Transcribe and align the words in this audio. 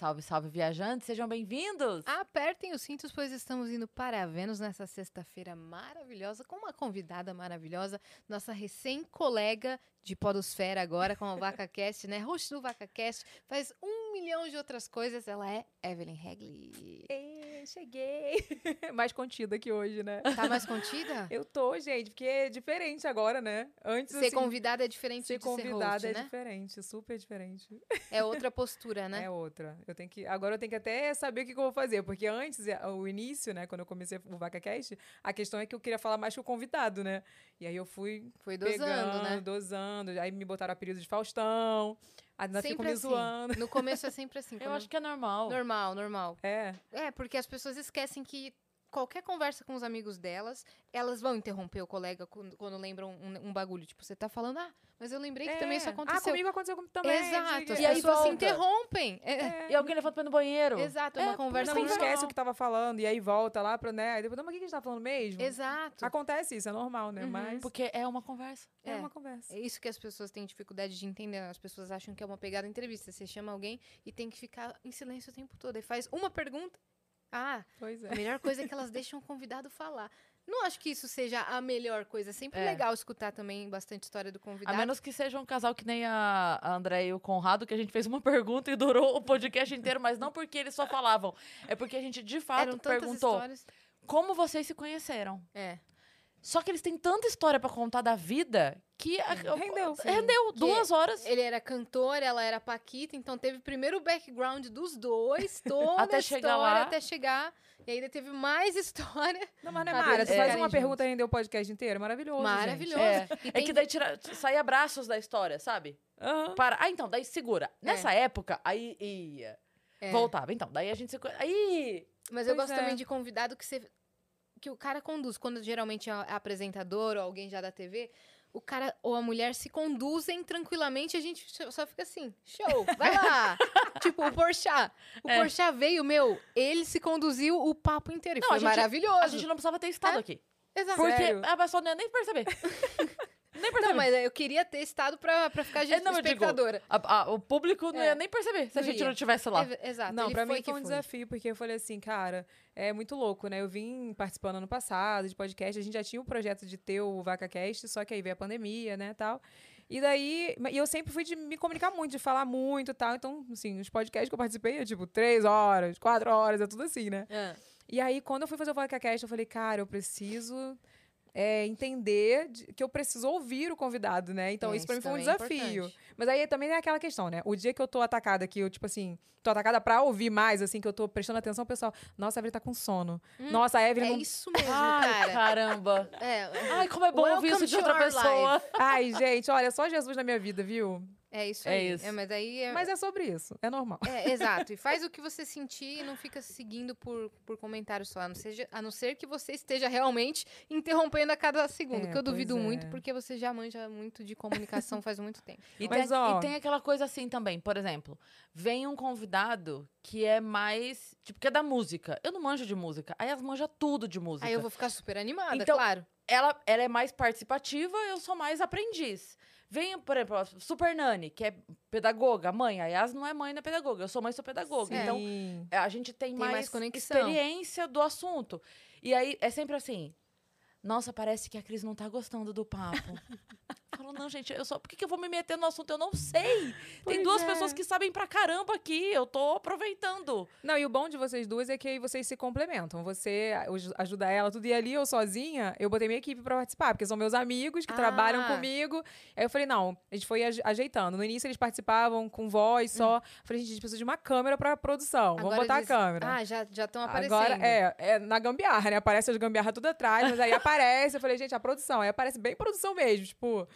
Salve, 0.00 0.22
salve, 0.22 0.48
viajantes, 0.48 1.04
sejam 1.04 1.28
bem-vindos! 1.28 2.06
Apertem 2.06 2.72
os 2.72 2.80
cintos, 2.80 3.12
pois 3.12 3.30
estamos 3.32 3.68
indo 3.68 3.86
para 3.86 4.24
Vênus 4.24 4.58
nessa 4.58 4.86
sexta-feira 4.86 5.54
maravilhosa, 5.54 6.42
com 6.42 6.56
uma 6.56 6.72
convidada 6.72 7.34
maravilhosa, 7.34 8.00
nossa 8.26 8.50
recém-colega 8.50 9.78
de 10.02 10.16
Podosfera 10.16 10.80
agora, 10.80 11.14
com 11.14 11.26
a 11.26 11.36
VacaCast, 11.36 12.06
né? 12.08 12.16
Host 12.20 12.48
do 12.48 12.62
VacaCast, 12.62 13.26
faz 13.46 13.74
um 13.82 14.14
milhão 14.14 14.48
de 14.48 14.56
outras 14.56 14.88
coisas. 14.88 15.28
Ela 15.28 15.52
é 15.52 15.66
Evelyn 15.82 16.18
Hagley. 16.18 17.04
Ei, 17.10 17.39
cheguei! 17.66 18.36
mais 18.92 19.12
contida 19.12 19.56
aqui 19.56 19.70
hoje, 19.72 20.02
né? 20.02 20.20
Tá 20.34 20.48
mais 20.48 20.66
contida? 20.66 21.26
Eu 21.30 21.44
tô, 21.44 21.78
gente, 21.78 22.10
porque 22.10 22.24
é 22.24 22.48
diferente 22.48 23.06
agora, 23.06 23.40
né? 23.40 23.68
Antes, 23.84 24.16
ser 24.16 24.26
assim, 24.26 24.36
convidada 24.36 24.84
é 24.84 24.88
diferente 24.88 25.26
ser 25.26 25.38
de 25.38 25.44
convidada 25.44 26.00
ser 26.00 26.06
host, 26.06 26.06
é 26.06 26.12
né? 26.12 26.24
diferente, 26.24 26.82
super 26.82 27.18
diferente. 27.18 27.82
É 28.10 28.24
outra 28.24 28.50
postura, 28.50 29.08
né? 29.08 29.20
É 29.24 29.28
outra. 29.30 29.78
Eu 29.86 29.94
tenho 29.94 30.08
que, 30.08 30.26
agora 30.26 30.54
eu 30.54 30.58
tenho 30.58 30.70
que 30.70 30.76
até 30.76 31.12
saber 31.12 31.42
o 31.42 31.46
que, 31.46 31.52
que 31.52 31.58
eu 31.58 31.64
vou 31.64 31.72
fazer, 31.72 32.02
porque 32.02 32.26
antes, 32.26 32.66
é, 32.66 32.86
o 32.86 33.06
início, 33.06 33.52
né, 33.52 33.66
quando 33.66 33.80
eu 33.80 33.86
comecei 33.86 34.18
o 34.24 34.36
VacaCast, 34.38 34.98
a 35.22 35.32
questão 35.32 35.60
é 35.60 35.66
que 35.66 35.74
eu 35.74 35.80
queria 35.80 35.98
falar 35.98 36.16
mais 36.16 36.34
com 36.34 36.40
o 36.40 36.44
convidado, 36.44 37.04
né? 37.04 37.22
E 37.60 37.66
aí 37.66 37.76
eu 37.76 37.84
fui 37.84 38.32
Foi 38.40 38.56
dosando, 38.56 38.84
pegando, 38.84 39.22
né? 39.22 39.40
dosando, 39.40 40.10
aí 40.12 40.30
me 40.30 40.44
botaram 40.44 40.72
apelido 40.72 40.98
de 40.98 41.06
Faustão, 41.06 41.96
ficam 42.48 42.62
Sempre 42.62 42.86
me 42.86 42.92
assim. 42.92 43.08
zoando. 43.08 43.58
No 43.58 43.68
começo 43.68 44.06
é 44.06 44.10
sempre 44.10 44.38
assim. 44.38 44.58
Eu 44.60 44.72
acho 44.72 44.88
que 44.88 44.96
é 44.96 45.00
normal. 45.00 45.50
Normal, 45.50 45.94
normal. 45.94 46.36
É, 46.42 46.74
É, 46.92 47.10
porque 47.10 47.36
as 47.36 47.46
pessoas 47.46 47.76
esquecem 47.76 48.22
que 48.24 48.52
qualquer 48.90 49.22
conversa 49.22 49.64
com 49.64 49.74
os 49.74 49.82
amigos 49.82 50.18
delas, 50.18 50.64
elas 50.92 51.20
vão 51.20 51.34
interromper 51.36 51.80
o 51.82 51.86
colega 51.86 52.26
quando, 52.26 52.56
quando 52.56 52.76
lembram 52.76 53.10
um, 53.12 53.48
um 53.48 53.52
bagulho. 53.52 53.86
Tipo, 53.86 54.04
você 54.04 54.14
tá 54.16 54.28
falando, 54.28 54.58
ah, 54.58 54.70
mas 54.98 55.12
eu 55.12 55.18
lembrei 55.18 55.48
que 55.48 55.56
também 55.56 55.78
isso 55.78 55.88
é. 55.88 55.92
aconteceu. 55.92 56.18
Ah, 56.20 56.22
comigo 56.24 56.48
aconteceu 56.48 56.76
também. 56.92 57.16
Exato, 57.18 57.72
as 57.72 57.78
E 57.80 57.86
aí 57.86 57.94
pessoas 57.94 58.16
se 58.18 58.22
volta. 58.28 58.34
interrompem. 58.34 59.20
É, 59.24 59.32
É. 59.32 59.70
E 59.70 59.74
alguém 59.74 59.94
levanta 59.94 60.12
pra 60.14 60.22
ir 60.22 60.24
no 60.24 60.30
banheiro. 60.30 60.78
Exato, 60.78 61.18
é 61.18 61.22
uma 61.22 61.32
É, 61.32 61.36
conversa 61.36 61.72
Não, 61.72 61.80
normal. 61.82 61.96
esquece 61.96 62.24
o 62.24 62.28
que 62.28 62.34
tava 62.34 62.52
falando, 62.52 63.00
e 63.00 63.06
aí 63.06 63.18
volta 63.20 63.62
lá 63.62 63.78
pra, 63.78 63.92
né? 63.92 64.12
Aí 64.14 64.22
depois, 64.22 64.36
não, 64.36 64.44
mas 64.44 64.54
o 64.54 64.58
que 64.58 64.64
a 64.64 64.66
gente 64.66 64.70
tá 64.72 64.82
falando 64.82 65.00
mesmo? 65.00 65.40
Exato. 65.40 66.04
Acontece 66.04 66.56
isso, 66.56 66.68
é 66.68 66.72
normal, 66.72 67.12
né? 67.12 67.24
Uhum. 67.24 67.30
Mas 67.30 67.60
Porque 67.62 67.90
é 67.94 68.06
uma 68.06 68.20
conversa. 68.20 68.68
é, 68.84 68.90
É. 68.92 68.96
uma 68.96 69.08
conversa. 69.08 69.54
É 69.54 69.58
isso 69.60 69.80
que 69.80 69.88
as 69.88 69.98
pessoas 69.98 70.30
têm 70.30 70.44
dificuldade 70.44 70.98
de 70.98 71.06
entender. 71.06 71.38
As 71.38 71.58
pessoas 71.58 71.90
acham 71.90 72.14
que 72.14 72.22
é 72.22 72.26
uma 72.26 72.36
pegada 72.36 72.66
entrevista. 72.68 73.10
Você 73.12 73.26
chama 73.26 73.52
alguém 73.52 73.80
e 74.04 74.12
tem 74.12 74.28
que 74.28 74.36
ficar 74.38 74.78
em 74.84 74.90
silêncio 74.90 75.30
o 75.30 75.34
tempo 75.34 75.56
todo. 75.56 75.76
Aí 75.76 75.82
faz 75.82 76.08
uma 76.12 76.28
pergunta. 76.28 76.78
Ah, 77.32 77.64
Pois 77.78 78.02
é. 78.02 78.08
a 78.12 78.14
melhor 78.16 78.38
coisa 78.38 78.62
é 78.62 78.68
que 78.68 78.74
elas 78.74 78.90
deixam 78.90 79.18
o 79.18 79.22
convidado 79.22 79.70
falar. 79.70 80.10
Não 80.48 80.64
acho 80.64 80.80
que 80.80 80.90
isso 80.90 81.06
seja 81.06 81.42
a 81.42 81.60
melhor 81.60 82.04
coisa. 82.06 82.30
É 82.30 82.32
sempre 82.32 82.58
É. 82.58 82.64
legal 82.64 82.92
escutar 82.92 83.30
também 83.30 83.68
bastante 83.70 84.02
história 84.04 84.32
do 84.32 84.36
A 84.38 84.40
convidado. 84.40 84.76
menos 84.76 84.98
que 84.98 85.12
seja 85.12 85.38
um 85.38 85.46
casal 85.46 85.74
que 85.74 85.86
nem 85.86 86.04
a 86.04 86.58
a 86.60 86.74
André 86.74 87.06
e 87.06 87.12
o 87.12 87.20
Conrado, 87.20 87.66
que 87.66 87.74
a 87.74 87.76
gente 87.76 87.92
fez 87.92 88.06
uma 88.06 88.20
pergunta 88.60 88.70
e 88.70 88.74
durou 88.76 89.16
o 89.16 89.22
podcast 89.22 89.72
inteiro, 89.74 90.00
mas 90.00 90.18
não 90.18 90.32
porque 90.32 90.58
eles 90.58 90.74
só 90.74 90.86
falavam. 90.88 91.34
É 91.68 91.76
porque 91.76 91.96
a 91.96 92.00
gente, 92.00 92.22
de 92.22 92.40
fato, 92.40 92.68
Eram 92.70 92.78
perguntou 92.78 93.34
histórias. 93.34 93.66
como 94.06 94.34
vocês 94.34 94.66
se 94.66 94.74
conheceram. 94.74 95.40
É. 95.54 95.78
Só 96.42 96.62
que 96.62 96.70
eles 96.70 96.80
têm 96.82 96.96
tanta 96.98 97.28
história 97.28 97.60
pra 97.60 97.70
contar 97.70 98.00
da 98.02 98.16
vida 98.16 98.82
que 99.00 99.16
Rendeu. 99.56 99.94
Sim. 99.96 100.08
rendeu 100.10 100.52
duas 100.52 100.90
horas. 100.90 101.24
Ele 101.24 101.40
era 101.40 101.60
cantor, 101.60 102.22
ela 102.22 102.42
era 102.42 102.60
Paquita, 102.60 103.16
então 103.16 103.38
teve 103.38 103.58
primeiro 103.58 103.96
o 103.96 104.00
background 104.00 104.66
dos 104.66 104.96
dois, 104.96 105.60
toda 105.66 106.02
Até 106.02 106.16
a 106.18 106.22
chegar 106.22 106.50
história 106.50 106.56
lá. 106.74 106.82
até 106.82 107.00
chegar. 107.00 107.54
E 107.86 107.90
ainda 107.92 108.08
teve 108.10 108.30
mais 108.30 108.76
história. 108.76 109.48
Não, 109.62 109.72
mas 109.72 109.84
não 109.86 109.92
é 109.92 109.96
Mara, 109.96 110.26
você 110.26 110.36
faz 110.36 110.54
uma 110.54 110.68
pergunta 110.68 111.04
e 111.04 111.08
render 111.08 111.22
o 111.24 111.28
podcast 111.28 111.72
inteiro. 111.72 111.96
É 111.96 111.98
maravilhoso. 111.98 112.42
Maravilhoso. 112.42 113.00
É, 113.00 113.26
E 113.44 113.48
é 113.54 113.62
que 113.62 113.72
daí 113.72 113.86
tira, 113.86 114.18
saía 114.34 114.62
braços 114.62 115.06
da 115.06 115.16
história, 115.16 115.58
sabe? 115.58 115.98
Aham. 116.20 116.54
Para. 116.54 116.76
Ah, 116.78 116.90
então, 116.90 117.08
daí 117.08 117.24
segura. 117.24 117.70
Nessa 117.80 118.12
época, 118.12 118.60
aí 118.62 118.96
ia. 119.00 119.58
É. 119.98 120.10
Voltava. 120.10 120.52
Então, 120.52 120.70
daí 120.70 120.90
a 120.90 120.94
gente 120.94 121.10
se. 121.10 121.18
Aí. 121.38 122.06
Mas 122.30 122.46
eu 122.46 122.54
Pois 122.54 122.68
gosto 122.68 122.78
é. 122.78 122.82
também 122.82 122.94
de 122.96 123.04
convidado 123.06 123.56
que 123.56 123.64
você. 123.64 123.80
Que 124.60 124.68
o 124.68 124.76
cara 124.76 125.00
conduz. 125.00 125.38
Quando 125.38 125.62
geralmente 125.62 126.10
é 126.10 126.12
apresentador 126.12 127.16
ou 127.16 127.22
alguém 127.22 127.48
já 127.48 127.62
da 127.62 127.72
TV, 127.72 128.10
o 128.52 128.60
cara 128.60 128.94
ou 129.02 129.14
a 129.14 129.22
mulher 129.22 129.54
se 129.54 129.68
conduzem 129.68 130.42
tranquilamente 130.42 131.16
a 131.16 131.20
gente 131.20 131.44
só- 131.70 131.86
fica 131.86 132.02
assim, 132.02 132.34
show, 132.44 132.84
vai 132.98 133.14
lá. 133.14 133.56
tipo, 134.02 134.26
o 134.26 134.32
Porchat. 134.32 134.92
O 135.22 135.30
É. 135.30 135.36
Porchat 135.38 135.76
veio, 135.76 136.02
meu, 136.04 136.40
ele 136.56 136.84
se 136.84 136.98
conduziu 137.00 137.60
o 137.60 137.74
papo 137.74 138.12
inteiro. 138.12 138.40
Não, 138.40 138.48
foi 138.48 138.56
a 138.56 138.60
gente- 138.60 138.68
maravilhoso. 138.68 139.18
A 139.18 139.28
gente 139.28 139.46
não 139.46 139.54
precisava 139.54 139.78
ter 139.78 139.88
estado 139.88 140.16
É? 140.16 140.20
aqui. 140.20 140.40
Exato. 140.74 140.98
Porque 141.00 141.16
Sério? 141.16 141.42
a 141.44 141.56
pessoa 141.56 141.80
não 141.82 141.90
ia 141.90 141.94
nem 141.96 142.08
perceber. 142.10 142.44
nem 143.60 143.70
perceber. 143.70 143.88
Não, 143.92 143.96
mas 143.96 144.14
eu 144.14 144.30
queria 144.30 144.64
ter 144.64 144.78
estado 144.80 145.16
pra, 145.18 145.48
pra 145.50 145.62
ficar 145.64 145.84
de 145.84 145.92
É, 145.92 146.00
não, 146.00 146.12
eu 146.12 146.22
digo, 146.22 146.28
espectadora. 146.34 146.82
A- 146.88 147.20
a- 147.22 147.30
o 147.30 147.38
público 147.38 147.92
não 147.92 148.00
É. 148.00 148.06
ia 148.06 148.14
nem 148.14 148.28
perceber 148.28 148.68
se 148.70 148.78
a 148.78 148.82
gente 148.82 148.98
ia. 148.98 149.04
não 149.04 149.12
estivesse 149.12 149.48
lá. 149.48 149.66
É, 149.80 149.90
exato. 149.90 150.12
Não, 150.14 150.24
ele 150.24 150.34
pra 150.34 150.46
foi 150.46 150.56
mim 150.56 150.62
foi 150.62 150.74
um 150.74 150.82
desafio, 150.82 151.26
porque 151.26 151.50
eu 151.50 151.56
falei 151.56 151.76
assim, 151.76 152.00
cara, 152.00 152.46
é 152.74 152.92
muito 152.92 153.14
louco, 153.14 153.48
né? 153.48 153.60
Eu 153.60 153.68
vim 153.68 154.12
participando 154.14 154.56
ano 154.56 154.68
passado 154.68 155.28
de 155.28 155.34
podcast, 155.34 155.78
a 155.78 155.82
gente 155.82 155.92
já 155.94 156.02
tinha 156.02 156.20
o 156.20 156.24
projeto 156.24 156.66
de 156.66 156.76
ter 156.76 157.00
o 157.00 157.22
VacaCast, 157.22 157.88
só 157.88 158.04
que 158.04 158.14
aí 158.14 158.22
veio 158.22 158.32
a 158.32 158.36
pandemia, 158.36 158.96
né, 158.96 159.14
tal. 159.14 159.40
E 159.88 160.00
daí, 160.00 160.54
e 160.70 160.76
eu 160.76 160.86
sempre 160.86 161.12
fui 161.12 161.24
de 161.24 161.34
me 161.34 161.56
comunicar 161.58 161.90
muito, 161.90 162.12
de 162.12 162.18
falar 162.20 162.44
muito 162.44 162.92
e 162.92 162.94
tal. 162.94 163.14
Então, 163.16 163.44
assim, 163.52 163.80
os 163.80 163.88
podcasts 163.88 164.28
que 164.28 164.34
eu 164.34 164.38
participei 164.38 164.78
é 164.78 164.84
tipo 164.84 165.04
três 165.04 165.44
horas, 165.44 165.98
quatro 165.98 166.30
horas, 166.30 166.60
é 166.60 166.66
tudo 166.68 166.84
assim, 166.84 167.10
né? 167.10 167.26
Ah, 167.28 167.56
E 167.88 168.00
aí, 168.00 168.20
quando 168.20 168.42
eu 168.42 168.48
fui 168.48 168.56
fazer 168.56 168.70
o 168.70 168.74
VacaCast, 168.74 169.24
eu 169.24 169.28
falei, 169.28 169.44
cara, 169.44 169.80
eu 169.80 169.86
preciso 169.88 170.78
é, 171.34 171.66
entender 171.66 172.48
de- 172.48 172.66
que 172.72 172.82
eu 172.82 172.88
preciso 172.88 173.28
ouvir 173.28 173.70
o 173.72 173.76
convidado, 173.76 174.32
né? 174.34 174.52
Então, 174.52 174.72
É, 174.72 174.76
isso 174.76 174.86
pra 174.86 174.96
mim 174.96 175.00
foi 175.02 175.12
um 175.12 175.16
é 175.16 175.18
desafio. 175.20 175.56
importante. 175.84 175.96
Mas 176.16 176.28
aí 176.28 176.46
também 176.46 176.68
tem 176.68 176.76
aquela 176.78 176.98
questão, 176.98 177.28
né? 177.30 177.40
O 177.44 177.54
dia 177.56 177.72
que 177.72 177.80
eu 177.80 177.88
tô 177.88 178.00
atacada, 178.02 178.46
que 178.46 178.60
eu, 178.60 178.68
tipo 178.70 178.86
assim, 178.86 179.18
tô 179.42 179.50
atacada 179.50 179.80
pra 179.80 180.02
ouvir 180.02 180.28
mais, 180.28 180.60
assim, 180.60 180.80
que 180.80 180.86
eu 180.88 180.92
tô 180.92 181.08
prestando 181.08 181.38
atenção, 181.38 181.62
o 181.62 181.66
pessoal, 181.66 181.94
nossa, 182.18 182.38
a 182.38 182.40
Evelyn 182.40 182.52
tá 182.52 182.60
com 182.60 182.74
sono. 182.74 183.20
Nossa, 183.38 183.78
a 183.78 183.88
Evelyn 183.88 184.08
é 184.08 184.12
não. 184.12 184.18
isso 184.20 184.50
mesmo, 184.50 184.68
Ai, 184.70 185.08
cara. 185.08 185.32
caramba. 185.32 186.10
É, 186.20 186.50
Ai, 186.72 186.88
como 186.88 187.06
é 187.06 187.12
bom 187.12 187.26
ouvir 187.36 187.52
isso 187.52 187.66
de 187.66 187.76
outra 187.76 187.94
pessoa. 187.94 188.54
life. 188.54 188.66
Ai, 188.78 189.12
gente, 189.14 189.50
olha, 189.50 189.70
só 189.70 189.88
Jesus 189.88 190.16
na 190.16 190.22
minha 190.22 190.38
vida, 190.38 190.62
viu? 190.62 191.02
É 191.30 191.48
isso 191.48 191.68
É 191.68 191.72
aí. 191.72 191.92
isso. 191.92 192.12
mas 192.12 192.30
aí 192.30 192.58
é, 192.60 192.72
Mas 192.72 192.88
é 192.88 192.96
sobre 192.96 193.24
isso, 193.24 193.56
é 193.62 193.70
normal. 193.70 193.98
É, 194.06 194.30
exato. 194.30 194.72
E 194.72 194.76
faz 194.78 195.04
o 195.04 195.10
que 195.10 195.20
você 195.20 195.44
sentir 195.44 196.00
e 196.00 196.02
não 196.02 196.16
fica 196.16 196.42
seguindo 196.42 196.94
por, 196.94 197.30
por 197.46 197.56
comentário 197.56 198.04
só. 198.04 198.20
A 198.20 198.28
não, 198.28 198.34
seja, 198.34 198.68
a 198.72 198.82
não 198.82 198.90
ser 198.90 199.14
que 199.14 199.26
você 199.26 199.52
esteja 199.52 199.88
realmente 199.88 200.44
interrompendo 200.68 201.32
a 201.32 201.36
cada 201.36 201.66
segundo. 201.68 202.06
É, 202.06 202.10
que 202.12 202.18
eu 202.18 202.22
duvido 202.22 202.56
muito, 202.56 202.86
é. 202.86 202.90
porque 202.90 203.12
você 203.12 203.36
já 203.38 203.52
manja 203.52 203.88
muito 203.88 204.24
de 204.24 204.34
comunicação 204.34 205.00
faz 205.00 205.18
muito 205.18 205.42
tempo. 205.42 205.60
E, 205.78 205.88
Mas, 205.88 206.08
tem, 206.08 206.18
ó- 206.18 206.36
e 206.38 206.40
tem 206.40 206.54
aquela 206.54 206.80
coisa 206.80 207.04
assim 207.04 207.28
também, 207.28 207.58
por 207.60 207.76
exemplo, 207.76 208.18
vem 208.52 208.86
um 208.86 208.94
convidado 208.96 209.88
que 210.02 210.24
é 210.24 210.40
mais. 210.40 211.14
Tipo, 211.22 211.38
que 211.40 211.46
é 211.46 211.50
da 211.50 211.62
música. 211.62 212.18
Eu 212.24 212.32
não 212.32 212.40
manjo 212.42 212.66
de 212.66 212.74
música. 212.74 213.14
Aí 213.18 213.28
elas 213.28 213.40
manjam 213.42 213.68
tudo 213.78 214.06
de 214.08 214.18
música. 214.20 214.46
Aí 214.46 214.52
eu 214.52 214.60
vou 214.60 214.70
ficar 214.70 214.90
super 214.90 215.16
animada, 215.16 215.56
Então, 215.56 215.76
claro. 215.76 216.04
ela, 216.26 216.60
ela 216.66 216.82
é 216.82 216.88
mais 216.88 217.12
participativa, 217.12 217.96
eu 218.08 218.18
sou 218.18 218.34
mais 218.34 218.60
aprendiz. 218.60 219.38
Vem, 219.70 219.98
por 220.00 220.16
exemplo, 220.16 220.60
Super 220.60 220.96
Nani, 220.96 221.30
que 221.30 221.44
é 221.44 221.54
pedagoga, 221.90 222.50
mãe. 222.50 222.80
A 222.80 222.86
Yas 222.86 223.14
não 223.14 223.24
é 223.24 223.32
mãe, 223.32 223.52
não 223.52 223.60
é 223.60 223.62
pedagoga. 223.62 224.02
Eu 224.02 224.08
sou 224.08 224.20
mãe, 224.20 224.32
sou 224.32 224.44
pedagoga. 224.44 224.94
Então, 224.94 225.16
Sim. 225.16 225.68
a 225.70 225.88
gente 225.88 226.12
tem, 226.12 226.30
Tem 226.30 226.38
mais, 226.38 226.70
mais 226.70 226.94
experiência 226.96 227.86
do 227.86 228.02
assunto. 228.02 228.60
E 229.00 229.14
aí, 229.14 229.38
é 229.40 229.48
sempre 229.48 229.76
assim... 229.76 230.12
Nossa, 230.82 231.12
parece 231.12 231.50
que 231.50 231.58
a 231.58 231.62
Cris 231.62 231.82
não 231.82 231.94
tá 231.94 232.08
gostando 232.08 232.52
do 232.52 232.64
papo. 232.64 232.96
Falo, 233.96 234.12
não, 234.12 234.28
gente, 234.28 234.52
eu 234.52 234.64
só... 234.64 234.78
Por 234.78 234.88
que, 234.88 234.94
que 234.94 235.04
eu 235.04 235.08
vou 235.08 235.18
me 235.18 235.28
meter 235.28 235.58
no 235.58 235.66
assunto? 235.66 235.90
Eu 235.90 235.98
não 235.98 236.12
sei. 236.14 236.42
Tem 236.42 236.74
Pois 237.04 237.22
duas 237.24 237.42
é. 237.42 237.46
pessoas 237.46 237.72
que 237.72 237.82
sabem 237.82 238.12
pra 238.12 238.26
caramba 238.26 238.74
aqui. 238.74 239.12
Eu 239.12 239.26
tô 239.26 239.56
aproveitando. 239.56 240.48
Não, 240.62 240.78
e 240.78 240.86
o 240.86 240.88
bom 240.88 241.08
de 241.08 241.16
vocês 241.16 241.46
duas 241.46 241.68
é 241.68 241.76
que 241.76 241.88
aí 241.88 241.98
vocês 241.98 242.24
se 242.26 242.36
complementam. 242.36 243.02
Você 243.02 243.52
aj- 243.68 243.92
ajuda 243.98 244.30
ela, 244.30 244.50
tudo. 244.50 244.64
E 244.66 244.72
ali 244.72 244.92
eu 244.92 245.04
sozinha, 245.04 245.74
eu 245.78 245.90
botei 245.90 246.06
minha 246.06 246.18
equipe 246.18 246.40
pra 246.40 246.56
participar, 246.56 246.94
porque 246.94 247.04
são 247.04 247.16
meus 247.16 247.34
amigos 247.34 247.84
que 247.84 247.92
trabalham 247.92 248.42
Ah. 248.42 248.46
comigo. 248.54 249.02
Aí 249.36 249.44
eu 249.44 249.50
falei, 249.50 249.66
não, 249.66 249.96
a 250.10 250.14
gente 250.14 250.26
foi 250.26 250.44
aj- 250.44 250.60
ajeitando. 250.64 251.16
No 251.16 251.24
início 251.24 251.48
eles 251.48 251.56
participavam 251.56 252.28
com 252.28 252.48
voz 252.48 252.92
só. 252.92 253.16
Eu 253.16 253.22
Falei, 253.44 253.60
gente, 253.60 253.70
a 253.70 253.72
gente 253.74 253.80
precisa 253.80 253.98
de 253.98 254.04
uma 254.04 254.16
câmera 254.16 254.56
pra 254.56 254.76
produção. 254.76 255.36
Vamos 255.36 255.42
Hum. 255.42 255.46
Agora 255.46 255.60
botar 255.62 255.76
eles- 255.78 255.90
a 255.90 255.94
câmera. 255.96 256.34
Ah, 256.36 256.44
já 256.44 256.62
estão 256.84 257.02
aparecendo. 257.02 257.34
Agora, 257.34 257.54
é, 257.66 257.94
é 257.98 258.18
na 258.20 258.38
gambiarra, 258.38 258.88
né? 258.90 258.96
Aparece 258.96 259.30
as 259.32 259.36
gambiarras 259.36 259.72
tudo 259.74 259.86
atrás, 259.86 260.30
mas 260.30 260.38
aí 260.38 260.52
aparece. 260.70 261.16
Eu 261.16 261.20
falei, 261.20 261.36
gente, 261.36 261.54
a 261.54 261.60
produção. 261.60 262.00
Aí 262.00 262.08
aparece 262.08 262.38
bem 262.38 262.54
produção 262.54 262.94
mesmo, 262.94 263.26
tipo, 263.26 263.66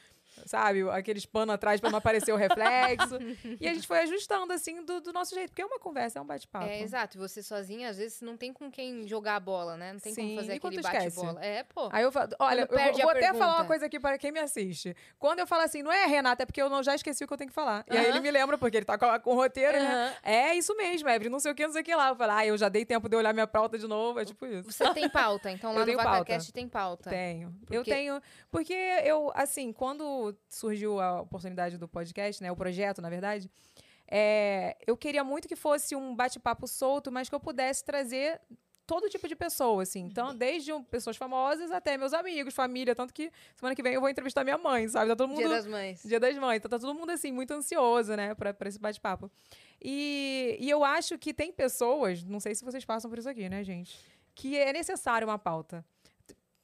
sabe? 0.47 0.89
Aqueles 0.91 1.27
panos 1.27 1.55
atrás 1.55 1.81
pra 1.81 1.91
não 1.91 1.99
aparecer 1.99 2.33
o 2.33 2.37
reflexo. 2.37 3.19
e 3.61 3.69
a 3.69 3.75
gente 3.75 3.87
foi 3.87 4.01
ajustando, 4.01 4.53
assim, 4.53 4.85
do, 4.85 5.01
do 5.01 5.13
nosso 5.13 5.35
jeito. 5.35 5.51
Porque 5.51 5.63
é 5.63 5.67
uma 5.67 5.79
conversa, 5.79 6.19
é 6.19 6.23
um 6.23 6.27
bate-papo. 6.27 6.67
É, 6.67 6.81
exato. 6.81 7.17
E 7.17 7.21
você 7.21 7.43
sozinha, 7.43 7.89
às 7.91 7.99
vezes, 7.99 8.21
não 8.21 8.37
tem 8.37 8.53
com 8.53 8.71
quem 8.71 9.07
jogar 9.07 9.37
a 9.37 9.41
bola, 9.41 9.77
né? 9.77 9.93
Não 9.93 10.01
tem 10.01 10.15
Sim, 10.15 10.23
como 10.23 10.37
fazer 10.41 10.53
aquele 10.55 10.81
esquece? 10.81 11.17
bate-bola. 11.17 11.45
É, 11.45 11.63
pô. 11.65 11.89
Aí 11.93 12.03
eu 12.03 12.13
falo, 12.13 12.31
olha, 12.39 12.61
eu 12.71 13.03
vou, 13.03 13.11
até 13.11 13.33
falar 13.35 13.57
uma 13.57 13.65
coisa 13.65 13.87
aqui 13.87 13.99
para 14.01 14.19
quem 14.19 14.33
me 14.33 14.41
assiste. 14.41 14.97
Quando 15.19 15.39
eu 15.41 15.47
falo 15.47 15.63
assim, 15.63 15.83
não 15.83 15.93
é, 15.93 16.07
Renata, 16.07 16.43
é 16.43 16.47
porque 16.47 16.61
eu 16.61 16.69
não, 16.69 16.83
já 16.83 16.95
esqueci 16.95 17.25
o 17.25 17.27
que 17.27 17.33
eu 17.33 17.39
tenho 17.39 17.49
que 17.49 17.55
falar. 17.55 17.85
E 17.91 17.97
aí 17.97 18.07
ele 18.07 18.21
me 18.21 18.31
lembra, 18.31 18.57
porque 18.59 18.77
ele 18.77 18.85
tá 18.85 18.99
com, 18.99 19.21
com 19.21 19.31
o 19.33 19.35
roteiro, 19.35 19.79
né? 19.79 19.85
Aham. 19.89 20.15
É 20.23 20.55
isso 20.55 20.77
mesmo, 20.77 21.09
Evelyn, 21.09 21.31
não 21.31 21.41
sei 21.41 21.53
o 21.53 21.55
que, 21.55 21.67
não 21.67 21.73
sei 21.73 21.83
o 21.83 21.85
que 21.85 21.95
lá. 21.95 22.09
Eu 22.09 22.17
falo, 22.17 22.33
ah, 22.33 22.47
eu 22.47 22.57
já 22.57 22.69
dei 22.69 22.85
tempo 22.85 23.09
de 23.09 23.15
eu 23.17 23.19
olhar 23.19 23.33
minha 23.33 23.47
pauta 23.47 23.79
de 23.79 23.87
novo, 23.87 24.19
é 24.21 24.25
tipo 24.25 24.47
isso. 24.47 24.71
Você 24.71 24.93
tem 24.93 25.09
pauta, 25.09 25.51
então 25.51 25.71
Eu 25.73 25.75
lá 25.75 25.81
no 25.81 25.87
tenho 25.87 25.99
pauta. 25.99 26.19
VacaCast 26.19 26.53
tem 26.53 26.69
pauta. 26.69 27.11
Tenho. 27.11 27.55
Eu 27.71 27.83
Porque- 27.83 27.91
tenho. 27.91 28.23
Porque 28.51 28.73
eu, 29.05 29.33
assim, 29.35 29.73
quando 29.73 30.24
surgiu 30.49 31.01
a 31.01 31.21
oportunidade 31.23 31.77
do 31.77 31.89
podcast, 31.89 32.43
né? 32.43 32.51
O 32.53 32.57
projeto, 32.57 33.03
na 33.03 33.11
verdade, 33.11 33.51
é, 34.11 34.77
eu 34.87 34.97
queria 34.97 35.25
muito 35.25 35.49
que 35.49 35.57
fosse 35.57 35.97
um 35.97 36.15
bate-papo 36.15 36.67
solto, 36.67 37.11
mas 37.11 37.29
que 37.29 37.35
eu 37.35 37.41
pudesse 37.41 37.85
trazer 37.85 38.41
todo 38.87 39.09
tipo 39.09 39.27
de 39.27 39.35
pessoa, 39.35 39.83
assim. 39.83 40.01
Então, 40.01 40.35
desde 40.37 40.71
um- 40.71 40.85
pessoas 40.85 41.17
famosas 41.17 41.71
até 41.71 41.97
meus 41.97 42.13
amigos, 42.13 42.53
família. 42.55 42.95
Tanto 42.95 43.15
que 43.15 43.33
semana 43.57 43.75
que 43.75 43.83
vem 43.83 43.95
eu 43.95 44.01
vou 44.01 44.11
entrevistar 44.11 44.45
minha 44.45 44.59
mãe, 44.59 44.87
sabe? 44.89 45.09
Tá 45.09 45.17
todo 45.17 45.29
mundo. 45.31 45.39
Dia 45.39 45.49
das 45.49 45.67
Mães. 45.67 46.03
Dia 46.05 46.21
das 46.21 46.37
Mães. 46.37 46.59
Então 46.59 46.69
tá 46.71 46.79
todo 46.79 46.95
mundo, 46.95 47.11
assim, 47.11 47.33
muito 47.33 47.53
ansioso, 47.55 48.15
né, 48.15 48.35
pra, 48.35 48.53
pra 48.53 48.69
esse 48.69 48.79
bate-papo. 48.79 49.31
E, 49.83 50.57
e 50.61 50.69
eu 50.69 50.85
acho 50.85 51.17
que 51.19 51.33
tem 51.33 51.51
pessoas, 51.51 52.23
não 52.25 52.41
sei 52.41 52.55
se 52.55 52.63
vocês 52.65 52.85
passam 52.85 53.11
por 53.11 53.19
isso 53.19 53.29
aqui, 53.29 53.49
né, 53.49 53.65
gente, 53.65 53.99
que 54.35 54.57
é 54.59 54.71
necessário 54.73 55.27
uma 55.27 55.39
pauta. 55.39 55.83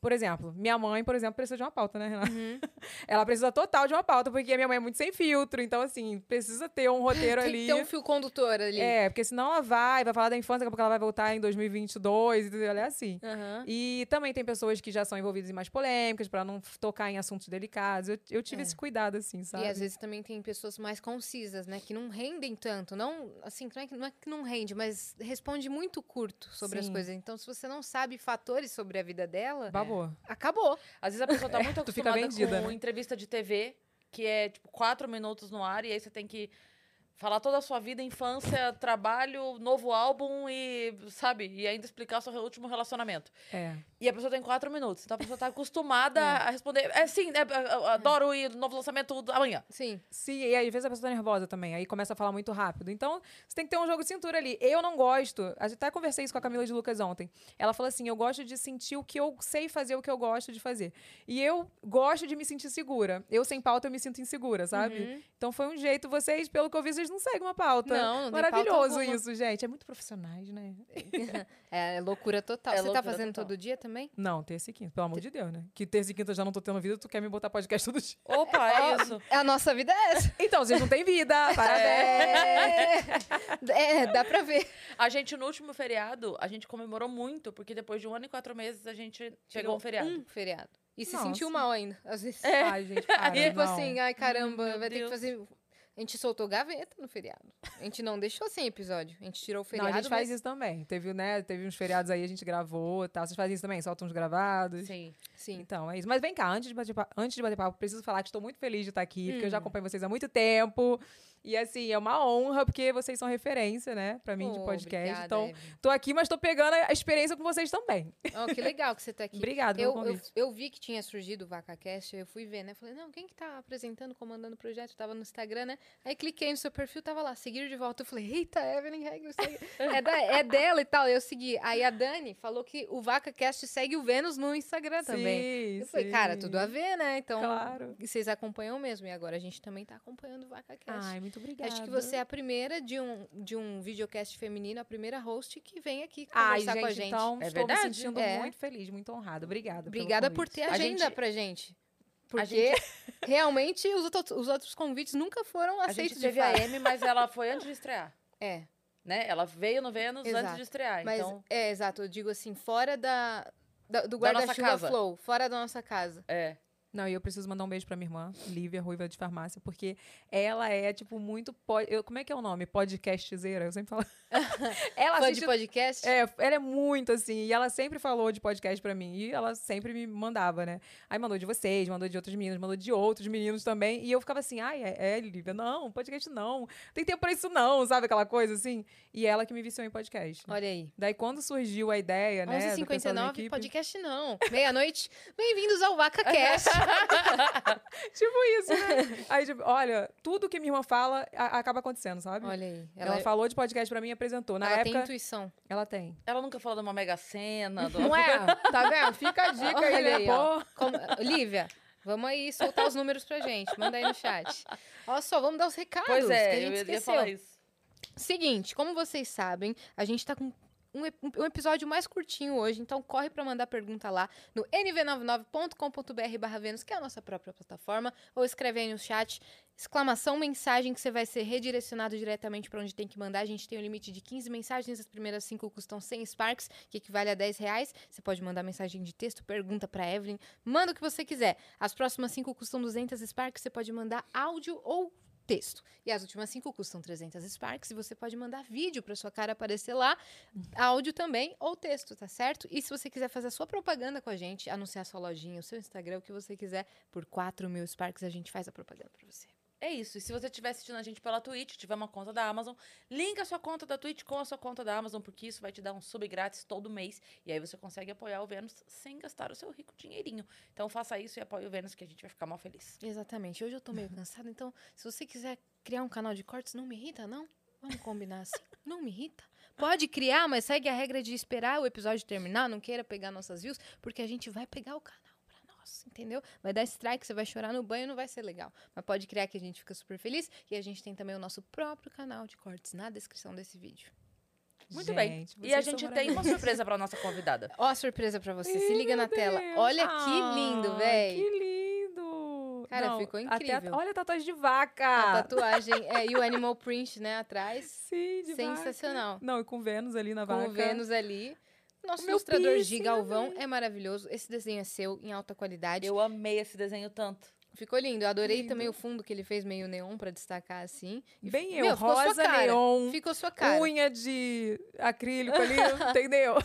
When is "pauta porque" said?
4.02-4.52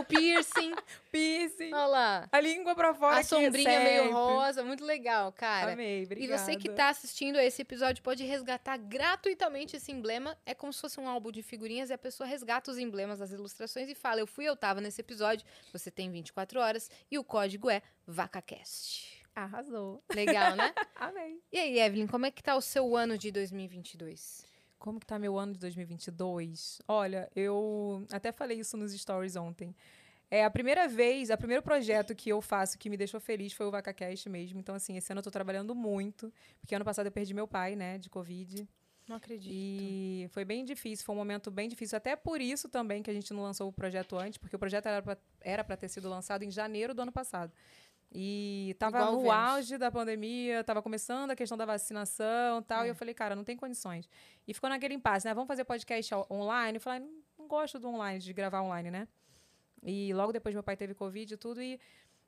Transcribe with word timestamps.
O 0.00 0.04
piercing, 0.04 0.74
Piercing. 1.12 1.72
olha 1.72 1.86
lá. 1.86 2.28
A 2.32 2.40
língua 2.40 2.74
pra 2.74 2.94
fora 2.94 3.20
A 3.20 3.22
sombrinha 3.22 3.78
meio 3.80 3.98
sempre. 4.04 4.12
rosa, 4.14 4.64
muito 4.64 4.84
legal, 4.84 5.30
cara. 5.32 5.72
Amei, 5.74 6.00
E 6.00 6.04
obrigada. 6.06 6.38
você 6.42 6.56
que 6.56 6.68
tá 6.70 6.88
assistindo 6.88 7.36
a 7.36 7.44
esse 7.44 7.60
episódio 7.62 8.02
pode 8.02 8.24
resgatar 8.24 8.76
gratuitamente 8.78 9.76
esse 9.76 9.92
emblema. 9.92 10.36
É 10.46 10.54
como 10.54 10.72
se 10.72 10.80
fosse 10.80 10.98
um 10.98 11.06
álbum 11.08 11.30
de 11.30 11.42
figurinhas 11.42 11.90
e 11.90 11.92
a 11.92 11.98
pessoa 11.98 12.26
resgata 12.26 12.70
os 12.70 12.78
emblemas, 12.78 13.20
as 13.20 13.30
ilustrações 13.32 13.88
e 13.88 13.94
fala: 13.94 14.20
Eu 14.20 14.26
fui, 14.26 14.44
eu 14.46 14.56
tava 14.56 14.80
nesse 14.80 15.00
episódio. 15.00 15.46
Você 15.72 15.90
tem 15.90 16.10
24 16.10 16.58
horas 16.58 16.90
e 17.10 17.18
o 17.18 17.22
código 17.22 17.68
é 17.70 17.82
VacaCast. 18.06 19.13
Arrasou. 19.34 20.02
Legal, 20.14 20.54
né? 20.54 20.72
Amei. 20.94 21.40
E 21.52 21.58
aí, 21.58 21.78
Evelyn, 21.80 22.06
como 22.06 22.26
é 22.26 22.30
que 22.30 22.42
tá 22.42 22.56
o 22.56 22.60
seu 22.60 22.96
ano 22.96 23.18
de 23.18 23.30
2022? 23.30 24.46
Como 24.78 25.00
que 25.00 25.06
tá 25.06 25.18
meu 25.18 25.38
ano 25.38 25.54
de 25.54 25.58
2022? 25.60 26.82
Olha, 26.86 27.30
eu 27.34 28.06
até 28.12 28.30
falei 28.30 28.60
isso 28.60 28.76
nos 28.76 28.92
stories 28.92 29.34
ontem. 29.34 29.74
É 30.30 30.44
a 30.44 30.50
primeira 30.50 30.88
vez, 30.88 31.30
o 31.30 31.36
primeiro 31.36 31.62
projeto 31.62 32.14
que 32.14 32.28
eu 32.28 32.40
faço 32.40 32.78
que 32.78 32.90
me 32.90 32.96
deixou 32.96 33.20
feliz 33.20 33.52
foi 33.52 33.66
o 33.66 33.70
VacaCast 33.70 34.28
mesmo. 34.28 34.58
Então, 34.58 34.74
assim, 34.74 34.96
esse 34.96 35.12
ano 35.12 35.20
eu 35.20 35.22
tô 35.22 35.30
trabalhando 35.30 35.74
muito, 35.74 36.32
porque 36.60 36.74
ano 36.74 36.84
passado 36.84 37.06
eu 37.06 37.12
perdi 37.12 37.32
meu 37.32 37.46
pai, 37.46 37.76
né, 37.76 37.98
de 37.98 38.10
Covid. 38.10 38.68
Não 39.06 39.16
acredito. 39.16 39.52
E 39.52 40.26
foi 40.30 40.44
bem 40.44 40.64
difícil, 40.64 41.04
foi 41.04 41.14
um 41.14 41.18
momento 41.18 41.50
bem 41.50 41.68
difícil. 41.68 41.96
Até 41.96 42.16
por 42.16 42.40
isso 42.40 42.68
também 42.68 43.02
que 43.02 43.10
a 43.10 43.14
gente 43.14 43.32
não 43.34 43.42
lançou 43.42 43.68
o 43.68 43.72
projeto 43.72 44.18
antes, 44.18 44.38
porque 44.38 44.56
o 44.56 44.58
projeto 44.58 44.86
era 45.40 45.62
para 45.62 45.76
ter 45.76 45.88
sido 45.88 46.08
lançado 46.08 46.42
em 46.42 46.50
janeiro 46.50 46.94
do 46.94 47.02
ano 47.02 47.12
passado. 47.12 47.52
E 48.16 48.76
tava 48.78 48.98
Igual 48.98 49.12
no 49.12 49.18
Vênus. 49.22 49.34
auge 49.34 49.76
da 49.76 49.90
pandemia, 49.90 50.62
tava 50.62 50.80
começando 50.80 51.32
a 51.32 51.36
questão 51.36 51.58
da 51.58 51.66
vacinação 51.66 52.60
e 52.60 52.62
tal. 52.62 52.84
É. 52.84 52.86
E 52.86 52.88
eu 52.90 52.94
falei, 52.94 53.12
cara, 53.12 53.34
não 53.34 53.42
tem 53.42 53.56
condições. 53.56 54.08
E 54.46 54.54
ficou 54.54 54.70
naquele 54.70 54.94
impasse, 54.94 55.26
né? 55.26 55.34
Vamos 55.34 55.48
fazer 55.48 55.64
podcast 55.64 56.14
online? 56.30 56.76
Eu 56.76 56.80
falei, 56.80 57.00
não, 57.00 57.10
não 57.36 57.48
gosto 57.48 57.78
do 57.80 57.88
online, 57.88 58.20
de 58.20 58.32
gravar 58.32 58.62
online, 58.62 58.88
né? 58.88 59.08
E 59.82 60.14
logo 60.14 60.32
depois 60.32 60.54
meu 60.54 60.62
pai 60.62 60.76
teve 60.76 60.94
Covid 60.94 61.34
e 61.34 61.36
tudo. 61.36 61.60
E 61.60 61.80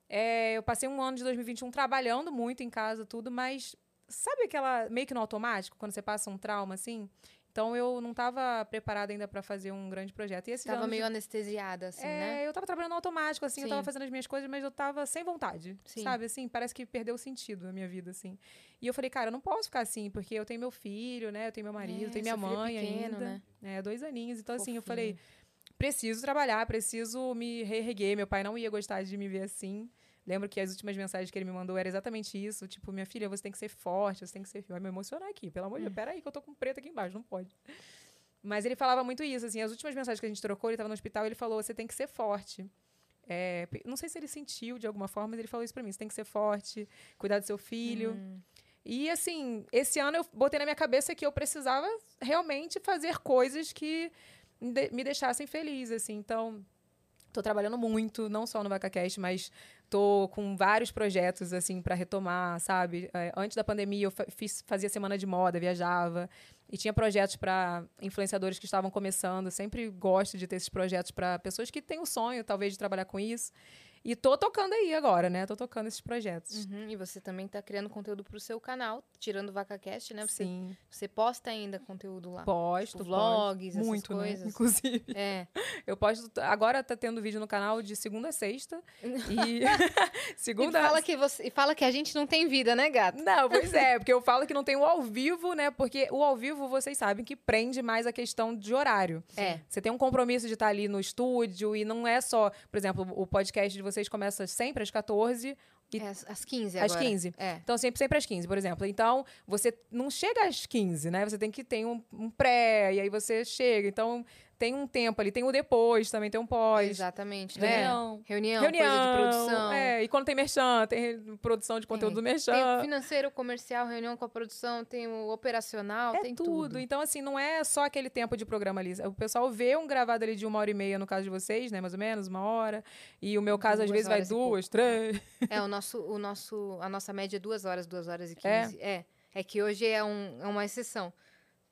é, 0.09 0.53
eu 0.57 0.63
passei 0.63 0.89
um 0.89 1.01
ano 1.01 1.15
de 1.15 1.23
2021 1.23 1.71
trabalhando 1.71 2.33
muito 2.33 2.61
em 2.63 2.69
casa, 2.69 3.05
tudo, 3.05 3.31
mas 3.31 3.73
sabe 4.09 4.43
aquela 4.43 4.89
meio 4.89 5.07
que 5.07 5.13
no 5.13 5.19
automático, 5.21 5.77
quando 5.77 5.91
você 5.93 6.01
passa 6.01 6.29
um 6.29 6.37
trauma 6.37 6.73
assim? 6.75 7.09
Então 7.57 7.75
eu 7.75 7.99
não 7.99 8.11
estava 8.11 8.63
preparada 8.65 9.11
ainda 9.11 9.27
para 9.27 9.41
fazer 9.41 9.71
um 9.71 9.89
grande 9.89 10.13
projeto. 10.13 10.47
E 10.47 10.51
esse 10.51 10.67
Tava 10.67 10.85
meio 10.85 11.03
anestesiada, 11.03 11.87
assim, 11.87 12.05
é, 12.05 12.19
né? 12.19 12.47
eu 12.47 12.53
tava 12.53 12.67
trabalhando 12.67 12.93
automático, 12.93 13.43
assim, 13.47 13.61
eu 13.61 13.67
tava 13.67 13.81
Sim. 13.81 13.85
fazendo 13.85 14.03
as 14.03 14.11
minhas 14.11 14.27
coisas, 14.27 14.47
mas 14.47 14.63
eu 14.63 14.69
tava 14.69 15.03
sem 15.07 15.23
vontade, 15.23 15.75
Sim. 15.83 16.03
sabe? 16.03 16.25
Assim, 16.25 16.47
parece 16.47 16.71
que 16.71 16.85
perdeu 16.85 17.15
o 17.15 17.17
sentido 17.17 17.67
a 17.67 17.73
minha 17.73 17.87
vida, 17.87 18.11
assim. 18.11 18.37
E 18.79 18.85
eu 18.85 18.93
falei, 18.93 19.09
cara, 19.09 19.29
eu 19.29 19.31
não 19.31 19.41
posso 19.41 19.69
ficar 19.69 19.79
assim, 19.79 20.07
porque 20.11 20.35
eu 20.35 20.45
tenho 20.45 20.59
meu 20.59 20.69
filho, 20.69 21.31
né? 21.31 21.47
Eu 21.47 21.51
tenho 21.51 21.63
meu 21.63 21.73
marido, 21.73 22.09
É, 22.09 22.09
tenho 22.11 22.25
minha 22.25 22.35
é 22.35 22.37
mãe 22.37 22.75
pequeno, 22.75 23.15
ainda. 23.15 23.19
né? 23.25 23.41
É, 23.63 23.81
dois 23.81 24.03
aninhos. 24.03 24.39
Então, 24.39 24.55
assim, 24.55 24.75
eu 24.75 24.83
Fofinho. 24.83 24.83
falei, 24.83 25.17
preciso 25.79 26.21
trabalhar, 26.21 26.63
preciso 26.67 27.33
me 27.33 27.63
reerguer. 27.63 28.15
Meu 28.15 28.27
pai 28.27 28.43
não 28.43 28.55
ia 28.55 28.69
gostar 28.69 29.01
de 29.01 29.17
me 29.17 29.27
ver 29.27 29.41
assim. 29.41 29.89
Lembro 30.27 30.49
que 30.49 30.59
as 30.59 30.71
últimas 30.71 30.97
mensagens 30.97 31.31
que 31.31 31.37
ele 31.39 31.45
me 31.45 31.51
mandou 31.51 31.77
era 31.77 31.87
exatamente 31.87 32.37
isso. 32.37 32.67
Tipo, 32.67 32.91
minha 32.91 33.05
filha, 33.05 33.29
você 33.29 33.41
tem 33.41 33.51
que 33.51 33.57
ser 33.57 33.69
forte, 33.69 34.27
você 34.27 34.33
tem 34.33 34.43
que 34.43 34.49
ser... 34.49 34.63
Vai 34.67 34.79
me 34.79 34.89
emocionar 34.89 35.29
aqui, 35.29 35.49
pelo 35.49 35.67
amor 35.67 35.79
de 35.79 35.85
Deus. 35.85 35.95
Peraí, 35.95 36.21
que 36.21 36.27
eu 36.27 36.31
tô 36.31 36.41
com 36.41 36.53
preto 36.53 36.79
aqui 36.79 36.89
embaixo, 36.89 37.15
não 37.15 37.23
pode. 37.23 37.55
Mas 38.43 38.65
ele 38.65 38.75
falava 38.75 39.03
muito 39.03 39.23
isso, 39.23 39.45
assim. 39.45 39.61
As 39.61 39.71
últimas 39.71 39.95
mensagens 39.95 40.19
que 40.19 40.25
a 40.25 40.29
gente 40.29 40.41
trocou, 40.41 40.69
ele 40.69 40.77
tava 40.77 40.89
no 40.89 40.93
hospital 40.93 41.25
ele 41.25 41.33
falou, 41.35 41.63
você 41.63 41.73
tem 41.73 41.87
que 41.87 41.95
ser 41.95 42.07
forte. 42.07 42.69
É, 43.29 43.67
não 43.85 43.95
sei 43.95 44.09
se 44.09 44.17
ele 44.17 44.27
sentiu 44.27 44.77
de 44.77 44.85
alguma 44.85 45.07
forma, 45.07 45.29
mas 45.29 45.39
ele 45.39 45.47
falou 45.47 45.63
isso 45.63 45.73
pra 45.73 45.81
mim. 45.81 45.91
Você 45.91 45.99
tem 45.99 46.07
que 46.07 46.13
ser 46.13 46.25
forte, 46.25 46.87
cuidar 47.17 47.39
do 47.39 47.45
seu 47.45 47.57
filho. 47.57 48.11
Hum. 48.13 48.41
E, 48.85 49.09
assim, 49.09 49.65
esse 49.71 49.99
ano 49.99 50.17
eu 50.17 50.25
botei 50.31 50.59
na 50.59 50.65
minha 50.65 50.75
cabeça 50.75 51.13
que 51.13 51.25
eu 51.25 51.31
precisava 51.31 51.87
realmente 52.21 52.79
fazer 52.79 53.17
coisas 53.19 53.73
que 53.73 54.11
me 54.61 54.71
de- 54.71 54.89
me 54.91 55.03
deixassem 55.03 55.45
feliz, 55.45 55.91
assim. 55.91 56.15
Então, 56.15 56.65
tô 57.33 57.41
trabalhando 57.41 57.77
muito, 57.77 58.29
não 58.29 58.47
só 58.47 58.63
no 58.63 58.69
VacaCast, 58.69 59.19
mas 59.19 59.51
tô 59.89 60.29
com 60.33 60.55
vários 60.55 60.91
projetos, 60.91 61.53
assim, 61.53 61.81
para 61.81 61.95
retomar, 61.95 62.59
sabe? 62.59 63.09
É, 63.13 63.31
antes 63.35 63.55
da 63.55 63.63
pandemia, 63.63 64.05
eu 64.07 64.13
fiz, 64.29 64.63
fazia 64.65 64.89
semana 64.89 65.17
de 65.17 65.25
moda, 65.25 65.59
viajava. 65.59 66.29
E 66.69 66.77
tinha 66.77 66.93
projetos 66.93 67.35
para 67.37 67.85
influenciadores 68.01 68.59
que 68.59 68.65
estavam 68.65 68.91
começando. 68.91 69.49
Sempre 69.49 69.89
gosto 69.89 70.37
de 70.37 70.45
ter 70.47 70.57
esses 70.57 70.69
projetos 70.69 71.11
para 71.11 71.39
pessoas 71.39 71.71
que 71.71 71.81
têm 71.81 71.99
o 71.99 72.05
sonho, 72.05 72.43
talvez, 72.43 72.73
de 72.73 72.79
trabalhar 72.79 73.05
com 73.05 73.19
isso. 73.19 73.51
E 74.07 74.15
tô 74.15 74.37
tocando 74.37 74.71
aí 74.73 74.93
agora, 74.93 75.29
né? 75.29 75.45
Tô 75.45 75.53
tocando 75.53 75.87
esses 75.87 75.99
projetos. 75.99 76.65
Uhum, 76.65 76.89
E 76.89 76.95
você 76.95 77.19
também 77.19 77.45
tá 77.45 77.61
criando 77.61 77.89
conteúdo 77.89 78.23
pro 78.23 78.39
seu 78.39 78.57
canal, 78.57 79.03
tirando 79.19 79.49
o 79.49 79.51
VacaCast, 79.51 80.13
né? 80.13 80.25
Você, 80.25 80.45
Sim. 80.45 80.77
você 80.89 81.09
posta 81.09 81.49
ainda 81.49 81.77
conteúdo 81.77 82.31
lá. 82.31 82.43
Posto, 82.43 82.93
Tipo, 82.99 83.03
vlogs, 83.03 83.73
posto. 83.75 83.85
muito, 83.85 84.13
coisas. 84.15 84.39
né? 84.39 84.47
Inclusive, 84.47 85.03
É. 85.13 85.45
eu 85.85 85.97
posto. 85.97 86.31
Agora 86.39 86.81
tá 86.81 86.95
tendo 86.95 87.21
vídeo 87.21 87.37
no 87.41 87.47
canal 87.47 87.81
de 87.81 87.97
segunda 87.97 88.29
a 88.29 88.31
sexta. 88.31 88.81
E 89.29 89.59
E 89.67 90.39
segunda. 90.39 90.81
fala, 90.81 91.01
que 91.01 91.17
você, 91.17 91.47
e 91.47 91.51
fala 91.51 91.75
que 91.75 91.83
a 91.83 91.91
gente 91.91 92.15
não 92.15 92.25
tem 92.25 92.47
vida, 92.47 92.75
né, 92.77 92.89
gato? 92.89 93.21
Não, 93.21 93.49
pois 93.49 93.73
é, 93.73 93.99
porque 93.99 94.13
eu 94.13 94.21
falo 94.21 94.47
que 94.47 94.53
não 94.53 94.63
tem 94.63 94.77
o 94.77 94.85
ao 94.85 95.01
vivo, 95.01 95.53
né? 95.53 95.69
Porque 95.69 96.07
o 96.11 96.23
ao 96.23 96.37
vivo, 96.37 96.69
vocês 96.69 96.97
sabem 96.97 97.25
que 97.25 97.35
prende 97.35 97.81
mais 97.81 98.07
a 98.07 98.13
questão 98.13 98.55
de 98.55 98.73
horário. 98.73 99.21
É. 99.35 99.59
Você 99.67 99.81
tem 99.81 99.91
um 99.91 99.97
compromisso 99.97 100.47
de 100.47 100.53
estar 100.53 100.67
ali 100.67 100.87
no 100.87 100.97
estúdio 100.99 101.75
e 101.75 101.83
não 101.83 102.07
é 102.07 102.21
só, 102.21 102.49
por 102.71 102.77
exemplo, 102.77 103.05
o 103.13 103.27
podcast 103.27 103.75
de 103.75 103.81
vocês 103.97 104.09
começa 104.09 104.45
sempre 104.47 104.83
às 104.83 104.91
14 104.91 105.57
E- 105.93 105.99
É, 105.99 106.07
às- 106.09 106.25
às 106.27 106.43
15 106.43 106.77
Às 106.77 106.91
agora. 106.91 107.07
15. 107.07 107.33
É. 107.37 107.53
Então, 107.63 107.77
sempre, 107.77 107.97
sempre 107.97 108.17
às 108.17 108.25
15, 108.25 108.45
por 108.45 108.57
exemplo. 108.57 108.85
Então, 108.85 109.25
você 109.47 109.73
não 109.89 110.09
chega 110.11 110.45
às 110.45 110.65
15, 110.65 111.09
né? 111.09 111.23
Você 111.23 111.37
tem 111.37 111.49
que 111.49 111.63
ter 111.63 111.85
um, 111.85 112.03
um 112.11 112.29
pré, 112.29 112.93
e 112.93 112.99
aí 112.99 113.09
você 113.09 113.45
chega. 113.45 113.87
Então, 113.87 114.25
tem 114.57 114.73
um 114.75 114.87
tempo 114.87 115.21
ali, 115.21 115.31
tem 115.31 115.43
o 115.43 115.51
depois, 115.51 116.09
também 116.09 116.29
tem 116.29 116.39
um 116.39 116.45
pós. 116.47 116.89
Exatamente. 116.89 117.59
né? 117.59 117.67
Reunião. 117.67 118.21
Reunião, 118.25 118.61
Reunião, 118.63 118.85
coisa 118.85 119.07
de 119.11 119.17
produção. 119.21 119.71
É, 119.71 120.03
e 120.03 120.07
quando 120.07 120.25
tem 120.25 120.35
merchan, 120.35 120.85
tem 120.87 121.37
produção 121.37 121.79
de 121.79 121.87
conteúdo 121.87 122.15
do 122.15 122.23
merchan. 122.23 122.53
Tem 122.53 122.63
o 122.77 122.81
financeiro, 122.81 123.31
comercial, 123.31 123.87
reunião 123.87 124.17
com 124.17 124.25
a 124.25 124.29
produção, 124.29 124.83
tem 124.83 125.07
o 125.07 125.29
operacional, 125.29 126.15
É 126.15 126.19
tem 126.21 126.35
tudo. 126.35 126.47
tudo. 126.69 126.79
Então, 126.79 126.99
assim, 127.01 127.21
não 127.21 127.37
é 127.37 127.63
só 127.63 127.85
aquele 127.85 128.09
tempo 128.09 128.35
de 128.35 128.45
programa 128.45 128.81
ali. 128.81 128.93
O 129.05 129.13
pessoal 129.13 129.49
vê 129.49 129.75
um 129.77 129.85
gravado 129.87 130.23
ali 130.23 130.35
de 130.35 130.45
uma 130.45 130.59
hora 130.59 130.71
e 130.71 130.73
meia, 130.73 130.97
no 130.97 131.05
caso 131.05 131.23
de 131.23 131.29
vocês, 131.29 131.71
né? 131.71 131.79
Mais 131.81 131.93
ou 131.93 131.99
menos, 131.99 132.27
uma 132.27 132.41
hora. 132.41 132.83
E 133.21 133.37
o 133.37 133.41
meu 133.41 133.57
caso, 133.57 133.83
às 133.83 133.87
Duas 133.89 134.05
vezes, 134.05 134.07
vai 134.07 134.23
duas, 134.25 134.67
três. 134.67 135.21
É, 135.49 135.61
o 135.61 135.67
nosso, 135.67 136.01
o 136.01 136.17
nosso, 136.17 136.77
a 136.81 136.89
nossa 136.89 137.13
média 137.13 137.37
é 137.37 137.39
duas 137.39 137.63
horas, 137.65 137.85
duas 137.85 138.07
horas 138.07 138.31
e 138.31 138.35
É? 138.43 138.61
quinze. 138.63 138.81
É. 138.81 139.05
É, 139.35 139.43
que 139.43 139.61
hoje 139.61 139.85
é, 139.85 140.03
um, 140.03 140.39
é 140.41 140.47
uma 140.47 140.65
exceção. 140.65 141.13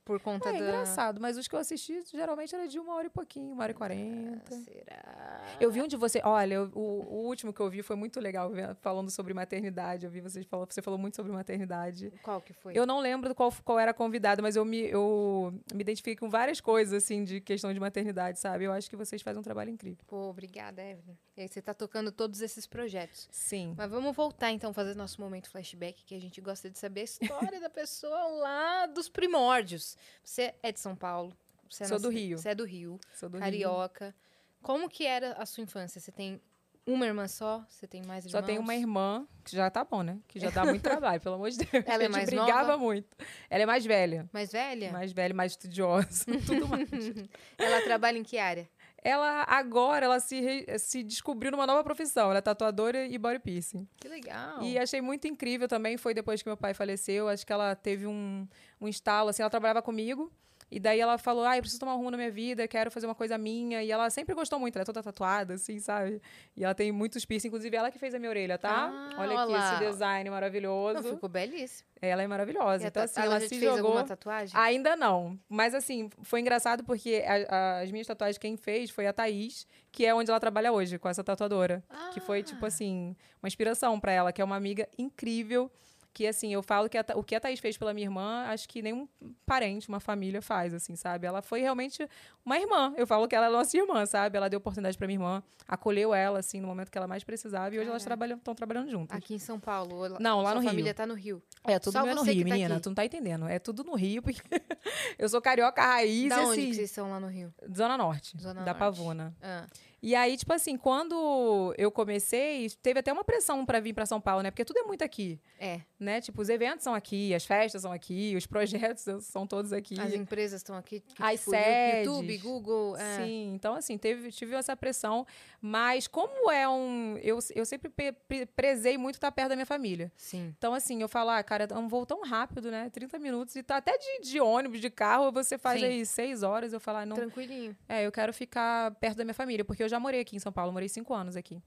Por 0.05 0.19
conta 0.19 0.49
É 0.49 0.51
da. 0.53 0.57
engraçado, 0.59 1.19
mas 1.19 1.35
os 1.35 1.47
que 1.47 1.55
eu 1.55 1.59
assisti 1.59 1.99
geralmente 2.13 2.53
era 2.53 2.67
de 2.67 2.77
uma 2.79 2.93
hora 2.93 3.07
e 3.07 3.09
pouquinho, 3.09 3.51
uma 3.51 3.63
hora 3.63 3.71
e 3.71 3.75
quarenta. 3.75 4.55
Será? 4.55 5.43
Eu 5.59 5.71
vi 5.71 5.81
um 5.81 5.87
de 5.87 5.97
você. 5.97 6.21
Olha, 6.23 6.53
eu- 6.53 6.71
o, 6.75 6.79
o 7.15 7.25
último 7.25 7.51
que 7.51 7.59
eu 7.59 7.67
vi 7.69 7.81
foi 7.81 7.95
muito 7.95 8.19
legal, 8.19 8.51
falando 8.81 9.09
sobre 9.09 9.33
maternidade. 9.33 10.05
Eu 10.05 10.11
vi 10.11 10.21
vocês 10.21 10.45
falando, 10.45 10.71
você 10.71 10.81
falou 10.81 10.99
muito 10.99 11.15
sobre 11.15 11.31
maternidade. 11.31 12.13
Qual 12.21 12.39
que 12.39 12.53
foi? 12.53 12.73
Eu 12.77 12.85
não 12.85 12.99
lembro 12.99 13.33
qual, 13.33 13.51
qual 13.63 13.79
era 13.79 13.89
a 13.91 13.93
convidada, 13.95 14.41
mas 14.43 14.55
eu 14.55 14.63
me, 14.63 14.81
eu 14.81 15.51
me 15.73 15.81
identifiquei 15.81 16.15
com 16.15 16.29
várias 16.29 16.61
coisas, 16.61 17.03
assim, 17.03 17.23
de 17.23 17.41
questão 17.41 17.73
de 17.73 17.79
maternidade, 17.79 18.39
sabe? 18.39 18.65
Eu 18.65 18.71
acho 18.71 18.87
que 18.89 18.95
vocês 18.95 19.23
fazem 19.23 19.39
um 19.39 19.43
trabalho 19.43 19.71
incrível. 19.71 20.03
Pô, 20.05 20.29
obrigada, 20.29 20.83
Evelyn. 20.83 21.17
E 21.37 21.41
aí 21.41 21.47
você 21.49 21.61
tá 21.61 21.73
tocando 21.73 22.11
todos 22.11 22.39
esses 22.41 22.65
projetos. 22.65 23.27
Sim. 23.31 23.73
Mas 23.77 23.89
vamos 23.89 24.15
voltar 24.15 24.51
então, 24.51 24.73
fazer 24.73 24.95
nosso 24.95 25.19
momento 25.19 25.49
flashback, 25.49 26.03
que 26.05 26.15
a 26.15 26.19
gente 26.21 26.39
gosta 26.39 26.69
de 26.69 26.79
saber 26.79 27.01
a 27.01 27.03
história 27.03 27.59
da 27.59 27.69
pessoa 27.69 28.27
lá 28.39 28.85
dos 28.85 29.09
primórdios. 29.09 29.97
Você 30.23 30.53
é 30.63 30.71
de 30.71 30.79
São 30.79 30.95
Paulo. 30.95 31.35
Você 31.69 31.83
é 31.83 31.87
Sou 31.87 31.95
nossa- 31.97 32.07
do 32.07 32.13
Rio. 32.13 32.37
Você 32.37 32.49
é 32.49 32.55
do 32.55 32.63
Rio, 32.63 32.99
Sou 33.13 33.27
do 33.27 33.33
Rio. 33.37 33.41
carioca. 33.43 34.15
Como 34.61 34.87
que 34.89 35.05
era 35.05 35.33
a 35.33 35.45
sua 35.45 35.61
infância? 35.63 35.99
Você 35.99 36.11
tem 36.11 36.41
uma 36.87 37.05
irmã 37.05 37.27
só? 37.27 37.65
Você 37.67 37.85
tem 37.87 38.01
mais 38.03 38.25
irmãos? 38.25 38.39
Só 38.39 38.45
tenho 38.45 38.61
uma 38.61 38.75
irmã, 38.75 39.27
que 39.43 39.55
já 39.55 39.69
tá 39.69 39.83
bom, 39.83 40.03
né? 40.03 40.19
Que 40.27 40.39
já 40.39 40.49
dá 40.51 40.63
muito 40.63 40.81
trabalho, 41.11 41.19
pelo 41.19 41.35
amor 41.35 41.49
de 41.49 41.57
Deus. 41.57 41.83
Ela 41.85 42.03
é 42.03 42.07
mais 42.07 42.25
brigava 42.27 42.71
nova? 42.71 42.77
muito. 42.77 43.09
Ela 43.49 43.63
é 43.63 43.65
mais 43.65 43.83
velha. 43.85 44.29
Mais 44.31 44.51
velha? 44.51 44.91
Mais 44.91 45.11
velha, 45.11 45.33
mais 45.33 45.51
estudiosa, 45.53 46.25
tudo 46.45 46.67
mais. 46.67 46.87
Ela 47.57 47.81
trabalha 47.81 48.17
em 48.17 48.23
que 48.23 48.37
área? 48.37 48.69
Ela, 49.07 49.45
agora, 49.47 50.05
ela 50.05 50.19
se, 50.19 50.39
re- 50.41 50.79
se 50.79 51.03
descobriu 51.03 51.51
numa 51.51 51.67
nova 51.67 51.83
profissão. 51.83 52.29
Ela 52.31 52.39
é 52.39 52.41
tatuadora 52.41 53.05
e 53.05 53.15
body 53.19 53.37
piercing. 53.39 53.87
Que 53.97 54.07
legal. 54.07 54.63
E 54.63 54.79
achei 54.79 54.99
muito 54.99 55.27
incrível 55.27 55.67
também, 55.67 55.95
foi 55.95 56.13
depois 56.15 56.41
que 56.41 56.49
meu 56.49 56.57
pai 56.57 56.73
faleceu, 56.73 57.29
acho 57.29 57.45
que 57.45 57.53
ela 57.53 57.75
teve 57.75 58.07
um, 58.07 58.47
um 58.81 58.87
estalo, 58.87 59.29
assim, 59.29 59.43
ela 59.43 59.49
trabalhava 59.51 59.81
comigo, 59.83 60.31
e 60.71 60.79
daí 60.79 60.99
ela 60.99 61.17
falou, 61.17 61.45
ah, 61.45 61.55
eu 61.57 61.61
preciso 61.61 61.79
tomar 61.79 61.93
um 61.93 61.97
rumo 61.97 62.11
na 62.11 62.17
minha 62.17 62.31
vida, 62.31 62.67
quero 62.67 62.89
fazer 62.91 63.05
uma 63.05 63.15
coisa 63.15 63.37
minha, 63.37 63.83
e 63.83 63.91
ela 63.91 64.09
sempre 64.09 64.33
gostou 64.35 64.59
muito, 64.59 64.75
ela 64.75 64.81
é 64.83 64.85
toda 64.85 65.01
tatuada, 65.03 65.53
assim, 65.53 65.79
sabe? 65.79 66.21
E 66.57 66.63
ela 66.63 66.73
tem 66.75 66.91
muitos 66.91 67.23
piercing, 67.25 67.47
inclusive 67.47 67.75
ela 67.75 67.91
que 67.91 67.99
fez 67.99 68.13
a 68.13 68.19
minha 68.19 68.29
orelha, 68.29 68.57
tá? 68.57 68.89
Ah, 68.91 69.15
Olha 69.21 69.39
aqui 69.41 69.53
esse 69.53 69.91
design 69.91 70.29
maravilhoso. 70.29 71.03
Não, 71.03 71.13
ficou 71.13 71.29
belíssimo. 71.29 71.87
Ela 72.01 72.23
é 72.23 72.27
maravilhosa, 72.27 72.83
E 72.83 72.87
então 72.87 73.03
assim, 73.03 73.21
ela 73.21 73.39
se 73.39 73.49
fez 73.49 73.61
jogou... 73.61 73.77
alguma 73.87 74.03
tatuagem? 74.03 74.59
Ainda 74.59 74.95
não. 74.95 75.39
Mas 75.47 75.73
assim, 75.73 76.09
foi 76.23 76.39
engraçado 76.41 76.83
porque 76.83 77.23
a- 77.25 77.55
a- 77.55 77.79
as 77.81 77.91
minhas 77.91 78.05
tatuagens 78.05 78.37
quem 78.37 78.57
fez 78.57 78.89
foi 78.89 79.07
a 79.07 79.13
Thaís, 79.13 79.65
que 79.91 80.05
é 80.05 80.13
onde 80.13 80.29
ela 80.29 80.39
trabalha 80.39 80.71
hoje, 80.73 80.99
com 80.99 81.07
essa 81.07 81.23
tatuadora. 81.23 81.83
Que 82.13 82.19
foi, 82.19 82.43
tipo 82.43 82.63
Ah. 82.65 82.67
assim, 82.67 83.15
uma 83.41 83.47
inspiração 83.47 83.99
pra 83.99 84.11
ela, 84.11 84.31
que 84.33 84.41
é 84.41 84.45
uma 84.45 84.55
amiga 84.57 84.87
incrível. 84.97 85.71
Que, 86.15 86.25
assim, 86.25 86.53
eu 86.53 86.63
falo 86.63 86.87
que 86.87 86.97
a 86.97 87.03
o 87.13 87.21
que 87.21 87.35
a 87.35 87.41
Thaís 87.41 87.59
fez 87.59 87.77
pela 87.77 87.93
minha 87.93 88.07
irmã, 88.07 88.45
acho 88.47 88.69
que 88.69 88.81
nenhum 88.81 89.05
parente, 89.45 89.89
uma 89.89 89.99
família 89.99 90.41
faz, 90.41 90.73
assim, 90.73 90.95
sabe? 90.95 91.27
Ela 91.27 91.41
foi 91.41 91.59
realmente 91.59 92.07
uma 92.45 92.57
irmã. 92.57 92.93
Eu 92.95 93.05
falo 93.05 93.27
que 93.27 93.35
ela 93.35 93.47
é 93.47 93.49
nossa 93.49 93.75
irmã, 93.75 94.05
sabe? 94.05 94.37
Ela 94.37 94.49
deu 94.49 94.57
oportunidade 94.59 94.97
pra 94.97 95.07
minha 95.07 95.17
irmã, 95.17 95.43
acolheu 95.67 96.13
ela, 96.13 96.39
assim, 96.39 96.61
no 96.61 96.67
momento 96.69 96.89
que 96.89 96.97
ela 96.97 97.05
mais 97.05 97.25
precisava. 97.25 97.75
E 97.75 97.79
hoje 97.79 97.89
elas 97.89 98.01
Caraca. 98.01 98.05
trabalham, 98.05 98.37
estão 98.37 98.55
trabalhando 98.55 98.89
juntas. 98.89 99.17
Aqui 99.17 99.33
em 99.33 99.39
São 99.39 99.59
Paulo? 99.59 100.17
Não, 100.17 100.41
lá 100.41 100.53
no 100.55 100.61
Rio. 100.61 100.69
família 100.69 100.93
tá 100.93 101.05
no 101.05 101.15
Rio. 101.15 101.43
É, 101.65 101.77
tudo 101.79 101.97
é 101.97 102.13
no 102.13 102.21
Rio, 102.23 102.45
tá 102.45 102.49
menina. 102.53 102.75
aqui. 102.75 102.83
Tu 102.83 102.89
não 102.89 102.95
tá 102.95 103.03
entendendo. 103.03 103.45
É 103.49 103.59
tudo 103.59 103.83
no 103.83 103.93
Rio, 103.95 104.21
porque 104.21 104.41
eu 105.19 105.27
sou 105.27 105.41
carioca 105.41 105.81
raiz, 105.81 106.29
da 106.29 106.39
onde 106.43 106.51
assim. 106.51 106.69
que 106.69 106.75
vocês 106.75 106.91
são 106.91 107.11
lá 107.11 107.19
no 107.19 107.27
Rio? 107.27 107.53
Zona 107.75 107.97
Norte, 107.97 108.37
Zona 108.39 108.61
da 108.61 108.67
Norte. 108.67 108.79
Pavuna. 108.79 109.35
Ah, 109.41 109.67
E 110.05 110.13
aí, 110.13 110.37
tipo 110.37 110.53
assim, 110.53 110.77
quando 110.77 111.73
eu 111.79 111.89
comecei, 111.89 112.69
teve 112.83 112.99
até 112.99 113.11
uma 113.11 113.23
pressão 113.23 113.65
pra 113.65 113.79
vir 113.79 113.91
pra 113.91 114.05
São 114.05 114.21
Paulo, 114.21 114.43
né? 114.43 114.51
Porque 114.51 114.63
tudo 114.63 114.77
é 114.77 114.83
muito 114.83 115.03
aqui, 115.03 115.39
é. 115.59 115.81
né? 115.99 116.21
Tipo, 116.21 116.43
os 116.43 116.47
eventos 116.47 116.83
são 116.83 116.93
aqui, 116.93 117.33
as 117.33 117.43
festas 117.43 117.81
são 117.81 117.91
aqui, 117.91 118.35
os 118.37 118.45
projetos 118.93 119.03
são 119.25 119.47
todos 119.47 119.73
aqui. 119.73 119.99
As 119.99 120.13
empresas 120.13 120.59
estão 120.59 120.75
aqui. 120.77 120.99
que, 120.99 121.15
As 121.23 121.39
tipo, 121.39 121.49
sedes. 121.49 122.05
YouTube, 122.05 122.37
Google. 122.37 122.95
é. 122.97 123.15
Sim, 123.25 123.53
então 123.55 123.73
assim, 123.73 123.97
teve, 123.97 124.31
tive 124.31 124.53
essa 124.55 124.77
pressão, 124.77 125.25
mas 125.59 126.07
como 126.07 126.51
é 126.51 126.69
um. 126.69 127.17
Eu, 127.23 127.39
eu 127.55 127.65
sempre 127.65 127.89
pre- 127.89 128.45
prezei 128.55 128.99
muito 128.99 129.15
estar 129.15 129.31
perto 129.31 129.49
da 129.49 129.55
minha 129.55 129.65
família. 129.65 130.11
Sim. 130.15 130.53
Então, 130.55 130.75
assim, 130.75 131.01
eu 131.01 131.09
falo, 131.09 131.31
ah, 131.31 131.41
cara, 131.41 131.67
é 131.67 131.77
um 131.79 131.87
voo 131.87 132.05
tão 132.05 132.21
rápido, 132.21 132.69
né? 132.69 132.91
30 132.91 133.17
minutos, 133.17 133.55
e 133.55 133.63
tá 133.63 133.77
até 133.77 133.97
de, 133.97 134.29
de 134.29 134.39
ônibus, 134.39 134.79
de 134.79 134.91
carro, 134.91 135.31
você 135.31 135.57
faz 135.57 135.79
Sim. 135.81 135.87
aí 135.87 136.05
seis 136.05 136.43
horas. 136.43 136.73
Eu 136.73 136.79
falo, 136.79 136.99
ah, 136.99 137.05
não. 137.07 137.15
Tranquilinho. 137.15 137.75
É, 137.89 138.05
eu 138.05 138.11
quero 138.11 138.31
ficar 138.31 138.91
perto 138.95 139.17
da 139.17 139.23
minha 139.23 139.33
família, 139.33 139.65
porque 139.65 139.81
eu 139.81 139.89
já 139.89 139.94
morei 139.99 140.21
aqui 140.21 140.35
em 140.35 140.39
São 140.39 140.51
Paulo, 140.51 140.71
morei 140.71 140.89
cinco 140.89 141.13
anos 141.13 141.35
aqui. 141.35 141.61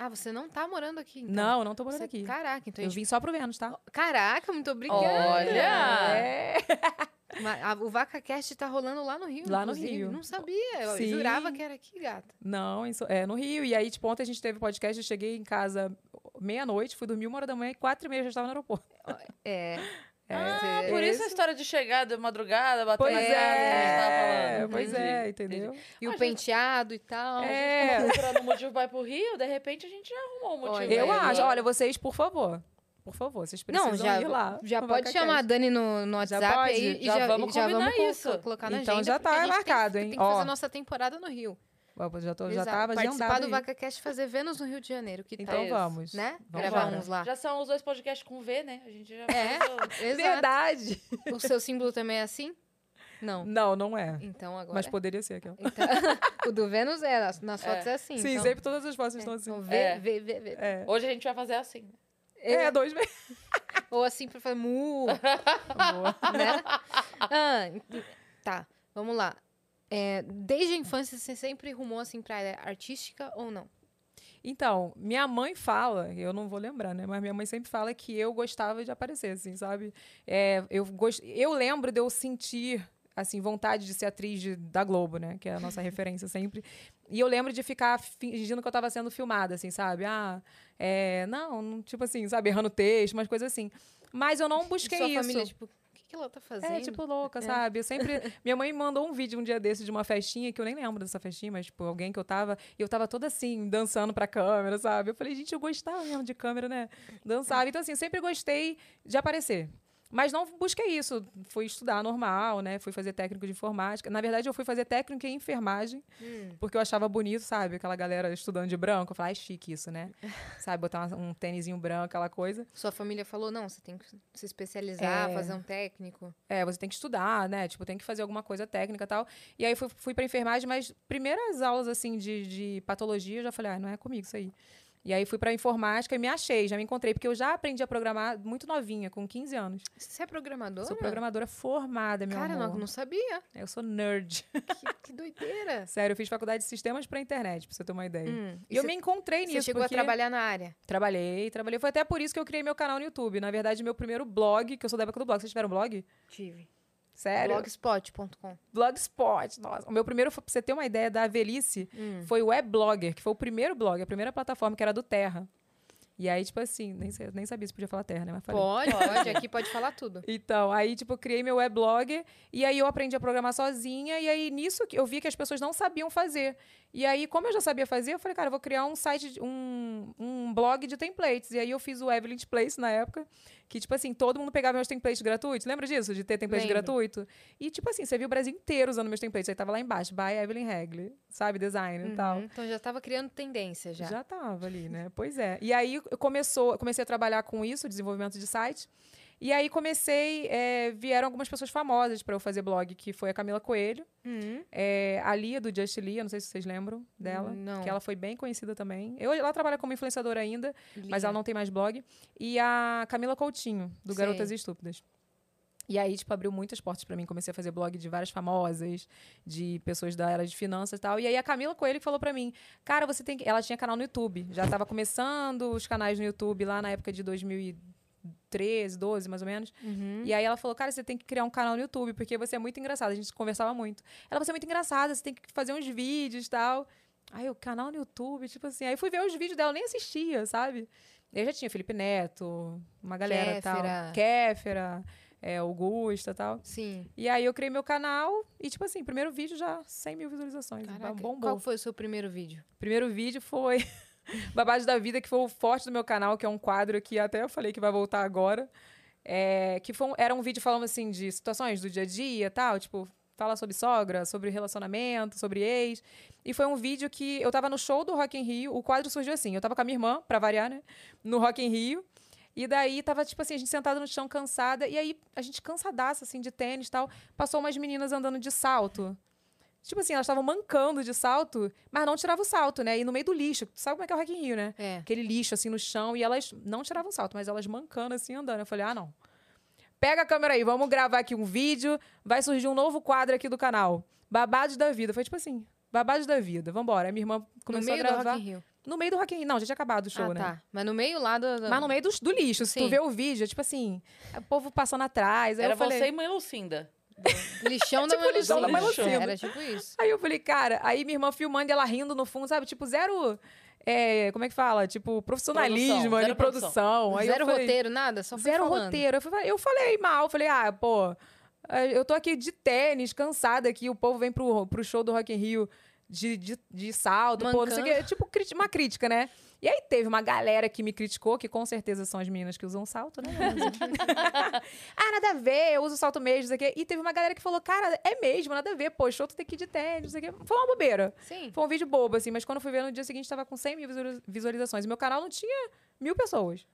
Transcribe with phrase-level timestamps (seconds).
[0.00, 1.34] Ah, você não tá morando aqui, então.
[1.34, 2.22] Não, não tô morando Você- aqui.
[2.22, 3.76] Caraca, então Eu vim só pro Vênus, tá?
[3.92, 5.02] Caraca, muito obrigada.
[5.02, 6.16] Olha!
[6.16, 6.56] É.
[7.80, 9.96] O VacaCast tá rolando lá no Rio, Lá no inclusive.
[9.96, 10.10] Rio.
[10.12, 10.80] Não sabia.
[10.82, 11.08] Eu Sim.
[11.08, 12.34] jurava que era aqui, gata.
[12.40, 13.64] Não, em So- é no Rio.
[13.64, 15.96] E aí, tipo, ontem a gente teve podcast, eu cheguei em casa
[16.40, 18.84] meia-noite, fui dormir uma hora da manhã e quatro e meia já estava no aeroporto.
[19.44, 19.76] É.
[20.30, 23.34] Ah, Você- por isso a história de chegar de madrugada, bater Pois na casa que
[23.34, 24.70] a gente tava é, falando.
[24.70, 25.76] pois Entendi, é, entendeu?
[26.00, 27.42] E o Mas, penteado e tal.
[27.44, 27.96] É.
[27.96, 30.60] Tava procurando um motivo pra ir pro Rio, de repente a gente já arrumou um
[30.72, 30.76] motivo.
[30.92, 31.42] Olha, Eu acho.
[31.42, 32.62] Olha, vocês, por favor.
[33.04, 34.60] Por favor, vocês precisam Não, já, ir lá.
[34.62, 36.70] já pode chamar a Dani no, no Já WhatsApp pode?
[36.72, 38.38] aí e Já já, vamos e já combinar vamos isso.
[38.40, 39.06] colocar na Então agenda.
[39.12, 40.10] já tá a gente tem- marcado, hein?
[40.10, 40.44] Tem que fazer Ó.
[40.44, 41.56] nossa temporada no Rio.
[41.98, 43.50] Eu Já, tô, já tava Participar agendado do.
[43.50, 45.24] VacaCast fazer Vênus no Rio de Janeiro.
[45.24, 45.90] Que Então tal?
[45.90, 46.12] vamos.
[46.14, 46.38] Né?
[46.48, 46.98] Vamos Gravar embora.
[47.00, 47.24] uns lá.
[47.24, 48.80] Já são os dois podcasts com V, né?
[48.86, 49.58] A gente já É.
[50.14, 51.02] Verdade.
[51.32, 52.54] O seu símbolo também é assim?
[53.20, 53.44] Não.
[53.44, 54.16] Não, não é.
[54.22, 54.74] Então agora.
[54.74, 55.56] Mas poderia ser aquela.
[55.58, 55.86] Então,
[56.46, 58.16] o do Vênus é, nas, nas fotos é, assim.
[58.18, 59.50] Sim, então, sempre todas as fotos é, estão assim.
[59.50, 59.98] então vê, É.
[59.98, 60.50] vê, vê, vê.
[60.58, 60.84] É.
[60.86, 61.82] Hoje a gente vai fazer assim.
[61.82, 61.92] né?
[62.40, 63.10] É, dois meses.
[63.90, 66.62] Ou assim pra fazer mu, né?
[67.20, 67.70] Ah,
[68.44, 69.34] tá, vamos lá.
[69.90, 73.68] É, desde a infância você sempre rumou assim pra área artística ou não?
[74.44, 77.06] Então, minha mãe fala, eu não vou lembrar, né?
[77.06, 79.92] Mas minha mãe sempre fala que eu gostava de aparecer, assim, sabe?
[80.26, 81.20] É, eu, gost...
[81.24, 85.36] eu lembro de eu sentir, assim, vontade de ser atriz de- da Globo, né?
[85.40, 86.62] Que é a nossa referência sempre.
[87.10, 90.04] E eu lembro de ficar fingindo que eu tava sendo filmada, assim, sabe?
[90.04, 90.40] Ah,
[90.78, 92.48] é, não, tipo assim, sabe?
[92.48, 93.70] Errando texto, umas coisas assim.
[94.12, 95.20] Mas eu não busquei Sua isso.
[95.20, 95.68] família, tipo,
[96.08, 96.72] que, que ela tá fazendo?
[96.72, 97.80] É, tipo, louca, sabe?
[97.80, 98.20] Eu sempre.
[98.44, 100.98] Minha mãe mandou um vídeo um dia desse de uma festinha, que eu nem lembro
[100.98, 102.56] dessa festinha, mas, tipo, alguém que eu tava.
[102.78, 105.10] E eu tava toda assim, dançando pra câmera, sabe?
[105.10, 106.88] Eu falei, gente, eu gostava mesmo de câmera, né?
[107.24, 107.68] Dançava.
[107.68, 109.68] Então, assim, eu sempre gostei de aparecer.
[110.10, 111.26] Mas não busquei isso.
[111.50, 112.78] Fui estudar normal, né?
[112.78, 114.08] Fui fazer técnico de informática.
[114.08, 116.48] Na verdade, eu fui fazer técnico em enfermagem, Hum.
[116.58, 117.76] porque eu achava bonito, sabe?
[117.76, 119.12] Aquela galera estudando de branco.
[119.12, 120.10] Eu falei, ah, é chique isso, né?
[120.58, 120.80] sabe?
[120.80, 122.66] Botar um tênisinho branco, aquela coisa.
[122.72, 125.34] Sua família falou, não, você tem que se especializar, É.
[125.34, 126.34] fazer um técnico.
[126.48, 127.68] É, você tem que estudar, né?
[127.68, 129.26] Tipo, tem que fazer alguma coisa técnica e tal.
[129.58, 133.52] E aí fui, fui pra enfermagem, mas primeiras aulas, assim, de, de patologia, eu já
[133.52, 134.52] falei, ah, não é comigo isso aí.
[135.08, 137.82] E aí fui pra informática e me achei, já me encontrei, porque eu já aprendi
[137.82, 139.82] a programar muito novinha, com 15 anos.
[139.96, 140.86] Você é programadora?
[140.86, 142.68] Sou programadora formada, meu Cara, amor.
[142.68, 143.42] não, não sabia.
[143.54, 144.44] Eu sou nerd.
[144.52, 144.60] Que,
[145.04, 145.86] que doideira.
[145.88, 148.28] Sério, eu fiz faculdade de sistemas pra internet, pra você ter uma ideia.
[148.30, 149.64] Hum, E eu cê- me encontrei Você nisso.
[149.64, 150.76] chegou porque a trabalhar na área.
[150.86, 151.78] Trabalhei, trabalhei.
[151.78, 153.40] Foi até por isso que eu criei meu canal no YouTube.
[153.40, 155.40] Na verdade, meu primeiro blog, que eu sou da época do blog.
[155.40, 156.04] Vocês tiveram blog?
[156.28, 156.68] Tive.
[157.18, 157.56] Sério?
[157.56, 158.56] Blogspot.com.
[158.72, 159.60] Blogspot.
[159.60, 162.22] Nossa, o meu primeiro, pra você ter uma ideia da velhice, Hum.
[162.24, 165.48] foi o Webblogger, que foi o primeiro blog, a primeira plataforma que era do Terra.
[166.16, 168.32] E aí, tipo assim, nem, nem sabia se podia falar Terra, né?
[168.32, 168.60] Mas falei.
[168.60, 169.30] Pode, pode.
[169.30, 170.22] Aqui pode falar tudo.
[170.26, 174.18] Então, aí, tipo, eu criei meu weblog e aí eu aprendi a programar sozinha.
[174.20, 176.56] E aí, nisso, eu vi que as pessoas não sabiam fazer.
[176.92, 179.38] E aí, como eu já sabia fazer, eu falei, cara, eu vou criar um site,
[179.40, 181.50] um, um blog de templates.
[181.50, 183.26] E aí, eu fiz o Evelyn Place na época,
[183.68, 185.66] que, tipo assim, todo mundo pegava meus templates gratuitos.
[185.66, 186.14] Lembra disso?
[186.14, 186.74] De ter template Lembro.
[186.82, 187.28] gratuito?
[187.60, 189.48] E, tipo assim, você viu o Brasil inteiro usando meus templates.
[189.50, 191.58] Aí tava lá embaixo, by Evelyn Hagley, sabe?
[191.58, 192.38] Design e tal.
[192.38, 194.06] Uhum, Então já tava criando tendência já.
[194.06, 195.10] Já tava ali, né?
[195.14, 195.58] Pois é.
[195.60, 198.88] E aí eu começou, comecei a trabalhar com isso, desenvolvimento de site.
[199.40, 203.34] E aí comecei, é, vieram algumas pessoas famosas para eu fazer blog, que foi a
[203.34, 204.64] Camila Coelho, Uhum.
[204.72, 207.80] é, a Lia do Just Lia, não sei se vocês lembram dela, Não.
[207.82, 209.16] que ela foi bem conhecida também.
[209.18, 211.26] Eu, ela trabalha como influenciadora ainda, mas Lia.
[211.28, 212.04] ela não tem mais blog.
[212.38, 214.24] E a Camila Coutinho, do Sei.
[214.24, 215.02] Garotas Estúpidas.
[215.90, 217.24] E aí, tipo, abriu muitas portas pra mim.
[217.24, 219.08] Comecei a fazer blog de várias famosas,
[219.46, 221.18] de pessoas da área de finanças e tal.
[221.18, 222.52] E aí a Camila Coelho falou pra mim,
[222.84, 223.48] cara, você tem que...
[223.48, 224.46] Ela tinha canal no YouTube.
[224.50, 227.22] Já tava começando os canais no YouTube lá na época de
[228.24, 229.72] 2013, 12, mais ou menos.
[229.82, 230.22] Uhum.
[230.24, 232.56] E aí ela falou, cara, você tem que criar um canal no YouTube, porque você
[232.56, 233.12] é muito engraçada.
[233.12, 234.02] A gente conversava muito.
[234.30, 236.86] Ela, você é muito engraçada, você tem que fazer uns vídeos e tal.
[237.30, 238.84] Aí o canal no YouTube, tipo assim.
[238.84, 240.88] Aí fui ver os vídeos dela, nem assistia, sabe?
[241.32, 243.76] Eu já tinha Felipe Neto, uma galera e tal.
[243.76, 244.12] Kéfera.
[244.14, 245.04] Kéfera,
[245.42, 246.60] é, Augusta e tal.
[246.62, 247.06] Sim.
[247.16, 250.86] E aí eu criei meu canal e, tipo assim, primeiro vídeo já 100 mil visualizações.
[250.86, 251.40] Caraca, bombou.
[251.40, 252.64] qual foi o seu primeiro vídeo?
[252.78, 253.84] Primeiro vídeo foi
[254.54, 257.18] Babado da Vida, que foi o forte do meu canal, que é um quadro que
[257.18, 258.68] até eu falei que vai voltar agora.
[259.24, 262.50] É, que foi um- era um vídeo falando assim de situações do dia a dia
[262.50, 266.02] tal, tipo, fala sobre sogra, sobre relacionamento, sobre ex.
[266.44, 269.10] E foi um vídeo que eu tava no show do Rock in Rio, o quadro
[269.10, 270.82] surgiu assim, eu tava com a minha irmã, pra variar, né,
[271.22, 272.04] no Rock in Rio.
[272.56, 275.62] E daí tava, tipo assim, a gente sentada no chão cansada, e aí a gente
[275.62, 279.16] cansadaça, assim, de tênis e tal, passou umas meninas andando de salto.
[279.88, 282.98] Tipo assim, elas estavam mancando de salto, mas não tiravam o salto, né?
[282.98, 283.66] E no meio do lixo.
[283.74, 284.74] Sabe como é que é o Rock in Rio, né?
[284.76, 284.98] É.
[284.98, 286.14] Aquele lixo, assim, no chão.
[286.14, 288.60] E elas não tiravam salto, mas elas mancando, assim, andando.
[288.60, 289.14] Eu falei, ah, não.
[289.98, 291.98] Pega a câmera aí, vamos gravar aqui um vídeo.
[292.22, 294.04] Vai surgir um novo quadro aqui do canal.
[294.30, 295.14] Babados da vida.
[295.14, 296.70] Foi tipo assim, babados da vida.
[296.70, 297.08] Vambora.
[297.08, 298.32] Aí minha irmã No começou meio a do gravar.
[298.32, 298.64] Rock in Rio.
[298.86, 299.48] No meio do Rock in Rio.
[299.48, 300.40] Não, já tinha acabado o show, ah, né?
[300.40, 300.62] tá.
[300.70, 301.60] Mas no meio lá do...
[301.62, 302.66] do- Mas no meio do, do lixo.
[302.66, 302.88] Se tu Sim.
[302.90, 304.02] vê o vídeo, é tipo assim,
[304.36, 305.58] o povo passando atrás.
[305.58, 306.90] Aí Era eu falei, você e mãe Lucinda.
[307.62, 309.10] Lixão da Tipo lixão da Lucinda.
[309.10, 309.94] Era tipo isso.
[309.98, 312.66] Aí eu falei, cara, aí minha irmã filmando e ela rindo no fundo, sabe?
[312.66, 313.38] Tipo, zero.
[313.84, 314.86] é, como é que fala?
[314.86, 317.16] Tipo, profissionalismo Produção, ali, zero produção.
[317.16, 318.22] Aí Zero falei, roteiro, nada?
[318.22, 318.84] Só Zero falando.
[318.84, 319.16] roteiro.
[319.16, 321.16] Eu falei, eu falei mal, falei, ah, pô,
[321.68, 325.12] eh, eu tô aqui de tênis, cansada aqui, o povo vem pro, pro show do
[325.12, 325.68] Rock in Rio
[326.08, 328.02] de, de, de salto, pô, não sei o quê.
[328.04, 329.28] Tipo, uma crítica, né?
[329.60, 332.64] E aí teve uma galera que me criticou, que com certeza são as meninas que
[332.64, 333.30] usam salto, né?
[334.96, 336.74] ah, nada a ver, eu uso salto mesmo, não sei o quê.
[336.76, 339.44] E teve uma galera que falou, cara, é mesmo, nada a ver, show tu tem
[339.44, 340.44] que ir de tênis, não sei o quê.
[340.44, 341.12] Foi uma bobeira.
[341.22, 341.50] Sim.
[341.52, 343.56] Foi um vídeo bobo, assim, mas quando eu fui ver no dia seguinte, tava com
[343.56, 344.84] 100 mil visualiza- visualizações.
[344.84, 346.64] E meu canal não tinha mil pessoas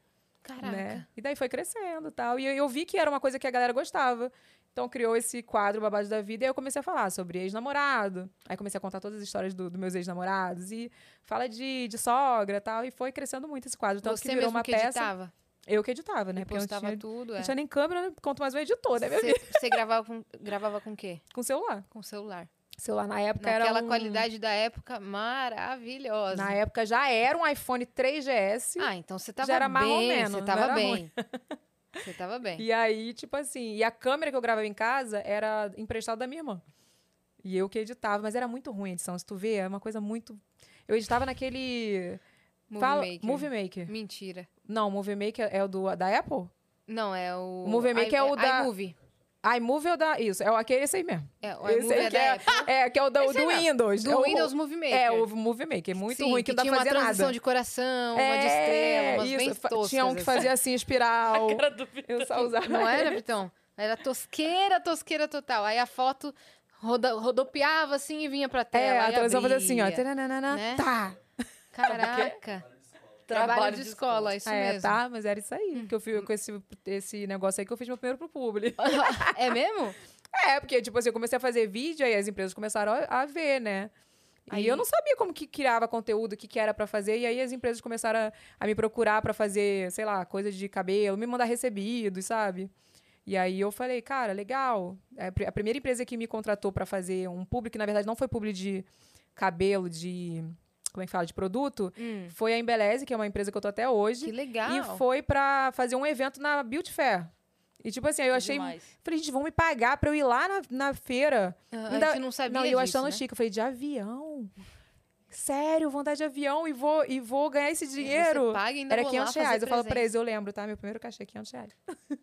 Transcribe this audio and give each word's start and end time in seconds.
Caraca. 0.42 0.70
né? 0.70 1.06
E 1.16 1.22
daí 1.22 1.34
foi 1.34 1.48
crescendo 1.48 2.08
e 2.08 2.12
tal. 2.12 2.38
E 2.38 2.44
eu, 2.46 2.52
eu 2.54 2.68
vi 2.68 2.84
que 2.84 2.98
era 2.98 3.08
uma 3.08 3.18
coisa 3.20 3.38
que 3.38 3.46
a 3.46 3.50
galera 3.50 3.72
gostava. 3.72 4.30
Então 4.74 4.88
criou 4.88 5.14
esse 5.16 5.40
quadro 5.40 5.80
Babado 5.80 6.08
da 6.08 6.20
Vida 6.20 6.42
e 6.42 6.46
aí 6.46 6.50
eu 6.50 6.54
comecei 6.54 6.80
a 6.80 6.82
falar 6.82 7.08
sobre 7.10 7.38
ex-namorado. 7.38 8.28
Aí 8.48 8.56
comecei 8.56 8.76
a 8.76 8.80
contar 8.80 8.98
todas 8.98 9.18
as 9.18 9.22
histórias 9.24 9.54
do- 9.54 9.70
dos 9.70 9.78
meus 9.78 9.94
ex-namorados. 9.94 10.72
E 10.72 10.90
fala 11.22 11.48
de, 11.48 11.86
de 11.86 11.96
sogra 11.96 12.56
e 12.56 12.60
tal. 12.60 12.84
E 12.84 12.90
foi 12.90 13.12
crescendo 13.12 13.46
muito 13.46 13.66
esse 13.68 13.76
quadro. 13.78 14.02
Tanto 14.02 14.16
Você 14.16 14.28
que 14.28 14.34
virou 14.34 14.50
uma 14.50 14.64
que 14.64 14.72
peça. 14.72 14.86
editava? 14.86 15.32
Eu 15.64 15.80
que 15.84 15.92
editava, 15.92 16.32
né? 16.32 16.40
Porque 16.40 16.54
eu 16.54 16.58
não 16.58 16.66
postava 16.66 16.86
tinha, 16.88 16.98
tudo, 16.98 17.32
não 17.34 17.38
é. 17.38 17.42
tinha 17.42 17.54
nem 17.54 17.68
câmera, 17.68 18.02
né? 18.08 18.12
quanto 18.20 18.40
mais 18.40 18.52
um 18.52 18.58
editor, 18.58 18.98
né? 19.00 19.08
Você, 19.08 19.70
gravava, 19.70 20.04
com, 20.06 20.24
gravava 20.40 20.80
com 20.80 20.92
o 20.92 20.96
quê? 20.96 21.20
Com 21.32 21.42
celular. 21.44 21.84
Com 21.88 22.02
celular. 22.02 22.48
Celular 22.76 23.06
na 23.06 23.20
época 23.20 23.48
Naquela 23.48 23.76
era 23.78 23.84
um... 23.84 23.88
qualidade 23.88 24.38
da 24.40 24.50
época 24.50 24.98
maravilhosa. 24.98 26.34
Na 26.42 26.52
época 26.52 26.84
já 26.84 27.08
era 27.08 27.38
um 27.38 27.46
iPhone 27.46 27.86
3GS. 27.86 28.76
Ah, 28.80 28.96
então 28.96 29.18
você 29.20 29.32
tava 29.32 29.46
Já 29.46 29.54
era 29.54 29.68
bem. 29.68 29.72
mais 29.72 29.88
ou 29.88 29.98
menos, 30.00 30.30
Você 30.32 30.36
não 30.38 30.44
tava 30.44 30.74
bem. 30.74 31.12
Você 31.94 32.12
tava 32.12 32.38
bem. 32.38 32.60
E 32.60 32.72
aí, 32.72 33.12
tipo 33.14 33.36
assim, 33.36 33.74
e 33.76 33.84
a 33.84 33.90
câmera 33.90 34.30
que 34.30 34.36
eu 34.36 34.40
gravava 34.40 34.66
em 34.66 34.74
casa 34.74 35.20
era 35.24 35.72
emprestada 35.76 36.18
da 36.20 36.26
minha 36.26 36.40
irmã. 36.40 36.62
E 37.42 37.56
eu 37.56 37.68
que 37.68 37.78
editava, 37.78 38.22
mas 38.22 38.34
era 38.34 38.48
muito 38.48 38.70
ruim 38.72 38.90
a 38.90 38.92
edição. 38.94 39.18
Se 39.18 39.24
tu 39.24 39.36
vê, 39.36 39.54
é 39.56 39.68
uma 39.68 39.80
coisa 39.80 40.00
muito. 40.00 40.38
Eu 40.88 40.96
editava 40.96 41.26
naquele. 41.26 42.18
Movie 42.68 42.80
Fala... 42.80 43.02
Maker. 43.02 43.20
Movie 43.24 43.50
Maker. 43.62 43.90
Mentira. 43.90 44.48
Não, 44.66 44.90
Movie 44.90 45.14
Maker 45.14 45.48
é 45.52 45.62
o 45.62 45.68
do, 45.68 45.94
da 45.94 46.18
Apple? 46.18 46.48
Não, 46.86 47.14
é 47.14 47.36
o... 47.36 47.64
O 47.66 47.68
Movie 47.68 47.94
Maker 47.94 48.14
é 48.14 48.22
o 48.22 48.34
da- 48.36 48.62
iMovie. 48.62 48.96
iMovie 49.56 49.88
é 49.88 49.92
o 49.92 49.96
da. 49.96 50.18
Isso, 50.20 50.42
é 50.42 50.50
o- 50.50 50.56
aquele 50.56 50.84
esse 50.84 50.96
aí 50.96 51.04
mesmo. 51.04 51.28
É, 51.42 51.54
o 51.56 51.68
Esse 51.68 51.78
iMovie 51.80 51.94
aí 51.94 52.04
é 52.06 52.10
que 52.10 52.16
é, 52.16 52.38
é, 52.84 52.90
que 52.90 52.98
é 52.98 53.02
o 53.02 53.10
do, 53.10 53.18
aí 53.18 53.26
do. 53.32 53.46
Windows. 53.48 54.02
Do 54.02 54.10
É 54.12 54.16
o- 54.16 54.22
Windows 54.22 54.52
Movie 54.54 54.76
Maker. 54.76 54.94
É, 54.96 55.10
o 55.10 55.26
Movie 55.28 55.66
Maker, 55.66 55.96
muito 55.96 56.16
Sim, 56.16 56.30
ruim, 56.30 56.42
que, 56.42 56.52
não 56.52 56.56
dá 56.56 56.62
tinha 56.62 56.72
pra 56.72 56.78
uma 56.80 56.84
fazer 56.84 56.98
transição 56.98 57.26
nada. 57.26 57.32
de 57.34 57.40
coração, 57.40 58.14
uma 58.14 58.22
é, 58.22 58.38
de 58.38 58.46
estrela, 58.46 59.16
umas 59.22 59.30
bem 59.38 59.48
isso, 59.50 59.60
fa- 59.60 59.68
toscas. 59.68 59.90
Tinha 59.90 60.04
um 60.06 60.08
que 60.14 60.16
assim. 60.20 60.24
fazia 60.24 60.52
assim, 60.52 60.74
espiral. 60.74 61.46
Cara 61.56 61.70
do. 61.70 61.88
Eu 62.08 62.26
só 62.26 62.40
usava. 62.42 62.68
Não 62.68 62.88
era, 62.88 63.10
Vitão? 63.10 63.50
Era 63.76 63.96
tosqueira, 63.96 64.80
tosqueira 64.80 65.26
total. 65.28 65.64
Aí 65.64 65.78
a 65.78 65.86
foto 65.86 66.34
roda- 66.80 67.14
rodopiava 67.14 67.96
assim 67.96 68.20
e 68.24 68.28
vinha 68.28 68.48
pra 68.48 68.64
tela. 68.64 68.84
É, 68.84 69.00
a 69.00 69.12
televisão 69.12 69.42
fazia 69.42 69.56
assim, 69.56 69.80
ó. 69.80 69.86
Né? 70.56 70.74
Tá. 70.76 71.12
Caraca. 71.72 72.64
Trabalho 73.26 73.76
de 73.76 73.82
escola, 73.82 74.36
isso 74.36 74.48
é, 74.48 74.72
mesmo. 74.72 74.82
tá, 74.82 75.08
mas 75.08 75.24
era 75.24 75.38
isso 75.40 75.54
aí. 75.54 75.86
Que 75.88 75.94
eu 75.94 76.00
fiz 76.00 76.24
com 76.24 76.32
esse, 76.32 76.62
esse 76.86 77.26
negócio 77.26 77.60
aí 77.60 77.66
que 77.66 77.72
eu 77.72 77.76
fiz 77.76 77.88
meu 77.88 77.96
primeiro 77.96 78.18
pro 78.18 78.28
público. 78.28 78.76
É 79.36 79.50
mesmo? 79.50 79.94
É, 80.46 80.58
porque, 80.60 80.82
tipo 80.82 80.98
assim, 80.98 81.08
eu 81.08 81.12
comecei 81.12 81.36
a 81.36 81.40
fazer 81.40 81.66
vídeo, 81.68 82.04
aí 82.04 82.14
as 82.14 82.26
empresas 82.28 82.52
começaram 82.52 82.92
a, 82.92 83.22
a 83.22 83.26
ver, 83.26 83.60
né? 83.60 83.90
Aí- 84.50 84.64
E 84.64 84.66
eu 84.66 84.76
não 84.76 84.84
sabia 84.84 85.16
como 85.16 85.32
que 85.32 85.46
criava 85.46 85.86
conteúdo, 85.88 86.32
o 86.34 86.36
que, 86.36 86.46
que 86.48 86.58
era 86.58 86.74
pra 86.74 86.86
fazer, 86.86 87.18
e 87.18 87.24
aí 87.24 87.40
as 87.40 87.52
empresas 87.52 87.80
começaram 87.80 88.18
a, 88.18 88.32
a 88.60 88.66
me 88.66 88.74
procurar 88.74 89.22
pra 89.22 89.32
fazer, 89.32 89.90
sei 89.92 90.04
lá, 90.04 90.24
coisas 90.24 90.54
de 90.54 90.68
cabelo, 90.68 91.16
me 91.16 91.26
mandar 91.26 91.44
recebidos, 91.44 92.26
sabe? 92.26 92.68
E 93.26 93.36
aí 93.38 93.58
eu 93.58 93.72
falei, 93.72 94.02
cara, 94.02 94.32
legal. 94.34 94.98
É, 95.16 95.28
A 95.28 95.32
pri- 95.32 95.46
a 95.46 95.52
primeira 95.52 95.78
empresa 95.78 96.04
que 96.04 96.16
me 96.16 96.26
contratou 96.26 96.70
pra 96.72 96.84
fazer 96.84 97.26
um 97.28 97.42
público, 97.44 97.72
que 97.72 97.78
na 97.78 97.86
verdade 97.86 98.06
não 98.06 98.14
foi 98.16 98.28
público 98.28 98.54
de 98.54 98.84
cabelo, 99.34 99.88
de. 99.88 100.44
Como 100.94 101.02
é 101.02 101.06
que 101.06 101.10
fala? 101.12 101.26
De 101.26 101.34
produto, 101.34 101.92
Hum, 101.98 102.28
foi 102.30 102.54
a 102.54 102.58
Embeleze, 102.58 103.04
que 103.04 103.12
é 103.12 103.16
uma 103.16 103.26
empresa 103.26 103.50
que 103.50 103.56
eu 103.58 103.60
tô 103.60 103.66
até 103.68 103.86
hoje. 103.88 104.26
que 104.26 104.32
legal. 104.32 104.70
E 104.70 104.96
foi 104.96 105.20
pra 105.22 105.72
fazer 105.72 105.96
um 105.96 106.06
evento 106.06 106.40
na 106.40 106.62
Beauty 106.62 106.92
Fair. 106.92 107.26
E 107.84 107.90
tipo 107.90 108.08
assim, 108.08 108.22
aí 108.22 108.28
eu 108.28 108.34
achei. 108.34 108.54
Demais. 108.54 108.82
Falei, 109.02 109.18
gente, 109.18 109.30
vão 109.32 109.42
me 109.42 109.50
pagar 109.50 109.96
pra 109.98 110.08
eu 110.08 110.14
ir 110.14 110.22
lá 110.22 110.46
na, 110.48 110.62
na 110.70 110.94
feira. 110.94 111.54
Ah, 111.72 111.88
Ainda- 111.92 112.06
A 112.06 112.12
gente 112.12 112.22
não 112.22 112.30
sabia 112.32 112.58
Não, 112.60 112.64
eu 112.64 112.78
disso, 112.80 112.96
achando 112.96 113.04
né? 113.06 113.10
chique. 113.10 113.32
Eu 113.34 113.36
falei, 113.36 113.50
de 113.50 113.60
avião? 113.60 114.48
Sério, 115.28 115.90
vontade 115.90 116.18
de 116.18 116.24
avião 116.24 116.66
e 116.68 116.72
vou, 116.72 117.04
e 117.08 117.18
vou 117.18 117.50
ganhar 117.50 117.70
esse 117.72 117.88
dinheiro. 117.88 118.46
Você 118.46 118.52
paga 118.52 118.78
ainda 118.78 118.94
Era 118.94 119.02
vou 119.02 119.10
lá 119.10 119.18
500 119.18 119.34
fazer 119.34 119.46
reais. 119.46 119.62
Eu 119.62 119.68
falo 119.68 119.84
pra 119.84 120.00
eles, 120.00 120.14
eu 120.14 120.22
lembro, 120.22 120.52
tá? 120.52 120.64
Meu 120.66 120.76
primeiro 120.76 121.00
cachê 121.00 121.24
é 121.24 121.26
500 121.26 121.50
reais. 121.52 121.76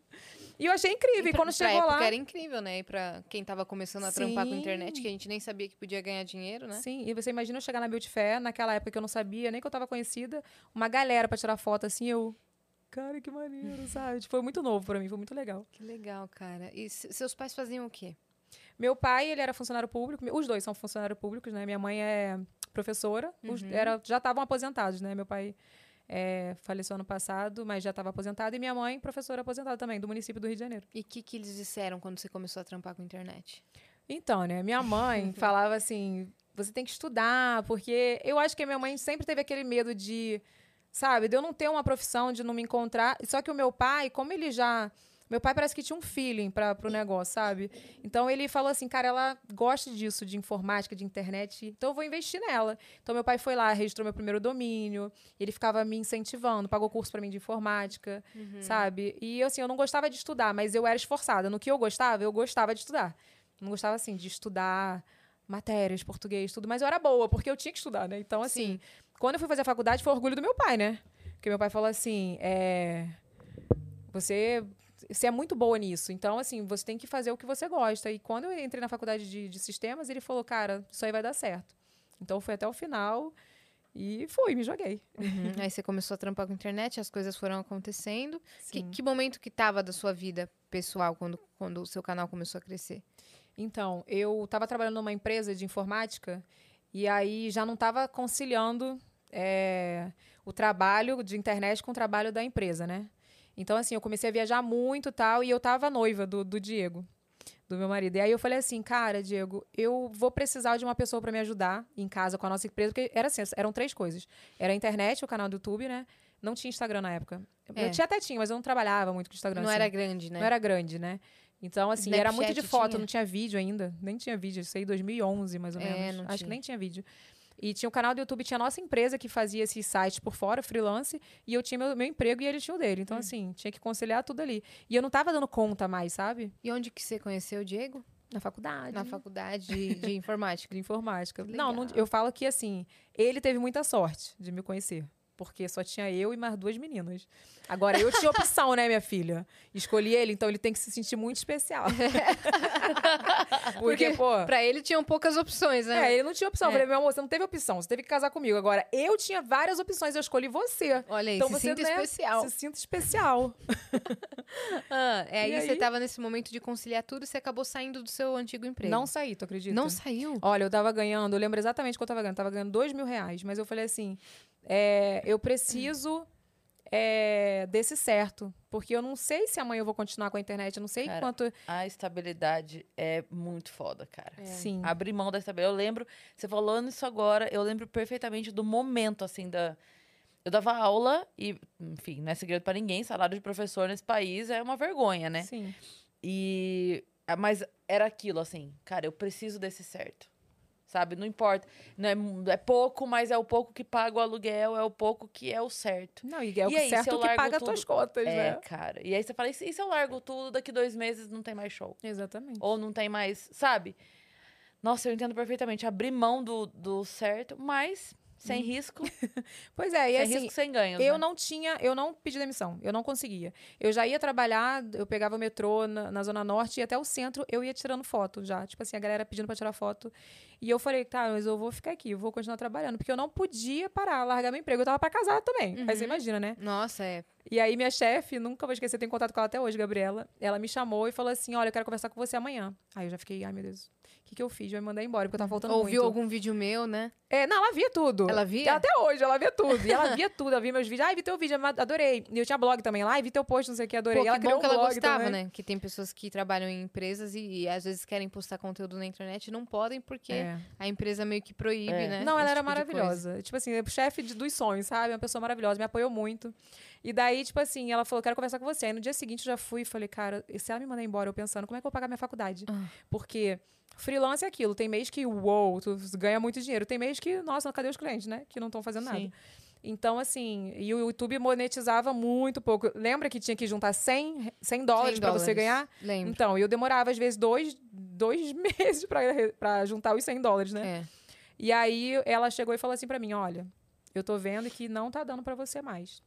e 0.59 0.65
eu 0.65 0.71
achei 0.71 0.91
incrível. 0.91 1.27
E, 1.27 1.31
pra- 1.31 1.39
quando 1.41 1.53
chegou 1.53 1.85
lá... 1.85 2.03
era 2.03 2.15
incrível, 2.15 2.61
né? 2.61 2.79
E 2.79 2.83
pra 2.83 3.23
quem 3.29 3.43
tava 3.43 3.65
começando 3.65 4.03
a 4.05 4.11
trampar 4.11 4.45
com 4.45 4.53
Sim. 4.53 4.59
internet, 4.59 5.01
que 5.01 5.07
a 5.07 5.11
gente 5.11 5.27
nem 5.27 5.39
sabia 5.39 5.67
que 5.67 5.75
podia 5.75 6.01
ganhar 6.01 6.23
dinheiro, 6.23 6.67
né? 6.67 6.75
Sim, 6.81 7.03
e 7.07 7.13
você 7.13 7.29
imagina 7.29 7.57
eu 7.57 7.61
chegar 7.61 7.79
na 7.79 7.87
Beauty 7.87 8.09
Fair, 8.09 8.39
naquela 8.39 8.73
época 8.73 8.91
que 8.91 8.97
eu 8.97 9.01
não 9.01 9.07
sabia, 9.07 9.51
nem 9.51 9.59
que 9.61 9.67
eu 9.67 9.71
tava 9.71 9.87
conhecida, 9.87 10.43
uma 10.73 10.87
galera 10.87 11.27
pra 11.27 11.37
tirar 11.37 11.57
foto 11.57 11.85
assim, 11.85 12.07
eu... 12.07 12.35
Cara, 12.89 13.21
que 13.21 13.31
maneiro, 13.31 13.87
sabe? 13.87 14.19
Tipo, 14.19 14.31
Foi 14.31 14.41
muito 14.41 14.61
novo 14.61 14.85
pra 14.85 14.99
mim, 14.99 15.07
foi 15.07 15.17
muito 15.17 15.33
legal. 15.33 15.65
Que 15.71 15.81
legal, 15.83 16.27
cara. 16.27 16.69
E 16.73 16.89
se- 16.89 17.11
seus 17.13 17.33
pais 17.33 17.53
faziam 17.55 17.85
o 17.85 17.89
quê? 17.89 18.15
Meu 18.77 18.95
pai, 18.95 19.29
ele 19.31 19.39
era 19.39 19.53
funcionário 19.53 19.87
público, 19.87 20.25
os 20.37 20.45
dois 20.45 20.63
são 20.63 20.73
funcionários 20.73 21.17
públicos, 21.17 21.53
né? 21.53 21.65
Minha 21.65 21.79
mãe 21.79 22.01
é 22.01 22.37
professora, 22.73 23.33
os- 23.47 23.63
era, 23.63 24.01
já 24.03 24.17
estavam 24.17 24.43
aposentados, 24.43 24.99
né? 25.01 25.15
Meu 25.15 25.25
pai 25.25 25.55
é, 26.13 26.57
faleceu 26.61 26.95
ano 26.95 27.05
passado, 27.05 27.65
mas 27.65 27.81
já 27.81 27.91
estava 27.91 28.09
aposentado, 28.09 28.53
e 28.53 28.59
minha 28.59 28.75
mãe, 28.75 28.99
professora 28.99 29.41
aposentada 29.41 29.77
também, 29.77 29.97
do 29.97 30.09
município 30.09 30.41
do 30.41 30.47
Rio 30.47 30.57
de 30.57 30.59
Janeiro. 30.59 30.85
E 30.93 30.99
o 30.99 31.03
que, 31.05 31.23
que 31.23 31.37
eles 31.37 31.55
disseram 31.55 32.01
quando 32.01 32.19
você 32.19 32.27
começou 32.27 32.59
a 32.59 32.65
trampar 32.65 32.93
com 32.93 33.01
internet? 33.01 33.63
Então, 34.09 34.43
né? 34.43 34.61
Minha 34.61 34.83
mãe 34.83 35.31
falava 35.39 35.73
assim: 35.73 36.29
você 36.53 36.69
tem 36.69 36.83
que 36.83 36.91
estudar, 36.91 37.63
porque 37.63 38.21
eu 38.25 38.37
acho 38.37 38.57
que 38.57 38.63
a 38.63 38.65
minha 38.65 38.77
mãe 38.77 38.97
sempre 38.97 39.25
teve 39.25 39.39
aquele 39.39 39.63
medo 39.63 39.95
de, 39.95 40.41
sabe, 40.91 41.29
de 41.29 41.37
eu 41.37 41.41
não 41.41 41.53
ter 41.53 41.69
uma 41.69 41.83
profissão, 41.83 42.33
de 42.33 42.43
não 42.43 42.53
me 42.53 42.61
encontrar. 42.61 43.15
Só 43.23 43.41
que 43.41 43.49
o 43.49 43.55
meu 43.55 43.71
pai, 43.71 44.09
como 44.09 44.33
ele 44.33 44.51
já. 44.51 44.91
Meu 45.31 45.39
pai 45.39 45.55
parece 45.55 45.73
que 45.73 45.81
tinha 45.81 45.97
um 45.97 46.01
feeling 46.01 46.51
para 46.51 46.75
pro 46.75 46.91
negócio, 46.91 47.33
sabe? 47.33 47.71
Então 48.03 48.29
ele 48.29 48.49
falou 48.49 48.69
assim, 48.69 48.87
cara, 48.87 49.07
ela 49.07 49.37
gosta 49.53 49.89
disso, 49.89 50.25
de 50.25 50.37
informática, 50.37 50.93
de 50.93 51.05
internet, 51.05 51.67
então 51.67 51.91
eu 51.91 51.93
vou 51.93 52.03
investir 52.03 52.41
nela. 52.41 52.77
Então 53.01 53.15
meu 53.15 53.23
pai 53.23 53.37
foi 53.37 53.55
lá, 53.55 53.71
registrou 53.71 54.03
meu 54.03 54.13
primeiro 54.13 54.41
domínio, 54.41 55.09
ele 55.39 55.53
ficava 55.53 55.85
me 55.85 55.95
incentivando, 55.95 56.67
pagou 56.67 56.89
curso 56.89 57.09
para 57.09 57.21
mim 57.21 57.29
de 57.29 57.37
informática, 57.37 58.21
sabe? 58.61 59.17
E 59.21 59.41
assim, 59.41 59.61
eu 59.61 59.67
não 59.69 59.77
gostava 59.77 60.09
de 60.09 60.17
estudar, 60.17 60.53
mas 60.53 60.75
eu 60.75 60.85
era 60.85 60.97
esforçada. 60.97 61.49
No 61.49 61.57
que 61.57 61.71
eu 61.71 61.77
gostava, 61.77 62.21
eu 62.21 62.31
gostava 62.31 62.75
de 62.75 62.81
estudar. 62.81 63.15
Não 63.61 63.69
gostava, 63.69 63.95
assim, 63.95 64.15
de 64.15 64.27
estudar 64.27 65.03
matérias, 65.47 66.03
português, 66.03 66.51
tudo, 66.51 66.67
mas 66.67 66.81
eu 66.81 66.87
era 66.87 66.97
boa, 66.97 67.29
porque 67.29 67.49
eu 67.49 67.55
tinha 67.55 67.71
que 67.71 67.77
estudar, 67.77 68.09
né? 68.09 68.19
Então, 68.19 68.41
assim, 68.41 68.79
quando 69.19 69.35
eu 69.35 69.39
fui 69.39 69.47
fazer 69.47 69.61
a 69.61 69.65
faculdade, 69.65 70.03
foi 70.03 70.11
orgulho 70.11 70.35
do 70.35 70.41
meu 70.41 70.55
pai, 70.55 70.75
né? 70.77 70.99
Porque 71.35 71.47
meu 71.47 71.59
pai 71.59 71.69
falou 71.69 71.87
assim: 71.87 72.37
é, 72.41 73.07
você, 74.11 74.63
você 75.11 75.27
é 75.27 75.31
muito 75.31 75.55
boa 75.55 75.77
nisso, 75.77 76.11
então, 76.11 76.39
assim, 76.39 76.65
você 76.65 76.85
tem 76.85 76.97
que 76.97 77.07
fazer 77.07 77.31
o 77.31 77.37
que 77.37 77.45
você 77.45 77.67
gosta. 77.67 78.11
E 78.11 78.19
quando 78.19 78.45
eu 78.45 78.57
entrei 78.57 78.79
na 78.79 78.87
faculdade 78.87 79.29
de, 79.29 79.49
de 79.49 79.59
sistemas, 79.59 80.09
ele 80.09 80.21
falou: 80.21 80.43
cara, 80.43 80.85
isso 80.91 81.05
aí 81.05 81.11
vai 81.11 81.21
dar 81.21 81.33
certo. 81.33 81.75
Então, 82.21 82.39
fui 82.39 82.53
até 82.53 82.67
o 82.67 82.73
final 82.73 83.33
e 83.93 84.25
fui, 84.29 84.55
me 84.55 84.63
joguei. 84.63 85.01
Aí 85.59 85.69
você 85.69 85.83
começou 85.83 86.15
a 86.15 86.17
trampar 86.17 86.47
com 86.47 86.53
internet, 86.53 86.99
as 86.99 87.09
coisas 87.09 87.35
foram 87.35 87.59
acontecendo. 87.59 88.41
Que, 88.71 88.83
que 88.83 89.01
momento 89.01 89.39
que 89.39 89.49
tava 89.49 89.83
da 89.83 89.91
sua 89.91 90.13
vida 90.13 90.49
pessoal 90.69 91.15
quando, 91.15 91.37
quando 91.57 91.81
o 91.81 91.85
seu 91.85 92.01
canal 92.01 92.27
começou 92.27 92.59
a 92.59 92.61
crescer? 92.61 93.03
Então, 93.57 94.03
eu 94.07 94.45
estava 94.45 94.65
trabalhando 94.65 94.95
numa 94.95 95.11
empresa 95.11 95.53
de 95.53 95.65
informática 95.65 96.43
e 96.93 97.07
aí 97.07 97.51
já 97.51 97.65
não 97.65 97.73
estava 97.73 98.07
conciliando 98.07 98.97
é, 99.29 100.11
o 100.45 100.53
trabalho 100.53 101.21
de 101.21 101.37
internet 101.37 101.83
com 101.83 101.91
o 101.91 101.93
trabalho 101.93 102.31
da 102.31 102.43
empresa, 102.43 102.87
né? 102.87 103.09
Então, 103.61 103.77
assim, 103.77 103.95
eu 103.95 104.01
comecei 104.01 104.29
a 104.29 104.33
viajar 104.33 104.61
muito 104.61 105.09
e 105.09 105.11
tal, 105.11 105.43
e 105.43 105.49
eu 105.49 105.59
tava 105.59 105.89
noiva 105.89 106.25
do, 106.27 106.43
do 106.43 106.59
Diego, 106.59 107.05
do 107.69 107.77
meu 107.77 107.87
marido. 107.87 108.15
E 108.17 108.19
aí 108.21 108.31
eu 108.31 108.39
falei 108.39 108.57
assim, 108.57 108.81
cara, 108.81 109.21
Diego, 109.23 109.65
eu 109.77 110.09
vou 110.13 110.29
precisar 110.31 110.77
de 110.77 110.83
uma 110.85 110.95
pessoa 110.95 111.21
para 111.21 111.31
me 111.31 111.39
ajudar 111.39 111.85
em 111.95 112.07
casa 112.07 112.37
com 112.37 112.45
a 112.45 112.49
nossa 112.49 112.67
empresa, 112.67 112.91
porque 112.93 113.11
era 113.13 113.27
assim, 113.27 113.41
eram 113.55 113.71
três 113.71 113.93
coisas. 113.93 114.27
Era 114.59 114.73
a 114.73 114.75
internet, 114.75 115.23
o 115.23 115.27
canal 115.27 115.47
do 115.47 115.55
YouTube, 115.55 115.87
né? 115.87 116.05
Não 116.41 116.53
tinha 116.55 116.69
Instagram 116.69 117.01
na 117.01 117.13
época. 117.13 117.41
É. 117.75 117.85
Eu 117.85 117.91
tinha 117.91 118.05
até 118.05 118.19
tinha, 118.19 118.37
mas 118.39 118.49
eu 118.49 118.55
não 118.55 118.61
trabalhava 118.61 119.13
muito 119.13 119.29
com 119.29 119.35
Instagram. 119.35 119.61
Não 119.61 119.69
assim. 119.69 119.75
era 119.75 119.87
grande, 119.87 120.31
né? 120.31 120.39
Não 120.39 120.45
era 120.45 120.57
grande, 120.57 120.97
né? 120.99 121.19
Então, 121.63 121.91
assim, 121.91 122.11
era 122.11 122.31
muito 122.31 122.47
de 122.47 122.53
Snapchat 122.61 122.67
foto, 122.71 122.89
tinha? 122.89 122.99
não 122.99 123.05
tinha 123.05 123.23
vídeo 123.23 123.59
ainda. 123.59 123.93
Nem 124.01 124.17
tinha 124.17 124.35
vídeo, 124.35 124.61
isso 124.61 124.75
aí 124.75 124.83
em 124.83 124.87
2011, 124.87 125.59
mais 125.59 125.75
ou 125.75 125.81
É, 125.81 125.93
menos. 125.93 126.15
não 126.17 126.25
Acho 126.25 126.37
tinha. 126.37 126.45
que 126.47 126.49
nem 126.49 126.59
tinha 126.59 126.75
vídeo. 126.75 127.05
E 127.61 127.73
tinha 127.73 127.87
o 127.87 127.91
canal 127.91 128.15
do 128.15 128.19
YouTube, 128.19 128.43
tinha 128.43 128.57
a 128.57 128.59
nossa 128.59 128.81
empresa 128.81 129.17
que 129.17 129.29
fazia 129.29 129.63
esses 129.63 129.85
sites 129.85 130.19
por 130.19 130.35
fora, 130.35 130.63
freelance, 130.63 131.21
e 131.45 131.53
eu 131.53 131.61
tinha 131.61 131.77
meu, 131.77 131.95
meu 131.95 132.07
emprego 132.07 132.41
e 132.41 132.45
ele 132.45 132.59
tinha 132.59 132.75
o 132.75 132.77
dele. 132.77 133.01
Hum. 133.01 133.03
Então, 133.03 133.17
assim, 133.17 133.53
tinha 133.53 133.71
que 133.71 133.79
conciliar 133.79 134.23
tudo 134.23 134.41
ali. 134.41 134.63
E 134.89 134.95
eu 134.95 135.01
não 135.01 135.09
tava 135.09 135.31
dando 135.31 135.47
conta 135.47 135.87
mais, 135.87 136.13
sabe? 136.13 136.51
E 136.63 136.71
onde 136.71 136.89
que 136.89 137.01
você 137.01 137.19
conheceu 137.19 137.61
o 137.61 137.65
Diego? 137.65 138.03
Na 138.33 138.39
faculdade. 138.39 138.93
Na 138.93 139.03
faculdade 139.03 139.67
de, 139.67 139.95
de 139.95 140.11
informática. 140.15 140.73
de 140.73 140.79
informática. 140.79 141.43
Não, 141.43 141.73
não, 141.73 141.87
eu 141.93 142.07
falo 142.07 142.31
que, 142.31 142.45
assim, 142.45 142.85
ele 143.13 143.41
teve 143.41 143.59
muita 143.59 143.83
sorte 143.83 144.33
de 144.39 144.51
me 144.51 144.63
conhecer. 144.63 145.05
Porque 145.43 145.67
só 145.67 145.83
tinha 145.83 146.07
eu 146.11 146.31
e 146.35 146.37
mais 146.37 146.55
duas 146.55 146.77
meninas. 146.77 147.27
Agora, 147.67 147.99
eu 147.99 148.11
tinha 148.11 148.29
opção, 148.29 148.75
né, 148.75 148.85
minha 148.85 149.01
filha? 149.01 149.43
Escolhi 149.73 150.13
ele, 150.13 150.33
então 150.33 150.47
ele 150.47 150.59
tem 150.59 150.71
que 150.71 150.77
se 150.77 150.91
sentir 150.91 151.15
muito 151.15 151.37
especial. 151.37 151.85
Porque, 153.79 154.11
pô. 154.11 154.45
Pra 154.45 154.63
ele 154.63 154.83
tinham 154.83 155.03
poucas 155.03 155.37
opções, 155.37 155.87
né? 155.87 156.09
É, 156.09 156.13
ele 156.13 156.21
não 156.23 156.33
tinha 156.33 156.47
opção. 156.47 156.67
Eu 156.67 156.71
É. 156.71 156.73
falei, 156.73 156.87
meu 156.87 156.97
amor, 156.97 157.11
você 157.11 157.21
não 157.21 157.27
teve 157.27 157.43
opção, 157.43 157.81
você 157.81 157.87
teve 157.87 158.03
que 158.03 158.09
casar 158.09 158.29
comigo. 158.29 158.55
Agora, 158.57 158.85
eu 158.91 159.17
tinha 159.17 159.41
várias 159.41 159.79
opções, 159.79 160.13
eu 160.15 160.21
escolhi 160.21 160.47
você. 160.47 161.03
Olha 161.09 161.31
aí, 161.31 161.37
então 161.37 161.47
se 161.47 161.53
você 161.55 161.69
sinta 161.69 161.81
né, 161.81 161.89
especial. 161.89 162.41
Se 162.43 162.51
sinta 162.51 162.77
especial. 162.77 163.53
Ah, 164.89 165.25
é, 165.29 165.47
E 165.49 165.55
aí, 165.55 165.61
você 165.61 165.71
aí? 165.71 165.77
tava 165.77 165.97
nesse 165.97 166.19
momento 166.19 166.51
de 166.51 166.59
conciliar 166.59 167.03
tudo 167.03 167.23
e 167.23 167.27
você 167.27 167.37
acabou 167.37 167.63
saindo 167.63 168.03
do 168.03 168.09
seu 168.09 168.35
antigo 168.35 168.65
emprego. 168.65 168.91
Não 168.91 169.05
saí, 169.07 169.33
tu 169.33 169.45
acredita? 169.45 169.73
Não 169.73 169.89
saiu? 169.89 170.37
Olha, 170.41 170.65
eu 170.65 170.69
tava 170.69 170.91
ganhando, 170.91 171.33
eu 171.35 171.39
lembro 171.39 171.57
exatamente 171.57 171.97
quanto 171.97 172.09
eu 172.09 172.15
tava 172.15 172.21
ganhando. 172.21 172.35
Tava 172.35 172.49
ganhando 172.49 172.69
dois 172.71 172.91
mil 172.91 173.05
reais. 173.05 173.43
Mas 173.43 173.57
eu 173.57 173.65
falei 173.65 173.85
assim: 173.85 174.17
é, 174.65 175.21
eu 175.25 175.39
preciso 175.39 176.25
é, 176.91 177.65
desse 177.67 177.95
certo. 177.95 178.53
Porque 178.69 178.95
eu 178.95 179.01
não 179.01 179.15
sei 179.15 179.47
se 179.47 179.59
amanhã 179.59 179.81
eu 179.81 179.85
vou 179.85 179.93
continuar 179.93 180.29
com 180.29 180.37
a 180.37 180.39
internet. 180.39 180.77
Eu 180.77 180.81
não 180.81 180.87
sei 180.87 181.05
Cara, 181.05 181.19
quanto. 181.19 181.53
A 181.67 181.85
estabilidade 181.87 182.85
é 182.95 183.23
muito 183.29 183.71
foda, 183.71 184.05
cara. 184.05 184.33
Sim. 184.45 184.81
Abrir 184.83 185.13
mão 185.13 185.31
da 185.31 185.39
estabilidade. 185.39 185.73
Eu 185.73 185.77
lembro, 185.77 186.07
você 186.35 186.47
falando 186.47 186.89
isso 186.89 187.05
agora, 187.05 187.49
eu 187.51 187.61
lembro 187.63 187.87
perfeitamente 187.87 188.51
do 188.51 188.63
momento, 188.63 189.23
assim, 189.23 189.49
da. 189.49 189.77
Eu 190.43 190.51
dava 190.51 190.73
aula 190.73 191.27
e, 191.37 191.59
enfim, 191.79 192.19
não 192.21 192.31
é 192.31 192.35
segredo 192.35 192.63
pra 192.63 192.73
ninguém, 192.73 193.03
salário 193.03 193.35
de 193.35 193.41
professor 193.41 193.87
nesse 193.87 194.03
país 194.03 194.49
é 194.49 194.61
uma 194.61 194.75
vergonha, 194.75 195.29
né? 195.29 195.43
Sim. 195.43 195.73
E. 196.23 197.03
Mas 197.37 197.63
era 197.87 198.05
aquilo, 198.05 198.39
assim, 198.39 198.73
cara, 198.83 199.05
eu 199.05 199.11
preciso 199.11 199.59
desse 199.59 199.83
certo. 199.83 200.30
Sabe? 200.91 201.15
Não 201.15 201.25
importa. 201.25 201.65
Não 201.97 202.09
é, 202.09 202.51
é 202.51 202.57
pouco, 202.57 203.07
mas 203.07 203.31
é 203.31 203.37
o 203.37 203.45
pouco 203.45 203.71
que 203.71 203.81
paga 203.81 204.17
o 204.17 204.19
aluguel, 204.19 204.75
é 204.75 204.83
o 204.83 204.91
pouco 204.91 205.25
que 205.25 205.49
é 205.49 205.61
o 205.61 205.69
certo. 205.69 206.27
Não, 206.27 206.43
e 206.43 206.59
é 206.59 206.67
o 206.67 206.69
E 206.69 206.75
aí, 206.75 206.89
certo 206.89 207.17
que 207.17 207.35
paga 207.37 207.55
as 207.55 207.63
tudo- 207.63 207.67
tuas 207.71 207.85
contas, 207.85 208.27
É, 208.27 208.51
né? 208.51 208.59
cara. 208.61 208.99
E 209.07 209.15
aí 209.15 209.23
você 209.23 209.33
fala, 209.33 209.47
e 209.47 209.53
se 209.53 209.63
e 209.69 209.71
se 209.71 209.81
eu 209.81 209.87
largo 209.87 210.19
tudo, 210.19 210.51
daqui 210.51 210.69
dois 210.69 210.93
meses 210.93 211.29
não 211.29 211.41
tem 211.41 211.55
mais 211.55 211.71
show? 211.71 211.95
Exatamente. 212.03 212.57
Ou 212.59 212.77
não 212.77 212.91
tem 212.91 213.07
mais, 213.07 213.49
sabe? 213.53 213.95
Nossa, 214.83 215.07
eu 215.07 215.13
entendo 215.13 215.33
perfeitamente. 215.33 215.85
Abrir 215.85 216.11
mão 216.11 216.43
do, 216.43 216.65
do 216.65 217.05
certo, 217.05 217.55
mas 217.57 218.13
Sem 218.41 218.63
risco, 218.63 219.03
Pois 219.75 219.93
é, 219.93 220.09
e 220.09 220.13
sem 220.13 220.21
assim, 220.21 220.33
risco, 220.33 220.53
sem 220.53 220.71
ganhos. 220.71 220.99
Eu 220.99 221.13
né? 221.13 221.19
não 221.19 221.35
tinha, 221.35 221.77
eu 221.79 221.93
não 221.93 222.11
pedi 222.11 222.39
demissão, 222.39 222.79
eu 222.81 222.91
não 222.91 223.03
conseguia. 223.03 223.53
Eu 223.79 223.91
já 223.91 224.07
ia 224.07 224.17
trabalhar, 224.17 224.83
eu 224.95 225.05
pegava 225.05 225.35
o 225.35 225.39
metrô 225.39 225.87
na, 225.87 226.09
na 226.09 226.23
Zona 226.23 226.43
Norte 226.43 226.79
e 226.79 226.83
até 226.83 226.97
o 226.97 227.03
centro 227.03 227.45
eu 227.47 227.63
ia 227.63 227.71
tirando 227.71 228.03
foto 228.03 228.43
já. 228.43 228.65
Tipo 228.65 228.81
assim, 228.81 228.97
a 228.97 228.99
galera 228.99 229.23
pedindo 229.23 229.45
pra 229.45 229.55
tirar 229.55 229.71
foto. 229.73 230.11
E 230.59 230.67
eu 230.67 230.79
falei, 230.79 231.05
tá, 231.05 231.29
mas 231.29 231.45
eu 231.45 231.55
vou 231.55 231.71
ficar 231.71 231.91
aqui, 231.91 232.11
eu 232.11 232.17
vou 232.17 232.31
continuar 232.31 232.57
trabalhando. 232.57 232.97
Porque 232.97 233.11
eu 233.11 233.17
não 233.17 233.29
podia 233.29 233.87
parar, 233.89 234.23
largar 234.23 234.51
meu 234.51 234.59
emprego. 234.59 234.81
Eu 234.81 234.85
tava 234.85 234.97
pra 234.97 235.09
casar 235.11 235.39
também. 235.41 235.75
Aí 235.87 235.95
você 235.95 236.05
imagina, 236.05 236.39
né? 236.39 236.57
Nossa, 236.59 237.03
é. 237.03 237.23
E 237.49 237.59
aí 237.59 237.77
minha 237.77 237.91
chefe, 237.91 238.39
nunca 238.39 238.65
vou 238.65 238.73
esquecer, 238.73 238.97
tenho 238.97 239.09
contato 239.09 239.33
com 239.33 239.39
ela 239.39 239.45
até 239.45 239.61
hoje, 239.61 239.77
Gabriela. 239.77 240.27
Ela 240.39 240.57
me 240.57 240.67
chamou 240.67 241.07
e 241.07 241.11
falou 241.11 241.31
assim: 241.31 241.55
olha, 241.55 241.69
eu 241.69 241.71
quero 241.71 241.85
conversar 241.85 242.09
com 242.09 242.19
você 242.19 242.35
amanhã. 242.35 242.75
Aí 242.95 243.05
eu 243.05 243.09
já 243.09 243.17
fiquei, 243.17 243.43
ai 243.43 243.53
meu 243.53 243.63
Deus, 243.63 243.89
que, 244.31 244.35
que 244.35 244.43
eu 244.43 244.49
fiz? 244.49 244.71
Vai 244.71 244.79
mandar 244.81 245.03
embora, 245.03 245.27
porque 245.27 245.35
eu 245.35 245.39
tava 245.39 245.49
faltando 245.49 245.73
Ouviu 245.75 246.01
muito. 246.03 246.05
algum 246.17 246.27
vídeo 246.27 246.53
meu, 246.53 246.87
né? 246.87 247.11
É, 247.29 247.45
não, 247.47 247.57
ela 247.63 247.73
via 247.73 247.89
tudo. 247.89 248.29
Ela 248.29 248.43
via? 248.43 248.73
Até 248.75 248.89
hoje, 248.97 249.23
ela 249.23 249.37
via 249.37 249.51
tudo. 249.51 249.85
E 249.85 249.91
ela 249.91 250.15
via 250.15 250.29
tudo, 250.29 250.51
ela 250.51 250.59
via 250.59 250.73
meus 250.73 250.87
vídeos. 250.87 251.07
Ai, 251.07 251.15
vi 251.15 251.21
teu 251.23 251.37
vídeo, 251.37 251.57
adorei. 251.77 252.25
E 252.29 252.39
eu 252.39 252.45
tinha 252.45 252.57
blog 252.57 252.81
também 252.81 253.03
lá, 253.03 253.11
ai, 253.13 253.21
vi 253.21 253.31
teu 253.31 253.43
post, 253.43 253.69
não 253.69 253.75
sei 253.77 253.85
o 253.85 253.89
que, 253.89 253.95
adorei. 253.95 254.21
Pô, 254.21 254.27
ela 254.27 254.37
que 254.37 254.45
criou 254.45 254.55
bom 254.57 254.61
que 254.61 254.67
um 254.67 254.69
ela 254.69 254.79
blog 254.79 254.93
gostava, 254.95 255.23
também. 255.25 255.43
né? 255.45 255.49
Que 255.53 255.63
tem 255.63 255.77
pessoas 255.79 256.11
que 256.11 256.29
trabalham 256.29 256.67
em 256.69 256.81
empresas 256.83 257.35
e, 257.35 257.39
e 257.63 257.69
às 257.69 257.83
vezes 257.85 258.03
querem 258.05 258.27
postar 258.27 258.57
conteúdo 258.57 258.97
na 258.97 259.05
internet 259.05 259.47
e 259.47 259.51
não 259.51 259.65
podem 259.65 260.01
porque 260.01 260.33
É. 260.33 260.57
a 260.79 260.87
empresa 260.87 261.23
meio 261.23 261.41
que 261.41 261.53
proíbe, 261.53 261.91
É. 261.93 262.07
né? 262.07 262.23
Não, 262.25 262.33
ela 262.33 262.43
esse 262.43 262.51
era 262.51 262.59
tipo 262.59 262.69
maravilhosa. 262.69 263.41
Tipo 263.41 263.57
assim, 263.57 263.71
chefe 263.87 264.21
de- 264.23 264.33
dos 264.35 264.53
sonhos, 264.53 264.87
sabe? 264.87 265.13
Uma 265.13 265.19
pessoa 265.19 265.41
maravilhosa, 265.41 265.77
me 265.77 265.85
apoiou 265.85 266.09
muito. 266.09 266.53
E 267.03 267.11
daí, 267.11 267.43
tipo 267.43 267.59
assim, 267.59 267.91
ela 267.91 268.05
falou, 268.05 268.21
quero 268.21 268.35
conversar 268.35 268.59
com 268.59 268.65
você. 268.65 268.87
Aí 268.87 268.93
no 268.93 268.99
dia 268.99 269.13
seguinte 269.13 269.39
eu 269.41 269.51
já 269.53 269.57
fui 269.57 269.81
e 269.81 269.85
falei, 269.85 270.07
cara, 270.07 270.43
e 270.47 270.59
se 270.59 270.71
ela 270.71 270.79
me 270.79 270.85
mandar 270.85 271.03
embora, 271.03 271.29
eu 271.29 271.33
pensando, 271.33 271.65
como 271.65 271.77
é 271.77 271.81
que 271.81 271.87
eu 271.87 271.89
vou 271.89 271.91
pagar 271.91 272.07
minha 272.07 272.17
faculdade? 272.17 272.65
Ah. 272.69 272.85
Porque 273.09 273.59
freelance 273.95 274.45
é 274.45 274.47
aquilo. 274.47 274.75
Tem 274.75 274.87
mês 274.87 275.09
que, 275.09 275.25
uou, 275.25 275.81
tu 275.81 275.97
ganha 276.17 276.39
muito 276.39 276.61
dinheiro. 276.61 276.85
Tem 276.85 276.97
mês 276.97 277.19
que, 277.19 277.41
nossa, 277.41 277.71
cadê 277.73 277.89
os 277.89 277.97
clientes, 277.97 278.27
né? 278.27 278.43
Que 278.47 278.59
não 278.59 278.67
estão 278.67 278.83
fazendo 278.83 279.05
nada. 279.05 279.17
Sim. 279.17 279.31
Então, 279.83 280.19
assim, 280.19 280.73
e 280.75 280.93
o 280.93 280.99
YouTube 280.99 281.39
monetizava 281.39 282.13
muito 282.13 282.61
pouco. 282.61 282.91
Lembra 282.93 283.29
que 283.29 283.39
tinha 283.39 283.55
que 283.55 283.65
juntar 283.65 283.93
100, 283.93 284.51
100 284.61 284.85
dólares 284.85 285.13
100 285.13 285.21
para 285.21 285.31
você 285.31 285.53
ganhar? 285.55 285.89
Lembro. 286.01 286.29
Então, 286.29 286.57
eu 286.57 286.67
demorava, 286.67 287.09
às 287.09 287.17
vezes, 287.17 287.35
dois, 287.35 287.75
dois 287.91 288.53
meses 288.79 289.05
para 289.57 289.85
juntar 289.85 290.15
os 290.15 290.23
100 290.23 290.39
dólares, 290.41 290.71
né? 290.71 290.87
É. 290.87 291.21
E 291.57 291.71
aí 291.71 292.13
ela 292.25 292.49
chegou 292.49 292.73
e 292.73 292.77
falou 292.77 292.93
assim 292.93 293.07
pra 293.07 293.19
mim: 293.19 293.33
olha, 293.33 293.67
eu 294.13 294.23
tô 294.23 294.37
vendo 294.37 294.69
que 294.69 294.89
não 294.89 295.11
tá 295.11 295.23
dando 295.23 295.43
pra 295.43 295.55
você 295.55 295.81
mais. 295.81 296.21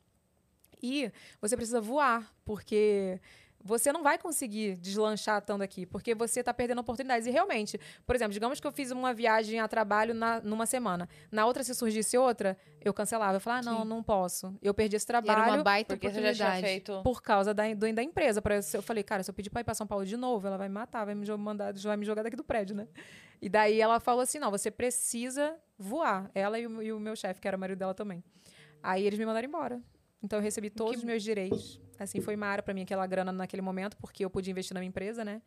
E 0.85 1.11
você 1.41 1.57
precisa 1.57 1.81
voar, 1.81 2.31
porque 2.45 3.19
você 3.67 3.91
não 3.91 4.03
vai 4.03 4.19
conseguir 4.19 4.77
deslanchar 4.77 5.41
tanto 5.41 5.63
aqui, 5.63 5.87
porque 5.87 6.15
você 6.15 6.43
tá 6.43 6.53
perdendo 6.53 6.83
oportunidades. 6.83 7.27
E 7.27 7.31
realmente, 7.31 7.81
por 8.05 8.15
exemplo, 8.15 8.35
digamos 8.35 8.61
que 8.61 8.67
eu 8.67 8.71
fiz 8.71 8.91
uma 8.91 9.15
viagem 9.15 9.59
a 9.59 9.67
trabalho 9.67 10.13
na, 10.13 10.39
numa 10.43 10.67
semana. 10.67 11.09
Na 11.33 11.47
outra, 11.47 11.65
se 11.65 11.75
surgisse 11.75 12.19
outra, 12.19 12.59
eu 12.83 12.93
cancelava. 12.93 13.37
Eu 13.37 13.41
falava, 13.41 13.67
ah, 13.67 13.73
não, 13.73 13.83
Sim. 13.83 13.89
não 13.89 14.03
posso. 14.03 14.55
Eu 14.61 14.75
perdi 14.75 14.97
esse 14.97 15.07
E 15.07 15.11
era 15.11 15.23
trabalho 15.23 15.55
uma 15.55 15.63
baita 15.65 15.95
Porque 15.97 16.09
oportunidade. 16.09 16.83
por 17.03 17.23
causa 17.23 17.55
da, 17.55 17.73
do- 17.73 17.91
da 17.95 18.03
empresa. 18.03 18.43
Eu 18.75 18.83
falei, 18.83 19.03
cara, 19.03 19.23
se 19.23 19.31
eu 19.31 19.35
pedir 19.35 19.49
pra 19.49 19.63
ir 19.63 19.65
pra 19.65 19.73
São 19.73 19.87
Paulo 19.87 20.05
de 20.05 20.19
novo, 20.19 20.47
ela 20.47 20.59
vai 20.59 20.69
me 20.69 20.75
matar, 20.75 21.07
vai 21.07 21.15
me 21.15 21.27
mandar, 21.39 21.73
vai 21.73 21.97
me 21.97 22.05
jogar 22.05 22.23
daqui 22.23 22.37
do 22.37 22.45
prédio, 22.45 22.77
né? 22.77 22.87
E 23.41 23.49
daí 23.49 23.81
ela 23.81 23.99
falou 23.99 24.21
assim: 24.21 24.39
não, 24.39 24.51
você 24.51 24.71
precisa 24.71 25.57
voar. 25.79 26.31
Ela 26.35 26.59
e 26.59 26.67
o, 26.67 26.83
e 26.83 26.93
o 26.93 27.01
meu 27.01 27.17
chefe, 27.17 27.41
que 27.41 27.49
era 27.49 27.57
o 27.57 27.61
marido 27.61 27.79
dela 27.79 27.95
também. 27.95 28.23
Aí 28.83 29.07
eles 29.07 29.19
me 29.19 29.25
mandaram 29.25 29.49
embora. 29.49 29.81
Então 30.25 30.39
eu 30.39 30.43
recebi 30.43 30.71
todos 30.71 30.99
os 31.01 31.05
meus 31.05 31.23
direitos. 31.23 31.79
Assim, 31.99 32.21
foi 32.21 32.35
mara 32.35 32.63
pra 32.63 32.73
mim 32.73 32.83
aquela 32.83 33.07
grana 33.07 33.31
naquele 33.31 33.61
momento, 33.61 33.97
porque 33.99 34.25
eu 34.25 34.31
podia 34.31 34.51
investir 34.51 34.73
na 34.73 34.81
minha 34.81 34.89
empresa, 34.89 35.23
né? 35.23 35.43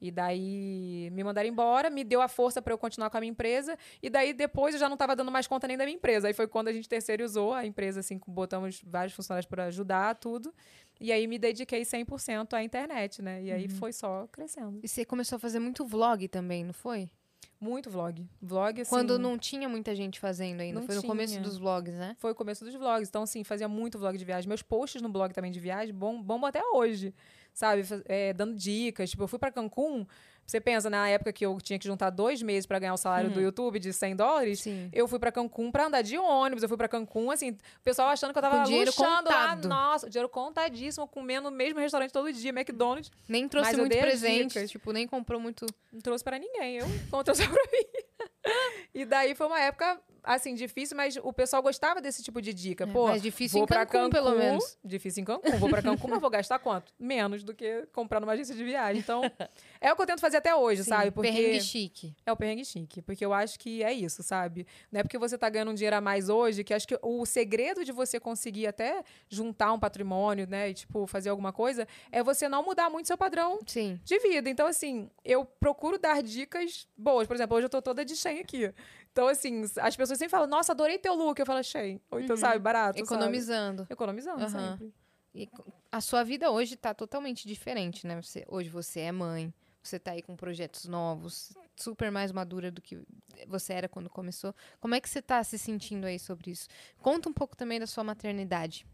E 0.00 0.10
daí 0.10 1.08
me 1.10 1.24
mandaram 1.24 1.48
embora, 1.48 1.88
me 1.90 2.04
deu 2.04 2.20
a 2.20 2.28
força 2.28 2.60
pra 2.62 2.72
eu 2.72 2.78
continuar 2.78 3.10
com 3.10 3.16
a 3.16 3.20
minha 3.20 3.30
empresa. 3.30 3.76
E 4.02 4.08
daí 4.08 4.32
depois 4.32 4.74
eu 4.74 4.80
já 4.80 4.88
não 4.88 4.96
tava 4.96 5.16
dando 5.16 5.32
mais 5.32 5.46
conta 5.46 5.66
nem 5.66 5.76
da 5.76 5.84
minha 5.84 5.96
empresa. 5.96 6.28
Aí 6.28 6.34
foi 6.34 6.46
quando 6.46 6.68
a 6.68 6.72
gente 6.72 6.88
terceirizou 6.88 7.52
a 7.52 7.66
empresa, 7.66 8.00
assim, 8.00 8.20
botamos 8.26 8.80
vários 8.86 9.14
funcionários 9.14 9.48
para 9.48 9.64
ajudar 9.64 10.14
tudo. 10.14 10.54
E 11.00 11.10
aí 11.10 11.26
me 11.26 11.38
dediquei 11.38 11.82
100% 11.82 12.54
à 12.54 12.62
internet, 12.62 13.20
né? 13.22 13.42
E 13.42 13.50
aí 13.50 13.68
foi 13.68 13.92
só 13.92 14.28
crescendo. 14.30 14.78
E 14.82 14.88
você 14.88 15.04
começou 15.04 15.36
a 15.36 15.38
fazer 15.38 15.58
muito 15.58 15.84
vlog 15.84 16.28
também, 16.28 16.62
não 16.62 16.74
foi? 16.74 17.10
Muito 17.58 17.88
vlog. 17.88 18.28
Vlog, 18.40 18.80
assim... 18.82 18.90
Quando 18.90 19.18
não 19.18 19.38
tinha 19.38 19.68
muita 19.68 19.94
gente 19.94 20.20
fazendo 20.20 20.60
ainda. 20.60 20.82
Foi 20.82 20.94
no 20.94 21.02
começo 21.02 21.40
dos 21.40 21.56
vlogs, 21.56 21.94
né? 21.94 22.14
Foi 22.18 22.32
o 22.32 22.34
começo 22.34 22.64
dos 22.64 22.74
vlogs. 22.74 23.08
Então, 23.08 23.22
assim, 23.22 23.42
fazia 23.42 23.66
muito 23.66 23.98
vlog 23.98 24.16
de 24.16 24.24
viagem. 24.24 24.46
Meus 24.46 24.62
posts 24.62 25.00
no 25.00 25.08
blog 25.08 25.32
também 25.32 25.50
de 25.50 25.58
viagem 25.58 25.94
bom, 25.94 26.22
bombam 26.22 26.48
até 26.48 26.62
hoje. 26.62 27.14
Sabe? 27.54 27.82
É, 28.04 28.34
dando 28.34 28.54
dicas. 28.54 29.10
Tipo, 29.10 29.22
eu 29.22 29.28
fui 29.28 29.38
pra 29.38 29.50
Cancún. 29.50 30.06
Você 30.46 30.60
pensa, 30.60 30.88
na 30.88 31.08
época 31.08 31.32
que 31.32 31.44
eu 31.44 31.58
tinha 31.60 31.78
que 31.78 31.86
juntar 31.86 32.10
dois 32.10 32.40
meses 32.40 32.66
pra 32.66 32.78
ganhar 32.78 32.94
o 32.94 32.96
salário 32.96 33.30
do 33.30 33.40
YouTube 33.40 33.80
de 33.80 33.92
100 33.92 34.14
dólares. 34.14 34.60
Sim. 34.60 34.88
Eu 34.92 35.08
fui 35.08 35.18
pra 35.18 35.32
Cancún 35.32 35.72
pra 35.72 35.86
andar 35.86 36.02
de 36.02 36.16
ônibus. 36.16 36.62
Eu 36.62 36.68
fui 36.68 36.78
pra 36.78 36.86
Cancún, 36.86 37.30
assim, 37.30 37.50
o 37.50 37.82
pessoal 37.82 38.08
achando 38.08 38.32
que 38.32 38.38
eu 38.38 38.42
tava 38.42 38.64
luxando 38.64 39.28
lá. 39.28 39.56
Nossa, 39.56 40.08
dinheiro 40.08 40.28
contadíssimo, 40.28 41.08
comendo 41.08 41.50
no 41.50 41.56
mesmo 41.56 41.80
restaurante 41.80 42.12
todo 42.12 42.32
dia, 42.32 42.50
McDonald's. 42.50 43.10
Nem 43.28 43.48
trouxe 43.48 43.70
Mas 43.70 43.78
muito 43.78 43.98
presente, 43.98 44.68
tipo, 44.68 44.92
nem 44.92 45.06
comprou 45.06 45.40
muito. 45.40 45.66
Não 45.92 46.00
trouxe 46.00 46.22
pra 46.22 46.38
ninguém, 46.38 46.76
eu 46.76 46.86
não 47.10 47.24
trouxe 47.24 47.42
pra 47.48 47.62
mim. 47.72 48.52
e 48.94 49.04
daí 49.04 49.34
foi 49.34 49.46
uma 49.46 49.60
época, 49.60 50.00
assim, 50.26 50.54
difícil, 50.54 50.96
mas 50.96 51.16
o 51.22 51.32
pessoal 51.32 51.62
gostava 51.62 52.00
desse 52.00 52.22
tipo 52.22 52.42
de 52.42 52.52
dica. 52.52 52.84
É, 52.84 52.86
Pô, 52.86 53.06
mas 53.06 53.22
difícil 53.22 53.62
em 53.62 53.66
pra 53.66 53.86
Cancún, 53.86 54.10
pelo 54.10 54.34
menos. 54.34 54.76
Difícil 54.84 55.22
em 55.22 55.24
Cancún. 55.24 55.56
Vou 55.58 55.68
pra 55.70 55.80
Cancún, 55.80 56.08
mas 56.08 56.20
vou 56.20 56.28
gastar 56.28 56.58
quanto? 56.58 56.92
Menos 56.98 57.44
do 57.44 57.54
que 57.54 57.86
comprar 57.92 58.20
numa 58.20 58.32
agência 58.32 58.54
de 58.54 58.64
viagem. 58.64 59.00
Então, 59.00 59.22
é 59.80 59.92
o 59.92 59.96
que 59.96 60.02
eu 60.02 60.06
tento 60.06 60.20
fazer 60.20 60.38
até 60.38 60.54
hoje, 60.54 60.82
Sim, 60.82 60.90
sabe? 60.90 61.10
Porque 61.12 61.30
Perrengue 61.30 61.60
chique. 61.60 62.14
é 62.26 62.32
o 62.32 62.36
perrengue 62.36 62.64
chique. 62.64 63.00
Porque 63.00 63.24
eu 63.24 63.32
acho 63.32 63.58
que 63.58 63.82
é 63.82 63.92
isso, 63.92 64.22
sabe? 64.22 64.66
Não 64.90 65.00
é 65.00 65.02
porque 65.02 65.16
você 65.18 65.38
tá 65.38 65.48
ganhando 65.48 65.70
um 65.70 65.74
dinheiro 65.74 65.96
a 65.96 66.00
mais 66.00 66.28
hoje, 66.28 66.64
que 66.64 66.74
acho 66.74 66.88
que 66.88 66.98
o 67.00 67.24
segredo 67.24 67.84
de 67.84 67.92
você 67.92 68.18
conseguir 68.18 68.66
até 68.66 69.02
juntar 69.28 69.72
um 69.72 69.78
patrimônio, 69.78 70.46
né? 70.48 70.70
E, 70.70 70.74
tipo, 70.74 71.06
fazer 71.06 71.28
alguma 71.30 71.52
coisa, 71.52 71.86
é 72.10 72.22
você 72.22 72.48
não 72.48 72.64
mudar 72.64 72.90
muito 72.90 73.06
seu 73.06 73.16
padrão 73.16 73.60
Sim. 73.66 74.00
de 74.04 74.18
vida. 74.18 74.50
Então, 74.50 74.66
assim, 74.66 75.08
eu 75.24 75.44
procuro 75.44 75.98
dar 75.98 76.22
dicas 76.22 76.88
boas. 76.96 77.26
Por 77.28 77.34
exemplo, 77.34 77.56
hoje 77.56 77.66
eu 77.66 77.70
tô 77.70 77.80
toda 77.80 78.04
de 78.04 78.16
Shein 78.16 78.40
aqui. 78.40 78.72
Então, 79.16 79.28
assim, 79.28 79.62
as 79.80 79.96
pessoas 79.96 80.18
sempre 80.18 80.30
falam, 80.30 80.46
nossa, 80.46 80.72
adorei 80.72 80.98
teu 80.98 81.14
look. 81.14 81.38
Eu 81.40 81.46
falo, 81.46 81.62
Shein. 81.62 81.98
Ou 82.10 82.20
então, 82.20 82.36
sabe, 82.36 82.58
barato, 82.58 82.98
sabe? 82.98 83.08
Economizando. 83.08 83.86
Economizando, 83.88 84.44
Aham. 84.44 84.72
sempre. 84.72 84.92
E 85.34 85.48
a 85.90 86.02
sua 86.02 86.22
vida 86.22 86.50
hoje 86.50 86.76
tá 86.76 86.92
totalmente 86.92 87.48
diferente, 87.48 88.06
né? 88.06 88.20
Você, 88.20 88.44
hoje 88.46 88.68
você 88.68 89.00
é 89.00 89.12
mãe, 89.12 89.54
você 89.82 89.98
tá 89.98 90.10
aí 90.10 90.20
com 90.20 90.36
projetos 90.36 90.84
novos, 90.84 91.56
super 91.74 92.10
mais 92.10 92.30
madura 92.30 92.70
do 92.70 92.82
que 92.82 93.00
você 93.46 93.72
era 93.72 93.88
quando 93.88 94.10
começou. 94.10 94.54
Como 94.80 94.94
é 94.94 95.00
que 95.00 95.08
você 95.08 95.22
tá 95.22 95.42
se 95.42 95.56
sentindo 95.56 96.04
aí 96.06 96.18
sobre 96.18 96.50
isso? 96.50 96.68
Conta 96.98 97.26
um 97.26 97.32
pouco 97.32 97.56
também 97.56 97.80
da 97.80 97.86
sua 97.86 98.04
maternidade. 98.04 98.86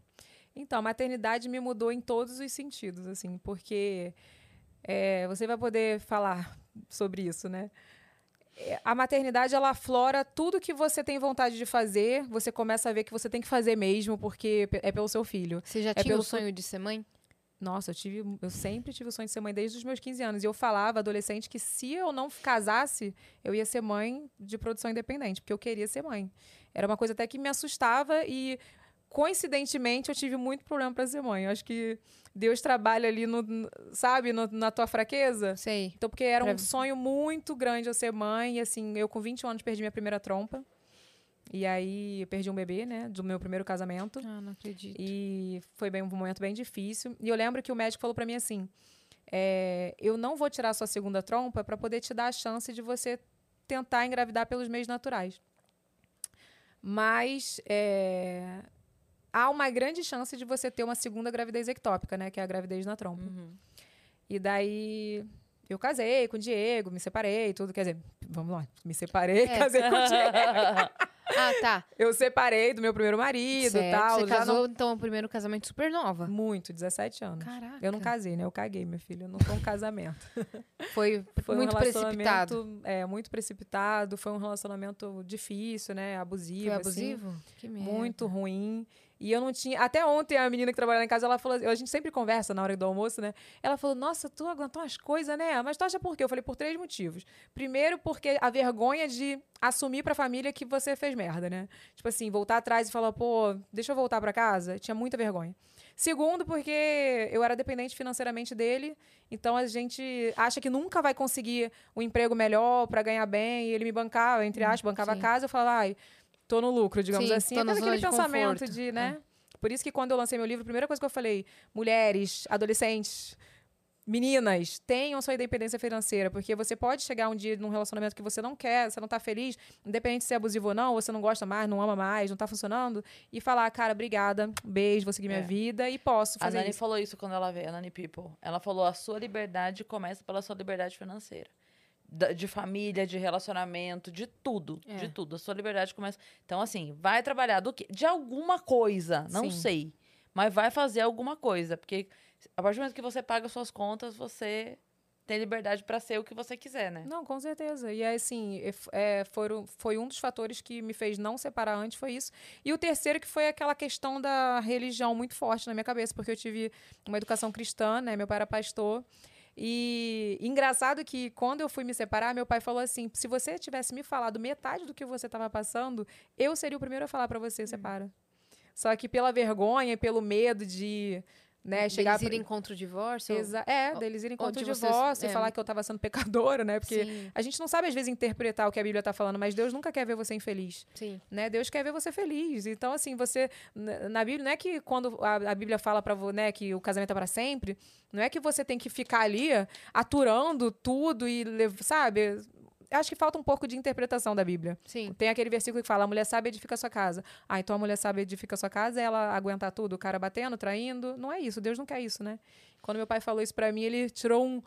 Então, 0.55 0.79
a 0.79 0.81
maternidade 0.81 1.49
me 1.49 1.59
mudou 1.59 1.91
em 1.91 1.99
todos 1.99 2.39
os 2.39 2.49
sentidos, 2.49 3.07
assim, 3.07 3.37
porque 3.39 4.13
é, 4.83 5.27
você 5.27 5.45
vai 5.45 5.57
poder 5.57 5.99
falar 5.99 6.57
sobre 6.89 7.23
isso, 7.23 7.49
né? 7.49 7.69
A 8.83 8.93
maternidade, 8.93 9.55
ela 9.55 9.69
aflora 9.71 10.23
tudo 10.23 10.59
que 10.59 10.73
você 10.73 11.03
tem 11.03 11.17
vontade 11.17 11.57
de 11.57 11.65
fazer, 11.65 12.23
você 12.27 12.51
começa 12.51 12.89
a 12.89 12.93
ver 12.93 13.03
que 13.03 13.11
você 13.11 13.29
tem 13.29 13.41
que 13.41 13.47
fazer 13.47 13.75
mesmo, 13.75 14.17
porque 14.17 14.69
é 14.73 14.91
pelo 14.91 15.07
seu 15.07 15.23
filho. 15.23 15.61
Você 15.63 15.81
já 15.81 15.91
É 15.91 15.95
tinha 15.95 16.17
o 16.17 16.23
sonho 16.23 16.51
de 16.51 16.61
ser 16.61 16.79
mãe? 16.79 17.05
Nossa, 17.59 17.91
eu 17.91 17.95
tive, 17.95 18.23
eu 18.41 18.49
sempre 18.49 18.91
tive 18.91 19.07
o 19.07 19.11
sonho 19.11 19.25
de 19.25 19.31
ser 19.31 19.39
mãe 19.39 19.53
desde 19.53 19.77
os 19.77 19.83
meus 19.83 19.99
15 19.99 20.21
anos. 20.21 20.43
E 20.43 20.47
eu 20.47 20.53
falava, 20.53 20.99
adolescente, 20.99 21.49
que 21.49 21.57
se 21.57 21.93
eu 21.93 22.11
não 22.11 22.29
casasse, 22.29 23.15
eu 23.43 23.55
ia 23.55 23.65
ser 23.65 23.81
mãe 23.81 24.29
de 24.37 24.57
produção 24.57 24.91
independente, 24.91 25.41
porque 25.41 25.53
eu 25.53 25.57
queria 25.57 25.87
ser 25.87 26.03
mãe. 26.03 26.29
Era 26.73 26.85
uma 26.85 26.97
coisa 26.97 27.13
até 27.13 27.25
que 27.25 27.39
me 27.39 27.47
assustava 27.47 28.25
e 28.25 28.59
coincidentemente 29.13 30.09
eu 30.09 30.15
tive 30.15 30.35
muito 30.35 30.65
problema 30.65 30.93
para 30.93 31.05
ser 31.07 31.21
mãe. 31.21 31.45
Eu 31.45 31.51
acho 31.51 31.63
que 31.63 31.97
Deus 32.35 32.59
trabalha 32.61 33.07
ali 33.07 33.25
no, 33.27 33.41
sabe, 33.93 34.33
no- 34.33 34.47
na 34.51 34.71
tua 34.71 34.87
fraqueza. 34.87 35.55
Sei. 35.55 35.93
Então, 35.95 36.09
porque 36.09 36.23
era 36.23 36.43
Pra- 36.43 36.53
um 36.53 36.57
sonho 36.57 36.95
muito 36.95 37.55
grande 37.55 37.87
eu 37.87 37.93
ser 37.93 38.11
mãe, 38.11 38.57
e 38.57 38.59
assim, 38.59 38.97
eu 38.97 39.07
com 39.07 39.21
21 39.21 39.49
anos 39.49 39.61
perdi 39.61 39.81
minha 39.81 39.91
primeira 39.91 40.19
trompa. 40.19 40.65
E 41.51 41.65
aí 41.65 42.21
eu 42.21 42.27
perdi 42.27 42.49
um 42.49 42.55
bebê, 42.55 42.85
né, 42.85 43.07
do 43.07 43.23
meu 43.23 43.39
primeiro 43.39 43.63
casamento. 43.63 44.19
Ah, 44.25 44.41
não 44.41 44.53
acredito. 44.53 44.95
E 44.99 45.61
foi 45.75 45.89
bem 45.91 46.01
um 46.01 46.07
momento 46.07 46.39
bem 46.39 46.53
difícil. 46.53 47.15
E 47.19 47.29
eu 47.29 47.35
lembro 47.35 47.61
que 47.61 47.71
o 47.71 47.75
médico 47.75 48.01
falou 48.01 48.15
pra 48.15 48.25
mim 48.25 48.33
assim: 48.35 48.67
é, 49.31 49.93
eu 49.99 50.17
não 50.17 50.35
vou 50.35 50.49
tirar 50.49 50.69
a 50.69 50.73
sua 50.73 50.87
segunda 50.87 51.21
trompa 51.21 51.63
para 51.63 51.77
poder 51.77 51.99
te 51.99 52.13
dar 52.13 52.27
a 52.27 52.31
chance 52.31 52.73
de 52.73 52.81
você 52.81 53.19
tentar 53.67 54.05
engravidar 54.07 54.47
pelos 54.47 54.67
meios 54.67 54.87
naturais. 54.87 55.39
Mas 56.81 57.61
é, 57.65 58.61
há 59.33 59.49
uma 59.49 59.69
grande 59.69 60.03
chance 60.03 60.37
de 60.37 60.45
você 60.45 60.69
ter 60.71 60.83
uma 60.83 60.95
segunda 60.95 61.29
gravidez 61.31 61.67
ectópica, 61.67 62.15
né? 62.15 62.29
Que 62.31 62.39
é 62.39 62.43
a 62.43 62.47
gravidez 62.47 62.85
na 62.85 62.95
trompa. 62.95 63.23
E 64.29 64.39
daí 64.39 65.25
eu 65.69 65.77
casei 65.79 66.27
com 66.27 66.37
o 66.37 66.39
Diego, 66.39 66.91
me 66.91 66.99
separei, 66.99 67.51
tudo. 67.53 67.73
Quer 67.73 67.81
dizer, 67.81 67.97
vamos 68.29 68.51
lá, 68.53 68.67
me 68.85 68.93
separei, 68.93 69.43
É. 69.45 69.57
casei 69.59 69.81
com 69.81 69.87
o 69.95 70.07
Diego. 70.07 70.37
Ah, 71.35 71.51
tá. 71.61 71.83
Eu 71.97 72.13
separei 72.13 72.73
do 72.75 72.81
meu 72.81 72.93
primeiro 72.93 73.17
marido 73.17 73.65
e 73.67 73.71
Certo. 73.71 73.97
tal. 73.99 74.19
Você 74.19 74.25
casou, 74.27 74.55
não- 74.55 74.65
então, 74.65 74.93
o 74.93 74.97
primeiro 74.97 75.27
casamento 75.27 75.65
super 75.65 75.89
nova. 75.89 76.27
Muito, 76.27 76.71
17 76.71 77.23
anos. 77.23 77.43
Caraca. 77.43 77.79
Eu 77.81 77.91
não 77.91 77.99
casei, 77.99 78.35
né? 78.35 78.43
Eu 78.43 78.51
caguei, 78.51 78.85
minha 78.85 78.99
filha. 78.99 79.27
Não 79.27 79.39
foi 79.39 79.55
um 79.55 79.59
casamento. 79.61 80.19
Foi, 80.93 81.25
Foi 81.41 81.55
muito 81.55 81.73
um 81.75 81.79
precipitado. 81.79 82.55
relacionamento 82.55 82.81
é, 82.83 83.05
muito 83.05 83.31
precipitado. 83.31 84.15
Foi 84.17 84.31
um 84.31 84.37
relacionamento 84.37 85.23
difícil, 85.25 85.95
né? 85.95 86.17
Abusivo. 86.17 86.65
Foi 86.65 86.73
assim. 86.81 87.13
abusivo? 87.13 87.35
Que 87.57 87.67
merda. 87.67 87.89
muito 87.91 88.27
ruim. 88.27 88.85
E 89.19 89.31
eu 89.31 89.39
não 89.39 89.53
tinha. 89.53 89.79
Até 89.79 90.05
ontem 90.05 90.37
a 90.37 90.49
menina 90.49 90.71
que 90.71 90.75
trabalha 90.75 90.99
lá 90.99 91.05
em 91.05 91.07
casa, 91.07 91.25
ela 91.25 91.37
falou. 91.37 91.57
A 91.67 91.75
gente 91.75 91.89
sempre 91.89 92.11
conversa 92.11 92.53
na 92.53 92.61
hora 92.61 92.75
do 92.75 92.85
almoço, 92.85 93.21
né? 93.21 93.33
Ela 93.61 93.77
falou: 93.77 93.95
Nossa, 93.95 94.29
tu 94.29 94.47
aguentou 94.47 94.81
umas 94.81 94.97
coisas, 94.97 95.37
né? 95.37 95.61
Mas 95.61 95.77
tu 95.77 95.83
acha 95.83 95.99
por 95.99 96.17
quê? 96.17 96.23
Eu 96.23 96.29
falei: 96.29 96.41
Por 96.41 96.55
três 96.55 96.75
motivos. 96.77 97.25
Primeiro, 97.53 97.97
porque 97.97 98.37
a 98.41 98.49
vergonha 98.49 99.07
de 99.07 99.39
assumir 99.61 100.03
pra 100.03 100.13
família 100.13 100.51
que 100.51 100.65
você 100.65 100.95
fez 100.95 101.15
merda, 101.15 101.49
né? 101.49 101.69
Tipo 101.95 102.09
assim, 102.09 102.29
voltar 102.29 102.57
atrás 102.57 102.89
e 102.89 102.91
falar: 102.91 103.13
Pô, 103.13 103.55
deixa 103.71 103.91
eu 103.91 103.95
voltar 103.95 104.19
pra 104.19 104.33
casa. 104.33 104.77
Tinha 104.79 104.95
muita 104.95 105.15
vergonha. 105.15 105.55
Segundo, 105.95 106.43
porque 106.43 107.29
eu 107.31 107.43
era 107.43 107.55
dependente 107.55 107.95
financeiramente 107.95 108.55
dele, 108.55 108.97
então 109.29 109.55
a 109.55 109.65
gente 109.67 110.33
acha 110.35 110.59
que 110.59 110.69
nunca 110.69 111.01
vai 111.01 111.13
conseguir 111.13 111.71
um 111.95 112.01
emprego 112.01 112.33
melhor 112.33 112.87
pra 112.87 113.03
ganhar 113.03 113.25
bem, 113.27 113.67
e 113.67 113.73
ele 113.73 113.83
me 113.83 113.91
bancava, 113.91 114.43
entre 114.45 114.63
aspas, 114.63 114.81
bancava 114.81 115.13
sim. 115.13 115.19
a 115.19 115.21
casa, 115.21 115.45
eu 115.45 115.49
falava, 115.49 115.77
ai, 115.77 115.95
tô 116.47 116.61
no 116.61 116.69
lucro, 116.69 117.01
digamos 117.03 117.27
Sim, 117.29 117.35
assim. 117.35 117.55
tô 117.55 117.63
na 117.63 117.73
Aquele, 117.73 117.97
de 117.97 118.01
pensamento 118.05 118.59
conforto. 118.59 118.71
de, 118.73 118.91
né? 118.91 119.17
Por 119.59 119.71
isso 119.71 119.83
que 119.83 119.91
quando 119.91 120.11
eu 120.11 120.17
lancei 120.17 120.37
meu 120.37 120.45
livro, 120.45 120.61
a 120.61 120.65
primeira 120.65 120.87
coisa 120.87 120.99
que 120.99 121.05
eu 121.05 121.09
falei, 121.09 121.45
mulheres, 121.73 122.45
adolescentes, 122.49 123.37
meninas, 124.05 124.79
tenham 124.79 125.21
sua 125.21 125.33
independência 125.33 125.79
financeira, 125.79 126.29
porque 126.29 126.53
você 126.55 126.75
pode 126.75 127.01
chegar 127.03 127.29
um 127.29 127.35
dia 127.35 127.55
num 127.55 127.69
relacionamento 127.69 128.13
que 128.13 128.21
você 128.21 128.41
não 128.41 128.53
quer, 128.53 128.91
você 128.91 128.99
não 128.99 129.07
tá 129.07 129.17
feliz, 129.19 129.57
independente 129.85 130.25
se 130.25 130.33
é 130.33 130.37
abusivo 130.37 130.67
ou 130.69 130.73
não, 130.73 130.93
ou 130.93 131.01
você 131.01 131.09
não 131.13 131.21
gosta 131.21 131.45
mais, 131.45 131.69
não 131.69 131.81
ama 131.81 131.95
mais, 131.95 132.29
não 132.29 132.35
tá 132.35 132.45
funcionando, 132.45 133.01
e 133.31 133.39
falar, 133.39 133.71
cara, 133.71 133.93
obrigada, 133.93 134.51
beijo, 134.65 135.05
vou 135.05 135.13
seguir 135.13 135.29
minha 135.29 135.39
É. 135.39 135.43
vida 135.43 135.89
e 135.89 135.97
posso 135.97 136.37
A 136.39 136.45
fazer 136.45 136.57
Nani 136.57 136.71
isso. 136.71 136.79
falou 136.79 136.97
isso 136.97 137.15
quando 137.15 137.33
ela 137.33 137.49
veio, 137.51 137.69
a 137.69 137.71
Nani 137.71 137.89
People. 137.89 138.31
Ela 138.41 138.59
falou: 138.59 138.83
a 138.85 138.93
sua 138.93 139.17
liberdade 139.17 139.85
começa 139.85 140.21
pela 140.25 140.41
sua 140.41 140.55
liberdade 140.55 140.97
financeira. 140.97 141.49
De 142.35 142.47
família, 142.47 143.07
de 143.07 143.17
relacionamento, 143.17 144.11
de 144.11 144.27
tudo. 144.27 144.79
É. 144.87 144.95
De 144.95 145.09
tudo. 145.09 145.35
A 145.35 145.39
sua 145.39 145.53
liberdade 145.53 145.95
começa. 145.95 146.19
Então, 146.45 146.61
assim, 146.61 146.95
vai 146.99 147.23
trabalhar 147.23 147.59
do 147.59 147.73
quê? 147.73 147.87
De 147.89 148.05
alguma 148.05 148.59
coisa. 148.59 149.27
Não 149.31 149.49
Sim. 149.49 149.51
sei. 149.51 149.93
Mas 150.33 150.53
vai 150.53 150.69
fazer 150.69 151.01
alguma 151.01 151.35
coisa. 151.35 151.75
Porque 151.75 152.07
a 152.55 152.61
partir 152.61 152.77
do 152.77 152.81
momento 152.81 152.95
que 152.95 153.01
você 153.01 153.23
paga 153.23 153.49
suas 153.49 153.71
contas, 153.71 154.15
você 154.15 154.77
tem 155.25 155.39
liberdade 155.39 155.83
pra 155.83 155.99
ser 155.99 156.19
o 156.19 156.23
que 156.23 156.33
você 156.33 156.57
quiser, 156.57 156.91
né? 156.91 157.05
Não, 157.07 157.23
com 157.23 157.39
certeza. 157.39 157.91
E 157.93 158.03
assim, 158.03 158.61
é, 158.91 159.23
foram, 159.31 159.65
foi 159.65 159.97
um 159.97 160.07
dos 160.07 160.17
fatores 160.17 160.61
que 160.61 160.81
me 160.81 160.93
fez 160.93 161.17
não 161.17 161.37
separar 161.37 161.75
antes, 161.75 161.97
foi 161.97 162.11
isso. 162.11 162.31
E 162.63 162.73
o 162.73 162.77
terceiro 162.77 163.19
que 163.19 163.27
foi 163.27 163.47
aquela 163.47 163.73
questão 163.73 164.19
da 164.19 164.59
religião 164.59 165.15
muito 165.15 165.33
forte 165.33 165.65
na 165.67 165.73
minha 165.73 165.83
cabeça, 165.83 166.13
porque 166.13 166.31
eu 166.31 166.35
tive 166.35 166.71
uma 167.07 167.17
educação 167.17 167.51
cristã, 167.51 168.01
né? 168.01 168.15
Meu 168.17 168.27
pai 168.27 168.37
era 168.37 168.47
pastor. 168.47 169.03
E 169.55 170.37
engraçado 170.41 171.05
que 171.05 171.29
quando 171.31 171.61
eu 171.61 171.69
fui 171.69 171.83
me 171.83 171.93
separar, 171.93 172.33
meu 172.33 172.45
pai 172.45 172.59
falou 172.59 172.81
assim: 172.81 173.09
se 173.13 173.27
você 173.27 173.59
tivesse 173.59 173.93
me 173.93 174.03
falado 174.03 174.39
metade 174.39 174.85
do 174.85 174.93
que 174.93 175.05
você 175.05 175.27
estava 175.27 175.49
passando, 175.49 176.07
eu 176.37 176.55
seria 176.55 176.77
o 176.77 176.79
primeiro 176.79 177.05
a 177.05 177.07
falar 177.07 177.27
para 177.27 177.39
você, 177.39 177.65
separa. 177.67 178.11
Só 178.73 178.95
que 178.95 179.07
pela 179.07 179.31
vergonha 179.31 179.93
e 179.93 179.97
pelo 179.97 180.21
medo 180.21 180.65
de, 180.65 181.23
né, 181.63 181.87
chegar 181.87 182.17
Deles 182.17 182.27
pra- 182.27 182.35
irem 182.35 182.43
contra 182.43 182.73
o 182.73 182.75
divórcio? 182.75 183.35
Exa 183.37 183.63
é, 183.65 183.95
deles 183.95 184.23
irem 184.23 184.35
contra 184.35 184.61
o 184.61 184.65
vocês- 184.65 184.79
divórcio 184.91 185.25
é. 185.25 185.29
e 185.29 185.33
falar 185.33 185.49
que 185.51 185.59
eu 185.59 185.63
tava 185.63 185.81
sendo 185.83 185.97
pecadora, 185.99 186.63
né? 186.65 186.79
Porque 186.79 187.05
Sim, 187.05 187.31
a 187.33 187.41
gente 187.41 187.59
não 187.59 187.67
sabe, 187.67 187.87
às 187.87 187.93
vezes, 187.93 188.07
interpretar 188.09 188.67
o 188.67 188.71
que 188.71 188.79
a 188.79 188.83
Bíblia 188.83 189.01
tá 189.01 189.13
falando, 189.13 189.39
mas 189.39 189.55
Deus 189.55 189.71
nunca 189.71 189.91
quer 189.91 190.05
ver 190.05 190.15
você 190.15 190.33
infeliz, 190.35 190.85
sim. 190.93 191.21
né? 191.31 191.49
Deus 191.49 191.69
quer 191.69 191.83
ver 191.83 191.91
você 191.91 192.11
feliz. 192.11 192.65
Então, 192.65 192.91
assim, 192.93 193.15
você... 193.15 193.49
na- 193.73 194.23
Bíblia, 194.25 194.43
não 194.43 194.51
é 194.51 194.57
que 194.57 194.81
quando 194.81 195.17
a, 195.23 195.35
a 195.51 195.55
Bíblia 195.55 195.79
fala 195.79 196.01
pra 196.01 196.13
você, 196.13 196.33
né, 196.33 196.51
que 196.51 196.73
o 196.75 196.81
casamento 196.81 197.11
é 197.11 197.13
pra 197.13 197.27
sempre, 197.27 197.77
não 198.11 198.21
é 198.21 198.29
que 198.29 198.39
você 198.39 198.65
tem 198.65 198.77
que 198.77 198.89
ficar 198.89 199.21
ali 199.21 199.49
aturando 199.93 200.71
tudo 200.71 201.27
e, 201.27 201.45
sabe... 201.81 202.41
Acho 202.93 203.09
que 203.09 203.15
falta 203.15 203.37
um 203.37 203.43
pouco 203.43 203.67
de 203.67 203.75
interpretação 203.75 204.35
da 204.35 204.43
Bíblia. 204.43 204.77
Sim. 204.85 205.13
Tem 205.17 205.29
aquele 205.29 205.49
versículo 205.49 205.81
que 205.81 205.87
fala: 205.87 206.03
a 206.03 206.07
mulher 206.07 206.25
sábia 206.25 206.49
edifica 206.49 206.75
a 206.75 206.77
sua 206.77 206.89
casa. 206.89 207.23
Ah, 207.47 207.59
então 207.59 207.75
a 207.75 207.79
mulher 207.79 207.95
sábia 207.97 208.21
edifica 208.21 208.55
a 208.55 208.57
sua 208.57 208.69
casa, 208.69 209.01
ela 209.01 209.35
aguentar 209.35 209.71
tudo, 209.71 209.93
o 209.93 209.97
cara 209.97 210.17
batendo, 210.19 210.57
traindo. 210.57 211.17
Não 211.17 211.31
é 211.31 211.39
isso, 211.39 211.59
Deus 211.59 211.77
não 211.77 211.85
quer 211.85 211.99
isso, 211.99 212.23
né? 212.23 212.39
Quando 212.81 212.97
meu 212.97 213.07
pai 213.07 213.19
falou 213.21 213.41
isso 213.41 213.53
pra 213.55 213.71
mim, 213.71 213.81
ele 213.83 214.09
tirou 214.09 214.45
um, 214.45 214.61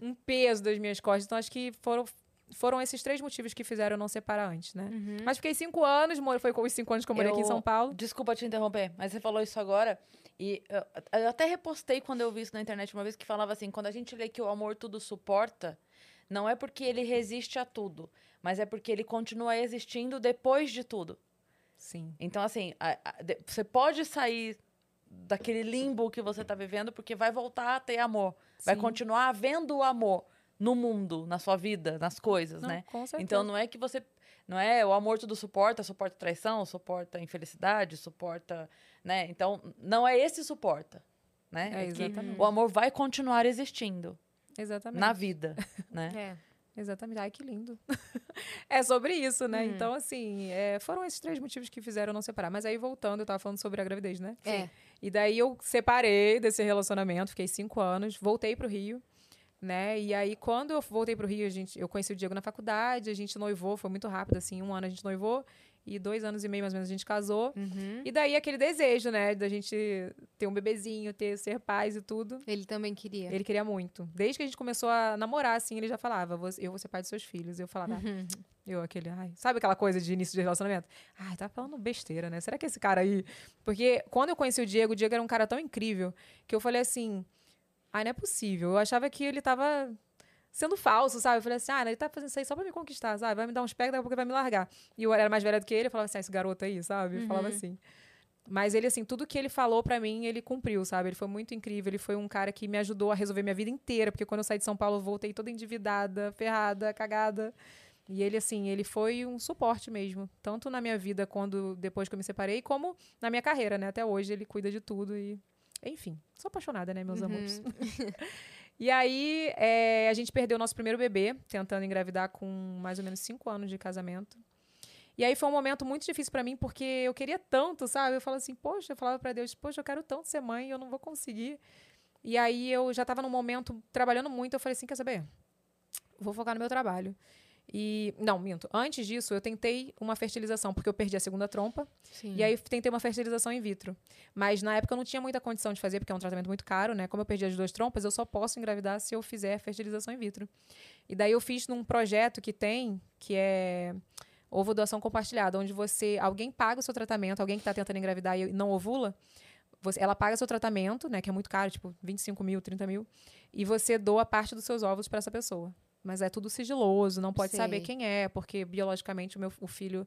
um 0.00 0.14
peso 0.14 0.62
das 0.62 0.78
minhas 0.78 1.00
costas. 1.00 1.24
Então 1.24 1.38
acho 1.38 1.50
que 1.50 1.72
foram, 1.80 2.04
foram 2.54 2.80
esses 2.82 3.02
três 3.02 3.20
motivos 3.20 3.54
que 3.54 3.64
fizeram 3.64 3.94
eu 3.94 3.98
não 3.98 4.08
separar 4.08 4.48
antes, 4.50 4.74
né? 4.74 4.84
Uhum. 4.92 5.16
Mas 5.24 5.38
fiquei 5.38 5.54
cinco 5.54 5.82
anos, 5.84 6.18
foi 6.40 6.52
com 6.52 6.62
os 6.62 6.72
cinco 6.72 6.92
anos 6.92 7.04
que 7.06 7.10
eu 7.10 7.16
morei 7.16 7.30
aqui 7.30 7.40
em 7.40 7.42
Eu- 7.44 7.48
São 7.48 7.62
Paulo. 7.62 7.94
Desculpa 7.94 8.34
te 8.36 8.44
interromper, 8.44 8.92
mas 8.98 9.10
você 9.12 9.20
falou 9.20 9.40
isso 9.40 9.58
agora. 9.58 9.98
E 10.38 10.62
eu, 10.68 11.20
eu 11.20 11.28
até 11.28 11.44
repostei 11.44 12.00
quando 12.00 12.20
eu 12.20 12.30
vi 12.32 12.40
isso 12.42 12.52
na 12.54 12.60
internet 12.60 12.92
uma 12.94 13.02
vez 13.04 13.14
que 13.16 13.24
falava 13.24 13.52
assim: 13.52 13.70
quando 13.70 13.86
a 13.86 13.90
gente 13.90 14.14
lê 14.16 14.28
que 14.28 14.42
o 14.42 14.48
amor 14.48 14.74
tudo 14.74 14.98
suporta, 14.98 15.78
não 16.32 16.48
é 16.48 16.54
porque 16.56 16.82
ele 16.84 17.02
resiste 17.04 17.58
a 17.58 17.64
tudo, 17.64 18.10
mas 18.42 18.58
é 18.58 18.66
porque 18.66 18.90
ele 18.90 19.04
continua 19.04 19.56
existindo 19.56 20.18
depois 20.18 20.70
de 20.72 20.82
tudo. 20.82 21.18
Sim. 21.76 22.14
Então, 22.18 22.42
assim, 22.42 22.74
a- 22.80 22.98
a- 23.04 23.22
de- 23.22 23.38
você 23.46 23.62
pode 23.64 24.04
sair 24.04 24.56
daquele 25.06 25.62
limbo 25.62 26.10
que 26.10 26.22
você 26.22 26.44
tá 26.44 26.54
vivendo 26.54 26.90
porque 26.92 27.14
vai 27.14 27.30
voltar 27.30 27.76
a 27.76 27.80
ter 27.80 27.98
amor. 27.98 28.34
Vai 28.64 28.74
Sim. 28.74 28.80
continuar 28.80 29.28
havendo 29.28 29.82
amor 29.82 30.24
no 30.58 30.74
mundo, 30.74 31.26
na 31.26 31.38
sua 31.38 31.56
vida, 31.56 31.98
nas 31.98 32.18
coisas, 32.20 32.62
Não, 32.62 32.68
né? 32.68 32.84
com 32.86 33.04
certeza. 33.06 33.22
Então 33.22 33.42
não 33.42 33.56
é 33.56 33.66
que 33.66 33.76
você. 33.78 34.02
Não 34.48 34.58
é 34.58 34.84
o 34.84 34.92
amor 34.92 35.18
tudo 35.18 35.36
suporta, 35.36 35.82
suporta 35.82 36.16
traição, 36.16 36.64
suporta 36.64 37.20
infelicidade, 37.20 37.96
suporta. 37.96 38.68
né? 39.04 39.26
Então, 39.28 39.60
não 39.78 40.06
é 40.06 40.18
esse 40.18 40.42
suporta. 40.44 41.02
Né? 41.50 41.70
É, 41.88 41.92
que 41.92 42.02
exatamente. 42.04 42.40
o 42.40 42.44
amor 42.44 42.70
vai 42.70 42.90
continuar 42.90 43.44
existindo 43.44 44.18
Exatamente. 44.58 45.00
na 45.00 45.12
vida. 45.12 45.56
né? 45.90 46.10
É. 46.38 46.52
Exatamente. 46.74 47.18
Ai, 47.18 47.30
que 47.30 47.42
lindo. 47.42 47.78
é 48.68 48.82
sobre 48.82 49.12
isso, 49.14 49.46
né? 49.46 49.62
Hum. 49.62 49.66
Então, 49.66 49.92
assim, 49.92 50.50
é, 50.50 50.78
foram 50.80 51.04
esses 51.04 51.20
três 51.20 51.38
motivos 51.38 51.68
que 51.68 51.82
fizeram 51.82 52.14
não 52.14 52.22
separar. 52.22 52.50
Mas 52.50 52.64
aí, 52.64 52.78
voltando, 52.78 53.20
eu 53.20 53.26
tava 53.26 53.38
falando 53.38 53.58
sobre 53.58 53.80
a 53.80 53.84
gravidez, 53.84 54.18
né? 54.18 54.36
É. 54.44 54.70
E 55.02 55.10
daí 55.10 55.36
eu 55.38 55.58
separei 55.60 56.40
desse 56.40 56.62
relacionamento, 56.62 57.30
fiquei 57.30 57.46
cinco 57.46 57.78
anos, 57.78 58.16
voltei 58.16 58.56
pro 58.56 58.66
Rio, 58.66 59.02
né? 59.60 60.00
E 60.00 60.14
aí, 60.14 60.34
quando 60.34 60.70
eu 60.70 60.80
voltei 60.80 61.14
pro 61.14 61.26
Rio, 61.26 61.46
a 61.46 61.50
gente, 61.50 61.78
eu 61.78 61.88
conheci 61.88 62.12
o 62.12 62.16
Diego 62.16 62.34
na 62.34 62.40
faculdade, 62.40 63.10
a 63.10 63.14
gente 63.14 63.38
noivou, 63.38 63.76
foi 63.76 63.90
muito 63.90 64.08
rápido, 64.08 64.38
assim, 64.38 64.62
um 64.62 64.72
ano 64.72 64.86
a 64.86 64.90
gente 64.90 65.04
noivou, 65.04 65.44
e 65.84 65.98
dois 65.98 66.22
anos 66.24 66.44
e 66.44 66.48
meio, 66.48 66.62
mais 66.62 66.72
ou 66.72 66.78
menos, 66.78 66.88
a 66.88 66.92
gente 66.92 67.04
casou. 67.04 67.52
Uhum. 67.56 68.02
E 68.04 68.12
daí 68.12 68.36
aquele 68.36 68.56
desejo, 68.56 69.10
né, 69.10 69.34
da 69.34 69.48
gente 69.48 69.74
ter 70.38 70.46
um 70.46 70.52
bebezinho, 70.54 71.12
ter, 71.12 71.36
ser 71.38 71.58
pais 71.58 71.96
e 71.96 72.02
tudo. 72.02 72.38
Ele 72.46 72.64
também 72.64 72.94
queria. 72.94 73.32
Ele 73.34 73.42
queria 73.44 73.64
muito. 73.64 74.08
Desde 74.14 74.36
que 74.38 74.42
a 74.42 74.46
gente 74.46 74.56
começou 74.56 74.88
a 74.88 75.16
namorar, 75.16 75.56
assim, 75.56 75.76
ele 75.76 75.88
já 75.88 75.98
falava, 75.98 76.36
"Você- 76.36 76.64
eu 76.66 76.70
vou 76.70 76.78
ser 76.78 76.88
pai 76.88 77.00
dos 77.02 77.08
seus 77.08 77.24
filhos. 77.24 77.58
Eu 77.58 77.66
falava, 77.66 77.94
Uhum. 77.94 78.26
eu 78.66 78.80
aquele, 78.80 79.08
ai, 79.08 79.32
sabe 79.34 79.58
aquela 79.58 79.74
coisa 79.74 80.00
de 80.00 80.12
início 80.12 80.34
de 80.36 80.40
relacionamento? 80.40 80.86
Ai, 81.18 81.36
tá 81.36 81.48
falando 81.48 81.76
besteira, 81.76 82.30
né? 82.30 82.40
Será 82.40 82.56
que 82.56 82.66
esse 82.66 82.78
cara 82.78 83.00
aí. 83.00 83.24
Porque 83.64 84.04
quando 84.10 84.28
eu 84.30 84.36
conheci 84.36 84.60
o 84.62 84.66
Diego, 84.66 84.92
o 84.92 84.96
Diego 84.96 85.14
era 85.14 85.22
um 85.22 85.26
cara 85.26 85.46
tão 85.46 85.58
incrível 85.58 86.14
que 86.46 86.54
eu 86.54 86.60
falei 86.60 86.80
assim, 86.80 87.24
ai, 87.92 88.04
não 88.04 88.10
é 88.10 88.14
possível. 88.14 88.70
Eu 88.70 88.78
achava 88.78 89.10
que 89.10 89.24
ele 89.24 89.42
tava 89.42 89.92
sendo 90.52 90.76
falso, 90.76 91.18
sabe? 91.20 91.38
Eu 91.38 91.42
falei 91.42 91.56
assim, 91.56 91.72
ah, 91.72 91.80
ele 91.82 91.96
tá 91.96 92.08
fazendo 92.08 92.28
isso 92.28 92.38
aí 92.38 92.44
só 92.44 92.54
pra 92.54 92.62
me 92.64 92.70
conquistar, 92.70 93.18
sabe? 93.18 93.34
Vai 93.34 93.46
me 93.46 93.52
dar 93.52 93.62
uns 93.62 93.72
pés, 93.72 93.88
daqui 93.90 93.98
a 93.98 94.02
pouco 94.02 94.14
vai 94.14 94.24
me 94.24 94.32
largar. 94.32 94.68
E 94.96 95.02
eu 95.02 95.12
era 95.12 95.28
mais 95.28 95.42
velha 95.42 95.58
do 95.58 95.66
que 95.66 95.74
ele, 95.74 95.86
eu 95.88 95.90
falava 95.90 96.04
assim, 96.04 96.18
ah, 96.18 96.20
esse 96.20 96.30
garoto 96.30 96.64
aí, 96.64 96.80
sabe? 96.84 97.16
Eu 97.16 97.26
falava 97.26 97.48
assim. 97.48 97.78
Mas 98.48 98.74
ele, 98.74 98.86
assim, 98.88 99.04
tudo 99.04 99.24
que 99.26 99.38
ele 99.38 99.48
falou 99.48 99.82
pra 99.84 99.98
mim, 100.00 100.26
ele 100.26 100.42
cumpriu, 100.42 100.84
sabe? 100.84 101.08
Ele 101.10 101.16
foi 101.16 101.28
muito 101.28 101.54
incrível. 101.54 101.90
Ele 101.90 101.98
foi 101.98 102.16
um 102.16 102.26
cara 102.28 102.50
que 102.52 102.66
me 102.68 102.76
ajudou 102.78 103.12
a 103.12 103.14
resolver 103.14 103.40
minha 103.42 103.54
vida 103.54 103.70
inteira, 103.70 104.10
porque 104.10 104.26
quando 104.26 104.40
eu 104.40 104.44
saí 104.44 104.58
de 104.58 104.64
São 104.64 104.76
Paulo, 104.76 104.96
eu 104.96 105.00
voltei 105.00 105.32
toda 105.32 105.48
endividada, 105.50 106.32
ferrada, 106.32 106.92
cagada. 106.92 107.54
E 108.08 108.20
ele, 108.20 108.36
assim, 108.36 108.68
ele 108.68 108.82
foi 108.82 109.24
um 109.24 109.38
suporte 109.38 109.92
mesmo. 109.92 110.28
Tanto 110.42 110.68
na 110.68 110.80
minha 110.80 110.98
vida, 110.98 111.24
quando 111.24 111.76
depois 111.76 112.08
que 112.08 112.14
eu 112.14 112.18
me 112.18 112.24
separei, 112.24 112.60
como 112.60 112.96
na 113.20 113.30
minha 113.30 113.40
carreira, 113.40 113.78
né? 113.78 113.86
Até 113.86 114.04
hoje 114.04 114.32
ele 114.32 114.44
cuida 114.44 114.70
de 114.72 114.80
tudo 114.80 115.16
e. 115.16 115.38
Enfim, 115.84 116.18
sou 116.36 116.48
apaixonada, 116.48 116.92
né, 116.92 117.02
meus 117.04 117.20
Uhum. 117.20 117.26
amores? 117.26 117.62
e 118.82 118.90
aí, 118.90 119.52
é, 119.56 120.08
a 120.08 120.12
gente 120.12 120.32
perdeu 120.32 120.56
o 120.56 120.58
nosso 120.58 120.74
primeiro 120.74 120.98
bebê, 120.98 121.36
tentando 121.46 121.84
engravidar 121.84 122.28
com 122.30 122.48
mais 122.82 122.98
ou 122.98 123.04
menos 123.04 123.20
cinco 123.20 123.48
anos 123.48 123.70
de 123.70 123.78
casamento. 123.78 124.36
E 125.16 125.24
aí 125.24 125.36
foi 125.36 125.48
um 125.48 125.52
momento 125.52 125.84
muito 125.84 126.04
difícil 126.04 126.32
pra 126.32 126.42
mim, 126.42 126.56
porque 126.56 126.82
eu 126.82 127.14
queria 127.14 127.38
tanto, 127.38 127.86
sabe? 127.86 128.16
Eu 128.16 128.20
falava 128.20 128.38
assim, 128.38 128.56
poxa, 128.56 128.92
eu 128.92 128.96
falava 128.96 129.20
pra 129.20 129.32
Deus, 129.32 129.54
poxa, 129.54 129.78
eu 129.78 129.84
quero 129.84 130.02
tanto 130.02 130.26
ser 130.26 130.40
mãe, 130.40 130.68
eu 130.68 130.78
não 130.78 130.90
vou 130.90 130.98
conseguir. 130.98 131.60
E 132.24 132.36
aí 132.36 132.72
eu 132.72 132.92
já 132.92 133.04
tava 133.04 133.22
num 133.22 133.30
momento 133.30 133.80
trabalhando 133.92 134.28
muito, 134.28 134.54
eu 134.54 134.58
falei 134.58 134.72
assim, 134.72 134.84
quer 134.84 134.96
saber? 134.96 135.22
Vou 136.18 136.34
focar 136.34 136.52
no 136.52 136.58
meu 136.58 136.68
trabalho. 136.68 137.14
E 137.72 138.14
não, 138.18 138.38
minto. 138.38 138.68
Antes 138.72 139.06
disso, 139.06 139.32
eu 139.32 139.40
tentei 139.40 139.94
uma 140.00 140.14
fertilização, 140.14 140.74
porque 140.74 140.88
eu 140.88 140.92
perdi 140.92 141.16
a 141.16 141.20
segunda 141.20 141.48
trompa. 141.48 141.86
Sim. 142.10 142.34
E 142.36 142.42
aí 142.42 142.56
tentei 142.58 142.90
uma 142.90 143.00
fertilização 143.00 143.52
in 143.52 143.60
vitro. 143.60 143.96
Mas 144.34 144.62
na 144.62 144.76
época 144.76 144.92
eu 144.92 144.96
não 144.96 145.04
tinha 145.04 145.20
muita 145.20 145.40
condição 145.40 145.72
de 145.72 145.80
fazer, 145.80 145.98
porque 145.98 146.12
é 146.12 146.14
um 146.14 146.18
tratamento 146.18 146.46
muito 146.46 146.64
caro, 146.64 146.94
né? 146.94 147.06
Como 147.06 147.20
eu 147.20 147.24
perdi 147.24 147.44
as 147.44 147.56
duas 147.56 147.72
trompas, 147.72 148.04
eu 148.04 148.10
só 148.10 148.24
posso 148.24 148.58
engravidar 148.58 149.00
se 149.00 149.14
eu 149.14 149.22
fizer 149.22 149.58
fertilização 149.58 150.12
in 150.12 150.18
vitro. 150.18 150.48
E 151.08 151.14
daí 151.14 151.32
eu 151.32 151.40
fiz 151.40 151.66
num 151.66 151.82
projeto 151.82 152.40
que 152.40 152.52
tem, 152.52 153.00
que 153.18 153.34
é 153.34 153.94
ovo 154.50 154.74
doação 154.74 155.00
compartilhada, 155.00 155.58
onde 155.58 155.72
você 155.72 156.18
alguém 156.20 156.52
paga 156.52 156.80
o 156.80 156.82
seu 156.82 156.92
tratamento, 156.92 157.40
alguém 157.40 157.56
que 157.56 157.62
está 157.62 157.72
tentando 157.72 157.96
engravidar 157.96 158.38
e 158.38 158.52
não 158.52 158.70
ovula, 158.70 159.14
você, 159.80 160.00
ela 160.00 160.14
paga 160.14 160.36
seu 160.36 160.46
tratamento, 160.46 161.08
né, 161.08 161.20
que 161.20 161.30
é 161.30 161.32
muito 161.32 161.48
caro, 161.48 161.70
tipo 161.70 161.94
25 162.02 162.44
mil, 162.44 162.60
30 162.60 162.86
mil, 162.86 163.06
e 163.52 163.64
você 163.64 163.98
doa 163.98 164.24
parte 164.24 164.54
dos 164.54 164.64
seus 164.64 164.82
óvulos 164.82 165.08
para 165.08 165.18
essa 165.18 165.30
pessoa. 165.30 165.74
Mas 166.02 166.20
é 166.20 166.28
tudo 166.28 166.50
sigiloso, 166.50 167.20
não 167.20 167.32
pode 167.32 167.52
saber 167.56 167.80
quem 167.80 168.04
é, 168.04 168.28
porque 168.28 168.64
biologicamente 168.64 169.36
o 169.36 169.40
meu 169.40 169.52
o 169.60 169.66
filho 169.68 170.06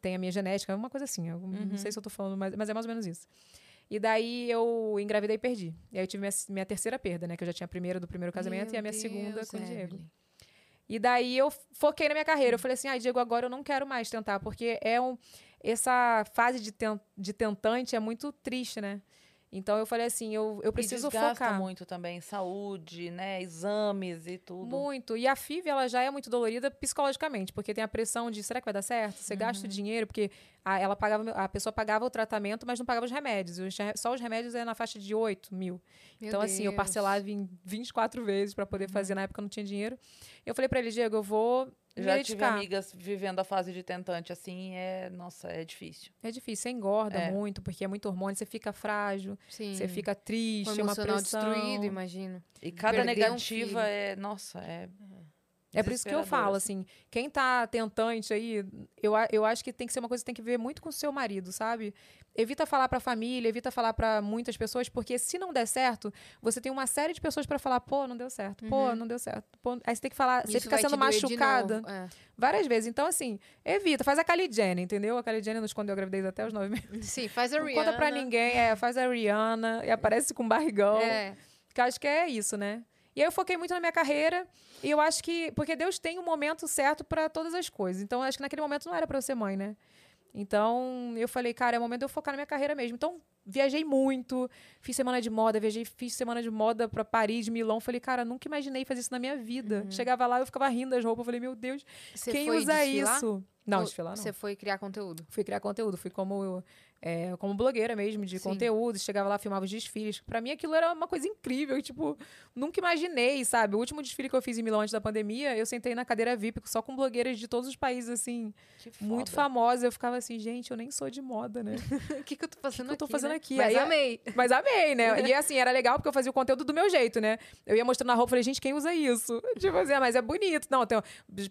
tem 0.00 0.14
a 0.14 0.18
minha 0.18 0.32
genética, 0.32 0.72
é 0.72 0.76
uma 0.76 0.90
coisa 0.90 1.04
assim. 1.04 1.30
Uhum. 1.30 1.66
Não 1.70 1.76
sei 1.78 1.92
se 1.92 1.98
eu 1.98 2.02
tô 2.02 2.10
falando, 2.10 2.36
mas, 2.36 2.54
mas 2.56 2.68
é 2.68 2.74
mais 2.74 2.86
ou 2.86 2.88
menos 2.90 3.06
isso. 3.06 3.26
E 3.90 3.98
daí 3.98 4.50
eu 4.50 4.96
engravidei 5.00 5.36
e 5.36 5.38
perdi. 5.38 5.74
E 5.92 5.98
aí 5.98 6.02
eu 6.04 6.06
tive 6.06 6.20
minha, 6.20 6.32
minha 6.50 6.66
terceira 6.66 6.98
perda, 6.98 7.26
né? 7.26 7.36
Que 7.36 7.44
eu 7.44 7.46
já 7.46 7.52
tinha 7.52 7.64
a 7.64 7.68
primeira 7.68 7.98
do 7.98 8.06
primeiro 8.06 8.32
casamento 8.32 8.66
Meu 8.70 8.74
e 8.74 8.78
a 8.78 8.82
minha 8.82 8.92
segunda 8.92 9.32
Deus, 9.32 9.50
com 9.50 9.56
o 9.56 9.60
Diego. 9.60 9.80
Evelyn. 9.94 10.10
E 10.88 10.98
daí 10.98 11.36
eu 11.38 11.50
foquei 11.72 12.08
na 12.08 12.14
minha 12.14 12.24
carreira. 12.24 12.54
Eu 12.54 12.58
falei 12.58 12.74
assim, 12.74 12.88
ai, 12.88 12.98
Diego, 12.98 13.18
agora 13.18 13.46
eu 13.46 13.50
não 13.50 13.62
quero 13.62 13.86
mais 13.86 14.10
tentar, 14.10 14.40
porque 14.40 14.78
é 14.82 15.00
um. 15.00 15.16
Essa 15.62 16.24
fase 16.32 16.60
de, 16.60 16.70
ten- 16.72 17.00
de 17.16 17.32
tentante 17.32 17.94
é 17.96 18.00
muito 18.00 18.30
triste, 18.32 18.80
né? 18.80 19.00
Então 19.50 19.78
eu 19.78 19.86
falei 19.86 20.04
assim, 20.06 20.34
eu, 20.34 20.60
eu 20.62 20.72
preciso 20.72 21.08
e 21.08 21.32
focar. 21.34 21.58
muito 21.58 21.86
também, 21.86 22.20
saúde, 22.20 23.10
né, 23.10 23.40
exames 23.40 24.26
e 24.26 24.36
tudo. 24.36 24.66
Muito. 24.76 25.16
E 25.16 25.26
a 25.26 25.34
FIV, 25.34 25.68
ela 25.70 25.88
já 25.88 26.02
é 26.02 26.10
muito 26.10 26.28
dolorida 26.28 26.70
psicologicamente, 26.70 27.52
porque 27.52 27.72
tem 27.72 27.82
a 27.82 27.88
pressão 27.88 28.30
de 28.30 28.42
será 28.42 28.60
que 28.60 28.66
vai 28.66 28.74
dar 28.74 28.82
certo? 28.82 29.16
Você 29.16 29.34
gasta 29.34 29.62
Uhum. 29.64 29.70
o 29.70 29.72
dinheiro, 29.72 30.06
porque 30.06 30.30
a, 30.74 30.78
ela 30.78 30.96
pagava, 30.96 31.30
a 31.30 31.48
pessoa 31.48 31.72
pagava 31.72 32.04
o 32.04 32.10
tratamento, 32.10 32.66
mas 32.66 32.78
não 32.78 32.86
pagava 32.86 33.06
os 33.06 33.12
remédios. 33.12 33.58
Os 33.58 33.76
re- 33.76 33.94
só 33.96 34.12
os 34.12 34.20
remédios 34.20 34.54
é 34.54 34.64
na 34.64 34.74
faixa 34.74 34.98
de 34.98 35.14
8 35.14 35.54
mil. 35.54 35.80
Meu 36.20 36.28
então, 36.28 36.40
assim, 36.40 36.64
eu 36.64 36.70
Deus. 36.72 36.76
parcelava 36.76 37.30
em 37.30 37.48
24 37.64 38.24
vezes 38.24 38.54
para 38.54 38.64
Uhum. 38.64 38.70
poder 38.70 38.90
fazer. 38.90 39.14
Na 39.14 39.22
época 39.22 39.40
eu 39.40 39.42
não 39.42 39.48
tinha 39.48 39.64
dinheiro. 39.64 39.98
Eu 40.44 40.54
falei 40.54 40.68
para 40.68 40.78
ele, 40.78 40.90
Diego, 40.90 41.16
eu 41.16 41.22
vou 41.22 41.66
Já 41.96 42.02
tive 42.22 42.38
dedicar. 42.38 42.54
amigas 42.54 42.92
vivendo 42.96 43.40
a 43.40 43.44
fase 43.44 43.72
de 43.72 43.82
tentante, 43.82 44.32
assim, 44.32 44.74
é, 44.76 45.10
nossa, 45.10 45.48
é 45.48 45.64
difícil. 45.64 46.12
É 46.22 46.30
difícil, 46.30 46.62
você 46.62 46.70
engorda 46.70 47.18
É. 47.18 47.30
muito, 47.30 47.60
porque 47.60 47.84
é 47.84 47.88
muito 47.88 48.06
hormônio, 48.06 48.36
você 48.36 48.46
fica 48.46 48.72
frágil, 48.72 49.36
Sim. 49.48 49.74
você 49.74 49.88
fica 49.88 50.14
triste, 50.14 50.78
é 50.80 50.82
uma 50.82 50.94
pressão. 50.94 51.16
destruído, 51.16 51.84
imagino. 51.84 52.42
E 52.62 52.70
cada 52.70 52.98
Perder 52.98 53.12
um 53.12 53.14
negativa 53.14 53.38
filho. 53.38 53.78
é, 53.80 54.14
nossa, 54.16 54.60
é 54.60 54.88
É 55.74 55.82
por 55.82 55.92
isso 55.92 56.08
que 56.08 56.14
eu 56.14 56.24
falo, 56.24 56.54
assim, 56.54 56.86
quem 57.10 57.28
tá 57.28 57.66
tentante 57.66 58.32
aí, 58.32 58.64
eu, 59.02 59.12
eu 59.30 59.44
acho 59.44 59.62
que 59.62 59.72
tem 59.72 59.86
que 59.86 59.92
ser 59.92 60.00
uma 60.00 60.08
coisa 60.08 60.22
que 60.22 60.26
tem 60.26 60.34
que 60.34 60.40
ver 60.40 60.58
muito 60.58 60.80
com 60.80 60.88
o 60.88 60.92
seu 60.92 61.12
marido, 61.12 61.52
sabe? 61.52 61.94
Evita 62.34 62.64
falar 62.64 62.88
pra 62.88 62.98
família, 63.00 63.48
evita 63.48 63.70
falar 63.70 63.92
pra 63.92 64.22
muitas 64.22 64.56
pessoas, 64.56 64.88
porque 64.88 65.18
se 65.18 65.38
não 65.38 65.52
der 65.52 65.66
certo, 65.66 66.12
você 66.40 66.60
tem 66.60 66.72
uma 66.72 66.86
série 66.86 67.12
de 67.12 67.20
pessoas 67.20 67.44
pra 67.44 67.58
falar, 67.58 67.80
pô, 67.80 68.06
não 68.06 68.16
deu 68.16 68.30
certo, 68.30 68.64
pô, 68.66 68.94
não 68.94 69.06
deu 69.06 69.18
certo. 69.18 69.58
Pô, 69.62 69.78
aí 69.84 69.94
você 69.94 70.00
tem 70.00 70.10
que 70.10 70.16
falar, 70.16 70.46
você 70.46 70.52
Uhum. 70.52 70.56
Isso 70.56 70.60
fica 70.64 70.76
vai 70.76 70.82
te 70.82 70.88
sendo 70.88 70.98
machucada 70.98 71.82
é. 71.86 72.08
várias 72.36 72.66
vezes. 72.66 72.88
Então, 72.88 73.06
assim, 73.06 73.38
evita, 73.62 74.02
faz 74.04 74.18
a 74.18 74.24
Kylie 74.24 74.50
Jenner, 74.50 74.82
entendeu? 74.84 75.18
A 75.18 75.22
Kylie 75.22 75.42
Jenner 75.42 75.60
não 75.60 75.66
escondeu 75.66 75.92
a 75.92 75.96
gravidez 75.96 76.24
até 76.24 76.46
os 76.46 76.52
nove 76.52 76.68
meses. 76.70 77.06
Sim, 77.10 77.28
faz 77.28 77.52
a 77.52 77.58
Não 77.58 77.66
Rihanna. 77.66 77.84
conta 77.84 77.96
pra 77.96 78.10
ninguém, 78.10 78.56
é, 78.56 78.74
faz 78.74 78.96
a 78.96 79.06
Rihanna 79.06 79.84
e 79.84 79.90
aparece 79.90 80.32
com 80.32 80.48
barrigão. 80.48 80.98
É. 80.98 81.36
Que 81.74 81.80
eu 81.80 81.84
acho 81.84 82.00
que 82.00 82.06
é 82.06 82.26
isso, 82.26 82.56
né? 82.56 82.82
E 83.18 83.20
aí 83.20 83.26
eu 83.26 83.32
foquei 83.32 83.56
muito 83.56 83.74
na 83.74 83.80
minha 83.80 83.90
carreira 83.90 84.46
e 84.80 84.88
eu 84.88 85.00
acho 85.00 85.24
que. 85.24 85.50
Porque 85.50 85.74
Deus 85.74 85.98
tem 85.98 86.20
um 86.20 86.24
momento 86.24 86.68
certo 86.68 87.02
pra 87.02 87.28
todas 87.28 87.52
as 87.52 87.68
coisas. 87.68 88.00
Então 88.00 88.20
eu 88.20 88.24
acho 88.28 88.38
que 88.38 88.42
naquele 88.42 88.62
momento 88.62 88.86
não 88.86 88.94
era 88.94 89.08
pra 89.08 89.18
eu 89.18 89.22
ser 89.22 89.34
mãe, 89.34 89.56
né? 89.56 89.76
Então 90.32 91.14
eu 91.16 91.28
falei, 91.28 91.52
cara, 91.52 91.74
é 91.74 91.78
o 91.80 91.82
momento 91.82 91.98
de 92.00 92.04
eu 92.04 92.08
focar 92.08 92.32
na 92.32 92.36
minha 92.36 92.46
carreira 92.46 92.76
mesmo. 92.76 92.94
Então 92.94 93.20
viajei 93.44 93.84
muito, 93.84 94.48
fiz 94.80 94.94
semana 94.94 95.20
de 95.20 95.28
moda, 95.28 95.58
viajei, 95.58 95.84
fiz 95.84 96.14
semana 96.14 96.40
de 96.40 96.48
moda 96.48 96.88
pra 96.88 97.04
Paris, 97.04 97.48
Milão. 97.48 97.80
Falei, 97.80 98.00
cara, 98.00 98.24
nunca 98.24 98.46
imaginei 98.46 98.84
fazer 98.84 99.00
isso 99.00 99.10
na 99.10 99.18
minha 99.18 99.36
vida. 99.36 99.84
Chegava 99.90 100.24
lá 100.24 100.38
eu 100.38 100.46
ficava 100.46 100.68
rindo 100.68 100.90
das 100.90 101.04
roupas. 101.04 101.24
Falei, 101.26 101.40
meu 101.40 101.56
Deus, 101.56 101.84
Você 102.14 102.30
quem 102.30 102.48
usa 102.52 102.72
desfilar? 102.72 103.16
isso? 103.16 103.44
Não, 103.66 103.78
Ou 103.78 103.84
desfilar 103.84 104.16
não. 104.16 104.22
Você 104.22 104.32
foi 104.32 104.54
criar 104.54 104.78
conteúdo. 104.78 105.26
Fui 105.28 105.42
criar 105.42 105.58
conteúdo, 105.58 105.96
fui 105.96 106.10
como, 106.10 106.62
é, 107.00 107.36
como 107.38 107.54
blogueira 107.54 107.94
mesmo, 107.94 108.26
de 108.26 108.38
Sim. 108.38 108.50
conteúdo. 108.50 108.98
Chegava 108.98 109.28
lá, 109.28 109.38
filmava 109.38 109.64
os 109.64 109.70
desfiles. 109.70 110.20
Pra 110.20 110.40
mim, 110.40 110.50
aquilo 110.50 110.74
era 110.74 110.92
uma 110.92 111.06
coisa 111.06 111.26
incrível. 111.26 111.80
Tipo, 111.80 112.18
nunca 112.54 112.80
imaginei, 112.80 113.44
sabe? 113.44 113.76
O 113.76 113.78
último 113.78 114.02
desfile 114.02 114.28
que 114.28 114.34
eu 114.34 114.42
fiz 114.42 114.58
em 114.58 114.62
Milão 114.62 114.80
antes 114.80 114.92
da 114.92 115.00
pandemia, 115.00 115.56
eu 115.56 115.64
sentei 115.64 115.94
na 115.94 116.04
cadeira 116.04 116.36
VIP 116.36 116.60
só 116.64 116.82
com 116.82 116.96
blogueiras 116.96 117.38
de 117.38 117.46
todos 117.46 117.68
os 117.68 117.76
países, 117.76 118.10
assim, 118.10 118.52
que 118.78 118.90
muito 119.04 119.30
famosas. 119.30 119.84
Eu 119.84 119.92
ficava 119.92 120.16
assim, 120.16 120.38
gente, 120.38 120.70
eu 120.70 120.76
nem 120.76 120.90
sou 120.90 121.08
de 121.08 121.22
moda, 121.22 121.62
né? 121.62 121.76
O 122.18 122.24
que, 122.24 122.36
que 122.36 122.44
eu 122.44 122.48
tô 122.48 122.58
fazendo 122.60 122.86
que 122.86 122.92
eu 122.92 122.96
tô 122.96 123.04
aqui? 123.04 123.12
fazendo 123.12 123.30
né? 123.30 123.36
aqui? 123.36 123.56
Mas 123.56 123.68
Aí, 123.68 123.78
amei. 123.78 124.20
Mas 124.34 124.52
amei, 124.52 124.94
né? 124.94 125.20
E 125.22 125.32
assim, 125.34 125.56
era 125.56 125.70
legal 125.70 125.96
porque 125.96 126.08
eu 126.08 126.12
fazia 126.12 126.30
o 126.30 126.34
conteúdo 126.34 126.64
do 126.64 126.74
meu 126.74 126.90
jeito, 126.90 127.20
né? 127.20 127.38
Eu 127.64 127.76
ia 127.76 127.84
mostrando 127.84 128.08
na 128.08 128.14
roupa, 128.14 128.30
falei, 128.30 128.42
gente, 128.42 128.60
quem 128.60 128.74
usa 128.74 128.92
isso? 128.92 129.40
Tipo 129.58 129.76
assim, 129.76 129.92
ah, 129.92 130.00
mas 130.00 130.14
é 130.16 130.22
bonito. 130.22 130.66
Não, 130.70 130.84
tem, 130.84 131.00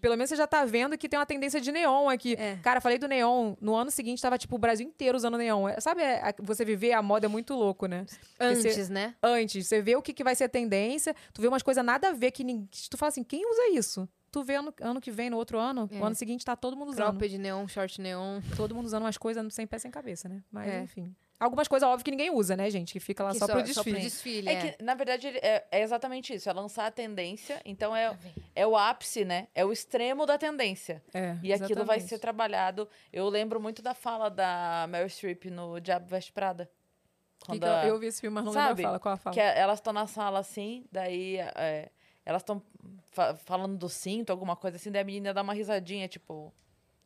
pelo 0.00 0.16
menos 0.16 0.28
você 0.28 0.36
já 0.36 0.46
tá 0.46 0.64
vendo 0.64 0.96
que 0.98 1.08
tem 1.08 1.18
uma 1.18 1.26
tendência 1.26 1.60
de 1.60 1.72
neon 1.72 2.08
aqui. 2.08 2.36
É. 2.38 2.56
Cara, 2.62 2.80
falei 2.80 2.98
do 2.98 3.08
neon, 3.08 3.54
no 3.60 3.74
ano 3.74 3.90
seguinte 3.90 4.20
tava, 4.20 4.36
tipo, 4.36 4.54
o 4.54 4.58
Brasil 4.58 4.86
inteiro 4.86 5.16
usando 5.16 5.37
neon. 5.38 5.68
É, 5.68 5.80
Sabe, 5.80 6.02
é, 6.02 6.34
você 6.42 6.64
viver 6.64 6.92
a 6.92 7.00
moda 7.02 7.26
é 7.26 7.28
muito 7.28 7.54
louco, 7.54 7.86
né? 7.86 8.04
Porque 8.36 8.54
você- 8.56 8.68
Antes, 8.68 8.88
né? 8.90 9.14
antes, 9.22 9.66
você 9.66 9.80
vê 9.80 9.96
o 9.96 10.02
que, 10.02 10.12
que 10.12 10.22
vai 10.22 10.34
ser 10.34 10.44
a 10.44 10.48
tendência, 10.48 11.14
tu 11.32 11.40
vê 11.40 11.48
umas 11.48 11.62
coisas 11.62 11.84
nada 11.84 12.08
a 12.10 12.12
ver 12.12 12.30
que 12.32 12.44
ninguém. 12.44 12.68
Tu 12.90 12.96
fala 12.98 13.08
assim, 13.08 13.24
quem 13.24 13.48
usa 13.50 13.68
isso? 13.78 14.08
Tu 14.30 14.42
vê 14.44 14.56
ano, 14.56 14.74
ano 14.82 15.00
que 15.00 15.10
vem, 15.10 15.30
no 15.30 15.38
outro 15.38 15.58
ano, 15.58 15.88
É. 15.90 15.98
o 15.98 16.04
ano 16.04 16.14
seguinte 16.14 16.44
tá 16.44 16.54
todo 16.54 16.76
mundo 16.76 16.90
usando. 16.90 17.06
Cropped 17.18 17.38
neon, 17.38 17.66
short 17.66 17.98
neon. 18.00 18.42
Todo 18.56 18.74
mundo 18.74 18.84
usando 18.84 19.02
umas 19.04 19.16
coisas 19.16 19.54
sem 19.54 19.66
pé 19.66 19.78
sem 19.78 19.90
cabeça, 19.90 20.28
né? 20.28 20.42
Mas, 20.52 20.68
É. 20.68 20.82
enfim. 20.82 21.14
Algumas 21.40 21.68
coisas, 21.68 21.88
óbvio, 21.88 22.04
que 22.04 22.10
ninguém 22.10 22.30
usa, 22.30 22.56
né, 22.56 22.68
gente? 22.68 22.92
Que 22.92 22.98
fica 23.00 23.22
lá 23.22 23.30
Que 23.30 23.38
só, 23.38 23.46
pro 23.46 23.54
Só 23.72 23.82
pro 23.82 23.92
desfile. 23.92 24.00
desfile, 24.00 24.48
É 24.48 24.52
é. 24.54 24.72
que, 24.72 24.82
na 24.82 24.94
verdade, 24.94 25.28
é, 25.28 25.64
é 25.70 25.80
exatamente 25.82 26.34
isso. 26.34 26.50
É 26.50 26.52
lançar 26.52 26.86
a 26.86 26.90
tendência. 26.90 27.60
Então, 27.64 27.94
é, 27.94 28.16
é 28.56 28.66
o 28.66 28.76
ápice, 28.76 29.24
né? 29.24 29.46
É 29.54 29.64
o 29.64 29.72
extremo 29.72 30.26
da 30.26 30.36
tendência. 30.36 31.00
É, 31.14 31.36
E 31.42 31.52
aquilo 31.52 31.84
vai 31.84 31.98
exatamente. 31.98 32.08
ser 32.08 32.18
trabalhado. 32.18 32.88
Eu 33.12 33.28
lembro 33.28 33.60
muito 33.60 33.80
da 33.82 33.94
fala 33.94 34.28
da 34.28 34.86
Meryl 34.88 35.08
Streep 35.08 35.44
no 35.46 35.78
Diabo 35.80 36.06
Veste 36.08 36.32
Prada. 36.32 36.68
Quando 37.46 37.62
a- 37.64 37.86
eu 37.86 37.98
vi 38.00 38.06
esse 38.06 38.20
filme, 38.20 38.34
mas 38.34 38.44
não 38.44 38.52
lembro 38.52 38.68
Sabe? 38.68 38.82
a 38.82 38.86
fala. 38.86 38.98
Qual 38.98 39.14
a 39.14 39.16
fala? 39.16 39.34
Que 39.34 39.40
é- 39.40 39.58
elas 39.60 39.78
estão 39.78 39.92
na 39.92 40.06
sala 40.08 40.40
assim, 40.40 40.84
daí 40.90 41.36
é, 41.36 41.88
elas 42.26 42.42
estão 42.42 42.60
fa- 43.12 43.36
falando 43.36 43.76
do 43.78 43.88
cinto, 43.88 44.30
alguma 44.30 44.56
coisa 44.56 44.76
assim, 44.76 44.90
daí 44.90 45.02
a 45.02 45.04
menina 45.04 45.32
dá 45.32 45.42
uma 45.42 45.54
risadinha, 45.54 46.08
tipo. 46.08 46.52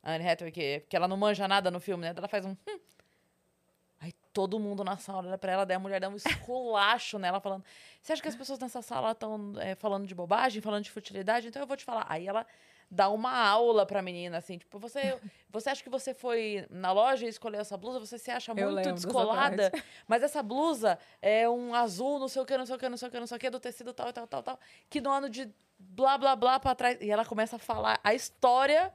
A 0.03 0.14
Anne 0.14 0.26
Hathaway, 0.26 0.51
que, 0.51 0.80
que 0.89 0.97
ela 0.97 1.07
não 1.07 1.16
manja 1.18 1.47
nada 1.47 1.70
no 1.70 1.78
filme, 1.78 2.03
né? 2.05 2.14
Ela 2.16 2.26
faz 2.28 2.45
um. 2.47 2.57
"Hum". 2.66 2.80
Todo 4.33 4.59
mundo 4.59 4.83
na 4.83 4.97
sala 4.97 5.28
olha 5.28 5.39
pra 5.39 5.53
ela, 5.53 5.66
daí 5.66 5.76
a 5.76 5.80
mulher 5.80 6.01
dá 6.01 6.09
um 6.09 6.16
esculacho 6.16 7.18
nela, 7.18 7.41
falando: 7.41 7.64
Você 8.01 8.12
acha 8.12 8.22
que 8.22 8.28
as 8.28 8.37
pessoas 8.37 8.59
nessa 8.59 8.80
sala 8.80 9.12
estão 9.12 9.55
falando 9.78 10.07
de 10.07 10.14
bobagem, 10.14 10.62
falando 10.62 10.85
de 10.85 10.91
futilidade? 10.91 11.49
Então 11.49 11.61
eu 11.61 11.66
vou 11.66 11.76
te 11.76 11.85
falar. 11.85 12.07
Aí 12.09 12.26
ela 12.26 12.47
dá 12.93 13.09
uma 13.09 13.35
aula 13.35 13.87
pra 13.87 14.03
menina, 14.03 14.37
assim, 14.37 14.59
tipo, 14.59 14.78
você, 14.78 15.18
você 15.49 15.70
acha 15.70 15.83
que 15.83 15.89
você 15.89 16.12
foi 16.12 16.66
na 16.68 16.93
loja 16.93 17.24
e 17.24 17.28
escolheu 17.30 17.62
essa 17.62 17.74
blusa? 17.74 17.99
Você 17.99 18.18
se 18.18 18.30
acha 18.30 18.53
Eu 18.55 18.70
muito 18.70 18.93
descolada, 18.93 19.72
mas 20.07 20.22
essa 20.22 20.43
blusa 20.43 20.99
é 21.22 21.49
um 21.49 21.74
azul, 21.74 22.18
não 22.18 22.28
sei 22.28 22.43
o 22.43 22.45
que, 22.45 22.57
não 22.57 22.66
sei 22.66 22.76
o 22.76 22.78
que, 22.78 22.89
não 22.91 22.97
sei 22.99 23.09
o 23.09 23.11
que, 23.11 23.20
não 23.20 23.26
sei 23.26 23.37
o 23.39 23.41
que, 23.41 23.49
do 23.49 23.59
tecido 23.59 23.95
tal, 23.95 24.12
tal, 24.12 24.26
tal, 24.26 24.43
tal, 24.43 24.61
que 24.91 25.01
no 25.01 25.11
ano 25.11 25.30
de 25.30 25.51
blá, 25.78 26.18
blá, 26.18 26.37
blá 26.37 26.61
pra 26.61 26.74
trás. 26.74 26.99
E 27.01 27.11
ela 27.11 27.24
começa 27.24 27.57
a 27.57 27.59
falar 27.59 27.99
a 28.05 28.12
história 28.12 28.93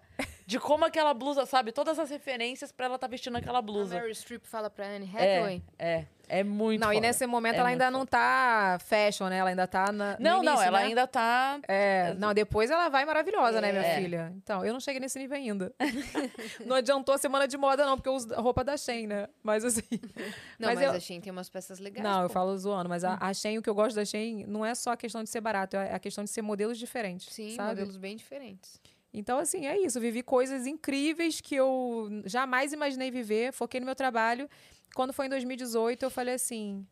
de 0.48 0.58
como 0.60 0.86
aquela 0.86 1.14
blusa, 1.14 1.46
sabe? 1.46 1.74
Todas 1.74 2.00
as 2.00 2.10
referências 2.10 2.72
pra 2.72 2.86
ela 2.86 2.98
tá 2.98 3.06
vestindo 3.06 3.36
aquela 3.36 3.60
A 3.60 3.62
blusa. 3.62 3.96
Meryl 3.96 4.16
Streep 4.16 4.46
fala 4.46 4.70
pra 4.70 4.88
Anne 4.88 5.12
É, 5.14 5.36
Hathaway. 5.36 5.62
é, 5.78 6.06
é 6.30 6.42
muito 6.44 6.80
Não, 6.80 6.92
e 6.94 6.96
foda. 6.96 7.08
nesse 7.08 7.28
momento 7.28 7.56
É 7.56 7.60
ela 7.60 7.68
ainda 7.68 7.92
não 7.92 8.06
tá 8.06 8.78
fashion, 8.86 9.28
né? 9.28 9.40
Ela 9.40 9.50
ainda 9.50 9.68
tá 9.68 9.92
na. 9.92 10.16
Não, 10.18 10.42
não, 10.42 10.54
início, 10.54 10.66
ela 10.68 10.80
né? 10.80 10.86
ainda 10.86 11.06
tá... 11.06 11.60
É, 11.68 12.14
não, 12.18 12.34
depois 12.34 12.72
ela 12.72 12.88
vai 12.88 13.04
maravilhosa, 13.04 13.60
né, 13.60 13.74
minha 13.74 13.84
É. 13.86 13.96
filha? 13.98 14.34
Então, 14.38 14.64
eu 14.64 14.72
não 14.72 14.80
cheguei 14.80 15.02
nesse 15.02 15.20
nível 15.20 15.36
ainda. 15.36 15.74
não 16.66 16.78
adiantou 16.78 17.14
a 17.14 17.18
semana 17.18 17.46
de 17.46 17.58
moda, 17.58 17.86
não, 17.86 17.98
porque 17.98 18.08
eu 18.08 18.14
uso 18.14 18.34
a 18.34 18.40
roupa 18.40 18.64
da 18.64 18.78
Shein, 18.78 19.06
né? 19.08 19.28
Mas 19.44 19.66
assim. 19.66 19.82
Não, 20.58 20.70
mas, 20.70 20.82
eu- 20.82 20.92
a 20.92 21.00
Shein 21.00 21.20
tem 21.20 21.32
umas 21.32 21.50
peças 21.50 21.78
legais. 21.80 22.04
Não, 22.04 22.22
eu 22.22 22.28
pô. 22.30 22.34
falo 22.34 22.58
zoando, 22.58 22.88
mas 22.90 23.04
a, 23.04 23.18
a 23.20 23.34
Shein, 23.34 23.58
o 23.58 23.62
que 23.62 23.70
eu 23.70 23.76
gosto 23.76 23.98
da 23.98 24.06
Shein, 24.06 24.46
não 24.48 24.66
é 24.66 24.74
só 24.74 24.92
a 24.92 24.98
questão 24.98 25.22
de 25.24 25.30
ser 25.30 25.42
barato, 25.42 25.76
é 25.76 25.94
a 25.94 26.00
questão 26.00 26.24
de 26.24 26.30
ser 26.30 26.42
modelos 26.42 26.78
diferentes. 26.78 27.34
Sim, 27.34 27.54
sabe? 27.56 27.70
modelos 27.70 27.98
bem 27.98 28.16
diferentes. 28.16 28.80
Então, 29.18 29.40
assim, 29.40 29.66
é 29.66 29.78
isso. 29.80 30.00
Vivi 30.00 30.22
coisas 30.22 30.68
incríveis 30.68 31.42
que 31.42 31.56
eu 31.56 32.10
jamais 32.26 32.72
imaginei 32.72 33.10
viver. 33.10 33.52
Foquei 33.52 33.80
no 33.80 33.86
meu 33.86 33.96
trabalho. 33.96 34.48
Quando 34.96 35.12
foi 35.12 35.26
em 35.26 35.30
2018, 35.30 36.04
eu 36.04 36.10
falei 36.10 36.36
assim. 36.36 36.86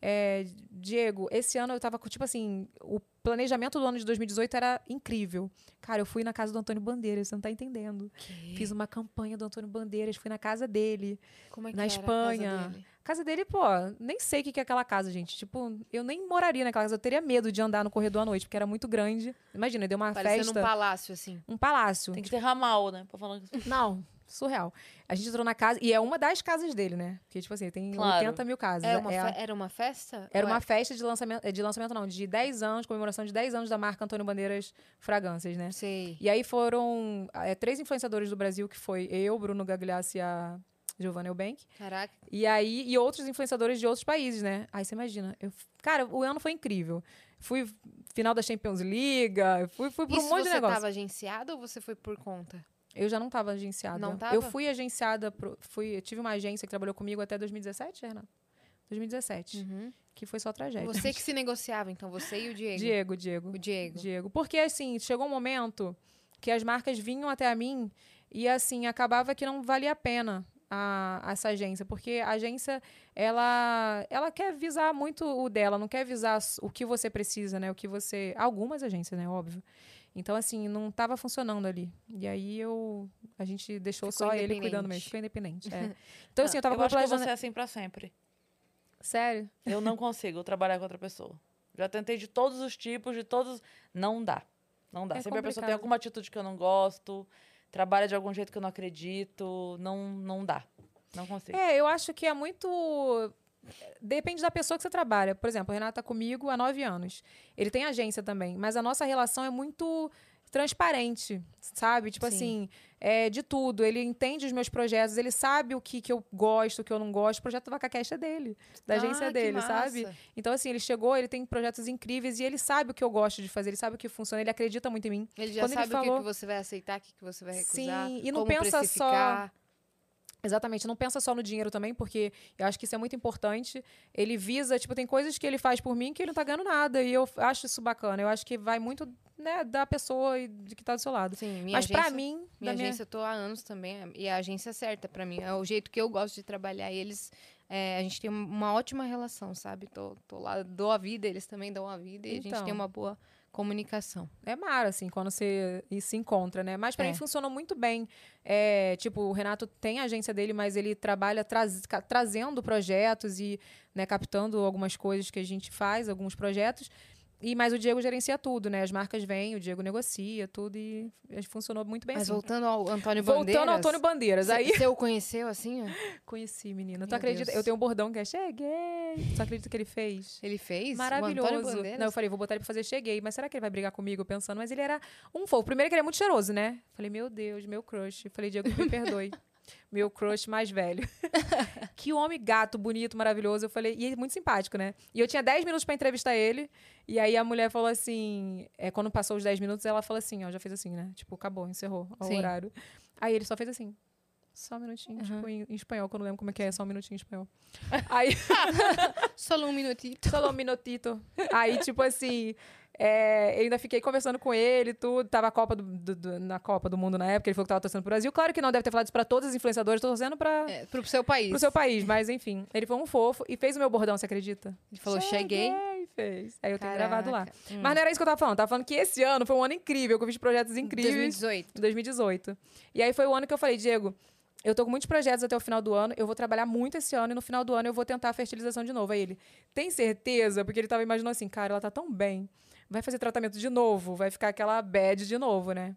é, 0.00 0.44
Diego, 0.70 1.28
esse 1.30 1.56
ano 1.56 1.72
eu 1.72 1.80
tava 1.80 1.98
com, 1.98 2.08
tipo 2.10 2.22
assim, 2.22 2.68
o 2.82 3.00
planejamento 3.22 3.80
do 3.80 3.86
ano 3.86 3.98
de 3.98 4.04
2018 4.04 4.54
era 4.54 4.80
incrível. 4.86 5.50
Cara, 5.80 6.02
eu 6.02 6.06
fui 6.06 6.22
na 6.22 6.32
casa 6.32 6.52
do 6.52 6.58
Antônio 6.58 6.82
Bandeiras, 6.82 7.28
você 7.28 7.34
não 7.34 7.40
tá 7.40 7.50
entendendo. 7.50 8.12
Fiz 8.54 8.70
uma 8.70 8.86
campanha 8.86 9.36
do 9.36 9.46
Antônio 9.46 9.68
Bandeiras, 9.68 10.16
fui 10.16 10.28
na 10.28 10.38
casa 10.38 10.68
dele. 10.68 11.18
Como 11.50 11.68
é 11.68 11.70
que 11.70 11.76
Na 11.76 11.86
Espanha. 11.86 12.70
Casa 13.04 13.22
dele, 13.22 13.44
pô, 13.44 13.60
nem 14.00 14.18
sei 14.18 14.40
o 14.40 14.44
que 14.44 14.50
que 14.52 14.58
é 14.58 14.62
aquela 14.62 14.82
casa, 14.82 15.10
gente. 15.12 15.36
Tipo, 15.36 15.78
eu 15.92 16.02
nem 16.02 16.26
moraria 16.26 16.64
naquela 16.64 16.84
casa. 16.86 16.94
Eu 16.94 16.98
teria 16.98 17.20
medo 17.20 17.52
de 17.52 17.60
andar 17.60 17.84
no 17.84 17.90
corredor 17.90 18.22
à 18.22 18.24
noite, 18.24 18.46
porque 18.46 18.56
era 18.56 18.66
muito 18.66 18.88
grande. 18.88 19.36
Imagina, 19.54 19.86
deu 19.86 19.96
uma 19.96 20.12
Parecendo 20.12 20.44
festa. 20.46 20.60
um 20.60 20.62
palácio, 20.62 21.12
assim. 21.12 21.42
um 21.46 21.58
palácio. 21.58 22.14
Tem 22.14 22.22
que 22.22 22.30
ter 22.30 22.38
ramal, 22.38 22.90
né? 22.90 23.04
Pra 23.10 23.18
falar. 23.18 23.40
Não, 23.66 24.02
surreal. 24.26 24.72
A 25.06 25.14
gente 25.14 25.28
entrou 25.28 25.44
na 25.44 25.54
casa, 25.54 25.78
e 25.82 25.92
é 25.92 26.00
uma 26.00 26.18
das 26.18 26.40
casas 26.40 26.74
dele, 26.74 26.96
né? 26.96 27.20
Porque, 27.24 27.42
tipo 27.42 27.52
assim, 27.52 27.70
tem 27.70 27.92
Claro. 27.92 28.16
80 28.26 28.42
mil 28.42 28.56
casas. 28.56 28.84
Era 28.88 28.98
uma, 28.98 29.12
É 29.12 29.18
a- 29.20 29.34
era 29.36 29.52
uma 29.52 29.68
festa? 29.68 30.26
Era 30.32 30.46
Ou 30.46 30.52
uma 30.52 30.62
festa 30.62 30.94
de 30.94 31.02
lançamento, 31.02 31.52
de 31.52 31.62
lançamento 31.62 31.92
não, 31.92 32.06
de 32.06 32.26
10 32.26 32.62
anos, 32.62 32.86
comemoração 32.86 33.22
de 33.26 33.34
10 33.34 33.54
anos 33.54 33.68
da 33.68 33.76
marca 33.76 34.02
Antônio 34.02 34.24
Bandeiras 34.24 34.72
Fragrâncias, 34.98 35.58
né? 35.58 35.70
Sei. 35.72 36.16
E 36.18 36.30
aí 36.30 36.42
foram 36.42 37.28
é, 37.34 37.54
três 37.54 37.78
influenciadores 37.78 38.30
do 38.30 38.36
Brasil, 38.36 38.66
que 38.66 38.78
foi 38.78 39.04
eu, 39.10 39.38
Bruno 39.38 39.62
Gagliassi 39.62 40.16
e 40.16 40.20
a 40.22 40.58
Giovanna 40.98 41.28
Eubank. 41.28 41.64
Caraca. 41.76 42.14
E 42.30 42.46
aí, 42.46 42.88
e 42.88 42.96
outros 42.98 43.26
influenciadores 43.26 43.80
de 43.80 43.86
outros 43.86 44.04
países, 44.04 44.42
né? 44.42 44.66
Aí 44.72 44.84
você 44.84 44.94
imagina. 44.94 45.36
Eu, 45.40 45.52
cara, 45.82 46.06
o 46.06 46.22
ano 46.22 46.38
foi 46.38 46.52
incrível. 46.52 47.02
Fui 47.38 47.68
final 48.14 48.32
da 48.32 48.40
Champions 48.42 48.80
League, 48.80 49.40
fui, 49.72 49.90
fui 49.90 50.06
por 50.06 50.16
Isso 50.16 50.26
um 50.26 50.30
monte 50.30 50.44
de 50.44 50.48
você 50.48 50.54
negócio. 50.54 50.74
tava 50.76 50.86
agenciado 50.86 51.52
ou 51.52 51.58
você 51.58 51.80
foi 51.80 51.94
por 51.94 52.16
conta? 52.16 52.64
Eu 52.94 53.08
já 53.08 53.18
não 53.18 53.26
estava 53.26 53.50
agenciada. 53.50 53.98
Não 53.98 54.12
Eu 54.12 54.18
tava? 54.18 54.42
fui 54.42 54.68
agenciada, 54.68 55.30
pro, 55.32 55.58
fui, 55.60 55.96
eu 55.96 56.00
tive 56.00 56.20
uma 56.20 56.30
agência 56.30 56.64
que 56.64 56.70
trabalhou 56.70 56.94
comigo 56.94 57.20
até 57.20 57.36
2017, 57.36 58.06
Renato? 58.06 58.28
2017. 58.88 59.58
Uhum. 59.58 59.92
Que 60.14 60.26
foi 60.26 60.38
só 60.38 60.52
tragédia. 60.52 60.86
Você 60.86 61.12
que 61.12 61.20
se 61.22 61.32
negociava, 61.32 61.90
então, 61.90 62.08
você 62.08 62.40
e 62.46 62.50
o 62.50 62.54
Diego. 62.54 62.78
Diego, 62.78 63.16
Diego. 63.16 63.48
O 63.50 63.58
Diego. 63.58 63.98
Diego. 63.98 64.30
Porque, 64.30 64.58
assim, 64.58 64.96
chegou 65.00 65.26
um 65.26 65.30
momento 65.30 65.96
que 66.40 66.52
as 66.52 66.62
marcas 66.62 66.98
vinham 66.98 67.28
até 67.28 67.50
a 67.50 67.54
mim 67.56 67.90
e, 68.30 68.48
assim, 68.48 68.86
acabava 68.86 69.34
que 69.34 69.44
não 69.44 69.60
valia 69.60 69.90
a 69.90 69.96
pena 69.96 70.46
a, 70.70 71.22
essa 71.28 71.48
agência. 71.50 71.84
Porque 71.84 72.22
a 72.24 72.30
agência, 72.30 72.82
ela, 73.14 74.06
ela 74.10 74.30
quer 74.30 74.54
visar 74.54 74.92
muito 74.92 75.24
o 75.24 75.48
dela, 75.48 75.78
não 75.78 75.88
quer 75.88 76.04
visar 76.04 76.38
o 76.62 76.70
que 76.70 76.84
você 76.84 77.08
precisa, 77.08 77.58
né? 77.60 77.70
O 77.70 77.74
que 77.74 77.88
você... 77.88 78.34
Algumas 78.36 78.82
agências, 78.82 79.18
né? 79.18 79.28
Óbvio. 79.28 79.62
Então, 80.14 80.36
assim, 80.36 80.68
não 80.68 80.88
estava 80.88 81.16
funcionando 81.16 81.66
ali. 81.66 81.92
E 82.08 82.26
aí, 82.26 82.60
eu... 82.60 83.10
A 83.38 83.44
gente 83.44 83.78
deixou 83.80 84.12
Ficou 84.12 84.28
só 84.28 84.34
ele 84.34 84.60
cuidando 84.60 84.88
mesmo. 84.88 85.04
Ficou 85.04 85.18
independente, 85.18 85.72
é. 85.74 85.94
Então, 86.32 86.44
assim, 86.44 86.58
eu 86.58 86.62
tava 86.62 86.76
eu 86.76 86.82
acho 86.82 86.96
que 86.96 87.02
eu 87.02 87.08
vou 87.08 87.08
planejando... 87.08 87.24
ser 87.24 87.30
assim 87.30 87.52
pra 87.52 87.66
sempre. 87.66 88.12
Sério? 89.00 89.50
Eu 89.66 89.80
não 89.80 89.96
consigo 89.96 90.42
trabalhar 90.42 90.78
com 90.78 90.84
outra 90.84 90.98
pessoa. 90.98 91.38
Já 91.76 91.88
tentei 91.88 92.16
de 92.16 92.28
todos 92.28 92.60
os 92.60 92.76
tipos, 92.76 93.14
de 93.14 93.24
todos. 93.24 93.60
Não 93.92 94.24
dá. 94.24 94.42
Não 94.90 95.06
dá. 95.08 95.16
É 95.16 95.22
Sempre 95.22 95.40
a 95.40 95.42
pessoa 95.42 95.62
complicado. 95.62 95.66
tem 95.66 95.72
alguma 95.74 95.96
atitude 95.96 96.30
que 96.30 96.38
eu 96.38 96.42
não 96.42 96.56
gosto, 96.56 97.26
trabalha 97.74 98.06
de 98.06 98.14
algum 98.14 98.32
jeito 98.32 98.52
que 98.52 98.56
eu 98.56 98.62
não 98.62 98.68
acredito. 98.68 99.76
Não, 99.80 100.08
não 100.08 100.44
dá. 100.44 100.62
Não 101.12 101.26
consigo. 101.26 101.58
É, 101.58 101.74
eu 101.74 101.88
acho 101.88 102.14
que 102.14 102.24
é 102.24 102.32
muito. 102.32 103.32
Depende 104.00 104.40
da 104.40 104.50
pessoa 104.50 104.78
que 104.78 104.82
você 104.82 104.90
trabalha. 104.90 105.34
Por 105.34 105.48
exemplo, 105.48 105.72
o 105.72 105.74
Renato 105.74 105.96
tá 105.96 106.02
comigo 106.02 106.48
há 106.48 106.56
nove 106.56 106.84
anos. 106.84 107.24
Ele 107.56 107.70
tem 107.70 107.84
agência 107.84 108.22
também, 108.22 108.56
mas 108.56 108.76
a 108.76 108.82
nossa 108.82 109.04
relação 109.04 109.42
é 109.42 109.50
muito 109.50 110.08
transparente, 110.50 111.42
sabe? 111.60 112.10
Tipo 112.10 112.28
Sim. 112.30 112.34
assim, 112.36 112.68
é 113.00 113.28
de 113.28 113.42
tudo. 113.42 113.84
Ele 113.84 114.00
entende 114.02 114.46
os 114.46 114.52
meus 114.52 114.68
projetos, 114.68 115.16
ele 115.18 115.30
sabe 115.30 115.74
o 115.74 115.80
que, 115.80 116.00
que 116.00 116.12
eu 116.12 116.24
gosto, 116.32 116.80
o 116.80 116.84
que 116.84 116.92
eu 116.92 116.98
não 116.98 117.10
gosto. 117.12 117.40
O 117.40 117.42
projeto 117.42 117.64
do 117.66 117.70
VacaCast 117.70 118.14
é 118.14 118.18
dele, 118.18 118.56
da 118.86 118.94
agência 118.94 119.24
Ah, 119.24 119.28
que 119.28 119.32
dele, 119.34 119.60
sabe? 119.60 120.06
Então, 120.36 120.52
assim, 120.52 120.70
ele 120.70 120.80
chegou, 120.80 121.16
ele 121.16 121.28
tem 121.28 121.44
projetos 121.44 121.86
incríveis 121.88 122.38
e 122.40 122.44
ele 122.44 122.56
sabe 122.58 122.90
o 122.92 122.94
que 122.94 123.02
eu 123.04 123.10
gosto 123.10 123.42
de 123.42 123.48
fazer, 123.48 123.70
ele 123.70 123.76
sabe 123.76 123.96
o 123.96 123.98
que 123.98 124.08
funciona, 124.08 124.40
ele 124.40 124.50
acredita 124.50 124.88
muito 124.88 125.06
em 125.06 125.10
mim. 125.10 125.28
Ele 125.36 125.52
já 125.52 125.62
Quando 125.62 125.72
ele 125.72 125.80
sabe 125.80 125.94
o 125.94 126.00
que 126.00 126.06
falou- 126.06 126.18
que 126.20 126.24
você 126.24 126.46
vai 126.46 126.56
aceitar, 126.58 126.98
o 126.98 127.02
que 127.02 127.12
que 127.12 127.24
você 127.24 127.44
vai 127.44 127.54
recusar. 127.54 128.06
Sim, 128.08 128.20
e 128.24 128.32
não 128.32 128.44
pensa 128.44 128.70
só- 128.70 128.78
precificar. 128.78 129.52
Exatamente, 130.44 130.86
não 130.86 130.94
pensa 130.94 131.20
só 131.20 131.34
no 131.34 131.42
dinheiro 131.42 131.70
também, 131.70 131.94
porque 131.94 132.32
eu 132.58 132.66
acho 132.66 132.78
que 132.78 132.84
isso 132.84 132.94
é 132.94 132.98
muito 132.98 133.16
importante. 133.16 133.82
Ele 134.12 134.36
visa, 134.36 134.78
tipo, 134.78 134.94
tem 134.94 135.06
coisas 135.06 135.38
que 135.38 135.46
ele 135.46 135.58
faz 135.58 135.80
por 135.80 135.96
mim 135.96 136.12
que 136.12 136.22
ele 136.22 136.28
não 136.28 136.34
tá 136.34 136.44
ganhando 136.44 136.64
nada. 136.64 137.02
E 137.02 137.12
eu 137.12 137.28
acho 137.36 137.66
isso 137.66 137.80
bacana. 137.80 138.22
Eu 138.22 138.28
acho 138.28 138.44
que 138.46 138.58
vai 138.58 138.78
muito, 138.78 139.08
né, 139.38 139.64
da 139.64 139.86
pessoa 139.86 140.38
e 140.38 140.48
de 140.48 140.74
que 140.76 140.84
tá 140.84 140.94
do 140.94 141.00
seu 141.00 141.10
lado. 141.12 141.34
Sim, 141.34 141.62
minha 141.62 141.76
Mas 141.78 141.86
agência, 141.86 142.02
pra 142.02 142.10
mim, 142.10 142.46
minha 142.60 142.72
da 142.72 142.76
minha... 142.76 142.88
agência 142.88 143.02
eu 143.02 143.06
tô 143.06 143.18
há 143.20 143.32
anos 143.32 143.62
também, 143.62 143.96
é- 143.96 144.08
e 144.14 144.28
a 144.28 144.36
agência 144.36 144.72
certa 144.72 145.08
pra 145.08 145.24
mim. 145.24 145.40
É 145.40 145.52
o 145.54 145.64
jeito 145.64 145.90
que 145.90 146.00
eu 146.00 146.08
gosto 146.08 146.34
de 146.34 146.42
trabalhar. 146.42 146.92
E 146.92 146.96
eles, 146.96 147.32
é, 147.68 147.98
a 147.98 148.02
gente 148.02 148.20
tem 148.20 148.30
uma 148.30 148.72
ótima 148.74 149.04
relação, 149.04 149.54
sabe? 149.54 149.86
Tô, 149.86 150.16
tô 150.28 150.38
lá, 150.38 150.62
dou 150.62 150.90
a 150.92 150.98
vida, 150.98 151.26
eles 151.26 151.46
também 151.46 151.72
dão 151.72 151.88
a 151.88 151.96
vida, 151.96 152.28
e 152.28 152.32
a 152.32 152.34
gente 152.34 152.48
Então. 152.48 152.64
tem 152.64 152.72
uma 152.74 152.86
boa 152.88 153.18
comunicação. 153.54 154.28
É 154.44 154.56
mara, 154.56 154.88
assim, 154.88 155.08
quando 155.08 155.30
você 155.30 155.82
e 155.90 156.00
se 156.00 156.16
encontra, 156.16 156.62
né? 156.64 156.76
Mas 156.76 156.96
pra 156.96 157.04
É. 157.06 157.08
mim 157.08 157.14
funcionou 157.14 157.48
muito 157.48 157.74
bem. 157.76 158.08
É, 158.44 158.96
tipo, 158.96 159.20
o 159.22 159.32
Renato 159.32 159.66
tem 159.66 160.00
a 160.00 160.02
agência 160.02 160.34
dele, 160.34 160.52
mas 160.52 160.74
ele 160.76 160.94
trabalha 160.94 161.44
traz- 161.44 161.82
trazendo 162.08 162.62
projetos 162.62 163.38
e 163.38 163.58
né, 163.94 164.04
captando 164.04 164.58
algumas 164.58 164.96
coisas 164.96 165.30
que 165.30 165.38
a 165.38 165.44
gente 165.44 165.70
faz, 165.70 166.08
alguns 166.08 166.34
projetos. 166.34 166.90
E, 167.40 167.54
mas 167.54 167.72
o 167.72 167.78
Diego 167.78 168.00
gerencia 168.00 168.38
tudo, 168.38 168.70
né? 168.70 168.82
As 168.82 168.90
marcas 168.90 169.22
vêm, 169.24 169.54
o 169.54 169.60
Diego 169.60 169.82
negocia 169.82 170.48
tudo 170.48 170.76
e 170.76 171.10
funcionou 171.48 171.84
muito 171.84 172.06
bem 172.06 172.16
Mas 172.16 172.24
assim. 172.24 172.32
voltando 172.32 172.64
ao 172.64 172.88
Antônio 172.88 173.22
Voltando 173.22 173.46
Bandeiras... 173.46 173.68
ao 173.68 173.74
Antônio 173.76 174.00
Bandeiras. 174.00 174.50
Aí 174.50 174.72
Você 174.72 174.86
o 174.86 174.96
conheceu 174.96 175.48
assim, 175.48 175.84
conheci, 176.24 176.72
menina. 176.72 177.06
Tu 177.06 177.14
acredita? 177.14 177.46
Deus. 177.46 177.56
Eu 177.56 177.64
tenho 177.64 177.76
um 177.76 177.78
bordão 177.78 178.10
que 178.12 178.18
é 178.18 178.24
cheguei. 178.24 178.66
Tu 179.36 179.42
acredita 179.42 179.68
que 179.68 179.76
ele 179.76 179.84
fez? 179.84 180.38
Ele 180.42 180.58
fez? 180.58 180.98
O 180.98 181.02
Antônio 181.02 181.42
Maravilhoso. 181.42 181.76
Bandeiras? 181.76 181.98
Não, 181.98 182.06
eu 182.06 182.12
falei, 182.12 182.28
vou 182.28 182.38
botar 182.38 182.54
ele 182.54 182.60
pra 182.60 182.66
fazer 182.66 182.84
cheguei. 182.84 183.20
Mas 183.20 183.34
será 183.34 183.48
que 183.48 183.56
ele 183.56 183.60
vai 183.62 183.70
brigar 183.70 183.92
comigo 183.92 184.24
pensando? 184.24 184.58
Mas 184.58 184.70
ele 184.70 184.80
era 184.80 185.00
um 185.34 185.46
fofo. 185.46 185.64
Primeiro 185.64 185.90
que 185.90 185.94
ele 185.94 186.00
é 186.00 186.02
muito 186.02 186.16
cheiroso, 186.16 186.52
né? 186.52 186.78
Falei, 186.94 187.10
meu 187.10 187.28
Deus, 187.28 187.66
meu 187.66 187.82
crush. 187.82 188.26
Falei, 188.32 188.50
Diego, 188.50 188.68
me 188.68 188.88
perdoe. 188.88 189.30
meu 189.94 190.10
crush 190.10 190.46
mais 190.48 190.70
velho. 190.70 191.08
que 191.96 192.12
homem 192.12 192.42
gato, 192.42 192.76
bonito, 192.76 193.16
maravilhoso. 193.16 193.66
Eu 193.66 193.70
falei, 193.70 193.94
e 193.98 194.04
ele 194.04 194.16
muito 194.16 194.32
simpático, 194.32 194.76
né? 194.76 194.94
E 195.14 195.20
eu 195.20 195.26
tinha 195.26 195.42
10 195.42 195.64
minutos 195.64 195.84
pra 195.84 195.94
entrevistar 195.94 196.34
ele. 196.34 196.70
E 197.06 197.18
aí 197.18 197.36
a 197.36 197.44
mulher 197.44 197.70
falou 197.70 197.88
assim, 197.88 198.66
é, 198.76 198.90
quando 198.90 199.10
passou 199.10 199.36
os 199.36 199.44
10 199.44 199.60
minutos, 199.60 199.84
ela 199.86 200.02
falou 200.02 200.18
assim, 200.18 200.44
ó, 200.44 200.50
já 200.50 200.58
fez 200.58 200.72
assim, 200.72 200.90
né? 200.90 201.10
Tipo, 201.14 201.34
acabou, 201.34 201.68
encerrou 201.68 202.08
o 202.18 202.34
horário. 202.34 202.72
Aí 203.20 203.34
ele 203.34 203.44
só 203.44 203.56
fez 203.56 203.68
assim. 203.70 203.94
Só 204.52 204.76
um 204.76 204.80
minutinho, 204.80 205.18
Uhum. 205.18 205.24
tipo, 205.24 205.48
em, 205.48 205.66
em 205.68 205.74
espanhol, 205.74 206.08
que 206.08 206.14
eu 206.14 206.18
não 206.18 206.24
lembro 206.24 206.38
como 206.38 206.48
é 206.50 206.52
que 206.52 206.62
é, 206.62 206.70
só 206.70 206.84
um 206.84 206.86
minutinho 206.86 207.16
em 207.16 207.16
espanhol. 207.16 207.48
Aí, 208.08 208.28
Só 209.36 209.56
um 209.56 209.72
minutinho. 209.72 210.16
Solo 210.30 210.48
um 210.48 210.52
minutito. 210.52 211.20
Aí, 211.52 211.76
tipo 211.78 212.00
assim, 212.02 212.54
é, 212.98 213.56
eu 213.58 213.62
ainda 213.62 213.78
fiquei 213.78 214.00
conversando 214.00 214.38
com 214.38 214.54
ele 214.54 214.94
tudo. 214.94 215.28
Tava 215.28 215.48
a 215.48 215.50
Copa 215.50 215.74
do, 215.74 215.82
do- 215.82 216.14
do- 216.14 216.40
na 216.40 216.58
Copa 216.58 216.88
do 216.88 216.96
Mundo 216.96 217.18
na 217.18 217.26
época, 217.30 217.50
ele 217.50 217.54
falou 217.54 217.64
que 217.64 217.68
tava 217.68 217.80
torcendo 217.80 218.02
pro 218.02 218.10
Brasil. 218.10 218.30
Claro 218.30 218.52
que 218.52 218.60
não 218.62 218.70
deve 218.70 218.82
ter 218.82 218.90
falado 218.90 219.06
isso 219.06 219.12
pra 219.12 219.24
todos 219.24 219.48
os 219.48 219.54
influenciadores, 219.54 220.00
tô 220.00 220.08
torcendo 220.08 220.36
pra, 220.36 220.70
É, 220.70 220.86
pro 220.86 221.04
seu 221.04 221.24
país. 221.24 221.50
pro 221.50 221.58
seu 221.58 221.72
país, 221.72 222.04
mas 222.04 222.28
enfim. 222.28 222.66
Ele 222.72 222.86
foi 222.86 222.96
um 222.96 223.06
fofo 223.06 223.44
e 223.48 223.56
fez 223.56 223.76
o 223.76 223.78
meu 223.78 223.90
bordão, 223.90 224.16
você 224.16 224.26
acredita? 224.26 224.76
Ele 224.92 225.00
falou, 225.00 225.20
cheguei. 225.20 225.72
Fez. 226.14 226.58
Aí 226.62 226.70
eu 226.70 226.78
tenho 226.78 226.92
gravado 226.94 227.30
lá. 227.30 227.40
Caraca. 227.46 227.56
Hum. 227.72 227.80
Mas 227.82 227.94
não 227.94 228.00
era 228.02 228.10
isso 228.10 228.18
que 228.18 228.22
eu 228.22 228.26
tava 228.26 228.36
falando. 228.38 228.52
Eu 228.52 228.56
tava 228.58 228.68
falando 228.68 228.84
que 228.84 228.94
esse 228.94 229.22
ano 229.24 229.44
foi 229.44 229.56
um 229.56 229.64
ano 229.64 229.74
incrível, 229.74 230.16
que 230.16 230.22
eu 230.22 230.28
fiz 230.28 230.36
projetos 230.38 230.76
incríveis. 230.76 231.14
2018. 231.40 231.72
Em 231.76 231.80
2018. 231.80 232.56
E 232.94 233.02
aí 233.02 233.12
foi 233.12 233.26
o 233.26 233.34
ano 233.34 233.46
que 233.46 233.52
eu 233.54 233.58
falei, 233.58 233.76
Diego, 233.76 234.14
eu 234.62 234.74
tô 234.76 234.84
com 234.84 234.90
muitos 234.90 235.06
projetos 235.06 235.42
até 235.42 235.56
o 235.56 235.60
final 235.60 235.82
do 235.82 235.92
ano, 235.92 236.14
eu 236.16 236.24
vou 236.24 236.34
trabalhar 236.36 236.66
muito 236.66 236.96
esse 236.98 237.16
ano 237.16 237.32
e 237.32 237.34
no 237.34 237.42
final 237.42 237.64
do 237.64 237.74
ano 237.74 237.88
eu 237.88 237.92
vou 237.92 238.04
tentar 238.04 238.28
a 238.28 238.32
fertilização 238.32 238.84
de 238.84 238.92
novo. 238.92 239.12
Aí 239.12 239.20
ele, 239.20 239.38
tem 239.74 239.90
certeza? 239.90 240.64
Porque 240.64 240.78
ele 240.78 240.86
tava 240.86 241.02
imaginando 241.02 241.30
assim, 241.30 241.48
cara, 241.48 241.72
ela 241.72 241.80
tá 241.80 241.90
tão 241.90 242.10
bem, 242.12 242.48
vai 242.88 243.02
fazer 243.02 243.18
tratamento 243.18 243.58
de 243.58 243.68
novo, 243.68 244.14
vai 244.14 244.30
ficar 244.30 244.48
aquela 244.48 244.80
bad 244.82 245.26
de 245.26 245.38
novo, 245.38 245.72
né? 245.72 245.96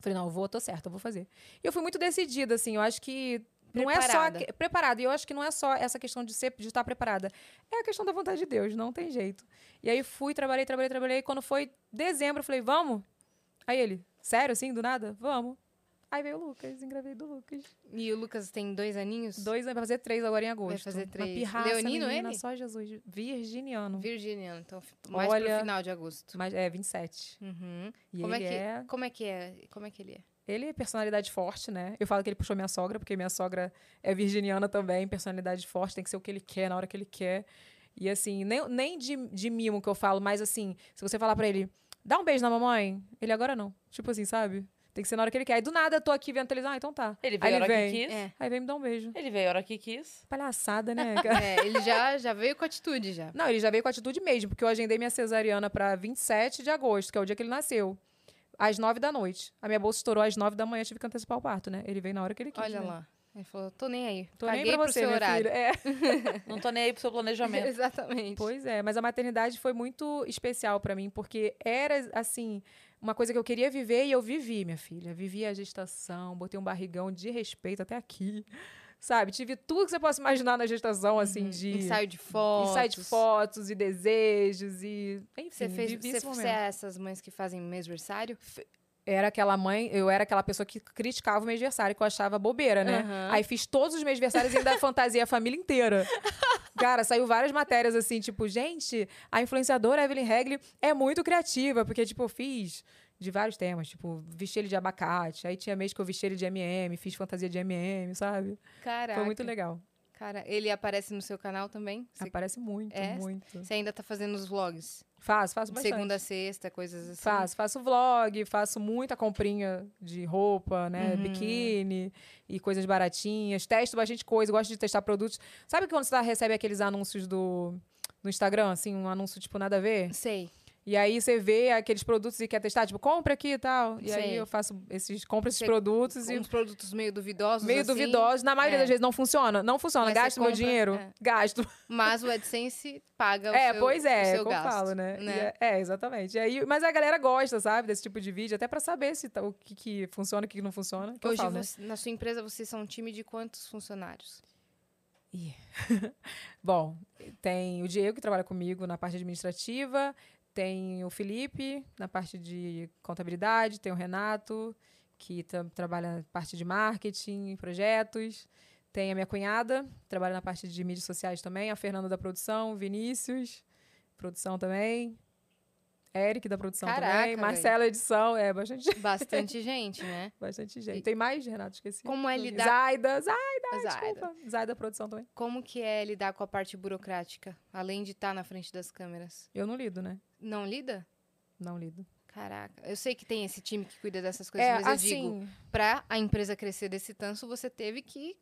Falei, 0.00 0.16
não, 0.16 0.24
eu 0.26 0.30
vou, 0.30 0.48
tô 0.48 0.58
certa, 0.58 0.88
eu 0.88 0.90
vou 0.90 0.98
fazer. 0.98 1.28
E 1.62 1.66
eu 1.66 1.72
fui 1.72 1.82
muito 1.82 1.98
decidida, 1.98 2.54
assim, 2.54 2.76
eu 2.76 2.80
acho 2.80 3.02
que 3.02 3.42
não 3.74 3.90
é 3.90 3.98
Preparada. 3.98 4.38
só 4.38 4.44
que- 4.46 4.52
preparada. 4.54 5.00
E 5.00 5.04
eu 5.04 5.10
acho 5.10 5.26
que 5.26 5.34
não 5.34 5.44
é 5.44 5.50
só 5.50 5.74
essa 5.74 5.98
questão 5.98 6.24
de 6.24 6.32
ser 6.34 6.54
de 6.58 6.66
estar 6.66 6.82
preparada. 6.82 7.30
É 7.70 7.80
a 7.80 7.84
questão 7.84 8.04
da 8.04 8.12
vontade 8.12 8.38
de 8.38 8.46
Deus, 8.46 8.74
não 8.74 8.92
tem 8.92 9.10
jeito. 9.10 9.44
E 9.82 9.90
aí 9.90 10.02
fui, 10.02 10.32
trabalhei, 10.34 10.64
trabalhei, 10.64 10.88
trabalhei. 10.88 11.18
E 11.18 11.22
quando 11.22 11.42
foi 11.42 11.70
dezembro, 11.92 12.40
eu 12.40 12.44
falei, 12.44 12.60
vamos? 12.60 13.02
Aí 13.66 13.78
ele, 13.78 14.04
sério, 14.22 14.52
assim, 14.52 14.72
do 14.72 14.82
nada? 14.82 15.16
Vamos. 15.20 15.56
Aí 16.10 16.24
veio 16.24 16.38
o 16.38 16.48
Lucas, 16.48 16.82
engravei 16.82 17.14
do 17.14 17.24
Lucas. 17.24 17.64
E 17.92 18.12
o 18.12 18.16
Lucas 18.16 18.50
tem 18.50 18.74
dois 18.74 18.96
aninhos? 18.96 19.38
Dois, 19.38 19.64
vai 19.64 19.74
fazer 19.74 19.98
três 19.98 20.24
agora 20.24 20.44
em 20.44 20.48
agosto. 20.48 20.82
fazer 20.82 21.04
Uma 21.04 21.06
três. 21.06 21.38
pirraça, 21.38 21.68
Leonino, 21.68 22.06
menina, 22.08 22.28
ele? 22.30 22.38
só 22.38 22.52
Jesus. 22.54 23.00
Virginiano. 23.06 24.00
Virginiano, 24.00 24.60
então 24.60 24.82
mais 25.08 25.28
pro 25.28 25.36
Olha, 25.36 25.60
final 25.60 25.82
de 25.82 25.90
agosto. 25.90 26.36
Mas 26.36 26.52
é 26.52 26.68
27. 26.68 27.38
Uhum. 27.40 27.92
E 28.12 28.20
Como, 28.22 28.34
é 28.34 28.36
ele 28.38 28.48
que, 28.48 28.54
é... 28.54 28.84
como 28.88 29.04
é 29.04 29.10
que 29.10 29.24
é? 29.24 29.54
Como 29.70 29.86
é 29.86 29.90
que 29.90 30.02
ele 30.02 30.12
é? 30.14 30.24
Ele 30.48 30.66
é 30.66 30.72
personalidade 30.72 31.30
forte, 31.30 31.70
né? 31.70 31.94
Eu 32.00 32.08
falo 32.08 32.24
que 32.24 32.28
ele 32.28 32.34
puxou 32.34 32.56
minha 32.56 32.66
sogra, 32.66 32.98
porque 32.98 33.14
minha 33.14 33.30
sogra 33.30 33.72
é 34.02 34.12
virginiana 34.12 34.68
também, 34.68 35.06
personalidade 35.06 35.64
forte, 35.64 35.94
tem 35.94 36.02
que 36.02 36.10
ser 36.10 36.16
o 36.16 36.20
que 36.20 36.28
ele 36.30 36.40
quer, 36.40 36.68
na 36.68 36.76
hora 36.76 36.88
que 36.88 36.96
ele 36.96 37.04
quer. 37.04 37.44
E 37.96 38.10
assim, 38.10 38.42
nem, 38.42 38.68
nem 38.68 38.98
de, 38.98 39.16
de 39.28 39.48
mimo 39.48 39.80
que 39.80 39.88
eu 39.88 39.94
falo, 39.94 40.20
mas 40.20 40.40
assim, 40.40 40.74
se 40.94 41.02
você 41.02 41.20
falar 41.20 41.36
pra 41.36 41.46
ele, 41.46 41.70
dá 42.04 42.18
um 42.18 42.24
beijo 42.24 42.42
na 42.42 42.50
mamãe, 42.50 43.00
ele 43.20 43.30
agora 43.30 43.54
não. 43.54 43.72
Tipo 43.90 44.10
assim, 44.10 44.24
sabe? 44.24 44.66
Tem 44.92 45.02
que 45.02 45.08
ser 45.08 45.16
na 45.16 45.22
hora 45.22 45.30
que 45.30 45.36
ele 45.36 45.44
quer. 45.44 45.54
Aí 45.54 45.62
do 45.62 45.70
nada 45.70 45.96
eu 45.96 46.00
tô 46.00 46.10
aqui 46.10 46.32
vendo 46.32 46.48
televisão, 46.48 46.72
ah, 46.72 46.76
então 46.76 46.92
tá. 46.92 47.16
Ele 47.22 47.36
Aí 47.36 47.40
veio 47.40 47.54
a 47.54 47.56
ele 47.56 47.64
hora 47.64 47.74
vem. 47.74 47.92
que 47.92 48.06
quis. 48.06 48.14
É. 48.14 48.32
Aí 48.38 48.50
vem 48.50 48.60
me 48.60 48.66
dar 48.66 48.74
um 48.74 48.80
beijo. 48.80 49.12
Ele 49.14 49.30
veio 49.30 49.46
a 49.46 49.50
hora 49.50 49.62
que 49.62 49.78
quis. 49.78 50.24
Palhaçada, 50.28 50.94
né? 50.94 51.14
É, 51.40 51.64
ele 51.64 51.80
já, 51.80 52.18
já 52.18 52.32
veio 52.32 52.56
com 52.56 52.64
atitude 52.64 53.12
já. 53.12 53.30
Não, 53.34 53.48
ele 53.48 53.60
já 53.60 53.70
veio 53.70 53.82
com 53.82 53.88
atitude 53.88 54.20
mesmo, 54.20 54.50
porque 54.50 54.64
eu 54.64 54.68
agendei 54.68 54.98
minha 54.98 55.10
cesariana 55.10 55.70
pra 55.70 55.94
27 55.94 56.62
de 56.62 56.70
agosto, 56.70 57.12
que 57.12 57.18
é 57.18 57.20
o 57.20 57.24
dia 57.24 57.36
que 57.36 57.42
ele 57.42 57.50
nasceu. 57.50 57.96
Às 58.58 58.78
9 58.78 59.00
da 59.00 59.10
noite. 59.10 59.54
A 59.62 59.68
minha 59.68 59.78
bolsa 59.78 59.98
estourou 59.98 60.22
às 60.22 60.36
9 60.36 60.56
da 60.56 60.66
manhã, 60.66 60.82
tive 60.84 61.00
que 61.00 61.06
antecipar 61.06 61.38
o 61.38 61.40
parto, 61.40 61.70
né? 61.70 61.82
Ele 61.86 62.00
veio 62.00 62.14
na 62.14 62.22
hora 62.22 62.34
que 62.34 62.42
ele 62.42 62.52
quis. 62.52 62.62
Olha 62.62 62.80
né? 62.80 62.86
lá. 62.86 63.06
Ele 63.34 63.44
falou, 63.44 63.70
tô 63.70 63.88
nem 63.88 64.06
aí. 64.06 64.28
Tô 64.36 64.46
Caguei 64.46 64.64
nem 64.64 64.72
pra 64.72 64.82
pro 64.82 64.92
você, 64.92 65.00
seu 65.00 65.08
minha 65.08 65.16
horário. 65.16 65.48
É. 65.48 65.72
Não 66.46 66.58
tô 66.58 66.70
nem 66.70 66.84
aí 66.84 66.92
pro 66.92 67.00
seu 67.00 67.12
planejamento. 67.12 67.66
Exatamente. 67.66 68.36
Pois 68.36 68.66
é, 68.66 68.82
mas 68.82 68.96
a 68.96 69.02
maternidade 69.02 69.58
foi 69.58 69.72
muito 69.72 70.24
especial 70.26 70.80
pra 70.80 70.96
mim, 70.96 71.08
porque 71.08 71.54
era, 71.64 72.10
assim, 72.12 72.60
uma 73.00 73.14
coisa 73.14 73.32
que 73.32 73.38
eu 73.38 73.44
queria 73.44 73.70
viver 73.70 74.04
e 74.04 74.12
eu 74.12 74.20
vivi, 74.20 74.64
minha 74.64 74.76
filha. 74.76 75.14
Vivi 75.14 75.44
a 75.46 75.54
gestação, 75.54 76.36
botei 76.36 76.58
um 76.58 76.62
barrigão 76.62 77.10
de 77.10 77.30
respeito 77.30 77.82
até 77.82 77.96
aqui. 77.96 78.44
Sabe? 79.00 79.32
Tive 79.32 79.56
tudo 79.56 79.86
que 79.86 79.90
você 79.92 79.98
possa 79.98 80.20
imaginar 80.20 80.58
na 80.58 80.66
gestação, 80.66 81.18
assim, 81.18 81.48
de. 81.48 81.78
Ensaio 81.78 82.06
de 82.06 82.18
fotos. 82.18 82.70
ensaio 82.70 82.88
de 82.90 83.02
fotos 83.02 83.70
e 83.70 83.74
desejos 83.74 84.82
e. 84.82 85.22
Enfim, 85.38 85.50
Você 85.50 85.68
fez. 85.70 86.22
Você, 86.22 86.46
é 86.46 86.66
essas 86.66 86.98
mães 86.98 87.18
que 87.18 87.30
fazem 87.30 87.62
mêsversário? 87.62 88.36
Era 89.12 89.28
aquela 89.28 89.56
mãe, 89.56 89.88
eu 89.92 90.08
era 90.08 90.22
aquela 90.22 90.42
pessoa 90.42 90.64
que 90.64 90.78
criticava 90.80 91.44
o 91.44 91.46
mêsversário, 91.46 91.94
que 91.96 92.02
eu 92.02 92.06
achava 92.06 92.38
bobeira, 92.38 92.84
né? 92.84 93.00
Aham. 93.00 93.28
Aí 93.32 93.42
fiz 93.42 93.66
todos 93.66 93.96
os 93.96 94.02
mêsversários 94.02 94.52
e 94.54 94.58
ainda 94.58 94.76
fantasiei 94.78 95.22
a 95.22 95.26
família 95.26 95.58
inteira. 95.58 96.06
Cara, 96.78 97.04
saiu 97.04 97.26
várias 97.26 97.52
matérias 97.52 97.94
assim, 97.94 98.20
tipo, 98.20 98.46
gente, 98.48 99.08
a 99.30 99.42
influenciadora 99.42 100.02
Evelyn 100.04 100.24
Regli 100.24 100.60
é 100.80 100.94
muito 100.94 101.22
criativa, 101.24 101.84
porque, 101.84 102.06
tipo, 102.06 102.22
eu 102.22 102.28
fiz 102.28 102.84
de 103.18 103.30
vários 103.30 103.56
temas, 103.56 103.88
tipo, 103.88 104.24
vesti 104.28 104.60
ele 104.60 104.68
de 104.68 104.76
abacate, 104.76 105.46
aí 105.46 105.56
tinha 105.56 105.76
mês 105.76 105.92
que 105.92 106.00
eu 106.00 106.04
vesti 106.04 106.24
ele 106.24 106.36
de 106.36 106.46
MM, 106.46 106.96
fiz 106.96 107.14
fantasia 107.14 107.48
de 107.50 107.58
MM, 107.58 108.14
sabe? 108.14 108.58
Caraca. 108.82 109.18
Foi 109.18 109.24
muito 109.26 109.42
legal. 109.42 109.78
Cara, 110.12 110.42
ele 110.46 110.70
aparece 110.70 111.12
no 111.14 111.20
seu 111.22 111.38
canal 111.38 111.68
também? 111.68 112.06
Você, 112.12 112.28
Aparece 112.28 112.60
muito, 112.60 112.94
É? 112.94 113.14
muito. 113.16 113.64
você 113.64 113.74
ainda 113.74 113.92
tá 113.92 114.02
fazendo 114.02 114.34
os 114.34 114.46
vlogs? 114.46 115.02
Faço, 115.20 115.54
faço 115.54 115.70
bastante. 115.72 115.92
segunda 115.92 116.14
a 116.14 116.18
sexta, 116.18 116.70
coisas 116.70 117.10
assim? 117.10 117.22
Faço, 117.22 117.54
faço 117.54 117.78
vlog, 117.80 118.44
faço 118.46 118.80
muita 118.80 119.14
comprinha 119.16 119.86
de 120.00 120.24
roupa, 120.24 120.88
né? 120.90 121.14
Uhum. 121.14 121.22
Biquíni 121.22 122.12
e 122.48 122.58
coisas 122.58 122.84
baratinhas. 122.86 123.66
Testo 123.66 123.96
bastante 123.96 124.24
coisa, 124.24 124.50
gosto 124.50 124.70
de 124.70 124.78
testar 124.78 125.02
produtos. 125.02 125.38
Sabe 125.68 125.86
quando 125.86 126.04
você 126.04 126.10
tá- 126.10 126.20
recebe 126.22 126.54
aqueles 126.54 126.80
anúncios 126.80 127.26
do 127.26 127.74
no 128.22 128.28
Instagram, 128.28 128.70
assim, 128.72 128.94
um 128.94 129.08
anúncio 129.08 129.40
tipo 129.40 129.58
nada 129.58 129.76
a 129.76 129.80
ver? 129.80 130.12
Sei. 130.14 130.50
E 130.90 130.96
aí 130.96 131.20
você 131.20 131.38
vê 131.38 131.70
aqueles 131.70 132.02
produtos 132.02 132.40
e 132.40 132.48
quer 132.48 132.58
testar, 132.58 132.84
tipo, 132.84 132.98
compra 132.98 133.34
aqui 133.34 133.52
e 133.52 133.58
tal. 133.58 134.00
E 134.00 134.12
aí 134.12 134.22
Sei. 134.22 134.40
eu 134.40 134.44
faço 134.44 134.76
esses, 134.90 135.24
compro 135.24 135.48
esses 135.48 135.60
Você- 135.60 135.64
produtos 135.64 136.28
e 136.28 136.36
Uns 136.36 136.48
produtos 136.48 136.92
meio 136.92 137.12
duvidosos. 137.12 137.64
meio 137.64 137.82
assim, 137.82 137.86
duvidosos. 137.86 138.42
Na 138.42 138.56
maioria 138.56 138.76
É. 138.76 138.80
das 138.80 138.88
vezes 138.88 139.00
não 139.00 139.12
funciona. 139.12 139.62
Não 139.62 139.78
funciona. 139.78 140.06
Mas 140.06 140.14
Gasto 140.14 140.38
meu 140.40 140.50
compra, 140.50 140.64
dinheiro. 140.64 140.94
é. 140.96 141.12
Gasto. 141.20 141.64
Mas 141.86 142.24
o 142.24 142.30
AdSense 142.30 143.00
paga 143.16 143.52
o 143.52 143.54
É, 143.54 143.70
seu 143.70 143.80
pois 143.80 144.02
o 144.02 144.08
é, 144.08 144.20
é 144.20 144.24
seu 144.34 144.42
como 144.42 144.56
eu 144.56 144.62
gasto, 144.64 144.76
falo, 144.78 144.94
né? 144.96 145.16
Né? 145.18 145.52
É, 145.60 145.76
é, 145.76 145.80
exatamente. 145.80 146.34
E 146.36 146.40
aí, 146.40 146.66
mas 146.66 146.82
a 146.82 146.90
galera 146.90 147.18
gosta, 147.18 147.60
sabe, 147.60 147.86
desse 147.86 148.02
tipo 148.02 148.20
de 148.20 148.32
vídeo, 148.32 148.56
até 148.56 148.66
pra 148.66 148.80
saber 148.80 149.14
se 149.14 149.28
tá- 149.28 149.42
o 149.42 149.52
que, 149.52 149.76
que 149.76 150.08
funciona 150.10 150.44
e 150.44 150.46
o 150.46 150.48
que 150.48 150.56
que 150.58 150.62
não 150.62 150.72
funciona. 150.72 151.14
que 151.20 151.28
Hoje, 151.28 151.36
falo, 151.36 151.52
né? 151.52 151.60
na 151.78 151.94
sua 151.96 152.10
empresa, 152.10 152.42
vocês 152.42 152.68
são 152.68 152.80
um 152.80 152.86
time 152.86 153.12
de 153.12 153.22
quantos 153.22 153.68
funcionários? 153.68 154.42
Bom, 156.62 156.96
tem 157.40 157.82
o 157.82 157.86
Diego, 157.86 158.16
que 158.16 158.20
trabalha 158.20 158.42
comigo 158.42 158.86
na 158.88 158.98
parte 158.98 159.14
administrativa, 159.16 160.14
tem 160.54 161.04
o 161.04 161.10
Felipe 161.10 161.84
na 161.98 162.08
parte 162.08 162.38
de 162.38 162.88
contabilidade, 163.02 163.80
tem 163.80 163.92
o 163.92 163.94
Renato, 163.94 164.74
que 165.18 165.42
tra- 165.42 165.64
trabalha 165.74 166.16
na 166.18 166.24
parte 166.32 166.56
de 166.56 166.64
marketing, 166.64 167.56
projetos. 167.56 168.48
Tem 168.92 169.12
a 169.12 169.14
minha 169.14 169.26
cunhada, 169.26 169.84
que 170.02 170.08
trabalha 170.08 170.34
na 170.34 170.42
parte 170.42 170.66
de 170.66 170.82
mídias 170.84 171.04
sociais 171.04 171.40
também, 171.40 171.70
a 171.70 171.76
Fernanda 171.76 172.08
da 172.08 172.18
produção, 172.18 172.76
Vinícius, 172.76 173.64
produção 174.16 174.58
também. 174.58 175.16
Eric 176.12 176.48
da 176.48 176.58
produção 176.58 176.88
Caraca, 176.88 177.18
também. 177.20 177.36
Marcela 177.36 177.86
edição, 177.86 178.36
é 178.36 178.52
bastante, 178.52 178.92
Bastante 178.98 179.62
gente, 179.62 180.02
né? 180.02 180.32
bastante 180.40 180.80
gente. 180.80 181.02
Tem 181.02 181.14
mais, 181.14 181.46
Renato, 181.46 181.74
esqueci. 181.76 182.02
Como 182.02 182.28
é 182.28 182.36
lidar- 182.36 182.64
Zaida, 182.64 183.20
Zaida, 183.20 183.80
Zaida. 183.82 183.88
desculpa. 183.88 184.34
Zaida 184.50 184.74
produção 184.74 185.08
também. 185.08 185.28
Como 185.32 185.62
que 185.62 185.80
é 185.80 186.04
lidar 186.04 186.32
com 186.32 186.42
a 186.42 186.48
parte 186.48 186.76
burocrática, 186.76 187.56
além 187.72 188.02
de 188.02 188.10
estar 188.10 188.34
na 188.34 188.42
frente 188.42 188.72
das 188.72 188.90
câmeras? 188.90 189.48
Eu 189.54 189.68
não 189.68 189.76
lido, 189.76 190.02
né? 190.02 190.18
Não 190.40 190.66
lida? 190.66 191.06
Não 191.58 191.78
lido. 191.78 192.06
Caraca, 192.28 192.88
eu 192.88 192.96
sei 192.96 193.14
que 193.14 193.24
tem 193.24 193.44
esse 193.44 193.60
time 193.60 193.84
que 193.84 193.98
cuida 194.00 194.22
dessas 194.22 194.48
coisas, 194.48 194.68
É, 194.68 194.74
mas 194.74 194.86
eu 194.86 194.92
assim, 194.92 195.40
digo, 195.40 195.48
pra 195.72 196.04
a 196.08 196.16
empresa 196.16 196.54
crescer 196.54 196.88
desse 196.88 197.12
tanto, 197.12 197.46
você 197.46 197.68
teve 197.68 198.02
que 198.02 198.36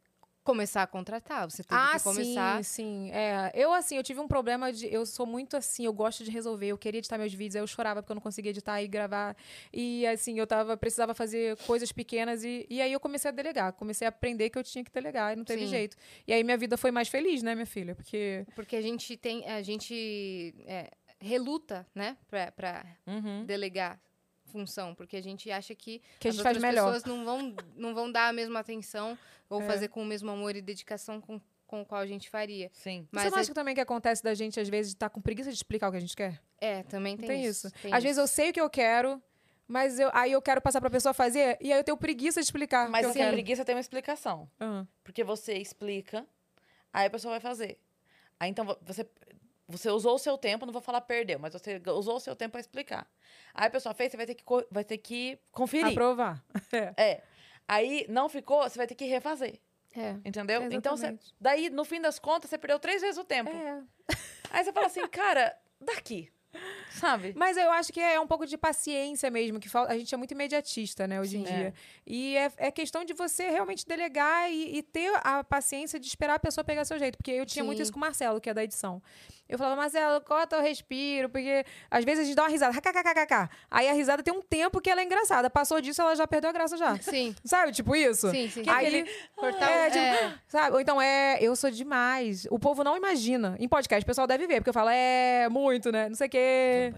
começar 0.49 0.83
a 0.83 0.87
contratar, 0.87 1.51
você 1.51 1.63
teve 1.63 1.79
ah, 1.79 1.93
que 1.97 2.03
começar... 2.03 2.65
sim, 2.65 3.09
sim. 3.09 3.11
É, 3.13 3.53
eu, 3.55 3.71
assim, 3.71 3.97
eu 3.99 4.03
tive 4.03 4.19
um 4.19 4.27
problema 4.27 4.73
de. 4.73 4.91
Eu 4.91 5.05
sou 5.05 5.27
muito 5.27 5.59
assim, 5.59 5.85
eu 5.85 5.93
gosto 5.93 6.25
de 6.25 6.31
resolver. 6.31 6.69
Eu 6.69 6.79
queria 6.79 6.99
editar 7.01 7.19
meus 7.19 7.35
vídeos, 7.35 7.57
aí 7.57 7.63
eu 7.63 7.67
chorava 7.67 8.03
porque 8.03 8.13
eu 8.13 8.15
não 8.15 8.23
conseguia 8.23 8.51
editar 8.51 8.83
e 8.83 8.89
gravar. 8.89 9.37
E, 9.71 10.07
assim, 10.07 10.39
eu 10.39 10.47
tava, 10.47 10.75
precisava 10.75 11.13
fazer 11.13 11.55
coisas 11.67 11.93
pequenas. 11.93 12.45
E, 12.45 12.67
e 12.71 12.81
aí 12.81 12.91
eu 12.91 12.99
comecei 12.99 13.31
a 13.31 13.33
delegar. 13.33 13.75
Comecei 13.75 14.07
a 14.07 14.09
aprender 14.09 14.49
que 14.49 14.59
eu 14.59 14.65
tinha 14.65 14.83
que 14.83 14.91
delegar 14.91 15.35
e 15.35 15.37
não 15.37 15.45
teve 15.45 15.65
Sim. 15.65 15.69
jeito. 15.69 15.97
E 16.27 16.33
aí 16.33 16.43
minha 16.43 16.57
vida 16.57 16.79
foi 16.79 16.91
mais 16.91 17.09
feliz, 17.09 17.43
né, 17.43 17.55
minha 17.55 17.67
filha? 17.67 17.95
Porque. 17.95 18.47
Porque 18.55 18.77
a 18.77 18.81
gente 18.83 19.19
tem, 19.19 19.47
a 19.47 19.61
gente 19.61 20.55
é, 20.67 20.91
reluta, 21.21 21.87
né, 21.95 22.17
pra, 22.29 22.53
pra 22.53 22.87
Uhum. 23.07 23.45
delegar 23.45 24.01
função, 24.47 24.95
porque 24.95 25.17
a 25.17 25.23
gente 25.23 25.51
acha 25.51 25.75
que, 25.75 26.01
Que 26.21 26.29
a 26.29 26.31
as 26.31 26.37
faz 26.39 26.57
outras 26.57 26.63
melhor. 26.63 26.87
pessoas 26.87 27.05
não 27.05 27.25
vão, 27.25 27.55
não 27.77 27.95
vão 27.95 28.11
dar 28.11 28.29
a 28.29 28.33
mesma 28.33 28.61
atenção 28.61 29.19
ou 29.49 29.61
É. 29.63 29.67
fazer 29.67 29.89
com 29.89 30.03
o 30.03 30.07
mesmo 30.07 30.31
amor 30.31 30.57
e 30.57 30.63
dedicação 30.63 31.21
com, 31.21 31.39
com 31.67 31.83
o 31.83 31.85
qual 31.85 32.01
a 32.01 32.07
gente 32.07 32.31
faria. 32.31 32.71
Sim. 32.73 33.07
Mas 33.13 33.25
Você 33.25 33.31
não 33.31 33.37
é- 33.37 33.41
acha 33.43 33.51
que 33.51 33.55
também 33.55 33.75
que 33.75 33.81
acontece 33.81 34.23
da 34.23 34.33
gente, 34.35 34.59
às 34.59 34.69
vezes, 34.69 34.93
estar 34.93 35.11
com 35.11 35.21
preguiça 35.21 35.51
de 35.51 35.57
explicar 35.57 35.89
o 35.89 35.91
que 35.91 35.99
a 35.99 36.01
gente 36.01 36.17
quer? 36.17 36.41
é, 36.61 36.83
também 36.85 37.17
tem, 37.17 37.29
tem 37.29 37.45
isso. 37.45 37.71
tem 37.83 37.93
Às 37.93 38.03
vezes 38.03 38.17
eu 38.19 38.27
sei 38.27 38.51
o 38.51 38.53
que 38.55 38.61
eu 38.61 38.71
quero, 38.71 39.23
mas 39.67 39.99
eu, 40.01 40.11
aí 40.15 40.33
eu 40.33 40.41
quero 40.41 40.63
passar 40.63 40.81
pra 40.81 40.89
pessoa 40.89 41.13
fazer, 41.13 41.59
e 41.61 41.71
aí 41.73 41.79
eu 41.79 41.85
tenho 41.85 41.97
preguiça 41.99 42.41
de 42.41 42.47
explicar. 42.47 42.89
Mas 42.89 43.13
quero. 43.13 43.33
preguiça 43.33 43.65
tem 43.67 43.75
uma 43.75 43.81
explicação. 43.83 44.51
Ah. 44.59 44.87
Porque 45.05 45.23
você 45.23 45.55
explica, 45.59 46.27
aí 46.91 47.07
a 47.07 47.11
pessoa 47.11 47.33
vai 47.33 47.41
fazer. 47.41 47.79
Aí 48.41 48.49
então 48.51 48.65
vo- 48.65 48.79
você, 48.81 49.07
você 49.69 49.91
usou 49.91 50.15
o 50.15 50.19
seu 50.19 50.39
tempo, 50.39 50.65
não 50.65 50.73
vou 50.73 50.81
falar 50.81 51.03
perdeu, 51.03 51.39
mas 51.39 51.53
você 51.53 51.81
usou 51.87 52.17
o 52.17 52.21
seu 52.21 52.35
tempo 52.35 52.53
para 52.53 52.61
explicar. 52.61 53.07
Aí 53.53 53.67
a 53.67 53.71
pessoa 53.71 53.95
fez, 53.95 54.11
você 54.11 54.17
vai 54.17 54.27
ter 54.27 54.35
que, 54.35 54.45
vai 54.71 54.85
ter 54.85 54.99
que 54.99 55.39
conferir. 55.53 55.93
Aprovar. 55.93 56.43
É. 56.73 56.95
É. 56.97 57.23
Aí 57.67 58.07
não 58.09 58.29
ficou, 58.29 58.63
você 58.63 58.79
vai 58.79 58.87
ter 58.87 58.95
que 58.95 59.05
refazer. 59.05 59.61
É. 59.95 60.17
Entendeu? 60.25 60.63
Então, 60.71 60.97
você, 60.97 61.07
Exatamente. 61.07 61.35
daí, 61.41 61.71
no 61.71 61.85
fim 61.85 62.01
das 62.01 62.19
contas, 62.19 62.49
você 62.49 62.57
perdeu 62.57 62.79
três 62.79 63.03
vezes 63.03 63.19
o 63.19 63.25
tempo. 63.25 63.51
É. 63.51 63.83
Aí 64.51 64.65
você 64.65 64.73
fala 64.73 64.87
assim, 64.87 65.07
cara, 65.09 65.55
daqui. 65.81 66.31
Sabe? 66.91 67.35
Mas 67.37 67.57
eu 67.57 67.71
acho 67.71 67.93
que 67.93 68.01
é 68.01 68.19
um 68.19 68.27
pouco 68.27 68.47
de 68.47 68.57
paciência 68.57 69.31
mesmo, 69.31 69.61
que 69.61 69.69
falta. 69.69 69.93
A 69.93 69.99
gente 69.99 70.13
é 70.15 70.17
muito 70.17 70.33
imediatista, 70.33 71.07
né, 71.07 71.21
hoje 71.21 71.37
em 71.37 71.47
Sim. 71.47 71.55
dia. 71.55 71.75
E 72.07 72.37
é, 72.37 72.53
é 72.57 72.71
questão 72.71 73.05
de 73.05 73.13
você 73.13 73.51
realmente 73.51 73.87
delegar 73.87 74.51
e, 74.51 74.79
e 74.79 74.83
ter 74.83 75.13
a 75.23 75.45
paciência 75.45 76.01
de 76.01 76.07
esperar 76.07 76.35
a 76.35 76.39
pessoa 76.39 76.65
pegar 76.65 76.85
seu 76.85 76.99
jeito. 76.99 77.17
Porque 77.19 77.31
eu 77.31 77.45
tinha 77.45 77.65
muito 77.65 77.79
Sim. 77.79 77.83
isso 77.83 77.93
com 77.93 77.99
o 77.99 78.01
Marcelo, 78.01 78.41
que 78.41 78.49
é 78.49 78.55
da 78.55 78.65
edição. 78.65 79.03
Eu 79.49 79.57
falava, 79.57 79.77
Marcelo, 79.81 80.21
corta 80.21 80.59
o 80.59 80.61
respiro, 80.61 81.29
porque 81.31 81.65
às 81.91 82.05
vezes 82.05 82.21
a 82.21 82.25
gente 82.27 82.37
dá 82.37 82.43
uma 82.43 82.49
risada, 82.51 82.73
kkkk. 82.81 83.49
Aí 83.71 83.89
a 83.89 83.93
risada 83.95 84.23
tem 84.23 84.35
um 84.35 84.43
tempo 84.43 84.81
que 84.81 84.91
ela 84.91 85.01
é 85.01 85.05
engraçada. 85.05 85.49
Passou 85.49 85.81
disso, 85.81 86.03
ela 86.03 86.15
já 86.15 86.27
perdeu 86.27 86.51
a 86.51 86.53
graça 86.53 86.77
já. 86.77 86.97
Sim, 86.99 87.35
Sabe, 87.45 87.73
tipo 87.73 87.97
isso? 87.97 88.31
sim, 88.31 88.49
sim. 88.51 88.63
Que 88.63 88.69
Aí, 88.71 89.07
cortar 89.35 89.71
é, 89.71 89.89
o- 89.89 89.91
tipo, 89.91 90.05
é. 90.05 90.35
Sabe? 90.49 90.75
Ou 90.75 90.81
então 90.81 91.01
é, 91.01 91.39
eu 91.41 91.57
sou 91.57 91.71
demais. 91.71 92.47
O 92.51 92.59
povo 92.59 92.85
não 92.85 92.97
imagina. 92.97 93.57
Em 93.59 93.67
podcast, 93.69 94.03
o 94.03 94.07
pessoal 94.07 94.27
deve 94.27 94.47
ver, 94.47 94.57
porque 94.57 94.69
eu 94.71 94.75
falo, 94.75 94.91
é, 94.91 95.49
muito, 95.49 95.91
né? 95.91 96.09
Não 96.09 96.15
sei 96.17 96.27
o 96.27 96.31
quê. 96.31 96.95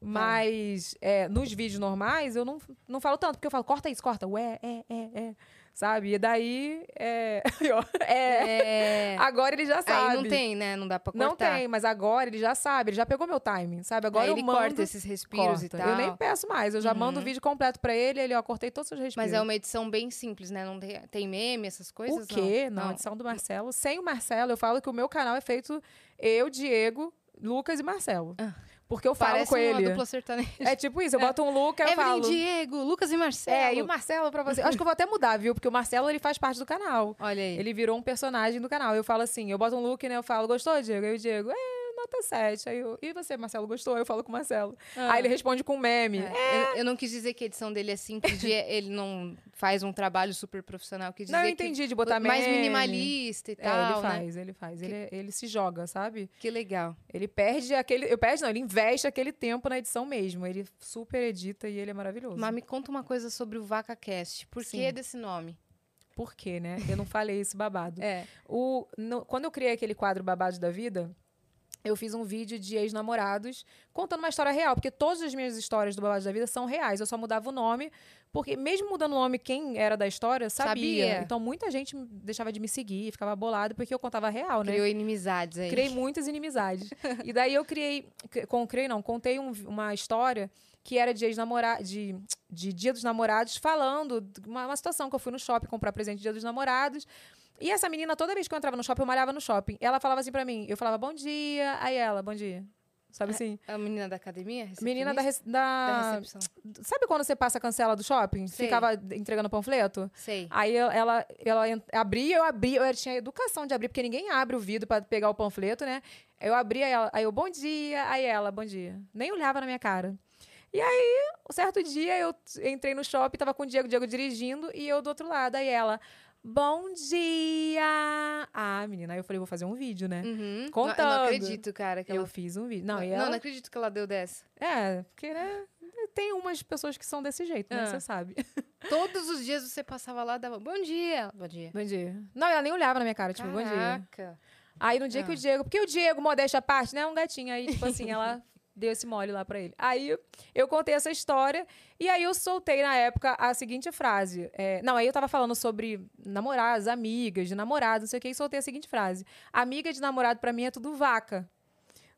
Mas 0.00 0.96
é, 1.00 1.28
nos 1.28 1.52
vídeos 1.52 1.78
normais 1.78 2.34
eu 2.34 2.44
não, 2.44 2.58
não 2.88 3.00
falo 3.00 3.16
tanto, 3.16 3.34
porque 3.36 3.46
eu 3.46 3.50
falo, 3.50 3.62
corta 3.64 3.88
isso, 3.88 4.02
corta. 4.02 4.26
Ué, 4.26 4.58
é, 4.62 4.84
é, 4.90 5.10
é. 5.28 5.34
Sabe? 5.74 6.12
E 6.14 6.18
daí, 6.18 6.84
é. 6.98 7.42
é. 8.06 9.14
É. 9.14 9.16
Agora 9.18 9.54
ele 9.54 9.64
já 9.66 9.82
sabe. 9.82 10.16
Aí 10.16 10.22
não 10.22 10.28
tem, 10.28 10.54
né? 10.54 10.76
Não 10.76 10.86
dá 10.86 10.98
pra 10.98 11.12
cortar. 11.12 11.26
Não 11.26 11.36
tem, 11.36 11.66
mas 11.66 11.84
agora 11.84 12.28
ele 12.28 12.38
já 12.38 12.54
sabe, 12.54 12.90
ele 12.90 12.96
já 12.96 13.06
pegou 13.06 13.26
meu 13.26 13.40
timing, 13.40 13.82
sabe? 13.82 14.06
Agora 14.06 14.24
Aí 14.24 14.30
eu 14.30 14.34
ele 14.34 14.42
mando, 14.42 14.58
corta 14.58 14.82
esses 14.82 15.02
respiros 15.02 15.62
e 15.62 15.68
corta. 15.68 15.84
tal. 15.84 15.88
Eu 15.88 15.96
nem 15.96 16.16
peço 16.16 16.46
mais, 16.46 16.74
eu 16.74 16.80
já 16.80 16.92
mando 16.92 17.20
o 17.20 17.22
vídeo 17.22 17.40
completo 17.40 17.80
pra 17.80 17.94
ele, 17.94 18.20
ele, 18.20 18.34
ó, 18.34 18.42
cortei 18.42 18.70
todos 18.70 18.90
os 18.90 18.98
respiros. 18.98 19.16
Mas 19.16 19.32
é 19.32 19.40
uma 19.40 19.54
edição 19.54 19.88
bem 19.88 20.10
simples, 20.10 20.50
né? 20.50 20.64
Não 20.64 20.78
tem, 21.10 21.26
meme, 21.26 21.66
essas 21.66 21.90
coisas? 21.90 22.24
O 22.24 22.26
quê? 22.26 22.68
Não. 22.70 22.82
Não, 22.82 22.88
a 22.90 22.92
edição 22.92 23.16
do 23.16 23.24
Marcelo. 23.24 23.72
Sem 23.72 23.98
o 23.98 24.04
Marcelo, 24.04 24.52
eu 24.52 24.56
falo 24.56 24.80
que 24.80 24.90
o 24.90 24.92
meu 24.92 25.08
canal 25.08 25.36
é 25.36 25.40
feito 25.40 25.82
eu, 26.18 26.50
Diego, 26.50 27.12
Lucas 27.40 27.80
e 27.80 27.82
Marcelo. 27.82 28.34
Ah. 28.38 28.52
Porque 28.92 29.08
eu 29.08 29.14
falo 29.14 29.32
Parece 29.32 29.48
com 29.50 29.56
ele. 29.56 29.88
dupla 29.88 30.04
sertaneja. 30.04 30.50
É 30.60 30.76
tipo 30.76 31.00
isso, 31.00 31.16
eu 31.16 31.20
boto 31.20 31.42
um 31.42 31.50
look, 31.50 31.80
eu 31.80 31.86
Evelyn, 31.86 32.04
falo. 32.04 32.20
Diego, 32.20 32.76
Lucas 32.82 33.10
e 33.10 33.16
Marcelo. 33.16 33.56
É, 33.56 33.74
e 33.74 33.80
o 33.80 33.86
Marcelo 33.86 34.30
pra 34.30 34.42
você. 34.42 34.60
Acho 34.60 34.76
que 34.76 34.82
eu 34.82 34.84
vou 34.84 34.92
até 34.92 35.06
mudar, 35.06 35.38
viu? 35.38 35.54
Porque 35.54 35.66
o 35.66 35.72
Marcelo, 35.72 36.10
ele 36.10 36.18
faz 36.18 36.36
parte 36.36 36.58
do 36.58 36.66
canal. 36.66 37.16
Olha 37.18 37.42
aí. 37.42 37.58
Ele 37.58 37.72
virou 37.72 37.96
um 37.96 38.02
personagem 38.02 38.60
do 38.60 38.68
canal. 38.68 38.94
Eu 38.94 39.02
falo 39.02 39.22
assim, 39.22 39.50
eu 39.50 39.56
boto 39.56 39.76
um 39.76 39.80
look, 39.80 40.06
né? 40.06 40.14
Eu 40.18 40.22
falo, 40.22 40.46
gostou, 40.46 40.78
Diego? 40.82 41.06
Aí 41.06 41.14
o 41.14 41.18
Diego, 41.18 41.50
é, 41.50 41.54
nota 42.02 42.22
7. 42.22 42.68
Aí 42.68 42.78
eu, 42.78 42.98
e 43.00 43.12
você, 43.12 43.36
Marcelo, 43.36 43.66
gostou? 43.66 43.96
Eu 43.96 44.04
falo 44.06 44.22
com 44.22 44.28
o 44.30 44.32
Marcelo. 44.32 44.76
Ah. 44.96 45.12
Aí 45.12 45.20
ele 45.20 45.28
responde 45.28 45.62
com 45.64 45.74
um 45.74 45.78
meme. 45.78 46.18
É, 46.18 46.72
Eu, 46.72 46.76
eu 46.78 46.84
não 46.84 46.96
quis 46.96 47.10
dizer 47.10 47.34
que 47.34 47.44
a 47.44 47.46
edição 47.46 47.72
dele 47.72 47.90
é 47.92 47.96
simples, 47.96 48.38
de 48.40 48.50
ele 48.50 48.90
não 48.90 49.36
faz 49.52 49.82
um 49.82 49.92
trabalho 49.92 50.34
super 50.34 50.62
profissional. 50.62 51.12
Quis 51.12 51.26
dizer 51.26 51.36
Não, 51.36 51.44
eu 51.44 51.48
que 51.48 51.52
entendi, 51.52 51.86
de 51.86 51.94
botar 51.94 52.18
mais 52.20 52.44
meme. 52.44 52.56
minimalista 52.58 53.52
e 53.52 53.54
É, 53.54 53.56
tal, 53.56 53.84
ele 53.84 53.94
né? 53.94 54.02
faz, 54.02 54.36
ele 54.36 54.52
faz. 54.52 54.82
Ele, 54.82 55.08
ele 55.12 55.32
se 55.32 55.46
joga, 55.46 55.86
sabe? 55.86 56.28
Que 56.38 56.50
legal. 56.50 56.96
Ele 57.12 57.26
perde 57.28 57.74
aquele. 57.74 58.06
Eu 58.12 58.18
perde, 58.18 58.42
não, 58.42 58.50
ele 58.50 58.58
investe 58.60 59.06
aquele 59.06 59.32
tempo 59.32 59.68
na 59.68 59.78
edição 59.78 60.04
mesmo. 60.04 60.46
Ele 60.46 60.66
super 60.78 61.22
edita 61.22 61.68
e 61.68 61.78
ele 61.78 61.90
é 61.90 61.94
maravilhoso. 61.94 62.36
Mas 62.38 62.52
me 62.54 62.62
conta 62.62 62.90
uma 62.90 63.02
coisa 63.02 63.30
sobre 63.30 63.58
o 63.58 63.64
VacaCast. 63.64 64.46
Por 64.48 64.62
que 64.64 64.70
Sim. 64.70 64.92
desse 64.92 65.16
nome? 65.16 65.56
Por 66.14 66.34
quê, 66.34 66.60
né? 66.60 66.76
Eu 66.90 66.96
não 66.96 67.06
falei 67.06 67.40
esse 67.40 67.56
babado. 67.56 68.00
É. 68.04 68.26
O, 68.46 68.86
no- 68.98 69.24
quando 69.24 69.44
eu 69.44 69.50
criei 69.50 69.72
aquele 69.72 69.94
quadro 69.94 70.22
Babados 70.22 70.58
da 70.58 70.70
Vida, 70.70 71.10
eu 71.84 71.96
fiz 71.96 72.14
um 72.14 72.22
vídeo 72.24 72.58
de 72.58 72.76
ex-namorados 72.76 73.64
contando 73.92 74.20
uma 74.20 74.28
história 74.28 74.52
real, 74.52 74.74
porque 74.74 74.90
todas 74.90 75.20
as 75.22 75.34
minhas 75.34 75.56
histórias 75.56 75.96
do 75.96 76.02
Babados 76.02 76.24
da 76.24 76.32
Vida 76.32 76.46
são 76.46 76.64
reais. 76.64 77.00
Eu 77.00 77.06
só 77.06 77.18
mudava 77.18 77.48
o 77.48 77.52
nome, 77.52 77.90
porque 78.32 78.56
mesmo 78.56 78.88
mudando 78.88 79.12
o 79.12 79.16
nome, 79.16 79.38
quem 79.38 79.76
era 79.76 79.96
da 79.96 80.06
história 80.06 80.48
sabia. 80.48 80.72
Sabia. 81.06 81.22
Então 81.22 81.40
muita 81.40 81.70
gente 81.70 81.96
deixava 81.96 82.52
de 82.52 82.60
me 82.60 82.68
seguir, 82.68 83.10
ficava 83.12 83.34
bolado, 83.34 83.74
porque 83.74 83.92
eu 83.92 83.98
contava 83.98 84.28
real, 84.30 84.62
né? 84.62 84.72
Criou 84.72 84.86
inimizades 84.86 85.58
aí. 85.58 85.70
Criei 85.70 85.88
muitas 85.90 86.28
inimizades. 86.28 86.88
e 87.24 87.32
daí 87.32 87.52
eu 87.54 87.64
criei, 87.64 88.08
cri- 88.30 88.46
com, 88.46 88.66
criei 88.66 88.86
não, 88.88 89.02
contei 89.02 89.38
um- 89.38 89.52
uma 89.66 89.92
história 89.92 90.50
que 90.84 90.98
era 90.98 91.12
de 91.14 91.24
ex-namorado, 91.24 91.84
de, 91.84 92.16
de 92.50 92.72
Dia 92.72 92.92
dos 92.92 93.04
Namorados, 93.04 93.56
falando 93.56 94.24
uma, 94.46 94.66
uma 94.66 94.76
situação 94.76 95.08
que 95.08 95.14
eu 95.14 95.18
fui 95.20 95.30
no 95.30 95.38
shopping 95.38 95.66
comprar 95.68 95.92
presente 95.92 96.16
de 96.16 96.22
Dia 96.22 96.32
dos 96.32 96.42
Namorados. 96.42 97.06
E 97.60 97.70
essa 97.70 97.88
menina, 97.88 98.16
toda 98.16 98.34
vez 98.34 98.48
que 98.48 98.54
eu 98.54 98.58
entrava 98.58 98.76
no 98.76 98.82
shopping, 98.82 99.02
eu 99.02 99.06
malhava 99.06 99.32
no 99.32 99.40
shopping. 99.40 99.76
Ela 99.80 100.00
falava 100.00 100.20
assim 100.20 100.32
pra 100.32 100.44
mim, 100.44 100.66
eu 100.68 100.76
falava, 100.76 100.98
bom 100.98 101.12
dia, 101.12 101.76
aí 101.80 101.94
ela, 101.96 102.22
bom 102.22 102.34
dia. 102.34 102.64
Sabe 103.10 103.32
assim? 103.32 103.58
A 103.68 103.76
menina 103.76 104.08
da 104.08 104.16
academia? 104.16 104.70
Menina 104.80 105.12
da, 105.12 105.20
rec- 105.20 105.42
da 105.44 105.86
da, 105.86 106.10
recepção. 106.12 106.40
Sabe 106.82 107.06
quando 107.06 107.22
você 107.22 107.36
passa 107.36 107.58
a 107.58 107.60
cancela 107.60 107.94
do 107.94 108.02
shopping? 108.02 108.46
Sei. 108.46 108.66
Ficava 108.66 108.94
entregando 108.94 109.50
panfleto? 109.50 110.10
Sei. 110.14 110.46
Aí 110.48 110.74
eu- 110.74 110.90
ela, 110.90 111.26
ela 111.44 111.64
abria, 111.92 112.38
eu 112.38 112.42
abria, 112.42 112.80
eu 112.80 112.94
tinha 112.94 113.14
educação 113.16 113.66
de 113.66 113.74
abrir, 113.74 113.88
porque 113.88 114.02
ninguém 114.02 114.30
abre 114.30 114.56
o 114.56 114.58
vidro 114.58 114.86
pra 114.88 115.02
pegar 115.02 115.28
o 115.28 115.34
panfleto, 115.34 115.84
né? 115.84 116.02
Eu 116.40 116.54
abria 116.54 116.86
ela, 116.88 117.10
aí 117.12 117.24
eu, 117.24 117.30
bom 117.30 117.50
dia, 117.50 118.08
aí 118.08 118.24
ela, 118.24 118.50
bom 118.50 118.64
dia. 118.64 118.98
Nem 119.12 119.30
olhava 119.30 119.60
na 119.60 119.66
minha 119.66 119.78
cara. 119.78 120.14
E 120.72 120.80
aí, 120.80 121.32
um 121.50 121.52
certo 121.52 121.82
dia, 121.82 122.18
eu 122.18 122.34
entrei 122.64 122.94
no 122.94 123.04
shopping, 123.04 123.36
tava 123.36 123.52
com 123.52 123.64
o 123.64 123.66
Diego, 123.66 123.84
o 123.84 123.88
Diego 123.90 124.06
dirigindo, 124.06 124.70
e 124.74 124.88
eu 124.88 125.02
do 125.02 125.08
outro 125.08 125.28
lado, 125.28 125.56
aí 125.56 125.68
ela, 125.68 126.00
bom 126.44 126.92
dia! 126.92 128.48
Ah, 128.52 128.86
menina, 128.88 129.14
aí 129.14 129.18
eu 129.18 129.24
falei, 129.24 129.38
vou 129.38 129.46
fazer 129.46 129.64
um 129.64 129.74
vídeo, 129.74 130.08
né? 130.08 130.22
Uhum. 130.24 130.68
Contando. 130.70 130.98
Eu 131.00 131.18
não 131.18 131.24
acredito, 131.24 131.72
cara, 131.72 132.04
que 132.04 132.12
Eu 132.12 132.16
ela... 132.16 132.26
fiz 132.26 132.56
um 132.56 132.66
vídeo. 132.66 132.86
Não, 132.86 132.96
não, 132.96 133.06
não, 133.06 133.14
ela... 133.14 133.26
não 133.30 133.34
acredito 133.36 133.70
que 133.70 133.76
ela 133.78 133.90
deu 133.90 134.06
dessa. 134.06 134.44
É, 134.60 135.02
porque, 135.02 135.32
né? 135.32 135.64
Tem 136.14 136.32
umas 136.32 136.62
pessoas 136.62 136.98
que 136.98 137.06
são 137.06 137.22
desse 137.22 137.44
jeito, 137.46 137.74
né? 137.74 137.82
Ah. 137.82 137.86
Você 137.86 138.00
sabe. 138.00 138.34
Todos 138.88 139.28
os 139.30 139.44
dias 139.44 139.62
você 139.62 139.82
passava 139.82 140.24
lá 140.24 140.36
e 140.36 140.38
dava 140.38 140.58
bom 140.58 140.82
dia. 140.82 141.30
Bom 141.34 141.46
dia. 141.46 141.70
Bom 141.72 141.84
dia. 141.84 142.22
Não, 142.34 142.48
ela 142.48 142.60
nem 142.62 142.72
olhava 142.72 142.98
na 142.98 143.04
minha 143.04 143.14
cara, 143.14 143.32
tipo, 143.32 143.48
bom 143.48 143.62
dia. 143.62 144.04
Caraca. 144.10 144.38
Aí 144.80 144.98
no 144.98 145.08
dia 145.08 145.22
que 145.22 145.30
Ah. 145.30 145.34
o 145.34 145.36
Diego. 145.36 145.64
Porque 145.64 145.80
o 145.80 145.86
Diego, 145.86 146.20
modéstia 146.20 146.58
à 146.58 146.62
parte, 146.62 146.94
né? 146.94 147.02
é 147.02 147.06
Um 147.06 147.14
gatinho. 147.14 147.52
Aí, 147.54 147.66
tipo 147.68 147.86
assim, 147.86 148.10
ela 148.10 148.42
deu 148.74 148.90
esse 148.90 149.06
mole 149.06 149.32
lá 149.32 149.44
pra 149.44 149.60
ele. 149.60 149.74
Aí 149.78 150.16
eu 150.54 150.68
contei 150.68 150.94
essa 150.94 151.10
história. 151.10 151.66
E 151.98 152.08
aí 152.08 152.22
eu 152.22 152.34
soltei 152.34 152.82
na 152.82 152.96
época 152.96 153.34
a 153.38 153.54
seguinte 153.54 153.90
frase. 153.92 154.50
é, 154.54 154.82
não, 154.82 154.96
aí 154.96 155.06
eu 155.06 155.12
tava 155.12 155.28
falando 155.28 155.54
sobre 155.54 156.00
namoradas, 156.24 156.88
amigas, 156.88 157.48
de 157.48 157.54
namorado, 157.54 158.02
não 158.02 158.08
sei 158.08 158.18
o 158.18 158.22
que, 158.22 158.28
e 158.28 158.34
soltei 158.34 158.58
a 158.58 158.62
seguinte 158.62 158.88
frase: 158.88 159.24
Amiga 159.52 159.92
de 159.92 160.00
namorado 160.00 160.40
pra 160.40 160.52
mim 160.52 160.64
é 160.64 160.70
tudo 160.70 160.94
vaca. 160.94 161.48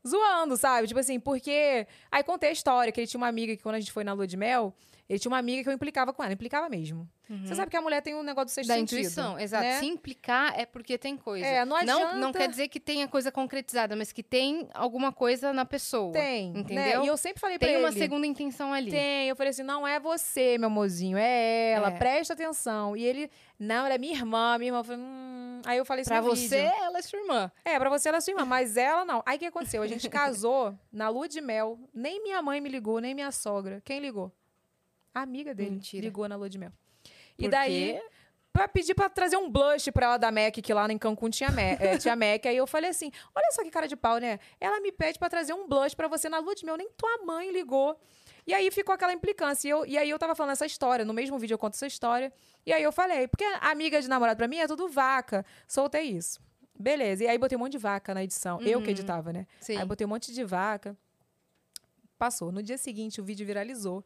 Zoando, 0.06 0.56
sabe? 0.56 0.86
Tipo 0.86 1.00
assim, 1.00 1.18
porque. 1.18 1.86
Aí 2.10 2.22
contei 2.22 2.50
a 2.50 2.52
história, 2.52 2.92
que 2.92 3.00
ele 3.00 3.06
tinha 3.06 3.18
uma 3.18 3.28
amiga 3.28 3.56
que 3.56 3.62
quando 3.62 3.76
a 3.76 3.80
gente 3.80 3.92
foi 3.92 4.04
na 4.04 4.12
lua 4.12 4.26
de 4.26 4.36
mel, 4.36 4.74
ele 5.08 5.18
tinha 5.18 5.30
uma 5.30 5.38
amiga 5.38 5.62
que 5.62 5.68
eu 5.68 5.72
implicava 5.72 6.12
com 6.12 6.22
ela, 6.22 6.32
implicava 6.32 6.68
mesmo. 6.68 7.08
Você 7.46 7.54
sabe 7.54 7.70
que 7.70 7.76
a 7.76 7.80
mulher 7.80 8.02
tem 8.02 8.14
um 8.14 8.22
negócio 8.22 8.46
do 8.46 8.50
sexto 8.50 8.68
Da 8.68 8.74
sentido. 8.74 8.98
intuição, 8.98 9.38
exato. 9.38 9.64
né? 9.64 9.78
Se 9.78 9.86
implicar 9.86 10.58
é 10.60 10.66
porque 10.66 10.98
tem 10.98 11.16
coisa. 11.16 11.46
É, 11.46 11.64
não 11.64 11.76
não, 11.82 12.04
adianta- 12.28 12.38
quer 12.38 12.48
dizer 12.48 12.68
que 12.68 12.78
tenha 12.78 13.08
coisa 13.08 13.32
concretizada, 13.32 13.96
mas 13.96 14.12
que 14.12 14.22
tem 14.22 14.68
alguma 14.74 15.10
coisa 15.10 15.50
na 15.50 15.64
pessoa. 15.64 16.12
Tem, 16.12 16.48
Entendeu? 16.50 17.00
Né? 17.00 17.04
E 17.04 17.06
eu 17.06 17.16
sempre 17.16 17.40
falei 17.40 17.58
pra 17.58 17.66
Tem 17.66 17.78
uma 17.78 17.88
ele, 17.88 17.98
segunda 17.98 18.26
intenção 18.26 18.74
ali. 18.74 18.90
Tem. 18.90 19.26
Eu 19.26 19.34
falei 19.36 19.50
assim, 19.50 19.62
não 19.62 19.88
é 19.88 19.98
você, 19.98 20.58
meu 20.58 20.68
mozinho, 20.68 21.16
é 21.16 21.70
ela, 21.72 21.88
É. 21.88 21.92
presta 21.92 22.34
atenção. 22.34 22.94
E 22.94 23.02
ele, 23.02 23.30
não, 23.58 23.86
ela 23.86 23.94
é 23.94 23.98
minha 23.98 24.12
irmã, 24.14 24.58
minha 24.58 24.68
irmã. 24.68 24.80
Eu 24.80 24.84
falei, 24.84 25.00
hum... 25.02 25.62
Aí 25.64 25.78
eu 25.78 25.84
falei 25.86 26.02
isso 26.02 26.10
Pra 26.10 26.20
você, 26.20 26.60
vídeo. 26.62 26.74
ela 26.82 26.98
é 26.98 27.02
sua 27.02 27.18
irmã. 27.20 27.50
É, 27.64 27.78
pra 27.78 27.88
você 27.88 28.08
ela 28.10 28.18
é 28.18 28.20
sua 28.20 28.32
irmã, 28.32 28.44
mas 28.44 28.76
ela 28.76 29.02
não. 29.06 29.22
Aí 29.24 29.36
o 29.36 29.38
que 29.38 29.46
aconteceu? 29.46 29.80
A 29.82 29.86
gente 29.86 30.08
casou 30.10 30.78
na 30.92 31.08
lua 31.08 31.26
de 31.26 31.40
mel. 31.40 31.78
Nem 31.94 32.22
minha 32.22 32.42
mãe 32.42 32.60
me 32.60 32.68
ligou, 32.68 33.00
nem 33.00 33.14
minha 33.14 33.32
sogra. 33.32 33.80
Quem 33.82 33.98
ligou? 33.98 34.30
A 35.14 35.22
amiga 35.22 35.54
dele 35.54 35.70
Mentira. 35.70 36.04
ligou 36.04 36.28
na 36.28 36.36
lua 36.36 36.50
de 36.50 36.58
mel. 36.58 36.72
E 37.38 37.44
Por 37.44 37.50
daí, 37.50 37.92
quê? 37.94 38.02
pra 38.52 38.66
pedir 38.68 38.94
pra 38.94 39.08
trazer 39.08 39.36
um 39.36 39.48
blush 39.50 39.90
pra 39.92 40.06
ela 40.06 40.16
da 40.16 40.30
MAC, 40.32 40.60
que 40.62 40.72
lá 40.74 40.90
em 40.92 40.98
Cancún 40.98 41.30
tinha, 41.30 41.48
eh, 41.50 41.98
tinha 41.98 42.14
MAC. 42.16 42.46
Aí 42.48 42.56
eu 42.56 42.66
falei 42.66 42.90
assim: 42.90 43.10
olha 43.34 43.46
só 43.52 43.62
que 43.62 43.70
cara 43.70 43.86
de 43.88 43.96
pau, 43.96 44.18
né? 44.18 44.38
Ela 44.60 44.80
me 44.80 44.90
pede 44.92 45.18
pra 45.18 45.28
trazer 45.28 45.52
um 45.54 45.68
blush 45.68 45.94
pra 45.94 46.08
você 46.08 46.28
na 46.28 46.38
lua 46.38 46.54
de 46.54 46.64
mel, 46.64 46.76
nem 46.76 46.88
tua 46.96 47.24
mãe 47.24 47.50
ligou. 47.52 47.98
E 48.46 48.52
aí 48.52 48.70
ficou 48.70 48.94
aquela 48.94 49.12
implicância. 49.12 49.66
E, 49.68 49.70
eu- 49.70 49.86
e 49.86 49.96
aí 49.96 50.10
eu 50.10 50.18
tava 50.18 50.34
falando 50.34 50.52
essa 50.52 50.66
história, 50.66 51.04
no 51.04 51.14
mesmo 51.14 51.38
vídeo 51.38 51.54
eu 51.54 51.58
conto 51.58 51.74
essa 51.74 51.86
história. 51.86 52.30
E 52.66 52.72
aí 52.72 52.82
eu 52.82 52.92
falei, 52.92 53.26
porque 53.26 53.44
amiga 53.60 54.00
de 54.02 54.08
namorado 54.08 54.36
pra 54.36 54.46
mim 54.48 54.58
é 54.58 54.66
tudo 54.66 54.88
vaca. 54.88 55.44
Soltei 55.66 56.02
isso. 56.10 56.40
Beleza. 56.78 57.24
E 57.24 57.28
aí 57.28 57.38
botei 57.38 57.56
um 57.56 57.60
monte 57.60 57.72
de 57.72 57.78
vaca 57.78 58.12
na 58.12 58.22
edição. 58.24 58.60
Eu 58.60 58.82
que 58.82 58.90
editava, 58.90 59.32
né? 59.32 59.46
Sim. 59.60 59.76
Aí 59.78 59.84
botei 59.86 60.04
um 60.06 60.10
monte 60.10 60.32
de 60.32 60.44
vaca. 60.44 60.96
Passou. 62.18 62.52
No 62.52 62.62
dia 62.62 62.78
seguinte, 62.78 63.20
o 63.20 63.24
vídeo 63.24 63.44
viralizou. 63.46 64.04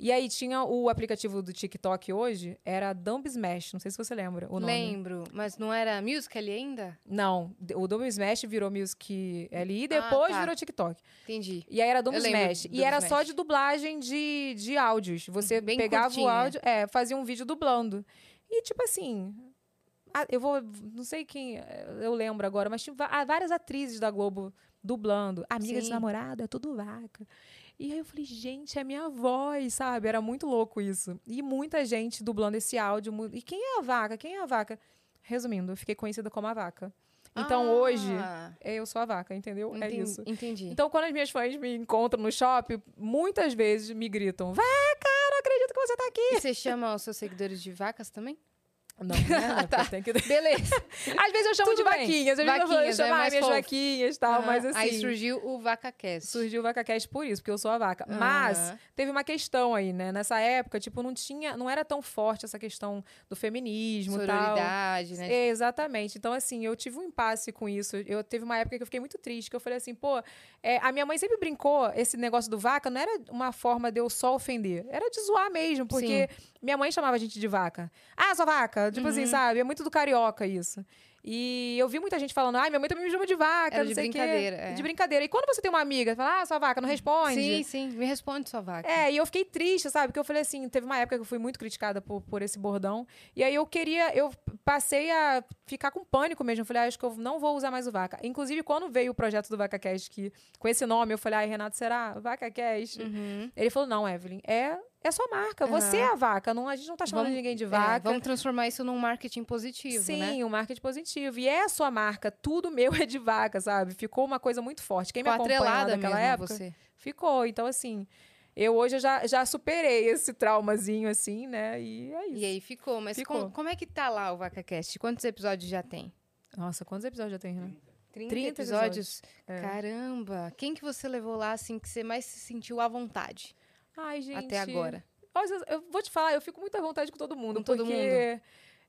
E 0.00 0.12
aí 0.12 0.28
tinha 0.28 0.62
o 0.62 0.88
aplicativo 0.88 1.42
do 1.42 1.52
TikTok 1.52 2.12
hoje, 2.12 2.56
era 2.64 2.92
Dumb 2.92 3.26
Smash. 3.26 3.72
Não 3.72 3.80
sei 3.80 3.90
se 3.90 3.98
você 3.98 4.14
lembra 4.14 4.46
o 4.48 4.60
nome. 4.60 4.72
Lembro, 4.72 5.24
mas 5.32 5.58
não 5.58 5.72
era 5.72 6.00
music 6.00 6.38
ali 6.38 6.52
ainda? 6.52 6.96
Não, 7.04 7.52
o 7.74 7.88
Dumb 7.88 8.06
Smash 8.06 8.42
virou 8.42 8.70
Music 8.70 9.48
ali 9.52 9.84
e 9.84 9.88
depois 9.88 10.32
tá. 10.32 10.40
virou 10.40 10.54
TikTok. 10.54 11.02
Entendi. 11.24 11.64
E 11.68 11.82
aí 11.82 11.88
era 11.88 12.00
Dumb 12.00 12.16
Eu 12.16 12.24
Smash. 12.24 12.62
do 12.62 12.66
E 12.66 12.70
Dumb 12.70 12.84
era 12.84 13.00
só 13.00 13.06
Smash. 13.06 13.26
de 13.26 13.32
dublagem 13.32 13.98
de, 13.98 14.54
de 14.56 14.76
áudios. 14.76 15.26
Você 15.26 15.60
Bem 15.60 15.76
pegava 15.76 16.04
curtinha. 16.06 16.26
o 16.26 16.28
áudio, 16.28 16.60
é, 16.62 16.86
fazia 16.86 17.16
um 17.16 17.24
vídeo 17.24 17.44
dublando. 17.44 18.06
E 18.48 18.62
tipo 18.62 18.82
assim, 18.82 19.34
eu 20.28 20.40
vou, 20.40 20.60
não 20.94 21.04
sei 21.04 21.24
quem, 21.24 21.58
eh, 21.58 21.98
eu 22.00 22.14
lembro 22.14 22.46
agora, 22.46 22.70
mas 22.70 22.82
tinha 22.82 22.94
ah, 22.98 23.24
várias 23.24 23.50
atrizes 23.50 24.00
da 24.00 24.10
Globo 24.10 24.52
dublando. 24.82 25.44
Amiga 25.50 25.80
de 25.80 25.86
Sim. 25.86 25.92
namorado, 25.92 26.42
é 26.42 26.46
tudo 26.46 26.74
vaca. 26.74 27.26
E 27.78 27.92
aí 27.92 27.98
eu 27.98 28.04
falei, 28.04 28.24
gente, 28.24 28.78
é 28.78 28.82
minha 28.82 29.08
voz, 29.08 29.74
sabe? 29.74 30.08
Era 30.08 30.20
muito 30.20 30.46
louco 30.46 30.80
isso. 30.80 31.18
E 31.26 31.40
muita 31.42 31.84
gente 31.84 32.24
dublando 32.24 32.56
esse 32.56 32.76
áudio. 32.76 33.12
E 33.32 33.40
quem 33.40 33.60
é 33.62 33.78
a 33.78 33.82
vaca? 33.82 34.16
Quem 34.16 34.34
é 34.36 34.42
a 34.42 34.46
vaca? 34.46 34.78
Resumindo, 35.22 35.72
eu 35.72 35.76
fiquei 35.76 35.94
conhecida 35.94 36.28
como 36.28 36.46
a 36.48 36.54
vaca. 36.54 36.92
Então 37.36 37.70
hoje, 37.70 38.10
Ah, 38.14 38.52
eu 38.60 38.84
sou 38.84 39.00
a 39.00 39.04
vaca, 39.04 39.32
entendeu? 39.32 39.72
É 39.76 39.86
enten- 39.86 40.02
isso. 40.02 40.24
Entendi. 40.26 40.64
Então, 40.66 40.90
quando 40.90 41.04
as 41.04 41.12
minhas 41.12 41.30
fãs 41.30 41.54
me 41.54 41.72
encontram 41.76 42.20
no 42.20 42.32
shopping, 42.32 42.82
muitas 42.96 43.54
vezes 43.54 43.90
me 43.94 44.08
gritam: 44.08 44.52
Vaca, 44.52 45.08
não 45.30 45.38
acredito 45.38 45.72
que 45.72 45.80
você 45.80 45.96
tá 45.96 46.06
aqui. 46.08 46.20
E 46.32 46.40
você 46.40 46.52
chama 46.52 46.94
os 46.96 47.02
seus 47.02 47.16
seguidores 47.16 47.62
de 47.62 47.70
vacas 47.70 48.10
também? 48.10 48.36
Não, 49.00 49.16
né? 49.16 49.66
Tá. 49.70 49.78
Porque 49.84 49.90
tem 49.90 50.02
que... 50.02 50.12
Beleza. 50.28 50.74
Às 51.16 51.32
vezes 51.32 51.46
eu 51.46 51.54
chamo 51.54 51.70
Tudo 51.70 51.76
de 51.78 51.82
vaquinhas, 51.84 52.38
às 52.38 52.44
vezes 52.44 52.60
eu 52.60 52.66
Vaquinhas, 52.68 52.98
é 53.00 53.04
chamar 53.04 53.18
mais 53.18 53.32
minhas 53.32 53.46
fofo. 53.46 53.56
vaquinhas 53.56 54.16
e 54.16 54.18
tal, 54.18 54.42
mas 54.42 54.64
Aham. 54.64 54.70
assim. 54.70 54.78
Aí 54.78 55.00
surgiu 55.00 55.40
o 55.44 55.60
VacaCast. 55.60 56.28
Surgiu 56.30 56.60
o 56.60 56.62
VacaCast 56.62 57.08
por 57.08 57.24
isso, 57.24 57.40
porque 57.42 57.50
eu 57.50 57.58
sou 57.58 57.70
a 57.70 57.78
vaca. 57.78 58.04
Mas 58.08 58.58
Aham. 58.58 58.78
teve 58.96 59.10
uma 59.10 59.22
questão 59.24 59.74
aí, 59.74 59.92
né? 59.92 60.10
Nessa 60.12 60.38
época, 60.40 60.80
tipo, 60.80 61.02
não 61.02 61.14
tinha, 61.14 61.56
não 61.56 61.68
era 61.70 61.84
tão 61.84 62.02
forte 62.02 62.44
essa 62.44 62.58
questão 62.58 63.04
do 63.28 63.36
feminismo 63.36 64.22
e 64.22 64.26
tal. 64.26 64.54
Né? 64.56 65.32
É, 65.32 65.48
exatamente. 65.48 66.18
Então, 66.18 66.32
assim, 66.32 66.64
eu 66.64 66.74
tive 66.74 66.98
um 66.98 67.02
impasse 67.04 67.52
com 67.52 67.68
isso. 67.68 67.96
Eu 68.06 68.22
teve 68.24 68.44
uma 68.44 68.56
época 68.58 68.76
que 68.76 68.82
eu 68.82 68.86
fiquei 68.86 69.00
muito 69.00 69.18
triste, 69.18 69.50
que 69.50 69.56
eu 69.56 69.60
falei 69.60 69.76
assim, 69.76 69.94
pô, 69.94 70.22
é, 70.62 70.78
a 70.78 70.90
minha 70.92 71.06
mãe 71.06 71.16
sempre 71.18 71.36
brincou, 71.36 71.90
esse 71.94 72.16
negócio 72.16 72.50
do 72.50 72.58
vaca 72.58 72.90
não 72.90 73.00
era 73.00 73.20
uma 73.30 73.52
forma 73.52 73.92
de 73.92 74.00
eu 74.00 74.10
só 74.10 74.34
ofender, 74.34 74.84
era 74.88 75.08
de 75.10 75.20
zoar 75.22 75.50
mesmo, 75.50 75.86
porque 75.86 76.28
minha 76.62 76.76
mãe 76.76 76.90
chamava 76.92 77.16
a 77.16 77.18
gente 77.18 77.38
de 77.38 77.48
vaca. 77.48 77.90
Ah, 78.16 78.34
sua 78.34 78.44
vaca! 78.44 78.90
Tipo 78.90 79.06
Uhum. 79.06 79.12
assim, 79.12 79.26
sabe? 79.26 79.60
É 79.60 79.64
muito 79.64 79.82
do 79.84 79.90
carioca 79.90 80.46
isso. 80.46 80.84
E 81.30 81.76
eu 81.78 81.88
vi 81.88 81.98
muita 81.98 82.18
gente 82.18 82.32
falando, 82.32 82.56
ai, 82.56 82.70
minha 82.70 82.78
mãe 82.78 82.88
também 82.88 83.04
me 83.04 83.10
chama 83.10 83.26
de 83.26 83.34
vaca, 83.34 83.74
Era 83.74 83.82
não 83.84 83.88
de 83.88 83.94
sei 83.94 84.08
o 84.08 84.12
quê. 84.12 84.18
brincadeira, 84.18 84.56
é. 84.56 84.72
De 84.72 84.82
brincadeira. 84.82 85.24
E 85.24 85.28
quando 85.28 85.46
você 85.46 85.60
tem 85.60 85.68
uma 85.68 85.80
amiga, 85.80 86.14
fala, 86.16 86.40
ah, 86.40 86.46
sua 86.46 86.58
vaca, 86.58 86.80
não 86.80 86.88
responde. 86.88 87.34
Sim, 87.34 87.62
sim. 87.64 87.88
Me 87.90 88.06
responde, 88.06 88.48
sua 88.48 88.60
vaca. 88.60 88.88
É, 88.88 89.12
e 89.12 89.16
eu 89.16 89.26
fiquei 89.26 89.44
triste, 89.44 89.90
sabe? 89.90 90.06
Porque 90.08 90.18
eu 90.18 90.24
falei 90.24 90.42
assim, 90.42 90.66
teve 90.68 90.86
uma 90.86 90.96
época 90.96 91.16
que 91.16 91.20
eu 91.20 91.26
fui 91.26 91.36
muito 91.38 91.58
criticada 91.58 92.00
por, 92.00 92.22
por 92.22 92.40
esse 92.40 92.58
bordão. 92.58 93.06
E 93.36 93.42
aí 93.44 93.54
eu 93.54 93.66
queria, 93.66 94.14
eu 94.16 94.32
passei 94.64 95.10
a 95.10 95.44
ficar 95.66 95.90
com 95.90 96.04
pânico 96.04 96.42
mesmo. 96.44 96.62
Eu 96.62 96.66
falei, 96.66 96.82
ah, 96.84 96.86
acho 96.86 96.98
que 96.98 97.04
eu 97.04 97.14
não 97.16 97.38
vou 97.40 97.56
usar 97.56 97.70
mais 97.70 97.86
o 97.86 97.92
Vaca. 97.92 98.18
Inclusive, 98.22 98.62
quando 98.62 98.88
veio 98.88 99.10
o 99.10 99.14
projeto 99.14 99.48
do 99.50 99.56
VacaCast, 99.56 100.08
que 100.10 100.32
com 100.58 100.68
esse 100.68 100.86
nome, 100.86 101.12
eu 101.12 101.18
falei, 101.18 101.40
ai, 101.40 101.46
Renato, 101.46 101.76
será? 101.76 102.12
VacaCast? 102.14 103.02
Uhum. 103.02 103.50
Ele 103.56 103.70
falou, 103.70 103.88
não, 103.88 104.08
Evelyn, 104.08 104.40
é, 104.46 104.78
é 105.02 105.10
sua 105.10 105.26
marca. 105.28 105.66
Você 105.66 105.98
é 105.98 106.12
a 106.12 106.14
vaca. 106.14 106.52
Não, 106.52 106.68
a 106.68 106.76
gente 106.76 106.88
não 106.88 106.96
tá 106.96 107.06
chamando 107.06 107.24
Vamos- 107.26 107.36
ninguém 107.36 107.54
de 107.56 107.64
É, 107.64 107.66
vaca. 107.66 108.00
vamos 108.08 108.22
transformar 108.22 108.66
isso 108.68 108.82
num 108.84 108.98
marketing 108.98 109.44
positivo, 109.44 110.02
Sim, 110.04 110.18
né? 110.38 110.44
um 110.44 110.48
marketing 110.48 110.80
positivo. 110.80 111.38
E 111.38 111.48
é 111.48 111.64
a 111.64 111.68
sua 111.68 111.90
marca. 111.90 112.30
Tudo 112.30 112.70
meu 112.70 112.92
é 112.94 113.06
de 113.06 113.18
vaca, 113.18 113.60
sabe? 113.60 113.94
Ficou 113.94 114.24
uma 114.24 114.38
coisa 114.40 114.60
muito 114.62 114.82
forte. 114.82 115.12
Quem 115.12 115.22
me 115.22 115.28
acompanha 115.28 115.58
atrelada 115.60 115.96
naquela 115.96 116.20
época... 116.20 116.48
você. 116.54 116.74
Ficou. 116.96 117.46
Então, 117.46 117.64
assim, 117.66 118.06
eu 118.56 118.74
hoje 118.74 118.96
eu 118.96 119.00
já, 119.00 119.24
já 119.26 119.46
superei 119.46 120.08
esse 120.08 120.34
traumazinho, 120.34 121.08
assim, 121.08 121.46
né? 121.46 121.80
E 121.80 122.12
é 122.12 122.26
isso. 122.26 122.36
E 122.38 122.44
aí 122.44 122.60
ficou. 122.60 123.00
Mas 123.00 123.16
Ficou. 123.16 123.44
com- 123.44 123.50
como 123.52 123.68
é 123.68 123.76
que 123.76 123.86
tá 123.86 124.08
lá 124.08 124.32
o 124.32 124.36
VacaCast? 124.36 124.98
Quantos 124.98 125.24
episódios 125.24 125.70
já 125.70 125.80
tem? 125.82 126.12
Nossa, 126.56 126.84
quantos 126.84 127.04
episódios 127.04 127.32
já 127.32 127.38
tem, 127.38 127.54
né? 127.54 127.70
30, 128.10 128.30
30 128.30 128.48
episódios? 128.48 129.22
É. 129.46 129.60
Caramba! 129.60 130.52
Quem 130.56 130.74
que 130.74 130.82
você 130.82 131.06
levou 131.06 131.36
lá, 131.36 131.52
assim, 131.52 131.78
que 131.78 131.88
você 131.88 132.02
mais 132.02 132.24
se 132.24 132.40
sentiu 132.40 132.80
à 132.80 132.88
vontade 132.88 133.54
Ai, 133.98 134.22
gente. 134.22 134.38
até 134.46 134.58
agora? 134.60 135.04
Eu 135.68 135.84
vou 135.90 136.02
te 136.02 136.10
falar, 136.10 136.32
eu 136.34 136.40
fico 136.40 136.60
muito 136.60 136.74
à 136.76 136.80
vontade 136.80 137.12
com 137.12 137.18
todo 137.18 137.36
mundo. 137.36 137.56
Com 137.58 137.62
todo 137.62 137.84
porque 137.84 137.92
mundo. 137.94 138.40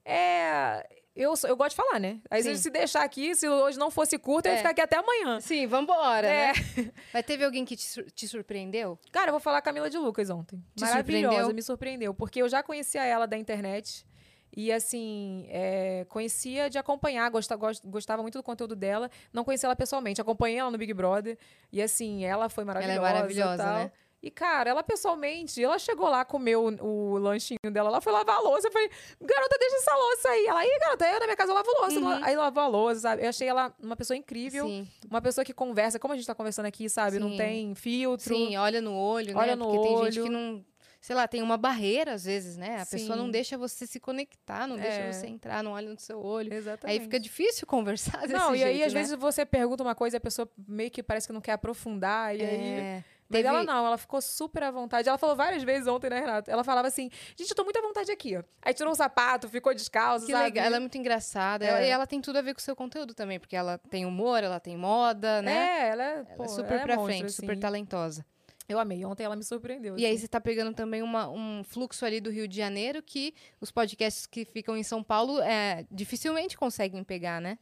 É. 0.05 0.87
Eu, 1.15 1.33
eu 1.47 1.57
gosto 1.57 1.71
de 1.71 1.75
falar, 1.75 1.99
né? 1.99 2.19
Aí 2.29 2.41
Sim. 2.41 2.55
se 2.55 2.69
deixar 2.69 3.03
aqui, 3.03 3.35
se 3.35 3.47
hoje 3.47 3.77
não 3.77 3.91
fosse 3.91 4.17
curto, 4.17 4.45
eu 4.45 4.51
ia 4.51 4.55
É. 4.55 4.57
ficar 4.59 4.69
aqui 4.69 4.81
até 4.81 4.97
amanhã. 4.97 5.41
Sim, 5.41 5.67
vambora, 5.67 6.25
É. 6.27 6.47
né? 6.47 6.53
Mas 7.13 7.25
teve 7.25 7.43
alguém 7.43 7.65
que 7.65 7.75
te, 7.75 7.83
sur- 7.83 8.09
te 8.11 8.27
surpreendeu? 8.27 8.97
Cara, 9.11 9.27
eu 9.29 9.33
vou 9.33 9.39
falar 9.41 9.61
Camila 9.61 9.89
de 9.89 9.97
Lucas 9.97 10.29
ontem. 10.29 10.63
Te 10.75 10.81
Maravilhosa, 10.81 11.27
surpreendeu? 11.27 11.53
me 11.55 11.61
surpreendeu. 11.61 12.13
Porque 12.13 12.41
eu 12.41 12.47
já 12.47 12.63
conhecia 12.63 13.03
ela 13.03 13.25
da 13.27 13.37
internet. 13.37 14.07
E, 14.55 14.71
assim, 14.71 15.45
é, 15.49 16.05
conhecia 16.09 16.69
de 16.69 16.77
acompanhar, 16.79 17.29
gosta- 17.29 17.55
gos- 17.55 17.81
gostava 17.83 18.21
muito 18.21 18.37
do 18.39 18.43
conteúdo 18.43 18.75
dela. 18.75 19.09
Não 19.33 19.43
conhecia 19.43 19.67
ela 19.67 19.75
pessoalmente, 19.75 20.19
acompanhei 20.21 20.57
ela 20.57 20.71
no 20.71 20.77
Big 20.77 20.93
Brother. 20.93 21.37
E, 21.71 21.81
assim, 21.81 22.23
ela 22.25 22.49
foi 22.49 22.63
maravilhosa. 22.63 23.01
maravilhosa, 23.01 23.63
tal. 23.63 23.73
né? 23.83 23.91
E, 24.21 24.29
cara, 24.29 24.69
ela 24.69 24.83
pessoalmente, 24.83 25.63
ela 25.63 25.79
chegou 25.79 26.09
lá, 26.09 26.25
comeu 26.25 26.65
o, 26.65 26.85
o 27.13 27.17
lanchinho 27.17 27.57
dela, 27.71 27.87
ela 27.87 28.01
foi 28.01 28.11
lavar 28.11 28.35
a 28.35 28.39
louça. 28.41 28.67
Eu 28.67 28.71
falei, 28.71 28.89
garota, 29.21 29.55
deixa 29.57 29.75
essa 29.77 29.95
louça 29.95 30.29
aí. 30.29 30.45
Ela, 30.45 30.65
ih, 30.65 30.79
garota, 30.79 31.05
eu 31.07 31.19
na 31.21 31.25
minha 31.25 31.37
casa 31.37 31.51
eu 31.51 31.55
lavo 31.55 31.69
louça. 31.79 32.25
Aí 32.25 32.35
lavou 32.35 32.63
a 32.63 32.67
louça, 32.67 32.99
sabe? 33.01 33.23
Eu 33.23 33.29
achei 33.29 33.47
ela 33.47 33.73
uma 33.81 33.95
pessoa 33.95 34.17
incrível. 34.17 34.65
Sim. 34.67 34.85
Uma 35.09 35.21
pessoa 35.21 35.45
que 35.45 35.53
conversa, 35.53 35.97
como 35.99 36.13
a 36.13 36.17
gente 36.17 36.27
tá 36.27 36.35
conversando 36.35 36.65
aqui, 36.65 36.89
sabe? 36.89 37.17
Não 37.17 37.29
Sim. 37.29 37.37
tem 37.37 37.75
filtro. 37.75 38.35
Sim, 38.35 38.57
olha 38.57 38.81
no 38.81 38.93
olho, 38.93 39.37
Olha 39.37 39.55
né? 39.55 39.55
no 39.55 39.65
Porque 39.71 39.87
tem 39.87 39.97
gente 40.05 40.19
olho. 40.19 40.23
que 40.23 40.29
não. 40.29 40.65
Sei 41.01 41.15
lá, 41.15 41.25
tem 41.29 41.41
uma 41.41 41.55
barreira 41.55 42.11
às 42.15 42.25
vezes, 42.25 42.57
né? 42.57 42.81
A 42.81 42.85
pessoa 42.85 43.15
não 43.15 43.27
Sim. 43.27 43.31
deixa 43.31 43.57
você 43.57 43.87
se 43.87 44.01
conectar, 44.01 44.67
não 44.67 44.75
deixa 44.75 44.97
É. 44.99 45.13
você 45.13 45.27
entrar, 45.27 45.63
não 45.63 45.71
olha 45.71 45.89
no 45.89 45.97
seu 45.97 46.19
olho. 46.21 46.53
Exatamente. 46.53 46.97
Aí 46.97 47.01
fica 47.01 47.17
difícil 47.17 47.65
conversar 47.65 48.19
desse 48.27 48.33
Não, 48.33 48.53
e 48.53 48.61
aí 48.61 48.83
às 48.83 48.91
né? 48.93 48.99
vezes 48.99 49.17
você 49.17 49.45
pergunta 49.45 49.81
uma 49.81 49.95
coisa 49.95 50.17
e 50.17 50.19
a 50.19 50.19
pessoa 50.19 50.45
meio 50.67 50.91
que 50.91 51.01
parece 51.01 51.25
que 51.25 51.31
não 51.31 51.39
quer 51.39 51.53
aprofundar. 51.53 52.35
E 52.35 52.41
aí. 52.43 53.03
É, 53.31 53.33
Mas 53.33 53.43
teve- 53.43 53.47
ela 53.47 53.63
não, 53.63 53.85
ela 53.85 53.97
ficou 53.97 54.19
super 54.21 54.63
à 54.63 54.71
vontade. 54.71 55.07
Ela 55.07 55.17
falou 55.17 55.35
várias 55.35 55.61
vezes 55.61 55.87
ontem, 55.87 56.09
né, 56.09 56.19
Renato? 56.19 56.49
Ela 56.49 56.63
falava 56.63 56.87
assim: 56.87 57.09
gente, 57.37 57.49
eu 57.51 57.55
tô 57.55 57.63
muito 57.63 57.77
à 57.77 57.81
vontade 57.81 58.11
aqui. 58.11 58.35
ó. 58.35 58.43
Aí 58.61 58.73
tirou 58.73 58.91
um 58.91 58.95
sapato, 58.95 59.47
ficou 59.47 59.73
descalço, 59.73 60.25
Que 60.25 60.31
sabe? 60.31 60.45
legal, 60.45 60.65
ela 60.65 60.77
é 60.77 60.79
muito 60.79 60.97
engraçada. 60.97 61.63
ela- 61.65 61.79
É. 61.81 61.87
e 61.87 61.89
ela 61.91 62.07
tem 62.07 62.19
tudo 62.19 62.37
a 62.39 62.41
ver 62.41 62.53
com 62.55 62.59
o 62.59 62.63
seu 62.63 62.75
conteúdo 62.75 63.13
também, 63.13 63.39
porque 63.39 63.55
ela 63.55 63.77
tem 63.89 64.05
humor, 64.05 64.43
ela 64.43 64.59
tem 64.59 64.75
moda, 64.75 65.41
né? 65.43 65.51
É, 65.51 65.89
ela 65.89 66.03
é, 66.03 66.13
Ela 66.15 66.25
pô, 66.35 66.43
é 66.43 66.47
super 66.47 66.71
ela 66.73 66.81
é 66.81 66.83
pra 66.83 66.95
monstro, 66.95 67.17
frente, 67.17 67.31
super 67.33 67.51
assim. 67.51 67.59
talentosa. 67.61 68.25
Eu 68.67 68.79
amei. 68.79 69.03
Ontem 69.05 69.23
ela 69.23 69.35
me 69.35 69.43
surpreendeu. 69.43 69.97
E 69.97 70.05
aí 70.05 70.11
assim. 70.11 70.21
você 70.21 70.27
tá 70.27 70.39
pegando 70.39 70.73
também 70.75 71.01
uma- 71.01 71.27
um 71.29 71.63
fluxo 71.63 72.05
ali 72.05 72.19
do 72.21 72.29
Rio 72.29 72.47
de 72.47 72.55
Janeiro 72.57 73.01
que 73.01 73.33
os 73.59 73.71
podcasts 73.71 74.25
que 74.27 74.45
ficam 74.45 74.77
em 74.77 74.83
São 74.83 75.03
Paulo 75.03 75.41
é, 75.41 75.85
dificilmente 75.91 76.55
conseguem 76.57 77.03
pegar, 77.03 77.39
né? 77.41 77.57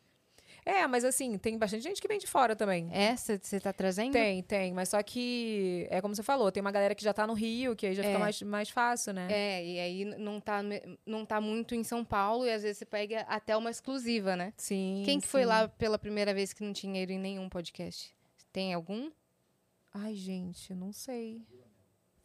É, 0.68 0.86
mas 0.86 1.06
assim, 1.06 1.38
tem 1.38 1.58
bastante 1.58 1.84
gente 1.84 2.02
que 2.02 2.08
vem 2.10 2.20
de 2.20 2.28
fora 2.28 2.56
também. 2.56 2.90
É, 2.92 3.16
você 3.16 3.60
tá 3.60 3.72
trazendo? 3.72 4.12
Tem, 4.12 4.44
tem. 4.44 4.74
Mas 4.74 4.90
só 4.90 5.02
que, 5.02 5.88
é 5.90 6.02
como 6.02 6.14
você 6.14 6.22
falou, 6.24 6.52
tem 6.52 6.60
uma 6.60 6.72
galera 6.72 6.94
que 6.94 7.04
já 7.04 7.14
tá 7.14 7.26
no 7.26 7.34
Rio, 7.34 7.74
que 7.74 7.86
aí 7.88 7.96
já 7.96 8.04
É. 8.04 8.08
fica 8.08 8.20
mais, 8.20 8.42
mais 8.42 8.70
fácil, 8.70 9.14
né? 9.14 9.28
É, 9.32 9.66
e 9.66 9.80
aí 9.80 10.06
não 10.06 10.42
tá, 10.42 10.60
não 11.06 11.26
tá 11.26 11.40
muito 11.40 11.74
em 11.74 11.84
São 11.86 12.04
Paulo 12.04 12.46
e 12.46 12.52
às 12.52 12.64
vezes 12.64 12.80
você 12.80 12.86
pega 12.86 13.22
até 13.22 13.56
uma 13.56 13.72
exclusiva, 13.72 14.36
né? 14.36 14.52
Sim. 14.58 15.04
Quem 15.06 15.20
que 15.22 15.28
foi 15.28 15.42
sim. 15.42 15.48
lá 15.48 15.70
pela 15.70 15.98
primeira 15.98 16.34
vez 16.34 16.52
que 16.52 16.64
não 16.64 16.74
tinha 16.74 17.02
ido 17.02 17.14
em 17.14 17.20
nenhum 17.20 17.48
podcast? 17.48 18.14
Tem 18.52 18.74
algum? 18.74 19.10
Ai, 19.94 20.16
gente, 20.16 20.74
não 20.74 20.92
sei. 20.92 21.42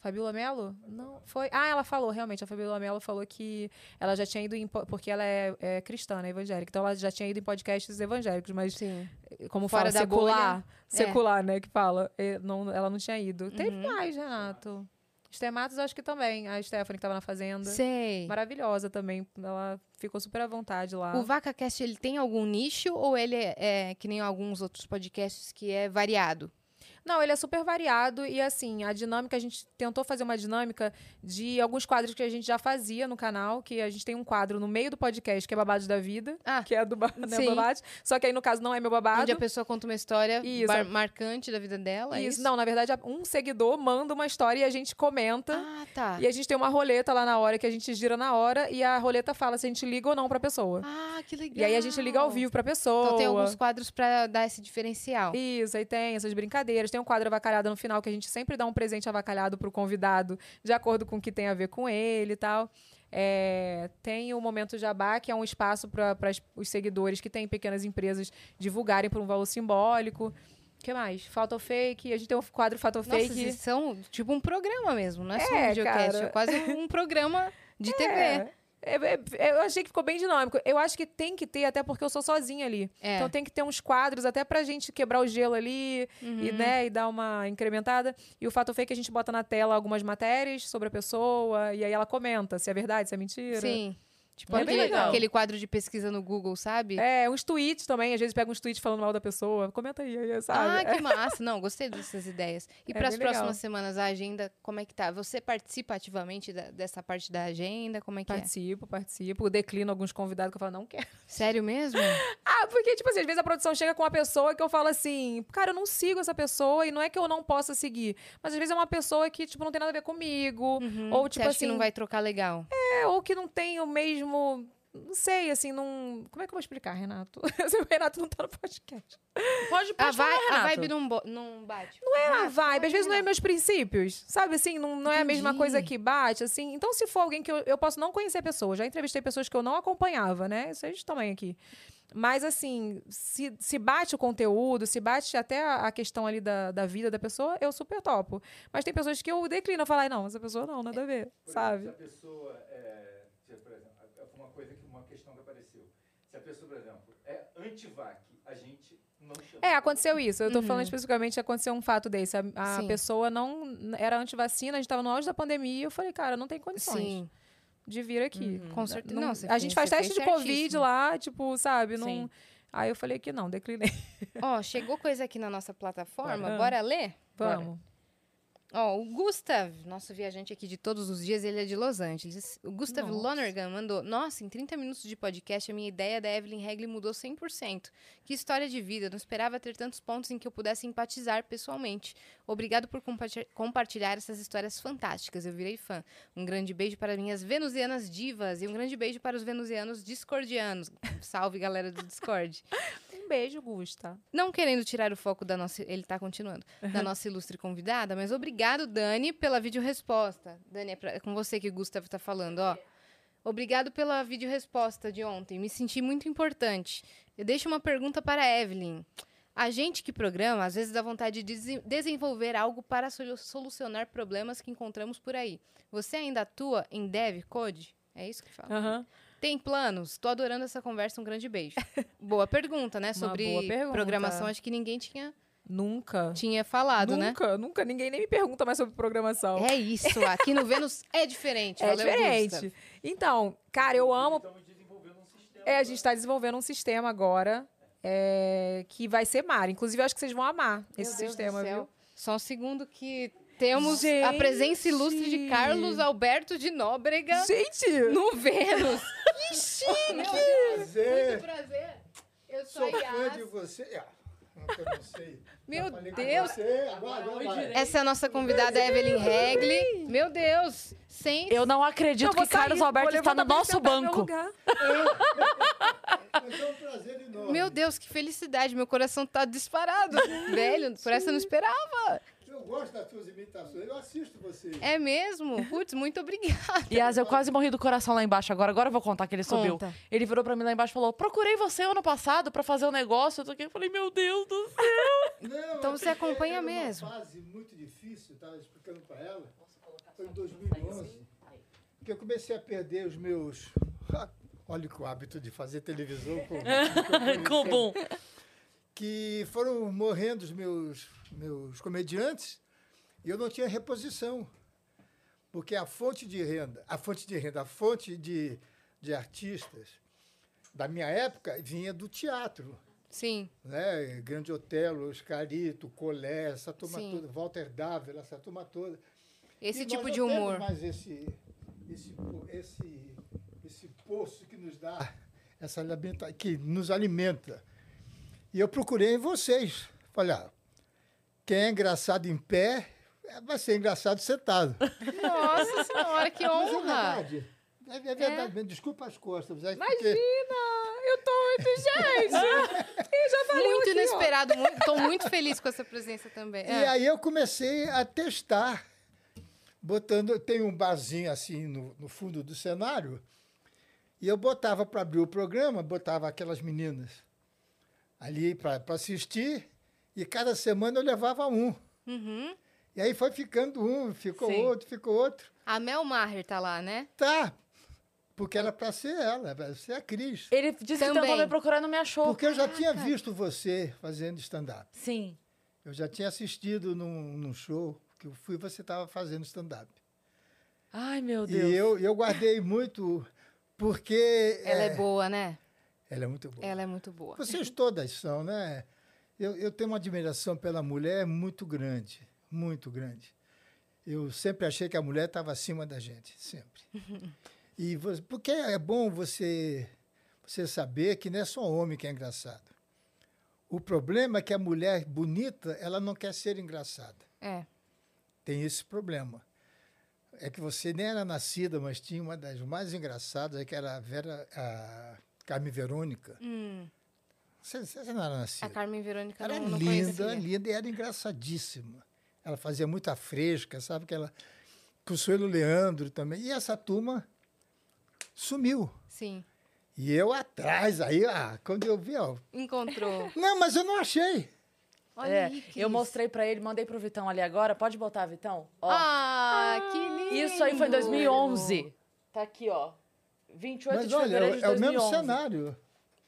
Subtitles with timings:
[0.02, 0.76] Fabiola Mello?
[0.88, 1.48] Não, foi.
[1.52, 2.42] Ah, ela falou, realmente.
[2.42, 4.66] A Fabiola Mello falou que ela já tinha ido em.
[4.66, 6.68] po- Porque ela é, é cristã, né, evangélica.
[6.70, 9.08] Então ela já tinha ido em podcasts evangélicos, mas Sim.
[9.48, 10.54] como Fora fala, secular.
[10.56, 10.64] bolha.
[10.92, 10.96] É.
[10.96, 12.10] Secular, né, que fala.
[12.18, 13.48] é, não, ela não tinha ido.
[13.52, 13.82] Teve Uhum.
[13.94, 14.86] mais, Renato.
[15.30, 16.46] Estematos, acho que também.
[16.48, 17.64] A Stephanie, que tava na Fazenda.
[17.64, 18.26] Sei.
[18.26, 19.26] Maravilhosa também.
[19.42, 21.16] Ela ficou super à vontade lá.
[21.16, 23.54] O VacaCast, ele tem algum nicho ou ele é,
[23.90, 26.50] é que nem alguns outros podcasts que é variado?
[27.04, 30.92] Não, ele é super variado e assim, a dinâmica, a gente tentou fazer uma dinâmica
[31.22, 34.22] de alguns quadros que a gente já fazia no canal, que a gente tem um
[34.24, 37.12] quadro no meio do podcast que é Babados da Vida, Ah, que é do ba
[37.16, 37.26] né,
[38.04, 39.22] só que aí no caso não é meu babado.
[39.22, 42.42] onde a pessoa conta uma história bar- marcante da vida dela, é Isso, isso?
[42.42, 45.54] não, na verdade, um seguidor manda uma história e a gente comenta.
[45.56, 46.18] Ah, tá.
[46.20, 48.70] E a gente tem uma roleta lá na hora que a gente gira na hora
[48.70, 50.82] e a roleta fala se a gente liga ou não pra pessoa.
[50.84, 51.58] Ah, que legal.
[51.58, 53.06] e aí a gente liga ao vivo pra pessoa.
[53.06, 55.34] Então tem alguns quadros pra dar esse diferencial.
[55.34, 56.90] Isso, aí tem essas brincadeiras.
[56.92, 59.72] Tem um quadro avacalhado no final que a gente sempre dá um presente avacalhado pro
[59.72, 62.70] convidado, de acordo com o que tem a ver com ele e tal.
[63.10, 66.16] É, tem o Momento Jabá, que é um espaço para
[66.54, 70.26] os seguidores que têm pequenas empresas divulgarem por um valor simbólico.
[70.26, 71.24] O que mais?
[71.24, 72.12] Falta o fake.
[72.12, 73.34] A gente tem um quadro Falta o Nossa, fake.
[73.34, 76.86] vocês são tipo um programa mesmo, não é só um É, videocast, é quase um
[76.88, 78.12] programa de TV.
[78.12, 78.52] É, é, é,
[78.84, 80.58] eu achei que ficou bem dinâmico.
[80.64, 82.90] Eu acho que tem que ter, até porque eu sou sozinha ali.
[83.00, 83.16] É.
[83.16, 86.40] Então tem que ter uns quadros até pra gente quebrar o gelo ali Uhum.
[86.40, 88.14] e, né, e dar uma incrementada.
[88.40, 91.84] E o fato fake a gente bota na tela algumas matérias sobre a pessoa e
[91.84, 93.60] aí ela comenta se é verdade, se é mentira.
[93.60, 93.96] Sim.
[94.34, 96.98] Tipo É aquele, aquele quadro de pesquisa no Google, sabe?
[96.98, 99.70] É, uns tweets também, às vezes pega uns tweets falando mal da pessoa.
[99.70, 100.88] Comenta aí, aí sabe?
[100.88, 101.42] Ah, que massa.
[101.42, 102.66] Não, gostei dessas ideias.
[102.88, 103.32] E É para as bem legal.
[103.34, 105.10] próximas semanas, a agenda, como é que tá?
[105.10, 108.00] Você participa ativamente da- dessa parte da agenda?
[108.00, 109.50] Como é que Participo, participo.
[109.50, 111.02] Declino alguns convidados que eu falo, não quero.
[111.04, 111.06] é?
[111.26, 112.00] Sério mesmo?
[112.44, 114.86] Ah, porque, tipo assim, às vezes a produção chega com uma pessoa que eu falo
[114.88, 118.14] assim, cara, eu não sigo essa pessoa e não é que eu não possa seguir.
[118.42, 120.78] Mas às vezes é uma pessoa que, tipo, não tem nada a ver comigo.
[120.80, 121.12] Uhum.
[121.12, 121.60] Ou, tipo assim.
[121.60, 122.64] que não vai trocar legal?
[122.70, 124.21] É, ou que não tem o mesmo.
[124.26, 126.26] Não sei, assim, não.
[126.30, 127.40] Como é que eu vou explicar, Renato?
[127.40, 129.18] o Renato não tá no podcast.
[129.70, 130.68] Pode, A, pode falar, vai- a Renato.
[130.68, 131.98] vibe não, bo- não bate.
[132.02, 134.54] Não é a vibe, às vezes não é meus princípios, sabe?
[134.56, 136.74] Assim, não, não é a mesma coisa que bate, assim.
[136.74, 139.48] Então, se for alguém que eu, eu posso não conhecer a pessoa, já entrevistei pessoas
[139.48, 140.70] que eu não acompanhava, né?
[140.70, 141.56] Isso aí também aqui.
[142.14, 146.70] Mas, assim, se, se bate o conteúdo, se bate até a, a questão ali da,
[146.70, 148.42] da vida da pessoa, eu super topo.
[148.70, 151.06] Mas tem pessoas que eu declino, eu falo, "Ai, não, essa pessoa não, nada a
[151.06, 151.84] ver, sabe?
[151.84, 155.88] se a pessoa é, se, por exemplo, é uma coisa que uma questão que apareceu.
[156.30, 158.16] Se a pessoa, por exemplo, é anti-vac,
[158.46, 159.58] a gente não chama.
[159.62, 160.42] É, aconteceu isso.
[160.42, 160.66] Eu tô Uhum.
[160.66, 162.36] falando especificamente, aconteceu um fato desse.
[162.36, 162.42] A,
[162.78, 166.12] a pessoa não era antivacina, a gente tava no auge da pandemia, e eu falei,
[166.12, 167.30] cara, não tem condições Sim,
[167.86, 168.60] de vir aqui.
[168.74, 169.14] com certeza.
[169.14, 170.82] Não- Não, a fez- gente faz teste de Covid certíssimo.
[170.82, 171.96] lá, tipo, sabe?
[171.96, 172.06] Não...
[172.06, 172.30] Sim.
[172.74, 173.92] Aí eu falei que não, declinei.
[174.42, 176.54] Ó, chegou coisa aqui na nossa plataforma.
[176.54, 176.56] Ah.
[176.56, 177.14] Bora ler?
[177.36, 177.78] Vamos.
[178.74, 182.58] Ó, o Gustav, nosso viajante aqui de todos os dias, ele é de Los Angeles.
[182.64, 183.22] O Gustav Nossa.
[183.22, 187.12] Lonergan mandou: Nossa, em 30 minutos de podcast, a minha ideia da Evelyn Regli mudou
[187.12, 187.90] 100%.
[188.24, 192.14] Que história de vida, não esperava ter tantos pontos em que eu pudesse empatizar pessoalmente.
[192.46, 196.02] Obrigado por comparti- compartilhar essas histórias fantásticas, eu virei fã.
[196.34, 200.90] Um grande beijo para minhas venusianas divas e um grande beijo para os venusianos discordianos.
[201.20, 202.64] Salve, galera do Discord.
[203.32, 204.18] Beijo, Gusta.
[204.30, 205.82] Não querendo tirar o foco da nossa.
[205.90, 206.66] Ele tá continuando.
[206.92, 210.60] Da nossa ilustre convidada, mas obrigado, Dani, pela videoresposta.
[210.70, 212.76] Dani, é, pra- é com você que o Gustavo tá falando, ó.
[213.42, 215.58] Obrigado pela videoresposta de ontem.
[215.58, 217.02] Me senti muito importante.
[217.36, 219.02] Eu deixo uma pergunta para a Evelyn.
[219.56, 224.06] A gente que programa, às vezes dá vontade de desen- desenvolver algo para solu- solucionar
[224.08, 225.58] problemas que encontramos por aí.
[225.90, 227.94] Você ainda atua em Dev Code?
[228.14, 228.74] É isso que fala?
[228.76, 229.06] Aham.
[229.42, 230.16] Tem planos?
[230.18, 231.20] Tô adorando essa conversa.
[231.20, 231.74] Um grande beijo.
[232.20, 233.12] boa pergunta, né?
[233.12, 233.90] Sobre pergunta.
[233.90, 234.46] programação.
[234.46, 235.34] Acho que ninguém tinha,
[235.68, 236.32] Nunca.
[236.32, 237.30] tinha falado, né?
[237.30, 237.84] nunca, nunca.
[237.84, 239.58] Ninguém nem me pergunta mais sobre programação.
[239.66, 240.06] É isso.
[240.26, 241.82] Aqui no Vênus é diferente.
[241.82, 242.50] É Valeu, diferente.
[242.50, 242.72] Gusta.
[243.02, 244.36] Então, cara, eu amo.
[244.36, 245.64] Estamos desenvolvendo um sistema.
[245.66, 247.66] É, a gente está desenvolvendo um sistema agora
[248.00, 249.68] é, que vai ser mar.
[249.68, 251.88] Inclusive, eu acho que vocês vão amar Meu esse Deus sistema, viu?
[252.14, 253.32] Só um segundo que
[253.62, 254.38] temos a Gente!
[254.38, 257.90] presença ilustre de Carlos Alberto de Nóbrega Gente!
[258.12, 259.00] no Vênus.
[259.48, 260.12] Que chique!
[260.14, 260.74] Meu Deus.
[260.74, 261.28] Prazer.
[261.28, 261.90] Muito prazer.
[262.48, 263.82] Eu sou Sou a fã de você.
[263.96, 264.04] Ah,
[264.56, 264.66] não.
[265.68, 266.50] Meu Deus.
[267.72, 270.06] Essa é a nossa convidada Evelyn Regli.
[270.08, 270.92] Meu Deus.
[271.06, 274.26] Sem Eu não acredito Eu vou que Carlos sair, Alberto está no nosso banco.
[274.28, 274.52] é
[277.38, 277.52] um.
[277.52, 278.74] Meu Deus, que felicidade.
[278.74, 280.16] Meu coração tá disparado.
[280.50, 282.20] Velho, por essa eu não esperava.
[282.52, 283.86] Eu gosto das suas imitações.
[283.88, 284.70] Eu assisto você.
[284.80, 285.64] É mesmo?
[285.66, 286.86] Putz, muito obrigada.
[286.92, 288.70] Yas, eu quase morri do coração lá embaixo agora.
[288.70, 289.72] Agora eu vou contar que ele subiu.
[289.72, 289.94] Conta.
[290.10, 292.92] Ele virou pra mim lá embaixo e falou: Procurei você ano passado pra fazer o
[292.92, 293.40] negócio.
[293.40, 293.64] Eu, tô aqui.
[293.64, 295.32] eu falei: Meu Deus do céu.
[295.48, 297.08] Não, Então você acompanha era mesmo.
[297.08, 299.42] uma fase muito difícil, estava explicando para ela.
[300.16, 301.22] Foi em 2011
[302.04, 303.68] que eu comecei a perder os meus.
[304.68, 306.58] Olha que o hábito de fazer televisão com,
[307.48, 307.92] Com o boom.
[308.94, 312.60] Que foram morrendo os meus, meus comediantes
[313.24, 314.46] e eu não tinha reposição.
[315.50, 318.58] Porque a fonte de renda, a fonte de renda, a fonte de,
[319.00, 319.88] de artistas
[320.72, 322.78] da minha época vinha do teatro.
[323.10, 323.50] Sim.
[323.62, 324.22] Né?
[324.22, 327.10] Grande Otelo, Oscarito, Colé, essa turma Sim.
[327.12, 328.98] toda, Walter Dávila, essa turma toda.
[329.60, 330.58] Esse E tipo de humor.
[330.58, 331.26] mais esse,
[331.90, 332.14] esse,
[332.48, 333.14] esse,
[333.62, 335.14] esse poço que nos dá,
[335.60, 337.62] essa alimenta, que nos alimenta.
[338.52, 339.88] E eu procurei em vocês.
[340.12, 340.50] Falei, ah,
[341.46, 342.88] quem é engraçado em pé,
[343.26, 344.76] é, vai ser engraçado sentado.
[345.22, 347.22] Nossa senhora, que Mas é honra.
[347.22, 347.50] verdade.
[347.88, 348.54] É, é verdade.
[348.54, 348.68] mesmo.
[348.68, 349.64] Desculpa as costas.
[349.64, 350.72] é porque- Imagina!
[351.04, 352.34] Eu tô muito gente!
[353.12, 354.56] eu já falei Muito aqui, inesperado.
[354.56, 356.64] Muito, tô muito feliz com essa presença também.
[356.64, 356.88] E É.
[356.88, 358.86] aí eu comecei a testar,
[359.82, 360.38] botando.
[360.38, 363.20] Tem um barzinho assim no, no fundo do cenário,
[364.20, 367.10] e eu botava para abrir o programa, botava aquelas meninas
[368.22, 369.68] ali para assistir,
[370.14, 371.74] e cada semana eu levava um.
[372.06, 372.54] Uhum.
[372.94, 374.62] E aí foi ficando um, ficou Sim.
[374.62, 375.50] outro, ficou outro.
[375.66, 377.08] A Mel Maher tá lá, né?
[377.16, 377.52] Tá,
[378.36, 380.46] porque era para ser ela, para ser a Cris.
[380.52, 381.22] Ele disse que Também.
[381.22, 382.26] tentou me procurar não me achou.
[382.26, 384.86] Porque eu já tinha visto você fazendo stand-up.
[384.92, 385.36] Sim.
[385.84, 389.90] Eu já tinha assistido num, num show que eu fui você estava fazendo stand-up.
[390.92, 391.72] Ai, meu Deus.
[391.72, 393.26] E eu, eu guardei muito,
[393.76, 394.60] porque.
[394.64, 395.58] Ela é boa, né?
[396.14, 396.66] Ela é muito boa.
[396.66, 397.36] Ela é muito boa.
[397.36, 398.84] Vocês todas são, né?
[399.38, 403.34] Eu, eu tenho uma admiração pela mulher muito grande, muito grande.
[404.06, 406.82] Eu sempre achei que a mulher estava acima da gente, sempre.
[407.78, 409.88] E vo- porque é bom você,
[410.46, 412.70] você saber que não é só homem que é engraçado.
[413.66, 417.24] O problema é que a mulher bonita, ela não quer ser engraçada.
[417.40, 417.64] É.
[418.44, 419.40] Tem esse problema.
[420.34, 423.96] É que você nem era nascida, mas tinha uma das mais engraçadas, é que era
[423.96, 426.36] a Vera, a Carmen Verônica.
[426.40, 426.86] Hum,
[427.60, 428.66] Você, você não era nascida.
[428.66, 429.90] a Carmen Verônica Era não, não linda,
[430.24, 430.34] conhecia.
[430.34, 432.04] linda e era engraçadíssima.
[432.44, 434.04] Ela fazia muita fresca, sabe?
[434.06, 434.32] Que ela,
[435.04, 436.40] Consuelo Leandro também.
[436.40, 437.26] E essa turma
[438.34, 438.90] sumiu.
[439.08, 439.44] Sim.
[439.96, 442.36] E eu atrás, aí, ah, quando eu vi, ó.
[442.52, 443.30] Encontrou.
[443.36, 444.48] Não, mas eu não achei.
[445.14, 445.90] Olha É, aí, eu Cris.
[445.90, 447.74] mostrei pra ele, mandei pro Vitão ali agora.
[447.74, 448.66] Pode botar, Vitão?
[448.80, 450.34] Ó, Ah, que lindo.
[450.34, 451.92] isso aí foi em 2011.
[452.32, 452.92] Tá aqui, ó.
[453.54, 455.16] 28 Mas de olha, fevereiro de é o mesmo 2011.
[455.16, 455.76] cenário.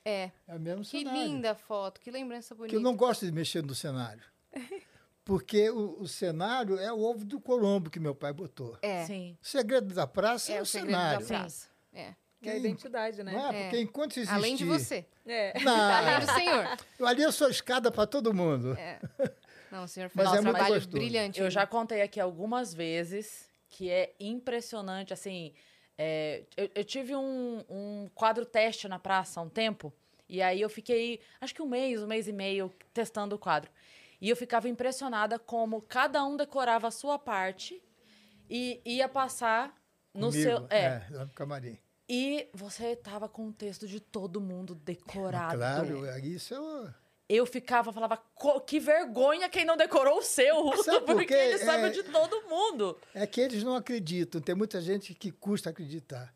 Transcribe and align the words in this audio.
É. 0.04 0.30
É 0.46 0.54
o 0.54 0.60
mesmo 0.60 0.82
Que 0.84 0.98
cenário. 1.00 1.22
linda 1.22 1.54
foto, 1.54 2.00
que 2.00 2.10
lembrança 2.10 2.54
bonita. 2.54 2.70
Que 2.70 2.76
eu 2.76 2.80
não 2.80 2.94
gosto 2.96 3.24
de 3.24 3.32
mexer 3.32 3.62
no 3.62 3.74
cenário. 3.74 4.22
Porque 5.24 5.70
o, 5.70 6.00
o 6.02 6.06
cenário 6.06 6.78
é 6.78 6.92
o 6.92 7.00
ovo 7.00 7.24
do 7.24 7.40
Colombo 7.40 7.88
que 7.88 7.98
meu 7.98 8.14
pai 8.14 8.32
botou. 8.32 8.76
É, 8.82 9.06
Sim. 9.06 9.38
O 9.42 9.46
segredo 9.46 9.94
da 9.94 10.06
praça 10.06 10.52
é, 10.52 10.56
é 10.56 10.60
o 10.60 10.62
o 10.64 10.66
segredo 10.66 10.90
cenário. 10.90 11.20
da 11.20 11.26
praça. 11.26 11.68
É. 11.94 12.14
Que 12.42 12.50
é 12.50 12.52
a 12.52 12.56
identidade, 12.58 13.22
né? 13.22 13.32
Não 13.32 13.50
é? 13.50 13.62
Porque 13.62 13.76
É. 13.76 13.80
enquanto 13.80 14.16
existir... 14.18 14.34
Além 14.34 14.54
de 14.54 14.66
você. 14.66 15.06
É. 15.24 15.58
Não, 15.60 15.72
Além 15.80 16.20
do 16.20 16.32
senhor. 16.32 16.76
eu 16.98 17.06
ali 17.06 17.22
eu 17.22 17.32
sou 17.32 17.48
escada 17.48 17.90
para 17.90 18.06
todo 18.06 18.34
mundo. 18.34 18.74
É. 18.74 19.00
Não, 19.72 19.84
o 19.84 19.88
senhor 19.88 20.10
faz 20.10 20.28
é 20.28 20.30
um 20.32 20.34
muito 20.42 20.50
trabalho 20.54 20.74
gostoso. 20.74 20.96
brilhante. 20.98 21.40
Eu 21.40 21.50
já 21.50 21.66
contei 21.66 22.02
aqui 22.02 22.20
algumas 22.20 22.74
vezes 22.74 23.48
que 23.70 23.88
é 23.90 24.14
impressionante, 24.20 25.12
assim. 25.14 25.52
É, 25.96 26.44
eu, 26.56 26.70
eu 26.74 26.84
tive 26.84 27.14
um, 27.14 27.64
um 27.68 28.10
quadro 28.14 28.44
teste 28.44 28.88
na 28.88 28.98
praça 28.98 29.40
há 29.40 29.42
um 29.42 29.48
tempo, 29.48 29.92
e 30.28 30.42
aí 30.42 30.60
eu 30.60 30.68
fiquei, 30.68 31.20
acho 31.40 31.54
que 31.54 31.62
um 31.62 31.68
mês, 31.68 32.02
um 32.02 32.06
mês 32.06 32.26
e 32.26 32.32
meio, 32.32 32.72
testando 32.92 33.36
o 33.36 33.38
quadro. 33.38 33.70
E 34.20 34.28
eu 34.28 34.36
ficava 34.36 34.68
impressionada 34.68 35.38
como 35.38 35.82
cada 35.82 36.24
um 36.24 36.36
decorava 36.36 36.88
a 36.88 36.90
sua 36.90 37.18
parte 37.18 37.82
e 38.48 38.80
ia 38.84 39.08
passar 39.08 39.74
no 40.14 40.28
Comigo, 40.28 40.42
seu. 40.42 40.66
É, 40.70 41.06
lá 41.10 41.24
no 41.24 41.32
camarim. 41.32 41.78
E 42.08 42.48
você 42.52 42.94
tava 42.96 43.28
com 43.28 43.48
o 43.48 43.52
texto 43.52 43.86
de 43.86 43.98
todo 44.00 44.40
mundo 44.40 44.74
decorado. 44.74 45.56
Claro, 45.56 46.06
é 46.06 46.20
isso 46.20 46.54
é... 46.54 46.94
Eu 47.28 47.46
ficava, 47.46 47.90
falava, 47.92 48.16
"Co- 48.34 48.60
que 48.60 48.78
vergonha 48.78 49.48
quem 49.48 49.64
não 49.64 49.76
decorou 49.76 50.18
o 50.18 50.22
seu, 50.22 50.76
Sabe 50.82 51.00
por 51.06 51.16
porque 51.16 51.32
ele 51.34 51.58
sabe 51.58 51.84
É- 51.84 51.90
de 51.90 52.02
todo 52.02 52.42
mundo. 52.48 52.98
É 53.14 53.26
que 53.26 53.40
eles 53.40 53.62
não 53.64 53.74
acreditam. 53.74 54.40
Tem 54.40 54.54
muita 54.54 54.80
gente 54.80 55.14
que 55.14 55.30
custa 55.30 55.70
acreditar. 55.70 56.34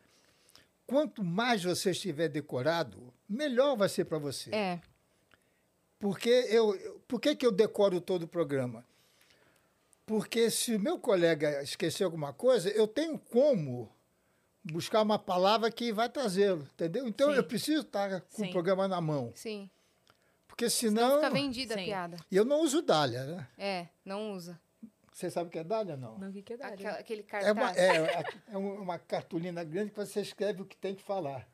Quanto 0.87 1.23
mais 1.23 1.63
você 1.63 1.91
estiver 1.91 2.29
decorado, 2.29 3.13
melhor 3.29 3.77
vai 3.77 3.89
ser 3.91 4.05
para 4.07 4.19
você. 4.19 4.55
É, 4.55 4.81
Porque 5.99 6.31
eu, 6.49 6.75
eu- 6.77 7.01
por 7.09 7.21
que, 7.21 7.35
que 7.35 7.45
eu 7.45 7.51
decoro 7.53 8.01
todo 8.01 8.23
o 8.23 8.29
programa? 8.29 8.87
Porque 10.07 10.49
se 10.51 10.75
o 10.75 10.81
meu 10.81 10.99
colega 10.99 11.63
esquecer 11.63 12.05
alguma 12.05 12.33
coisa, 12.33 12.71
eu 12.71 12.87
tenho 12.87 13.19
como 13.19 13.91
buscar 14.65 15.03
uma 15.03 15.19
palavra 15.19 15.71
que 15.71 15.93
vai 15.93 16.09
trazê-lo, 16.09 16.63
entendeu? 16.73 17.07
Então 17.07 17.31
Sim. 17.31 17.37
eu 17.37 17.45
preciso 17.45 17.83
estar 17.83 18.21
com 18.23 18.45
Sim. 18.45 18.49
o 18.49 18.53
programa 18.53 18.87
na 18.89 19.01
mão. 19.01 19.33
sim. 19.35 19.69
Porque 20.59 20.71
Senão 20.71 21.11
senão. 21.11 21.17
fica 21.21 21.31
vendida 21.31 21.75
a 21.75 21.79
Sim. 21.79 21.85
piada. 21.85 22.17
E 22.29 22.37
eu 22.37 22.45
não 22.45 22.63
uso 22.63 22.83
dália, 22.83 23.25
né? 23.25 23.47
É, 23.57 23.87
não 24.05 24.33
usa. 24.33 24.59
Você 25.13 25.31
sabe 25.31 25.47
o 25.47 25.53
que 25.53 25.59
é 25.61 25.63
dália, 25.63 25.97
não? 25.97 26.19
Não, 26.19 26.31
o 26.31 26.33
que, 26.33 26.53
é 26.53 26.57
dália? 26.57 26.75
Aquela- 26.75 26.99
aquele 26.99 27.25
É 27.31 27.53
uma, 27.53 27.67
cartaz. 27.73 27.79
é, 27.79 28.25
é 28.55 28.57
uma 28.59 28.99
cartolina 28.99 29.63
grande 29.63 29.91
que 29.93 29.97
você 29.97 30.21
escreve 30.21 30.63
o 30.63 30.65
que 30.65 30.77
tem 30.77 30.97
que 30.97 31.03
falar. 31.05 31.47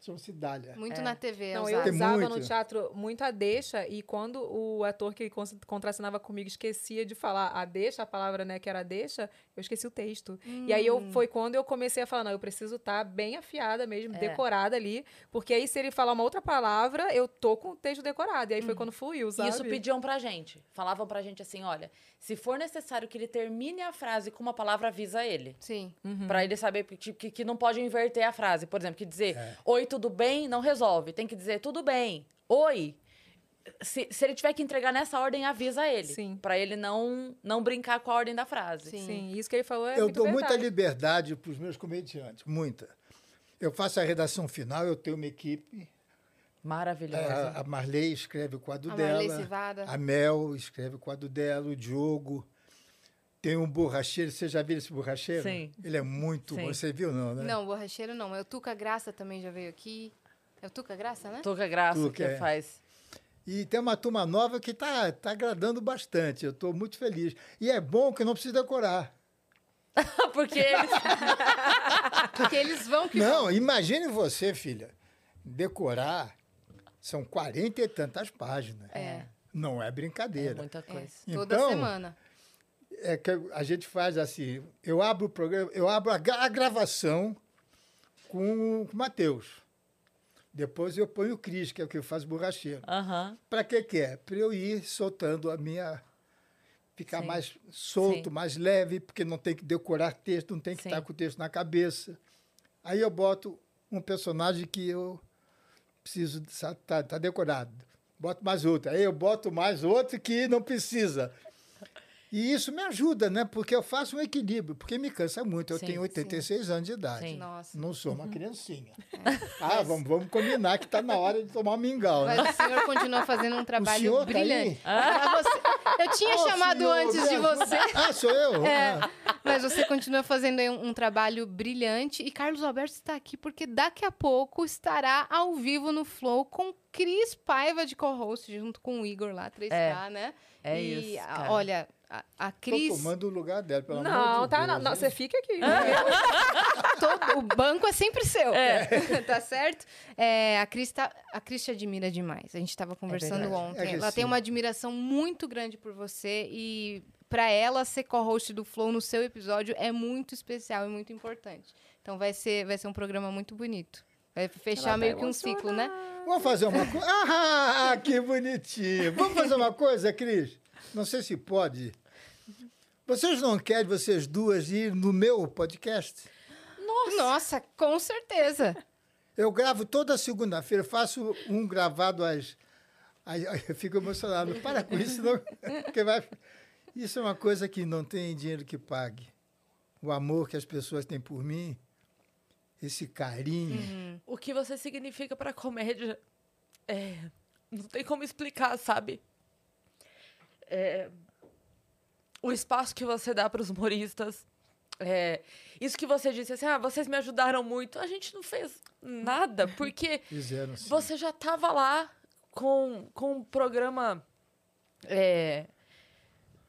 Chama-se 0.00 0.32
dália. 0.32 0.74
Muito 0.76 0.98
É. 0.98 1.02
na 1.04 1.14
TV. 1.14 1.52
Não, 1.52 1.68
eu 1.68 1.92
usava 1.92 2.16
no 2.22 2.30
muito. 2.30 2.46
teatro 2.46 2.90
muito 2.94 3.22
a 3.22 3.30
deixa, 3.30 3.86
e 3.86 4.00
quando 4.02 4.40
o 4.50 4.82
ator 4.82 5.12
que 5.12 5.28
con- 5.28 5.44
contracenava 5.66 6.18
comigo 6.18 6.48
esquecia 6.48 7.04
de 7.04 7.14
falar 7.14 7.48
a 7.48 7.66
deixa, 7.66 8.02
a 8.02 8.06
palavra, 8.06 8.42
né, 8.42 8.58
que 8.58 8.70
era 8.70 8.82
deixa, 8.82 9.28
eu 9.54 9.60
esqueci 9.60 9.86
o 9.86 9.90
texto. 9.90 10.40
E 10.66 10.72
aí 10.72 10.86
eu, 10.86 11.02
foi 11.12 11.26
quando 11.28 11.54
eu 11.54 11.62
comecei 11.62 12.02
a 12.02 12.06
falar, 12.06 12.24
não, 12.24 12.30
eu 12.32 12.38
preciso 12.38 12.76
estar 12.76 13.04
bem 13.04 13.36
afiada 13.36 13.86
mesmo, 13.86 14.14
É. 14.16 14.18
decorada 14.18 14.74
ali, 14.74 15.04
porque 15.30 15.52
aí 15.52 15.68
se 15.68 15.78
ele 15.78 15.90
falar 15.90 16.12
uma 16.12 16.22
outra 16.22 16.40
palavra, 16.40 17.14
eu 17.14 17.28
tô 17.28 17.54
com 17.58 17.72
o 17.72 17.76
texto 17.76 18.00
decorado. 18.02 18.52
E 18.52 18.54
aí 18.54 18.62
foi 18.62 18.74
quando 18.74 18.92
fluiu, 18.92 19.30
sabe? 19.30 19.50
Isso 19.50 19.62
pediam 19.64 20.00
pra 20.00 20.18
gente. 20.18 20.64
Falavam 20.72 21.06
pra 21.06 21.20
gente 21.20 21.42
assim, 21.42 21.62
olha, 21.62 21.90
se 22.20 22.36
for 22.36 22.58
necessário 22.58 23.08
que 23.08 23.16
ele 23.16 23.26
termine 23.26 23.80
a 23.80 23.92
frase 23.94 24.30
com 24.30 24.42
uma 24.42 24.52
palavra, 24.52 24.88
avisa 24.88 25.24
ele. 25.24 25.56
Sim. 25.58 25.92
Pra 26.28 26.44
ele 26.44 26.54
saber 26.54 26.84
que, 26.84 27.14
que, 27.14 27.30
que 27.30 27.44
não 27.44 27.56
pode 27.56 27.80
inverter 27.80 28.24
a 28.28 28.30
frase. 28.30 28.66
Por 28.66 28.78
exemplo, 28.78 28.96
que 28.98 29.06
dizer 29.06 29.36
É. 29.38 29.56
oi, 29.64 29.86
tudo 29.86 30.10
bem, 30.10 30.46
não 30.46 30.60
resolve. 30.60 31.14
Tem 31.14 31.26
que 31.26 31.34
dizer 31.34 31.60
tudo 31.60 31.82
bem, 31.82 32.26
oi. 32.46 32.94
Se, 33.82 34.06
se 34.10 34.24
ele 34.24 34.34
tiver 34.34 34.52
que 34.52 34.62
entregar 34.62 34.92
nessa 34.92 35.18
ordem, 35.18 35.46
avisa 35.46 35.86
ele. 35.88 36.08
Sim. 36.08 36.38
Pra 36.42 36.58
ele 36.58 36.76
não, 36.76 37.34
não 37.42 37.62
brincar 37.62 38.00
com 38.00 38.10
a 38.10 38.14
ordem 38.14 38.34
da 38.34 38.44
frase. 38.44 38.90
Sim. 38.90 39.06
Sim, 39.06 39.32
isso 39.32 39.48
que 39.48 39.56
ele 39.56 39.64
falou 39.64 39.88
é 39.88 39.96
eu 39.98 40.04
muito 40.04 40.14
dou 40.16 40.26
muita 40.28 40.48
verdade. 40.48 40.62
liberdade 40.62 41.36
para 41.36 41.50
os 41.50 41.58
meus 41.58 41.76
comediantes, 41.78 42.44
muita. 42.44 42.86
Eu 43.58 43.72
faço 43.72 43.98
a 43.98 44.02
redação 44.02 44.46
final, 44.46 44.86
eu 44.86 44.94
tenho 44.96 45.16
uma 45.16 45.26
equipe. 45.26 45.88
Maravilhoso. 46.62 47.22
É, 47.22 47.32
A, 47.32 47.60
a 47.60 47.64
Marley 47.64 48.12
escreve 48.12 48.56
o 48.56 48.60
quadro 48.60 48.92
A 48.92 48.94
dela. 48.94 49.22
Marley 49.22 49.30
Civada. 49.30 49.84
A 49.84 49.96
Mel 49.96 50.54
escreve 50.54 50.96
o 50.96 50.98
quadro 50.98 51.28
dela, 51.28 51.68
o 51.68 51.76
Diogo. 51.76 52.46
Tem 53.40 53.56
um 53.56 53.66
borracheiro, 53.66 54.30
você 54.30 54.48
já 54.48 54.62
viu 54.62 54.76
esse 54.76 54.92
borracheiro? 54.92 55.42
Sim. 55.42 55.72
Ele 55.82 55.96
é 55.96 56.02
muito 56.02 56.54
Sim. 56.54 56.62
bom. 56.62 56.74
Você 56.74 56.92
viu, 56.92 57.10
não, 57.10 57.34
né? 57.34 57.42
Não, 57.42 57.64
borracheiro 57.64 58.14
não. 58.14 58.34
É 58.34 58.40
o 58.40 58.44
Tuca 58.44 58.74
Graça 58.74 59.12
também 59.12 59.40
já 59.40 59.50
veio 59.50 59.70
aqui. 59.70 60.12
É 60.60 60.66
o 60.66 60.70
Tuca 60.70 60.94
Graça, 60.94 61.30
né? 61.30 61.40
Tuca 61.42 61.66
Graça 61.66 61.98
Tuca, 61.98 62.12
que 62.12 62.22
é. 62.22 62.36
faz. 62.36 62.82
E 63.46 63.64
tem 63.64 63.80
uma 63.80 63.96
turma 63.96 64.26
nova 64.26 64.60
que 64.60 64.72
está 64.72 65.10
tá 65.10 65.30
agradando 65.30 65.80
bastante. 65.80 66.44
Eu 66.44 66.50
estou 66.50 66.74
muito 66.74 66.98
feliz. 66.98 67.34
E 67.58 67.70
é 67.70 67.80
bom 67.80 68.12
que 68.12 68.24
não 68.24 68.34
precisa 68.34 68.60
decorar. 68.60 69.14
Porque 70.34 70.58
eles 70.58 70.90
Porque 72.36 72.56
eles 72.56 72.86
vão 72.86 73.08
que 73.08 73.18
Não, 73.18 73.50
imagine 73.50 74.06
você, 74.08 74.54
filha, 74.54 74.90
decorar. 75.44 76.36
São 77.00 77.24
40 77.24 77.80
e 77.82 77.88
tantas 77.88 78.30
páginas. 78.30 78.90
É. 78.94 79.24
Não 79.52 79.82
é 79.82 79.88
É 79.88 79.90
brincadeira. 79.90 80.54
muita 80.54 80.82
coisa. 80.82 81.10
toda 81.32 81.54
Então, 81.56 81.68
semana. 81.70 82.16
é 82.98 83.16
que 83.16 83.30
a 83.52 83.62
gente 83.62 83.86
faz 83.86 84.16
assim, 84.18 84.62
eu 84.82 85.02
abro 85.02 85.26
o 85.26 85.30
programa, 85.30 85.70
eu 85.72 85.88
abro 85.88 86.10
a, 86.12 86.18
gra- 86.18 86.42
a 86.44 86.48
gravação 86.48 87.36
com 88.28 88.82
o 88.82 88.88
Matheus. 88.92 89.60
Depois 90.52 90.96
eu 90.98 91.06
ponho 91.06 91.34
o 91.34 91.38
Cris, 91.38 91.72
que 91.72 91.80
é 91.80 91.84
o 91.84 91.88
que 91.88 92.02
faz 92.02 92.24
borracheiro. 92.24 92.82
Aham. 92.86 93.38
Para 93.48 93.64
que 93.64 93.82
que 93.82 93.98
é? 93.98 94.16
Para 94.16 94.36
eu 94.36 94.52
ir 94.52 94.84
soltando 94.84 95.50
a 95.50 95.56
minha 95.56 96.02
ficar 96.96 97.20
Sim. 97.22 97.26
mais 97.26 97.56
solto, 97.70 98.28
Sim. 98.28 98.34
mais 98.34 98.56
leve, 98.56 99.00
porque 99.00 99.24
não 99.24 99.38
tem 99.38 99.54
que 99.54 99.64
decorar 99.64 100.12
texto, 100.12 100.52
não 100.54 100.60
tem 100.60 100.76
que 100.76 100.82
Sim. 100.82 100.88
estar 100.90 101.00
com 101.02 101.12
o 101.12 101.16
texto 101.16 101.38
na 101.38 101.48
cabeça. 101.48 102.18
Aí 102.84 103.00
eu 103.00 103.08
boto 103.10 103.58
um 103.90 104.00
personagem 104.02 104.66
que 104.66 104.88
eu 104.88 105.18
preciso 106.10 106.42
estar 106.42 106.74
tá, 106.74 107.02
tá 107.02 107.18
decorado. 107.18 107.70
Boto 108.18 108.44
mais 108.44 108.64
outro. 108.64 108.90
Aí 108.90 109.02
eu 109.02 109.12
boto 109.12 109.52
mais 109.52 109.84
outro 109.84 110.18
que 110.20 110.48
não 110.48 110.60
precisa. 110.60 111.32
E 112.32 112.52
isso 112.52 112.70
me 112.70 112.80
ajuda, 112.82 113.28
né? 113.28 113.44
Porque 113.44 113.74
eu 113.74 113.82
faço 113.82 114.16
um 114.16 114.20
equilíbrio, 114.20 114.74
porque 114.76 114.96
me 114.98 115.10
cansa 115.10 115.42
muito. 115.44 115.72
Eu 115.72 115.78
Sim, 115.78 115.86
tenho 115.86 116.00
86 116.02 116.70
anos 116.70 116.86
de 116.86 116.92
idade. 116.92 117.20
Sim. 117.26 117.36
Nossa. 117.38 117.76
Não 117.78 117.92
sou 117.92 118.12
uma 118.12 118.28
criancinha. 118.28 118.92
Ah, 119.60 119.82
vamos, 119.82 120.08
vamos 120.08 120.28
combinar 120.30 120.78
que 120.78 120.86
está 120.86 121.02
na 121.02 121.16
hora 121.18 121.42
de 121.44 121.52
tomar 121.52 121.72
um 121.74 121.76
mingau, 121.76 122.24
né? 122.24 122.36
Mas 122.36 122.54
o 122.54 122.62
senhor 122.62 122.82
continua 122.86 123.26
fazendo 123.26 123.56
um 123.56 123.64
trabalho 123.64 124.12
tá 124.14 124.20
aí? 124.20 124.26
brilhante. 124.26 124.80
Ah, 124.84 125.42
você- 125.42 126.02
Eu 126.02 126.10
tinha 126.12 126.34
Ô, 126.34 126.48
chamado 126.48 126.78
senhor, 126.78 126.92
antes 126.96 127.28
de 127.28 127.36
você. 127.36 127.76
Ah, 127.94 128.12
sou 128.12 128.30
eu? 128.30 128.64
É, 128.64 128.92
Ah. 129.26 129.34
mas 129.44 129.62
você 129.62 129.84
continua 129.84 130.22
fazendo 130.22 130.60
um, 130.62 130.88
um 130.88 130.94
trabalho 130.94 131.46
brilhante. 131.46 132.22
E 132.22 132.30
Carlos 132.30 132.62
Alberto 132.62 132.94
está 132.94 133.14
aqui 133.14 133.36
porque 133.36 133.66
daqui 133.66 134.04
a 134.04 134.10
pouco 134.10 134.64
estará 134.64 135.26
ao 135.28 135.54
vivo 135.56 135.92
no 135.92 136.04
Flow 136.06 136.44
com 136.46 136.72
Cris 136.90 137.34
Paiva 137.34 137.84
de 137.84 137.94
co-host, 137.94 138.56
junto 138.58 138.80
com 138.80 139.02
o 139.02 139.06
Igor 139.06 139.32
lá, 139.34 139.50
3K, 139.50 140.08
né? 140.10 140.32
É 140.64 140.82
e, 140.82 141.14
isso, 141.16 141.22
a- 141.24 141.26
cara. 141.26 141.52
olha, 141.52 141.88
a, 142.10 142.24
a 142.36 142.50
Tô 142.50 142.58
Cris. 142.60 142.88
tomando 142.96 143.28
o 143.28 143.30
lugar 143.30 143.62
dela, 143.62 143.82
pelo 143.82 144.00
amor 144.00 144.10
Não, 144.10 144.42
de 144.42 144.50
tá, 144.50 144.56
Deus. 144.56 144.68
não, 144.68 144.78
não, 144.80 144.96
você 144.96 145.10
fica 145.10 145.38
aqui. 145.38 145.60
todo- 146.98 147.38
o 147.38 147.42
banco 147.42 147.86
é 147.86 147.92
sempre 147.92 148.24
seu. 148.26 148.52
tá 149.26 149.40
certo? 149.40 149.86
É, 150.16 150.60
a, 150.60 150.66
Cris 150.66 150.90
tá, 150.90 151.12
a 151.32 151.40
Cris 151.40 151.64
te 151.64 151.70
admira 151.70 152.10
demais. 152.10 152.54
A 152.54 152.58
gente 152.58 152.70
estava 152.70 152.96
conversando 152.96 153.42
verdade. 153.42 153.54
ontem. 153.62 153.80
É 153.82 153.86
que 153.86 153.94
ela 153.94 154.10
tem 154.10 154.22
sim. 154.22 154.26
uma 154.26 154.36
admiração 154.36 154.90
muito 154.90 155.46
grande 155.46 155.76
por 155.78 155.92
você 155.92 156.48
e 156.50 157.02
para 157.28 157.48
ela 157.48 157.84
ser 157.84 158.02
co-host 158.02 158.52
do 158.52 158.64
Flow 158.64 158.90
no 158.90 159.00
seu 159.00 159.22
episódio 159.22 159.72
é 159.78 159.92
muito 159.92 160.34
especial 160.34 160.86
e 160.86 160.88
muito 160.88 161.12
importante. 161.12 161.72
Então 162.02 162.18
vai 162.18 162.32
ser, 162.32 162.66
vai 162.66 162.76
ser 162.76 162.88
um 162.88 162.92
programa 162.92 163.30
muito 163.30 163.54
bonito. 163.54 164.04
Vai 164.34 164.48
fechar 164.48 164.82
Ela 164.82 164.90
tá 164.92 164.96
meio 164.96 165.16
que 165.16 165.24
um 165.24 165.32
ciclo, 165.32 165.72
né? 165.72 165.88
Vamos 166.26 166.42
fazer 166.42 166.66
uma 166.66 166.84
coisa. 166.86 167.06
Ah, 167.32 167.96
que 167.96 168.20
bonitinho. 168.20 169.12
Vamos 169.12 169.34
fazer 169.34 169.54
uma 169.54 169.72
coisa, 169.72 170.12
Cris? 170.12 170.58
Não 170.94 171.04
sei 171.04 171.22
se 171.22 171.36
pode. 171.36 171.92
Vocês 173.10 173.42
não 173.42 173.58
querem, 173.58 173.86
vocês 173.88 174.24
duas, 174.28 174.70
ir 174.70 174.94
no 174.94 175.12
meu 175.12 175.48
podcast? 175.48 176.30
Nossa, 177.16 177.60
com 177.76 177.98
certeza. 177.98 178.76
Eu 179.36 179.50
gravo 179.50 179.84
toda 179.84 180.16
segunda-feira, 180.16 180.84
faço 180.84 181.34
um 181.48 181.66
gravado 181.66 182.24
às. 182.24 182.56
Aí 183.26 183.42
eu 183.68 183.74
fico 183.74 183.96
emocionado. 183.96 184.54
Para 184.60 184.84
com 184.84 184.96
isso, 184.96 185.20
não. 185.24 185.36
porque 185.82 186.04
vai- 186.04 186.22
Isso 186.94 187.18
é 187.18 187.22
uma 187.22 187.34
coisa 187.34 187.68
que 187.68 187.84
não 187.84 188.04
tem 188.04 188.36
dinheiro 188.36 188.64
que 188.64 188.78
pague. 188.78 189.26
O 190.00 190.12
amor 190.12 190.48
que 190.48 190.56
as 190.56 190.64
pessoas 190.64 191.04
têm 191.04 191.18
por 191.18 191.42
mim, 191.42 191.76
esse 192.80 193.08
carinho. 193.08 194.22
O 194.24 194.36
que 194.36 194.54
você 194.54 194.78
significa 194.78 195.34
pra 195.34 195.52
comédia 195.52 196.16
é. 196.86 197.16
Não 197.72 197.82
tem 197.88 198.04
como 198.04 198.22
explicar, 198.22 198.78
sabe? 198.78 199.20
É, 200.68 201.10
o 202.42 202.52
espaço 202.52 202.94
que 202.94 203.04
você 203.04 203.34
dá 203.34 203.48
pros 203.48 203.70
humoristas. 203.70 204.46
É, 204.98 205.42
isso 205.80 205.96
que 205.96 206.06
você 206.06 206.32
disse 206.32 206.52
assim, 206.52 206.66
ah, 206.66 206.78
vocês 206.78 207.08
me 207.08 207.16
ajudaram 207.16 207.62
muito. 207.62 207.98
A 207.98 208.06
gente 208.06 208.34
não 208.34 208.42
fez 208.42 208.82
nada, 209.00 209.66
porque 209.68 210.18
Fizeram 210.28 210.74
você 210.76 211.16
já 211.16 211.30
estava 211.30 211.72
lá 211.72 212.10
com, 212.50 213.08
com 213.14 213.32
um 213.36 213.44
programa, 213.44 214.24
é, 215.06 215.66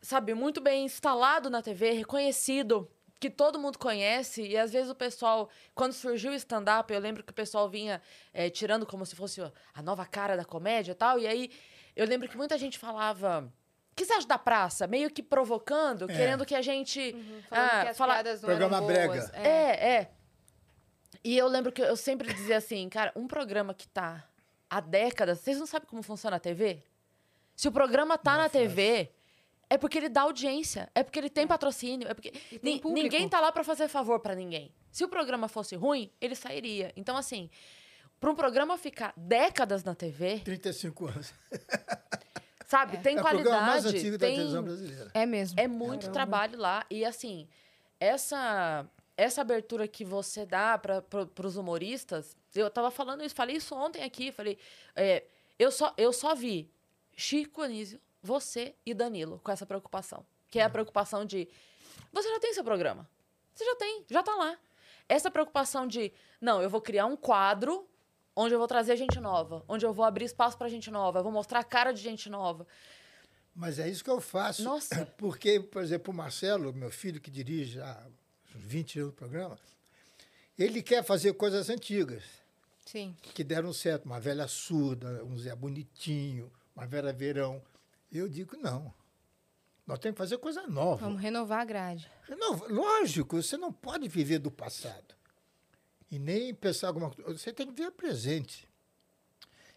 sabe, 0.01 0.33
muito 0.33 0.61
bem 0.61 0.85
instalado 0.85 1.49
na 1.49 1.61
TV, 1.61 1.91
reconhecido, 1.91 2.89
que 3.19 3.29
todo 3.29 3.59
mundo 3.59 3.77
conhece. 3.77 4.43
E 4.43 4.57
às 4.57 4.71
vezes 4.71 4.89
o 4.89 4.95
pessoal, 4.95 5.49
quando 5.75 5.93
surgiu 5.93 6.31
o 6.31 6.35
stand-up, 6.35 6.91
eu 6.91 6.99
lembro 6.99 7.23
que 7.23 7.31
o 7.31 7.35
pessoal 7.35 7.69
vinha 7.69 8.01
é, 8.33 8.49
tirando 8.49 8.85
como 8.85 9.05
se 9.05 9.15
fosse 9.15 9.41
a 9.73 9.81
nova 9.81 10.05
cara 10.05 10.37
da 10.37 10.45
comédia 10.45 10.93
e 10.93 10.95
tal. 10.95 11.19
E 11.19 11.27
aí 11.27 11.51
eu 11.95 12.07
lembro 12.07 12.29
que 12.29 12.37
muita 12.37 12.57
gente 12.57 12.79
falava. 12.79 13.51
Que 13.95 14.05
você 14.05 14.13
acha 14.13 14.27
da 14.27 14.37
praça? 14.37 14.87
Meio 14.87 15.09
que 15.09 15.21
provocando, 15.21 16.09
É. 16.09 16.15
querendo 16.15 16.45
que 16.45 16.55
a 16.55 16.61
gente. 16.61 17.11
Falando 17.49 17.69
ah, 17.69 17.81
que 17.83 17.87
as 17.89 17.97
fala- 17.97 18.13
piadas 18.15 18.41
não 18.41 18.47
Programa 18.47 18.77
eram 18.77 18.87
brega. 18.87 19.13
boas. 19.13 19.33
É. 19.33 19.47
É, 19.47 19.89
é. 19.95 20.11
E 21.23 21.37
eu 21.37 21.47
lembro 21.47 21.71
que 21.71 21.81
eu 21.81 21.95
sempre 21.95 22.33
dizia 22.33 22.57
assim, 22.57 22.87
cara, 22.89 23.11
um 23.15 23.27
programa 23.27 23.73
que 23.73 23.87
tá 23.87 24.23
há 24.69 24.79
décadas, 24.79 25.39
vocês 25.39 25.57
não 25.59 25.65
sabem 25.67 25.87
como 25.87 26.01
funciona 26.01 26.37
a 26.37 26.39
TV? 26.39 26.81
Se 27.55 27.67
o 27.67 27.71
programa 27.71 28.17
tá 28.17 28.37
na 28.37 28.49
TV, 28.49 29.11
é 29.69 29.77
porque 29.77 29.97
ele 29.99 30.09
dá 30.09 30.21
audiência, 30.21 30.89
é 30.95 31.03
porque 31.03 31.19
ele 31.19 31.29
tem 31.29 31.45
patrocínio, 31.45 32.07
é 32.07 32.13
porque 32.13 32.31
tem 32.59 32.81
ninguém 32.85 33.29
tá 33.29 33.39
lá 33.39 33.51
pra 33.51 33.63
fazer 33.63 33.87
favor 33.87 34.19
pra 34.19 34.33
ninguém. 34.33 34.73
Se 34.91 35.03
o 35.03 35.07
programa 35.09 35.47
fosse 35.47 35.75
ruim, 35.75 36.11
ele 36.19 36.33
sairia. 36.33 36.91
Então 36.95 37.15
assim, 37.15 37.49
para 38.19 38.31
um 38.31 38.35
programa 38.35 38.77
ficar 38.77 39.13
décadas 39.15 39.83
na 39.83 39.93
TV, 39.93 40.39
35 40.39 41.07
anos. 41.07 41.33
sabe, 42.71 42.97
tem 42.99 43.17
é 43.17 43.19
o 43.19 43.23
programa 43.23 43.61
mais 43.61 43.83
qualidade, 43.83 43.97
antigo 43.97 44.17
da 44.17 44.25
tem 44.25 44.35
televisão 44.35 44.63
brasileira. 44.63 45.11
É 45.13 45.25
mesmo. 45.25 45.59
é 45.59 45.67
muito 45.67 46.01
Caramba. 46.01 46.13
trabalho 46.13 46.59
lá. 46.59 46.85
E 46.89 47.03
assim, 47.03 47.47
essa 47.99 48.89
essa 49.17 49.41
abertura 49.41 49.87
que 49.87 50.03
você 50.03 50.45
dá 50.45 50.77
para 50.77 51.03
os 51.45 51.57
humoristas, 51.57 52.35
eu 52.55 52.69
tava 52.71 52.89
falando 52.89 53.23
isso, 53.23 53.35
falei 53.35 53.57
isso 53.57 53.75
ontem 53.75 54.03
aqui, 54.03 54.31
falei, 54.31 54.57
é, 54.95 55.25
eu, 55.59 55.69
só, 55.69 55.93
eu 55.95 56.11
só 56.11 56.33
vi 56.33 56.71
Chico 57.15 57.61
Anísio, 57.61 57.99
você 58.23 58.73
e 58.83 58.95
Danilo 58.95 59.39
com 59.43 59.51
essa 59.51 59.65
preocupação. 59.65 60.25
Que 60.49 60.59
é 60.59 60.63
a 60.63 60.69
preocupação 60.69 61.23
de, 61.23 61.47
você 62.11 62.29
já 62.29 62.39
tem 62.39 62.53
seu 62.53 62.63
programa. 62.63 63.07
Você 63.53 63.63
já 63.63 63.75
tem, 63.75 64.05
já 64.09 64.23
tá 64.23 64.33
lá. 64.33 64.57
Essa 65.07 65.29
preocupação 65.29 65.85
de, 65.85 66.11
não, 66.39 66.61
eu 66.61 66.69
vou 66.69 66.81
criar 66.81 67.05
um 67.05 67.15
quadro 67.15 67.87
onde 68.35 68.53
eu 68.53 68.59
vou 68.59 68.67
trazer 68.67 68.95
gente 68.95 69.19
nova, 69.19 69.63
onde 69.67 69.85
eu 69.85 69.93
vou 69.93 70.05
abrir 70.05 70.25
espaço 70.25 70.57
para 70.57 70.69
gente 70.69 70.89
nova, 70.89 71.19
eu 71.19 71.23
vou 71.23 71.31
mostrar 71.31 71.59
a 71.59 71.63
cara 71.63 71.91
de 71.91 72.01
gente 72.01 72.29
nova. 72.29 72.65
Mas 73.53 73.79
é 73.79 73.89
isso 73.89 74.03
que 74.03 74.09
eu 74.09 74.21
faço. 74.21 74.63
Nossa. 74.63 75.05
Porque, 75.17 75.59
por 75.59 75.81
exemplo, 75.83 76.13
o 76.13 76.15
Marcelo, 76.15 76.73
meu 76.73 76.91
filho 76.91 77.19
que 77.19 77.29
dirige 77.29 77.79
há 77.81 78.07
uns 78.55 78.63
20 78.63 78.99
anos 78.99 79.11
o 79.11 79.15
programa, 79.15 79.57
ele 80.57 80.81
quer 80.81 81.03
fazer 81.03 81.33
coisas 81.33 81.69
antigas, 81.69 82.23
Sim. 82.85 83.15
que 83.21 83.43
deram 83.43 83.73
certo. 83.73 84.05
Uma 84.05 84.19
velha 84.19 84.47
surda, 84.47 85.23
um 85.25 85.37
Zé 85.37 85.55
Bonitinho, 85.55 86.51
uma 86.75 86.85
Vera 86.85 87.11
Verão. 87.11 87.61
Eu 88.11 88.27
digo, 88.29 88.55
não. 88.57 88.93
Nós 89.85 89.99
temos 89.99 90.15
que 90.15 90.19
fazer 90.19 90.37
coisa 90.37 90.65
nova. 90.67 91.05
Vamos 91.05 91.21
renovar 91.21 91.59
a 91.59 91.65
grade. 91.65 92.09
Não, 92.29 92.55
lógico, 92.69 93.41
você 93.41 93.57
não 93.57 93.73
pode 93.73 94.07
viver 94.07 94.39
do 94.39 94.51
passado. 94.51 95.15
E 96.11 96.19
nem 96.19 96.53
pensar 96.53 96.87
alguma 96.89 97.09
coisa. 97.09 97.37
Você 97.39 97.53
tem 97.53 97.65
que 97.65 97.73
ver 97.81 97.91
presente. 97.91 98.67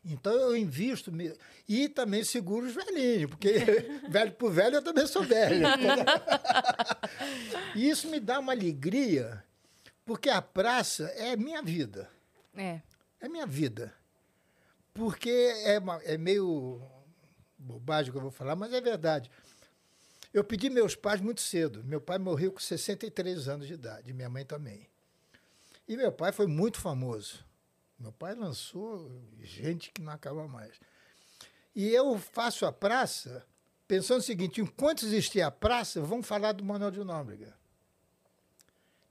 Então 0.05 0.33
eu 0.35 0.57
invisto. 0.57 1.11
me- 1.13 1.33
E 1.69 1.89
também 1.89 2.25
seguro 2.25 2.67
os 2.67 2.75
velhinhos, 2.75 3.31
porque 3.31 3.55
velho 4.11 4.33
por 4.33 4.51
velho 4.53 4.75
eu 4.77 4.83
também 4.83 5.07
sou 5.07 5.23
velho. 5.23 5.65
e 7.75 7.89
isso 7.89 8.09
me 8.09 8.21
dá 8.21 8.39
uma 8.41 8.53
alegria, 8.53 9.43
porque 10.05 10.29
a 10.29 10.43
praça 10.43 11.05
é 11.17 11.37
minha 11.37 11.63
vida. 11.63 12.09
É. 12.55 12.81
É 13.21 13.29
minha 13.29 13.47
vida. 13.47 13.93
Porque 14.93 15.31
é, 15.65 15.79
uma- 15.79 16.03
é 16.05 16.17
meio 16.19 16.81
bobagem 17.59 18.13
que 18.13 18.19
eu 18.19 18.23
vou 18.23 18.31
falar, 18.31 18.55
mas 18.57 18.73
é 18.73 18.81
verdade. 18.81 19.31
Eu 20.33 20.45
pedi 20.45 20.69
meus 20.69 20.95
pais 20.97 21.21
muito 21.21 21.41
cedo. 21.41 21.83
Meu 21.85 22.01
pai 22.01 22.19
morreu 22.19 22.53
com 22.53 22.59
63 22.61 23.49
anos 23.49 23.67
de 23.67 23.75
idade, 23.75 24.13
minha 24.13 24.29
mãe 24.29 24.45
também. 24.45 24.87
E 25.87 25.97
meu 25.97 26.11
pai 26.13 26.33
foi 26.33 26.47
muito 26.47 26.81
famoso. 26.81 27.45
Meu 27.99 28.13
pai 28.13 28.35
lançou 28.35 29.11
gente 29.41 29.91
que 29.93 30.03
não 30.03 30.13
acaba 30.13 30.47
mais. 30.49 30.79
E 31.75 31.89
eu 31.89 32.19
faço 32.19 32.65
a 32.67 32.73
praça 32.73 33.45
pensando 33.87 34.21
o 34.21 34.25
seguinte: 34.25 34.61
enquanto 34.61 35.05
existir 35.05 35.43
a 35.43 35.51
praça, 35.51 36.01
vamos 36.01 36.27
falar 36.27 36.53
do 36.53 36.65
Manuel 36.65 36.91
de 36.91 37.03
Nóbrega. 37.05 37.55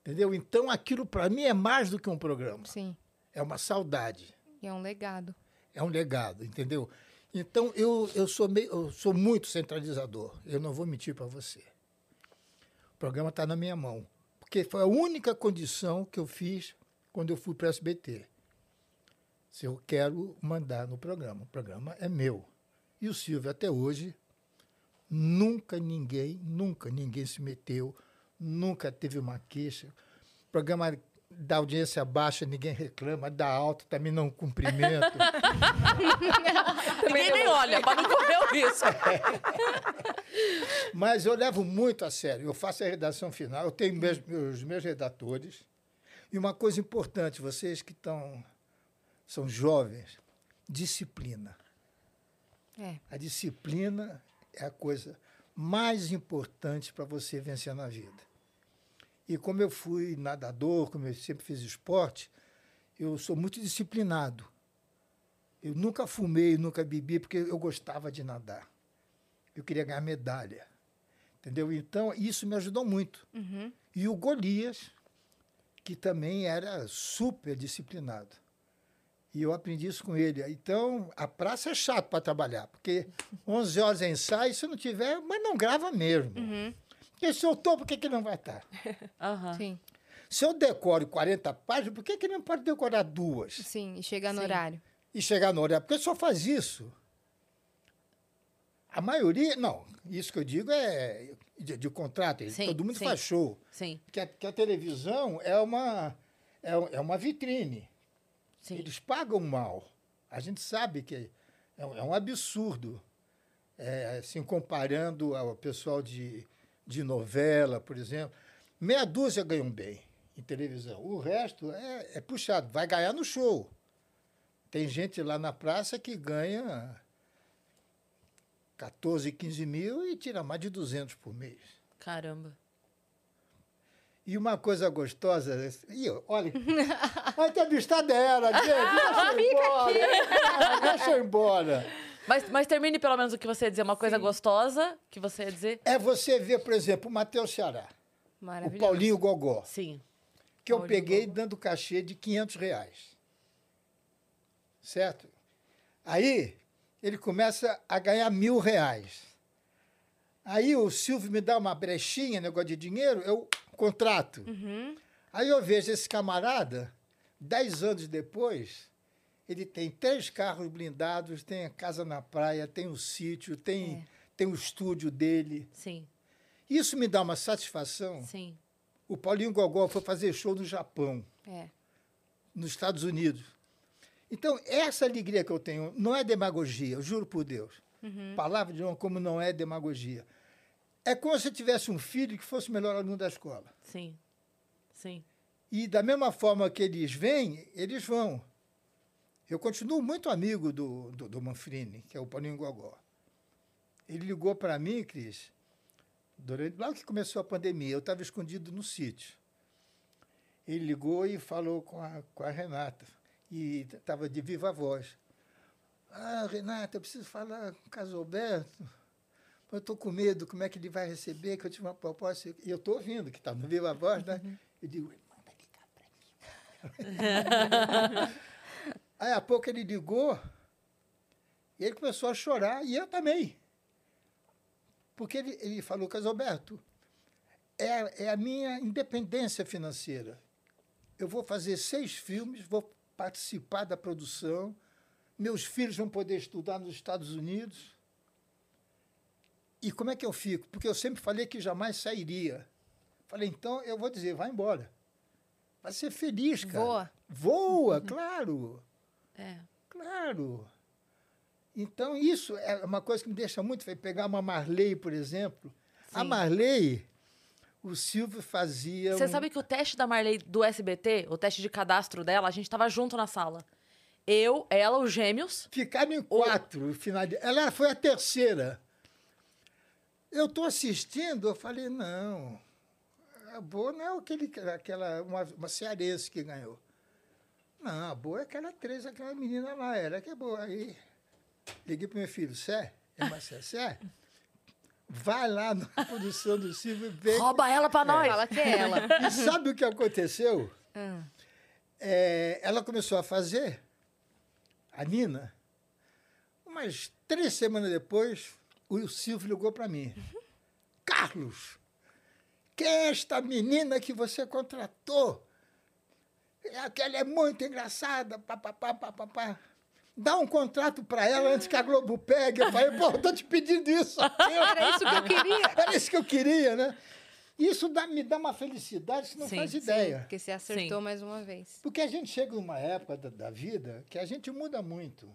Entendeu? 0.02 0.34
Então 0.34 0.70
aquilo 0.70 1.06
para 1.06 1.30
mim 1.30 1.44
é 1.44 1.54
mais 1.54 1.90
do 1.90 2.00
que 2.00 2.10
um 2.10 2.18
programa. 2.18 2.66
Sim. 2.66 2.95
É 3.32 3.41
uma 3.41 3.58
saudade, 3.58 4.36
E 4.62 4.68
é 4.68 4.74
um 4.74 4.82
legado. 4.82 5.34
é 5.74 5.82
um 5.82 5.88
legado, 5.88 6.44
entendeu? 6.44 6.88
Então 7.34 7.72
eu, 7.74 8.08
eu, 8.14 8.28
sou, 8.28 8.48
meio, 8.48 8.70
eu 8.70 8.91
sou 8.91 9.12
muito 9.12 9.48
centralizador, 9.48 10.40
eu 10.45 10.60
não 10.60 10.72
vou 10.72 10.86
mentir 10.86 11.16
para 11.16 11.26
você. 11.26 11.64
O 12.94 12.98
programa 13.00 13.30
está 13.30 13.48
na 13.48 13.56
minha 13.56 13.76
mão, 13.76 14.06
porque 14.54 14.70
foi 14.70 14.84
a 14.84 14.86
única 14.86 15.34
condição 15.34 16.06
que 16.06 16.20
eu 16.20 16.28
fiz 16.28 16.76
quando 17.12 17.32
eu 17.32 17.36
fui 17.36 17.56
para 17.56 17.66
o 17.66 17.70
SBT. 17.72 18.24
Se 19.50 19.66
eu 19.66 19.82
quero 19.88 20.38
mandar 20.40 20.88
no 20.88 20.96
programa, 20.96 21.42
o 21.42 21.48
programa 21.48 21.96
é 22.00 22.08
meu. 22.08 22.46
E 23.02 23.10
o 23.10 23.16
Silvio, 23.16 23.50
até 23.50 23.72
hoje, 23.72 24.16
nunca 25.10 25.80
ninguém, 25.80 26.40
nunca 26.44 26.92
ninguém 26.92 27.26
se 27.26 27.42
meteu, 27.42 27.96
nunca 28.40 28.92
teve 28.92 29.18
uma 29.18 29.40
queixa. 29.50 29.88
O 29.88 30.52
programa 30.52 30.96
da 31.38 31.57
audiência 31.57 32.03
baixa, 32.05 32.45
ninguém 32.45 32.73
reclama, 32.73 33.30
da 33.30 33.47
alta 33.47 33.85
também 33.89 34.11
não 34.11 34.30
cumprimento. 34.30 35.18
Ninguém 37.05 37.31
nem 37.31 37.47
olha, 37.47 37.81
para 37.81 38.01
não 38.01 38.10
correr 38.10 38.38
o 38.38 38.53
risco. 38.53 38.88
Mas 40.93 41.26
eu 41.26 41.35
levo 41.35 41.64
muito 41.64 42.05
a 42.05 42.11
sério. 42.11 42.45
Eu 42.45 42.53
faço 42.53 42.84
a 42.84 42.88
redação 42.88 43.31
final, 43.31 43.65
eu 43.65 43.72
tenho 43.72 43.95
meus, 43.95 44.19
meus, 44.19 44.64
meus 44.64 44.84
redatores. 44.84 45.65
E 46.31 46.38
uma 46.38 46.53
coisa 46.53 46.80
importante, 46.80 47.41
vocês 47.41 47.81
que 47.81 47.91
estão 47.91 48.43
são 49.27 49.47
jovens, 49.47 50.18
disciplina. 50.68 51.57
É. 52.77 52.97
A 53.10 53.18
disciplina 53.18 54.22
é 54.53 54.65
a 54.65 54.72
coisa 54.72 55.18
mais 55.55 56.11
importante 56.11 56.91
para 56.91 57.05
você 57.05 57.39
vencer 57.39 57.73
na 57.76 57.88
vida. 57.88 58.32
E 59.28 59.38
como 59.38 59.62
eu 59.62 59.70
fui 59.70 60.16
nadador, 60.16 60.90
como 60.90 61.08
eu 61.08 61.14
sempre 61.14 61.45
fiz 61.45 61.62
esporte, 61.62 62.30
eu 63.00 63.18
sou 63.18 63.36
muito 63.36 63.60
disciplinado. 63.60 64.45
Eu 65.62 65.74
nunca 65.74 66.06
fumei, 66.06 66.58
nunca 66.58 66.84
bebi, 66.84 67.20
porque 67.20 67.38
eu 67.38 67.58
gostava 67.58 68.12
de 68.12 68.24
nadar. 68.24 68.70
Eu 69.56 69.64
queria 69.64 69.86
ganhar 69.86 70.02
medalha. 70.02 70.68
Entendeu? 71.40 71.72
Então, 71.72 72.14
isso 72.14 72.45
me 72.45 72.56
ajudou 72.56 72.84
muito. 72.84 73.26
Uhum. 73.34 73.72
E 73.95 74.08
o 74.08 74.16
Golias, 74.16 74.91
que 75.84 75.95
também 75.95 76.48
era 76.48 76.88
super 76.88 77.56
disciplinado. 77.56 78.36
E 79.34 79.41
eu 79.41 79.52
aprendi 79.52 79.88
isso 79.88 80.04
com 80.04 80.16
ele. 80.16 80.44
Então, 80.52 81.10
a 81.16 81.28
praça 81.28 81.72
é 81.72 81.76
chato 81.76 82.08
para 82.08 82.22
trabalhar, 82.22 82.68
porque 82.68 83.08
11 83.48 83.80
horas 83.80 84.02
é 84.02 84.10
ensaio, 84.10 84.54
se 84.54 84.68
não 84.68 84.78
tiver, 84.78 85.20
mas 85.22 85.41
não 85.41 85.58
grava 85.58 85.91
mesmo. 85.91 86.32
Uhum. 86.38 86.74
Porque 87.24 87.34
se 87.40 87.45
eu 87.45 87.54
estou, 87.54 87.78
por 87.78 87.88
que, 87.88 87.95
que 87.95 88.08
ele 88.08 88.16
não 88.16 88.22
vai 88.22 88.36
estar? 88.36 88.68
Aham. 89.22 89.54
Sim. 89.54 89.80
Se 90.30 90.44
eu 90.44 90.54
decoro 90.54 91.08
40 91.08 91.54
páginas, 91.54 91.94
por 91.94 92.04
que, 92.04 92.18
que 92.18 92.26
ele 92.26 92.34
não 92.34 92.41
pode 92.41 92.64
decorar 92.64 93.04
duas 93.04 93.54
Sim. 93.54 93.95
E 93.98 94.04
chegar 94.04 94.34
no 94.34 94.40
Sim. 94.40 94.44
horário. 94.45 94.82
e 95.14 95.22
chegar 95.22 95.54
no 95.54 95.62
horário? 95.62 95.86
Porque 95.88 96.04
só 96.04 96.14
faz 96.14 96.45
isso. 96.45 96.91
A 98.90 99.00
maioria, 99.00 99.56
não, 99.56 99.86
isso 100.10 100.34
que 100.34 100.40
eu 100.40 100.44
digo 100.44 100.70
é 100.70 101.32
de, 101.58 101.78
de 101.78 101.90
contrato, 101.90 102.48
Sim, 102.50 102.66
todo 102.66 102.84
mundo 102.84 102.98
sim. 102.98 103.06
faz 103.06 103.22
show. 103.22 103.58
Sim, 103.72 104.02
Que 104.12 104.20
a, 104.20 104.28
que 104.28 104.45
a 104.45 104.52
televisão 104.52 105.40
é 105.44 105.58
uma, 105.58 106.14
é, 106.62 106.72
é 106.74 107.00
uma 107.00 107.18
vitrine. 107.18 107.90
sim. 108.62 108.76
Eles 108.76 109.00
pagam 109.00 109.40
mal. 109.40 109.88
A 110.30 110.41
gente 110.41 110.60
sabe 110.62 111.02
que 111.04 111.32
é 111.78 111.86
um, 111.86 111.95
é 111.98 112.04
um 112.04 112.14
absurdo. 112.14 113.02
É, 113.78 114.18
assim, 114.20 114.44
comparando 114.44 115.36
ao 115.36 115.56
pessoal 115.56 116.02
de, 116.02 116.45
de 116.85 117.03
novela, 117.03 117.80
por 117.80 117.97
exemplo. 117.97 118.35
Meia 118.80 119.05
dúzia 119.05 119.43
ganham 119.43 119.69
bem 119.69 120.01
em 120.38 120.41
televisão. 120.41 120.99
O 121.01 121.19
resto 121.19 121.72
é, 121.72 122.11
é 122.15 122.22
puxado. 122.22 122.69
Vai 122.72 122.85
ganhar 122.88 123.14
no 123.14 123.23
show. 123.23 123.69
Tem 124.69 124.88
gente 124.88 125.22
lá 125.22 125.38
na 125.38 125.53
praça 125.53 125.99
que 125.99 126.15
ganha 126.15 126.99
14, 128.77 129.31
15 129.31 129.65
mil 129.65 130.05
e 130.10 130.15
tira 130.15 130.43
mais 130.43 130.60
de 130.60 130.69
200 130.69 131.15
por 131.15 131.34
mês. 131.34 131.60
Caramba. 131.99 132.57
E 134.26 134.38
uma 134.38 134.57
coisa 134.57 134.89
gostosa, 134.89 135.53
e 135.89 136.05
eu- 136.07 136.23
olha, 136.27 136.51
a 137.38 137.47
entrevistada 137.47 138.14
era, 138.14 138.51
gente, 138.53 138.65
deixa 138.65 139.31
eu 139.31 139.43
embora, 139.51 140.81
deixa 140.81 141.11
eu 141.11 141.23
embora. 141.26 141.85
Mas, 142.28 142.50
mas 142.50 142.68
termine 142.68 142.98
pelo 143.00 143.18
menos 143.18 143.34
o 143.34 143.38
que 143.38 143.48
você 143.48 143.66
ia 143.66 143.72
dizer, 143.72 143.84
uma 143.84 143.95
coisa 143.95 144.18
gostosa 144.18 144.98
que 145.10 145.20
você 145.20 145.44
ia 145.44 145.52
dizer. 145.52 145.82
É 145.84 145.98
você 146.00 146.40
ver, 146.40 146.60
por 146.60 146.74
exemplo, 146.74 147.10
o 147.10 147.14
Matheus 147.14 147.52
Ceará, 147.52 147.88
o. 148.41 148.80
Paulinho 148.80 149.18
Gogó, 149.18 149.64
Sim. 149.66 150.02
que 150.64 150.72
eu 150.72 150.80
Paulinho 150.80 151.00
peguei 151.02 151.22
Gogó. 151.22 151.34
dando 151.34 151.58
cachê 151.58 152.02
de 152.02 152.16
500 152.16 152.56
reais. 152.56 153.18
Certo? 154.82 155.28
Aí, 156.06 156.56
ele 157.02 157.18
começa 157.18 157.80
a 157.88 158.00
ganhar 158.00 158.30
mil 158.30 158.60
reais. 158.60 159.24
Aí 160.45 160.76
o 160.76 160.90
Silvio 160.90 161.32
me 161.32 161.40
dá 161.40 161.58
uma 161.58 161.74
brechinha, 161.74 162.41
negócio 162.41 162.68
de 162.68 162.76
dinheiro, 162.76 163.22
eu 163.22 163.48
contrato. 163.78 164.44
Uhum. 164.48 164.95
Aí 165.32 165.48
eu 165.48 165.62
vejo 165.62 165.91
esse 165.91 166.08
camarada, 166.08 166.94
dez 167.40 167.82
anos 167.82 168.08
depois, 168.08 168.90
ele 169.48 169.65
tem 169.65 169.90
três 169.91 170.30
carros 170.30 170.68
blindados, 170.68 171.44
tem 171.44 171.65
a 171.65 171.70
casa 171.70 172.03
na 172.06 172.22
praia, 172.22 172.68
tem 172.68 172.88
um 172.88 172.95
sítio, 172.95 173.57
tem, 173.57 174.06
tem 174.38 174.48
o 174.48 174.53
estúdio 174.56 175.11
dele. 175.11 175.68
Sim, 175.74 176.07
Isso 176.70 176.98
me 176.98 177.07
dá 177.07 177.22
uma 177.22 177.36
satisfação. 177.36 178.26
sim. 178.26 178.57
O 179.07 179.18
Paulinho 179.18 179.52
Gogol 179.52 179.88
foi 179.90 180.02
fazer 180.02 180.34
show 180.34 180.56
no 180.56 180.64
Japão, 180.64 181.24
É. 181.45 181.68
nos 182.56 182.72
Estados 182.72 183.03
Unidos. 183.03 183.44
Então, 184.32 184.57
essa 184.65 185.06
alegria 185.06 185.44
que 185.44 185.52
eu 185.52 185.60
tenho 185.60 185.94
não 185.98 186.15
é 186.15 186.24
demagogia, 186.24 186.95
eu 186.95 187.02
juro 187.02 187.26
por 187.26 187.44
Deus. 187.44 187.82
Palavra 188.36 188.74
de 188.74 188.84
honra 188.84 188.95
como 188.95 189.20
não 189.20 189.40
é 189.40 189.53
demagogia. 189.53 190.26
É 191.06 191.14
como 191.15 191.38
se 191.40 191.48
eu 191.48 191.52
tivesse 191.53 191.91
um 191.91 191.99
filho 191.99 192.38
que 192.38 192.44
fosse 192.44 192.70
o 192.70 192.74
melhor 192.74 192.95
aluno 192.95 193.15
da 193.18 193.28
escola. 193.28 193.65
Sim. 193.82 194.18
Sim. 194.94 195.24
E 195.72 195.88
da 195.88 196.02
mesma 196.02 196.32
forma 196.32 196.70
que 196.70 196.82
eles 196.84 197.14
vêm, 197.14 197.68
eles 197.76 198.03
vão. 198.06 198.44
Eu 199.49 199.60
continuo 199.60 200.02
muito 200.02 200.30
amigo 200.30 200.72
do, 200.72 201.11
do, 201.11 201.28
do 201.28 201.41
Manfrini, 201.41 202.02
que 202.03 202.18
é 202.18 202.20
o 202.20 202.26
Paulinho 202.26 202.57
Gogó. 202.57 202.98
Ele 204.07 204.26
ligou 204.26 204.56
para 204.56 204.80
mim, 204.80 205.03
Cris, 205.03 205.52
durante, 206.38 206.78
logo 206.78 206.94
que 206.94 207.03
começou 207.03 207.41
a 207.41 207.44
pandemia, 207.44 207.91
eu 207.91 207.99
estava 207.99 208.22
escondido 208.22 208.72
no 208.72 208.84
sítio. 208.84 209.36
Ele 210.68 210.86
ligou 210.86 211.26
e 211.26 211.38
falou 211.38 211.82
com 211.82 212.02
a, 212.02 212.24
com 212.34 212.44
a 212.44 212.49
Renata, 212.49 213.06
e 213.52 213.86
estava 213.91 214.30
de 214.30 214.41
viva 214.41 214.72
voz. 214.72 215.18
Ah, 216.10 216.48
Renata, 216.49 216.98
eu 216.98 217.02
preciso 217.02 217.26
falar 217.26 217.74
com 217.74 217.88
o 217.88 217.90
Casalberto. 217.90 218.90
Eu 219.72 219.80
estou 219.80 219.98
com 219.98 220.11
medo, 220.11 220.45
como 220.45 220.61
é 220.61 220.70
que 220.70 220.78
ele 220.78 220.90
vai 220.90 221.07
receber, 221.07 221.57
que 221.57 221.65
eu 221.65 221.72
tive 221.72 221.88
uma 221.88 221.95
proposta. 221.95 222.53
E 222.64 222.70
eu 222.70 222.78
estou 222.78 222.95
ouvindo, 222.95 223.32
que 223.32 223.40
está 223.40 223.56
no 223.56 223.68
viva 223.68 223.91
voz, 223.94 224.24
né? 224.24 224.40
Eu 224.80 224.88
digo, 224.88 225.07
manda 225.07 225.52
ligar 225.57 225.88
para 225.95 226.07
mim. 228.28 228.34
Aí, 229.24 229.32
a 229.32 229.40
pouco 229.40 229.70
ele 229.70 229.84
ligou 229.84 230.38
e 231.80 231.86
ele 231.86 231.95
começou 231.95 232.28
a 232.28 232.34
chorar, 232.34 232.84
e 232.84 232.94
eu 232.94 233.08
também. 233.08 233.58
Porque 235.16 235.38
ele, 235.38 235.58
ele 235.62 235.82
falou, 235.82 236.10
Casalberto, 236.10 236.78
é, 237.78 238.26
é 238.26 238.30
a 238.30 238.36
minha 238.36 238.78
independência 238.80 239.66
financeira. 239.66 240.38
Eu 241.18 241.26
vou 241.30 241.41
fazer 241.41 241.78
seis 241.78 242.18
filmes, 242.18 242.66
vou 242.66 242.94
participar 243.16 243.86
da 243.86 243.95
produção, 243.95 244.76
meus 245.40 245.64
filhos 245.64 245.95
vão 245.95 246.10
poder 246.10 246.36
estudar 246.36 246.78
nos 246.78 246.94
Estados 246.94 247.34
Unidos. 247.34 247.95
E 249.82 249.90
como 249.90 250.12
é 250.12 250.18
que 250.18 250.26
eu 250.26 250.34
fico? 250.34 250.68
Porque 250.68 250.88
eu 250.88 250.95
sempre 250.95 251.22
falei 251.22 251.45
que 251.45 251.62
jamais 251.62 251.95
sairia. 251.95 252.68
Falei, 253.28 253.48
então 253.48 253.82
eu 253.84 253.98
vou 253.98 254.10
dizer, 254.10 254.36
vai 254.36 254.50
embora. 254.50 254.91
Vai 255.82 255.94
ser 255.94 256.12
feliz, 256.12 256.66
cara. 256.66 256.84
Voa. 256.84 257.12
Voa, 257.30 258.02
claro. 258.02 258.84
É. 259.38 259.57
Claro. 259.89 260.65
Então, 261.76 262.15
isso 262.15 262.55
é 262.57 262.85
uma 262.85 263.01
coisa 263.01 263.23
que 263.23 263.30
me 263.30 263.35
deixa 263.35 263.64
muito. 263.64 263.84
Foi 263.84 263.95
pegar 263.95 264.27
uma 264.27 264.41
Marley, 264.41 264.95
por 264.95 265.11
exemplo. 265.14 265.73
A 266.14 266.22
Sim. 266.22 266.27
Marley, 266.27 267.07
o 267.81 267.95
Silvio 267.95 268.41
fazia. 268.41 269.18
Você 269.18 269.26
um- 269.26 269.30
sabe 269.30 269.49
que 269.49 269.57
o 269.57 269.64
teste 269.64 269.97
da 269.97 270.05
Marley 270.05 270.38
do 270.38 270.64
SBT, 270.64 271.27
o 271.30 271.38
teste 271.38 271.61
de 271.61 271.69
cadastro 271.69 272.23
dela, 272.23 272.47
a 272.47 272.51
gente 272.51 272.69
tava 272.69 272.88
junto 272.89 273.18
na 273.18 273.26
sala. 273.27 273.65
Eu, 274.26 274.65
ela, 274.69 274.99
os 274.99 275.11
gêmeos. 275.11 275.68
Ficaram 275.72 276.14
em 276.14 276.22
quatro. 276.22 276.93
Final 276.93 277.26
de... 277.27 277.35
Ela 277.41 277.72
foi 277.72 277.89
a 277.89 277.95
terceira. 277.95 278.80
Eu 280.31 280.45
estou 280.45 280.64
assistindo, 280.64 281.49
eu 281.49 281.55
falei, 281.55 281.89
não. 281.89 282.60
A 283.53 283.60
boa 283.61 283.91
não 283.91 284.01
é 284.01 284.18
aquele, 284.18 284.51
aquela, 284.72 285.22
uma, 285.23 285.43
uma 285.57 285.68
cearense 285.68 286.31
que 286.31 286.41
ganhou. 286.43 286.80
Não, 287.84 288.11
a 288.11 288.15
boa 288.15 288.39
é 288.39 288.43
aquela 288.43 288.72
três, 288.72 289.05
aquela 289.05 289.35
menina 289.35 289.73
lá, 289.73 289.97
era 289.97 290.22
que 290.22 290.30
é 290.30 290.35
boa. 290.35 290.64
Aí 290.64 290.95
liguei 291.85 292.07
para 292.07 292.19
meu 292.19 292.27
filho, 292.30 292.55
Sé, 292.55 292.93
é 293.18 293.26
Marcelo, 293.26 293.61
Sé, 293.61 293.99
vai 295.10 295.49
lá 295.49 295.76
na 295.76 295.85
produção 296.05 296.57
do 296.57 296.73
Silvio 296.73 297.07
e 297.07 297.10
vê. 297.10 297.38
Rouba 297.38 297.69
ela 297.69 297.89
pra 297.89 298.05
nós. 298.05 298.27
Fala 298.30 298.47
que 298.47 298.60
é 298.60 298.77
ela. 298.77 298.99
E 299.27 299.31
sabe 299.31 299.69
o 299.69 299.76
que 299.76 299.85
aconteceu? 299.85 300.72
Ah. 300.95 301.23
É, 301.99 302.60
ela 302.61 302.84
começou 302.84 303.18
a 303.18 303.23
fazer, 303.23 303.81
a 304.91 305.03
Nina, 305.03 305.51
umas 306.64 307.11
três 307.27 307.55
semanas 307.55 307.89
depois, 307.89 308.55
o 308.88 309.07
Silvio 309.07 309.47
ligou 309.49 309.72
para 309.72 309.88
mim. 309.88 310.14
Carlos, 311.03 311.80
quem 312.76 312.85
é 312.85 313.10
esta 313.10 313.41
menina 313.41 313.99
que 313.99 314.14
você 314.14 314.45
contratou? 314.45 315.43
É 316.65 316.80
Aquela 316.80 317.18
é 317.18 317.23
muito 317.23 317.64
engraçada, 317.64 318.40
papapá, 318.40 318.94
papapá. 318.94 319.60
Dá 320.15 320.38
um 320.38 320.45
contrato 320.45 321.03
para 321.03 321.27
ela 321.27 321.49
antes 321.49 321.68
que 321.68 321.76
a 321.76 321.81
Globo 321.81 322.18
pegue. 322.18 322.61
Eu 322.61 322.72
falei, 322.72 322.98
pô, 322.98 323.10
eu 323.11 323.22
tô 323.22 323.34
te 323.34 323.44
pedindo 323.44 323.90
isso. 323.90 324.19
Era 324.22 324.90
isso 324.91 324.99
que 324.99 325.15
eu 325.15 325.23
queria. 325.23 325.68
Era 325.76 325.95
isso 325.95 326.10
que 326.10 326.18
eu 326.18 326.23
queria, 326.23 326.76
né? 326.76 326.98
Isso 327.57 327.88
dá- 327.90 328.07
me 328.07 328.23
dá 328.23 328.38
uma 328.38 328.53
felicidade, 328.53 329.27
você 329.27 329.38
não 329.38 329.48
Sim, 329.48 329.57
faz 329.57 329.72
sim, 329.72 329.77
ideia. 329.77 330.19
Porque 330.19 330.40
você 330.40 330.52
acertou 330.52 330.98
Sim. 330.99 331.03
mais 331.03 331.22
uma 331.22 331.44
vez. 331.44 331.80
Porque 331.81 332.02
a 332.02 332.07
gente 332.07 332.27
chega 332.30 332.52
numa 332.53 332.77
época 332.80 333.18
da, 333.18 333.30
da 333.30 333.49
vida 333.49 334.03
que 334.10 334.18
a 334.19 334.26
gente 334.26 334.49
muda 334.52 334.81
muito. 334.81 335.34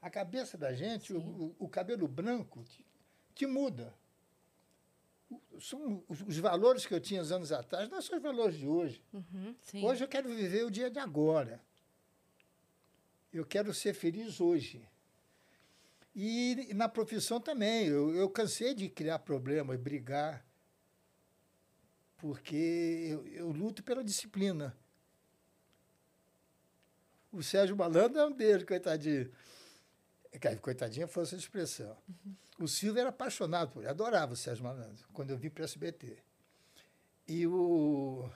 A 0.00 0.10
cabeça 0.10 0.56
da 0.58 0.72
gente, 0.72 1.12
o, 1.12 1.18
o- 1.20 1.56
o 1.60 1.68
cabelo 1.68 2.06
branco, 2.08 2.64
te, 2.64 2.84
te 3.34 3.46
muda. 3.46 3.92
São 5.60 6.04
os, 6.08 6.22
os 6.22 6.38
valores 6.38 6.86
que 6.86 6.94
eu 6.94 7.00
tinha 7.00 7.20
uns 7.20 7.30
anos 7.30 7.52
atrás, 7.52 7.88
não 7.88 8.00
são 8.00 8.16
os 8.16 8.22
valores 8.22 8.56
de 8.56 8.66
hoje. 8.66 9.02
Sim. 9.62 9.84
Hoje 9.84 10.04
eu 10.04 10.08
quero 10.08 10.28
viver 10.28 10.64
o 10.64 10.70
dia 10.70 10.90
de 10.90 10.98
agora. 10.98 11.60
Eu 13.32 13.46
quero 13.46 13.72
ser 13.72 13.94
feliz 13.94 14.40
hoje. 14.40 14.86
E 16.14 16.72
na 16.74 16.88
profissão 16.88 17.40
também. 17.40 17.86
Eu, 17.86 18.14
eu 18.14 18.28
cansei 18.28 18.74
de 18.74 18.88
criar 18.88 19.20
problemas, 19.20 19.78
brigar, 19.78 20.44
porque 22.18 23.08
eu, 23.10 23.26
eu 23.26 23.50
luto 23.50 23.82
pela 23.82 24.04
disciplina. 24.04 24.76
O 27.32 27.42
Sérgio 27.42 27.74
Malandro 27.74 28.20
é 28.20 28.26
um 28.26 28.32
deles, 28.32 28.64
coitadinho. 28.64 29.32
Cara, 30.40 30.56
Coitadinha 30.56 31.06
foi 31.06 31.22
essa 31.24 31.36
expressão. 31.36 31.96
O 32.58 32.66
Silvio 32.66 33.00
era 33.00 33.10
apaixonado 33.10 33.70
por 33.70 33.80
ele, 33.80 33.88
adorava 33.88 34.32
o 34.32 34.36
Sérgio 34.36 34.64
Malandro, 34.64 35.06
quando 35.12 35.30
eu 35.30 35.38
vim 35.38 35.50
para 35.50 35.62
o 35.62 35.64
SBT. 35.64 36.18
E 37.28 37.46
o 37.46 38.28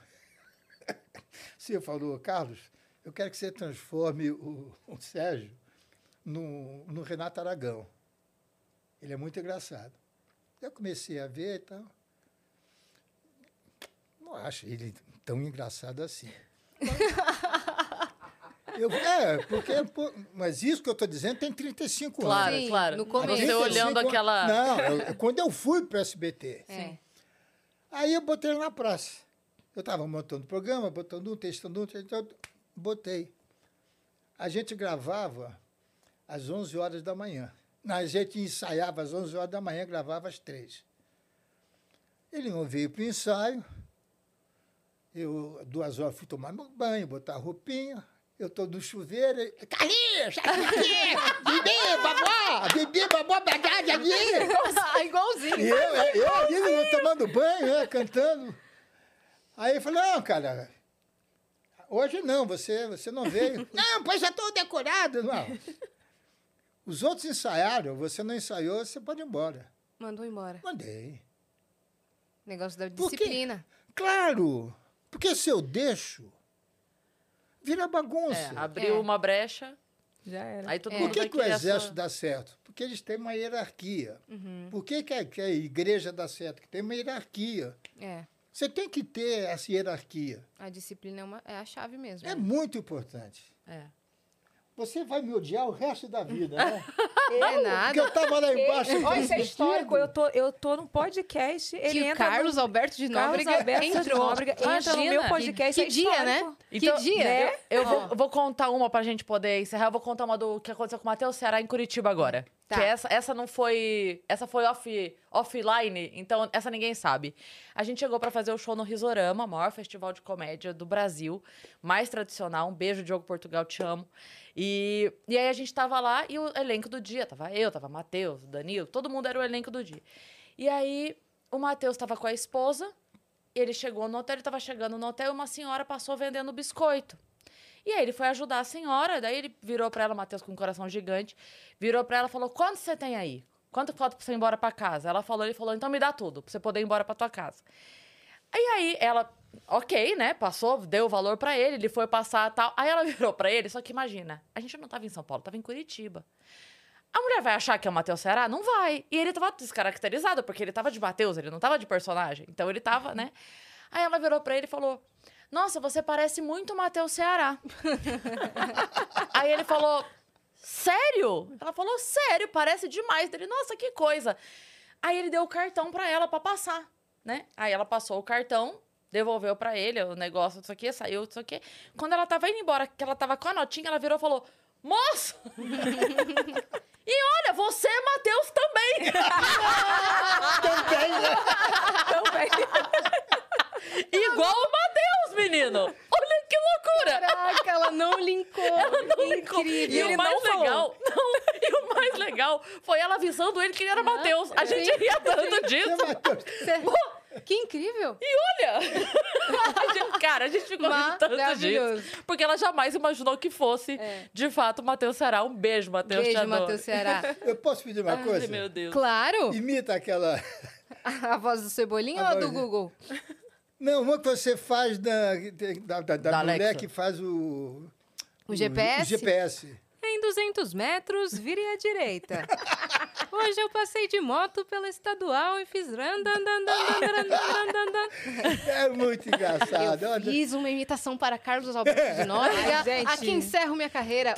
Silvio 1.57 1.81
falou, 1.81 2.19
Carlos, 2.19 2.71
eu 3.03 3.11
quero 3.11 3.31
que 3.31 3.37
você 3.37 3.51
transforme 3.51 4.31
o, 4.31 4.75
o 4.85 4.99
Sérgio 4.99 5.51
no, 6.23 6.85
no 6.85 7.01
Renato 7.01 7.39
Aragão. 7.39 7.87
Ele 9.01 9.13
é 9.13 9.17
muito 9.17 9.39
engraçado. 9.39 9.93
Eu 10.61 10.71
comecei 10.71 11.19
a 11.19 11.27
ver 11.27 11.55
e 11.55 11.59
tal. 11.59 11.85
Não 14.19 14.35
acho 14.35 14.65
ele 14.65 14.93
tão 15.23 15.41
engraçado 15.41 16.01
assim. 16.03 16.29
Eu, 18.77 18.91
é, 18.91 19.37
porque, 19.45 19.73
pô, 19.85 20.13
mas 20.33 20.61
isso 20.63 20.81
que 20.83 20.89
eu 20.89 20.93
estou 20.93 21.07
dizendo 21.07 21.39
tem 21.39 21.51
35 21.51 22.21
Claro, 22.21 22.51
anos. 22.51 22.63
Sim, 22.65 22.69
claro. 22.69 22.97
no 22.97 23.05
começo. 23.05 23.31
Olhando 23.57 23.93
35 23.95 23.99
aquela. 24.07 24.47
Não, 24.47 24.79
eu- 24.79 25.15
quando 25.15 25.39
eu 25.39 25.49
fui 25.49 25.85
para 25.85 25.97
o 25.97 26.01
SBT. 26.01 26.65
É. 26.67 26.97
Aí 27.91 28.13
eu 28.13 28.21
botei 28.21 28.51
ele 28.51 28.59
na 28.59 28.69
praça. 28.69 29.21
Eu 29.75 29.79
estava 29.81 30.07
montando 30.07 30.43
o 30.43 30.47
programa, 30.47 30.89
botando 30.89 31.31
um, 31.31 31.35
testando 31.35 31.81
um, 31.81 31.85
testando, 31.85 32.35
botei. 32.75 33.31
A 34.37 34.49
gente 34.49 34.75
gravava 34.75 35.59
às 36.27 36.49
11 36.49 36.77
horas 36.77 37.01
da 37.01 37.15
manhã. 37.15 37.51
A 37.87 38.05
gente 38.05 38.39
ensaiava 38.39 39.01
às 39.01 39.13
11 39.13 39.35
horas 39.37 39.49
da 39.49 39.61
manhã, 39.61 39.85
gravava 39.85 40.27
às 40.27 40.37
3. 40.39 40.83
Ele 42.31 42.49
não 42.49 42.65
veio 42.65 42.89
para 42.89 43.01
o 43.01 43.05
ensaio. 43.05 43.63
Eu, 45.15 45.61
duas 45.65 45.97
horas, 45.97 46.15
fui 46.15 46.27
tomar 46.27 46.51
meu 46.53 46.69
banho, 46.69 47.07
botar 47.07 47.33
a 47.33 47.37
roupinha. 47.37 48.05
Eu 48.39 48.47
estou 48.47 48.67
no 48.67 48.79
chuveiro. 48.79 49.39
ele, 49.39 49.51
Carlinhos, 49.65 50.35
sai 50.35 50.61
daqui! 50.61 50.89
Bibi, 51.43 52.03
babó! 52.03 52.67
Bibi, 52.73 53.07
babó, 53.07 53.39
verdade 53.39 53.91
ali! 53.91 54.11
Igualzinho. 55.07 55.59
E 55.59 55.69
eu, 55.69 55.77
eu 55.77 56.35
ali 56.35 56.55
eu 56.55 56.91
tomando 56.91 57.27
banho, 57.27 57.65
né, 57.65 57.87
cantando. 57.87 58.55
Aí 59.55 59.71
ele 59.71 59.81
falou, 59.81 59.99
não, 59.99 60.21
cara, 60.21 60.69
hoje 61.89 62.21
não, 62.21 62.45
você, 62.45 62.85
você 62.87 63.09
não 63.11 63.27
veio. 63.27 63.67
não, 63.73 64.03
pois 64.03 64.21
já 64.21 64.29
estou 64.29 64.53
decorado. 64.53 65.23
Não. 65.23 65.59
Os 66.85 67.01
outros 67.01 67.25
ensaiaram, 67.25 67.95
você 67.95 68.21
não 68.21 68.35
ensaiou, 68.35 68.85
você 68.85 68.99
pode 68.99 69.19
ir 69.19 69.25
embora. 69.25 69.71
Mandou 69.97 70.23
embora. 70.23 70.61
Mandei. 70.63 71.23
Negócio 72.45 72.77
da 72.77 72.87
disciplina. 72.87 73.65
Claro, 73.95 74.73
porque 75.09 75.35
se 75.35 75.49
eu 75.49 75.59
deixo, 75.59 76.31
vira 77.63 77.87
bagunça. 77.87 78.39
É, 78.39 78.57
abriu 78.57 78.95
É. 78.95 78.99
uma 78.99 79.17
brecha, 79.17 79.77
Já 80.25 80.43
era. 80.43 80.69
aí 80.71 80.79
todo 80.79 80.93
É. 80.95 80.99
Por 80.99 81.11
que, 81.11 81.29
que 81.29 81.37
o 81.37 81.41
exército 81.41 81.85
sua- 81.87 81.93
dá 81.93 82.09
certo? 82.09 82.57
Porque 82.63 82.83
eles 82.83 83.01
têm 83.01 83.17
uma 83.17 83.33
hierarquia. 83.33 84.17
Uhum. 84.29 84.67
Por 84.69 84.83
que, 84.83 85.01
que, 85.03 85.13
a, 85.13 85.25
que 85.25 85.41
a 85.41 85.49
igreja 85.49 86.11
dá 86.11 86.27
certo? 86.27 86.55
Porque 86.55 86.67
tem 86.67 86.81
uma 86.81 86.93
hierarquia. 86.95 87.75
É. 87.99 88.25
Você 88.51 88.67
tem 88.67 88.89
que 88.89 89.03
ter 89.03 89.43
essa 89.45 89.71
hierarquia. 89.71 90.43
A 90.57 90.69
disciplina 90.69 91.21
é, 91.21 91.23
uma, 91.23 91.41
é 91.45 91.57
a 91.57 91.65
chave 91.65 91.97
mesmo. 91.97 92.27
É 92.27 92.33
né? 92.33 92.41
muito 92.41 92.77
importante. 92.77 93.53
É. 93.67 93.83
você 94.77 95.03
vai 95.03 95.23
me 95.23 95.33
odiar 95.33 95.67
o 95.67 95.71
resto 95.71 96.07
da 96.07 96.23
vida, 96.23 96.55
né? 96.55 96.83
É 97.29 97.61
nada. 97.61 97.87
Porque 97.87 97.99
eu 97.99 98.11
tava 98.11 98.39
lá 98.39 98.53
embaixo. 98.53 99.05
Olha, 99.05 99.19
isso 99.19 99.33
é 99.33 99.41
histórico. 99.41 99.97
Eu 99.97 100.07
tô, 100.07 100.27
eu 100.27 100.49
tô 100.49 100.77
num 100.77 100.87
podcast. 100.87 101.75
Ele 101.75 101.91
que 101.91 102.01
o 102.01 102.05
entra 102.05 102.25
Carlos 102.25 102.55
no... 102.55 102.61
Alberto 102.61 102.95
de 102.95 103.09
Carlos 103.09 103.43
Nóbrega 103.43 103.57
Alberto 103.57 103.81
de 103.81 103.97
entrou. 103.97 104.19
Nóbrega 104.19 104.51
entra 104.53 104.95
no 104.95 105.03
meu 105.03 105.23
podcast. 105.25 105.81
Que 105.81 105.87
é 105.87 105.89
dia, 105.89 106.23
né? 106.23 106.53
Então, 106.71 106.95
que 106.95 107.01
dia? 107.01 107.23
né? 107.25 107.53
Eu 107.69 107.85
vou, 107.85 108.01
eu 108.11 108.15
vou 108.15 108.29
contar 108.29 108.69
uma 108.69 108.89
pra 108.89 109.03
gente 109.03 109.25
poder 109.25 109.59
encerrar. 109.59 109.87
Eu 109.87 109.91
vou 109.91 109.99
contar 109.99 110.23
uma 110.23 110.37
do 110.37 110.61
que 110.61 110.71
aconteceu 110.71 110.99
com 110.99 111.03
o 111.03 111.07
Matheus 111.07 111.35
Ceará 111.35 111.59
em 111.59 111.67
Curitiba 111.67 112.09
agora. 112.09 112.45
Tá. 112.67 112.75
Que 112.75 112.83
essa, 112.83 113.07
essa 113.09 113.33
não 113.33 113.47
foi. 113.47 114.21
Essa 114.27 114.45
foi 114.45 114.65
off, 114.65 115.15
offline, 115.31 116.11
então 116.13 116.49
essa 116.51 116.69
ninguém 116.69 116.93
sabe. 116.93 117.33
A 117.73 117.81
gente 117.81 117.99
chegou 117.99 118.19
pra 118.19 118.29
fazer 118.29 118.51
o 118.51 118.57
show 118.57 118.75
no 118.75 118.83
Risorama, 118.83 119.47
maior 119.47 119.71
festival 119.71 120.11
de 120.11 120.21
comédia 120.21 120.73
do 120.73 120.85
Brasil, 120.85 121.41
mais 121.81 122.09
tradicional. 122.09 122.67
Um 122.67 122.73
beijo, 122.73 123.03
Diogo 123.03 123.23
Portugal, 123.23 123.63
te 123.63 123.81
amo. 123.81 124.05
E, 124.53 125.13
e 125.29 125.37
aí 125.37 125.47
a 125.47 125.53
gente 125.53 125.73
tava 125.73 125.97
lá 126.01 126.25
e 126.27 126.37
o 126.37 126.51
elenco 126.57 126.89
do 126.89 126.99
dia, 126.99 127.25
tava 127.25 127.53
eu, 127.53 127.71
tava 127.71 127.87
Matheus, 127.87 128.45
Danilo, 128.45 128.85
todo 128.85 129.09
mundo 129.09 129.27
era 129.27 129.39
o 129.39 129.43
elenco 129.43 129.71
do 129.71 129.81
dia. 129.81 130.01
E 130.57 130.67
aí 130.67 131.15
o 131.49 131.57
Matheus 131.57 131.95
tava 131.95 132.17
com 132.17 132.27
a 132.27 132.33
esposa, 132.33 132.91
ele 133.55 133.71
chegou 133.71 134.09
no 134.09 134.17
hotel, 134.17 134.35
ele 134.35 134.43
tava 134.43 134.59
chegando 134.59 134.97
no 134.97 135.07
hotel 135.07 135.27
e 135.27 135.33
uma 135.33 135.47
senhora 135.47 135.85
passou 135.85 136.17
vendendo 136.17 136.51
biscoito. 136.51 137.17
E 137.87 137.91
aí 137.93 138.01
ele 138.01 138.11
foi 138.11 138.27
ajudar 138.27 138.59
a 138.59 138.65
senhora, 138.65 139.21
daí 139.21 139.37
ele 139.37 139.55
virou 139.63 139.89
pra 139.89 140.03
ela, 140.03 140.13
Matheus 140.13 140.41
com 140.41 140.51
um 140.51 140.55
coração 140.57 140.89
gigante, 140.89 141.37
virou 141.79 142.03
pra 142.03 142.17
ela 142.17 142.27
e 142.27 142.29
falou: 142.29 142.49
"Quanto 142.49 142.75
você 142.75 142.97
tem 142.97 143.15
aí? 143.15 143.45
Quanto 143.71 143.93
falta 143.93 144.17
pra 144.17 144.25
você 144.25 144.33
ir 144.33 144.35
embora 144.35 144.57
pra 144.57 144.73
casa?" 144.73 145.07
Ela 145.09 145.23
falou, 145.23 145.45
ele 145.45 145.53
falou: 145.53 145.73
"Então 145.73 145.89
me 145.89 145.97
dá 145.97 146.11
tudo, 146.11 146.41
pra 146.41 146.51
você 146.51 146.59
poder 146.59 146.81
ir 146.81 146.83
embora 146.83 147.05
pra 147.05 147.15
tua 147.15 147.29
casa." 147.29 147.63
E 148.53 148.57
aí 148.57 148.97
ela, 148.99 149.31
ok, 149.69 150.17
né? 150.17 150.33
Passou, 150.33 150.79
deu 150.85 151.05
o 151.05 151.09
valor 151.09 151.37
pra 151.37 151.57
ele, 151.57 151.75
ele 151.75 151.87
foi 151.87 152.05
passar 152.07 152.53
tal. 152.53 152.73
Aí 152.75 152.89
ela 152.89 153.05
virou 153.07 153.31
pra 153.31 153.49
ele, 153.49 153.69
só 153.69 153.81
que 153.81 153.93
imagina, 153.93 154.43
a 154.53 154.59
gente 154.59 154.77
não 154.77 154.89
tava 154.89 155.05
em 155.05 155.09
São 155.09 155.23
Paulo, 155.23 155.41
tava 155.41 155.55
em 155.55 155.61
Curitiba. 155.61 156.25
A 157.13 157.21
mulher 157.21 157.41
vai 157.41 157.53
achar 157.53 157.77
que 157.77 157.87
é 157.87 157.91
o 157.91 157.93
Matheus 157.93 158.19
Ceará? 158.19 158.49
Não 158.49 158.61
vai. 158.61 159.05
E 159.09 159.17
ele 159.17 159.31
tava 159.31 159.49
descaracterizado, 159.53 160.43
porque 160.43 160.61
ele 160.61 160.73
tava 160.73 160.91
de 160.91 160.99
Matheus, 160.99 161.37
ele 161.37 161.49
não 161.49 161.59
tava 161.59 161.79
de 161.79 161.85
personagem. 161.85 162.45
Então 162.49 162.69
ele 162.69 162.81
tava, 162.81 163.15
né? 163.15 163.31
Aí 163.89 164.03
ela 164.03 164.19
virou 164.19 164.41
pra 164.41 164.57
ele 164.57 164.65
e 164.65 164.69
falou: 164.69 165.01
Nossa, 165.51 165.79
você 165.79 166.01
parece 166.01 166.41
muito 166.41 166.73
o 166.73 166.77
Matheus 166.77 167.13
Ceará. 167.13 167.57
Aí 169.33 169.51
ele 169.51 169.63
falou: 169.63 170.05
Sério? 170.55 171.55
Ela 171.59 171.71
falou: 171.71 171.97
Sério, 171.99 172.49
parece 172.49 172.87
demais. 172.87 173.31
Ele, 173.33 173.47
nossa, 173.47 173.75
que 173.75 173.91
coisa. 173.91 174.35
Aí 175.01 175.17
ele 175.17 175.29
deu 175.29 175.43
o 175.43 175.47
cartão 175.47 175.91
pra 175.91 176.09
ela 176.09 176.27
pra 176.27 176.39
passar, 176.39 176.85
né? 177.23 177.45
Aí 177.55 177.71
ela 177.71 177.85
passou 177.85 178.19
o 178.19 178.23
cartão, 178.23 178.81
devolveu 179.11 179.55
pra 179.55 179.77
ele 179.77 180.03
o 180.03 180.15
negócio, 180.15 180.59
isso 180.59 180.71
aqui, 180.71 180.91
saiu, 180.91 181.23
isso 181.23 181.39
aqui. 181.39 181.61
Quando 181.95 182.13
ela 182.13 182.25
tava 182.25 182.49
indo 182.49 182.57
embora, 182.57 182.87
que 182.87 183.03
ela 183.03 183.15
tava 183.15 183.37
com 183.37 183.47
a 183.47 183.53
notinha, 183.53 183.87
ela 183.87 183.99
virou 183.99 184.17
e 184.17 184.21
falou: 184.21 184.45
Moço! 184.83 185.35
e 185.57 187.23
olha, 187.23 187.53
você 187.53 187.87
é 187.87 188.01
Matheus 188.01 188.51
também! 188.51 189.11
Também, 190.57 191.09
né? 191.09 191.35
Igual 194.11 194.53
o 194.53 194.71
Matheus, 194.71 195.35
menino! 195.43 195.79
Olha 195.79 196.45
que 196.49 196.57
loucura! 196.57 197.19
Caraca, 197.19 197.71
ela 197.71 197.91
não 197.91 198.19
linkou. 198.19 198.63
Incrível. 199.37 200.09
E 200.09 200.13
o 200.13 200.17
mais 200.17 200.43
não 200.43 200.59
legal, 200.59 200.95
não, 201.09 201.33
e 201.61 201.73
o 201.73 201.95
mais 201.95 202.13
legal 202.15 202.63
foi 202.83 202.99
ela 202.99 203.15
avisando 203.15 203.61
ele 203.61 203.73
que 203.73 203.83
ele 203.83 203.91
era 203.91 204.03
Matheus. 204.03 204.51
A 204.55 204.65
gente 204.65 204.89
ria 204.97 205.19
tanto 205.19 205.67
disso. 205.67 205.97
Que 207.45 207.53
incrível. 207.53 208.17
E 208.19 208.35
olha! 208.65 208.79
A 209.47 209.93
gente- 209.93 210.19
cara, 210.19 210.45
a 210.45 210.47
gente 210.47 210.65
ficou 210.65 210.89
rindo 210.91 211.17
tanto 211.19 211.35
disso. 211.59 212.23
Porque 212.25 212.43
ela 212.43 212.57
jamais 212.57 212.95
imaginou 212.95 213.37
que 213.37 213.49
fosse, 213.49 213.93
É. 213.99 214.25
de 214.33 214.49
fato, 214.49 214.79
o 214.79 214.83
Matheus 214.83 215.15
Ceará. 215.15 215.43
Um 215.43 215.55
beijo, 215.55 215.91
Matheus. 215.91 216.27
te 216.27 216.33
Beijo. 216.33 216.47
Matheus 216.47 216.81
Ceará. 216.81 217.35
eu 217.45 217.55
posso 217.55 217.83
pedir 217.83 218.01
uma 218.01 218.13
Ai, 218.13 218.23
coisa? 218.23 218.47
meu 218.47 218.67
Deus. 218.67 218.91
Claro. 218.91 219.53
Imita 219.53 219.93
aquela. 219.93 220.43
A 221.05 221.37
voz 221.37 221.61
do 221.61 221.69
Cebolinha 221.69 222.23
A 222.23 222.33
ou 222.33 222.39
do 222.39 222.47
voz- 222.51 222.59
Google? 222.59 222.91
Não, 223.79 224.01
uma 224.01 224.17
que 224.19 224.27
você 224.27 224.57
faz 224.57 224.97
da, 224.97 225.35
da, 225.83 226.01
da, 226.01 226.01
da 226.01 226.17
Da 226.17 226.37
mulher 226.39 226.53
Alexa. 226.55 226.75
que 226.75 226.87
faz 226.87 227.19
o. 227.19 227.83
O 228.47 228.55
GPS? 228.55 229.01
O 229.01 229.05
GPS. 229.05 229.77
Em 230.03 230.21
200 230.21 230.73
metros, 230.73 231.37
vire 231.37 231.59
à 231.61 231.77
direita. 231.77 232.45
Hoje 233.31 233.59
eu 233.59 233.69
passei 233.69 234.07
de 234.07 234.19
moto 234.19 234.65
pela 234.65 234.87
estadual 234.87 235.59
e 235.59 235.65
fiz. 235.65 235.87
É 238.67 238.89
muito 238.89 239.27
engraçado. 239.27 240.03
Eu 240.03 240.21
fiz 240.21 240.53
uma 240.53 240.69
imitação 240.69 241.17
para 241.17 241.37
Carlos 241.37 241.75
Alberto 241.75 242.21
de 242.21 242.25
Nóbrega. 242.27 242.83
Aqui 243.11 243.31
encerro 243.31 243.75
minha 243.75 243.89
carreira. 243.89 244.33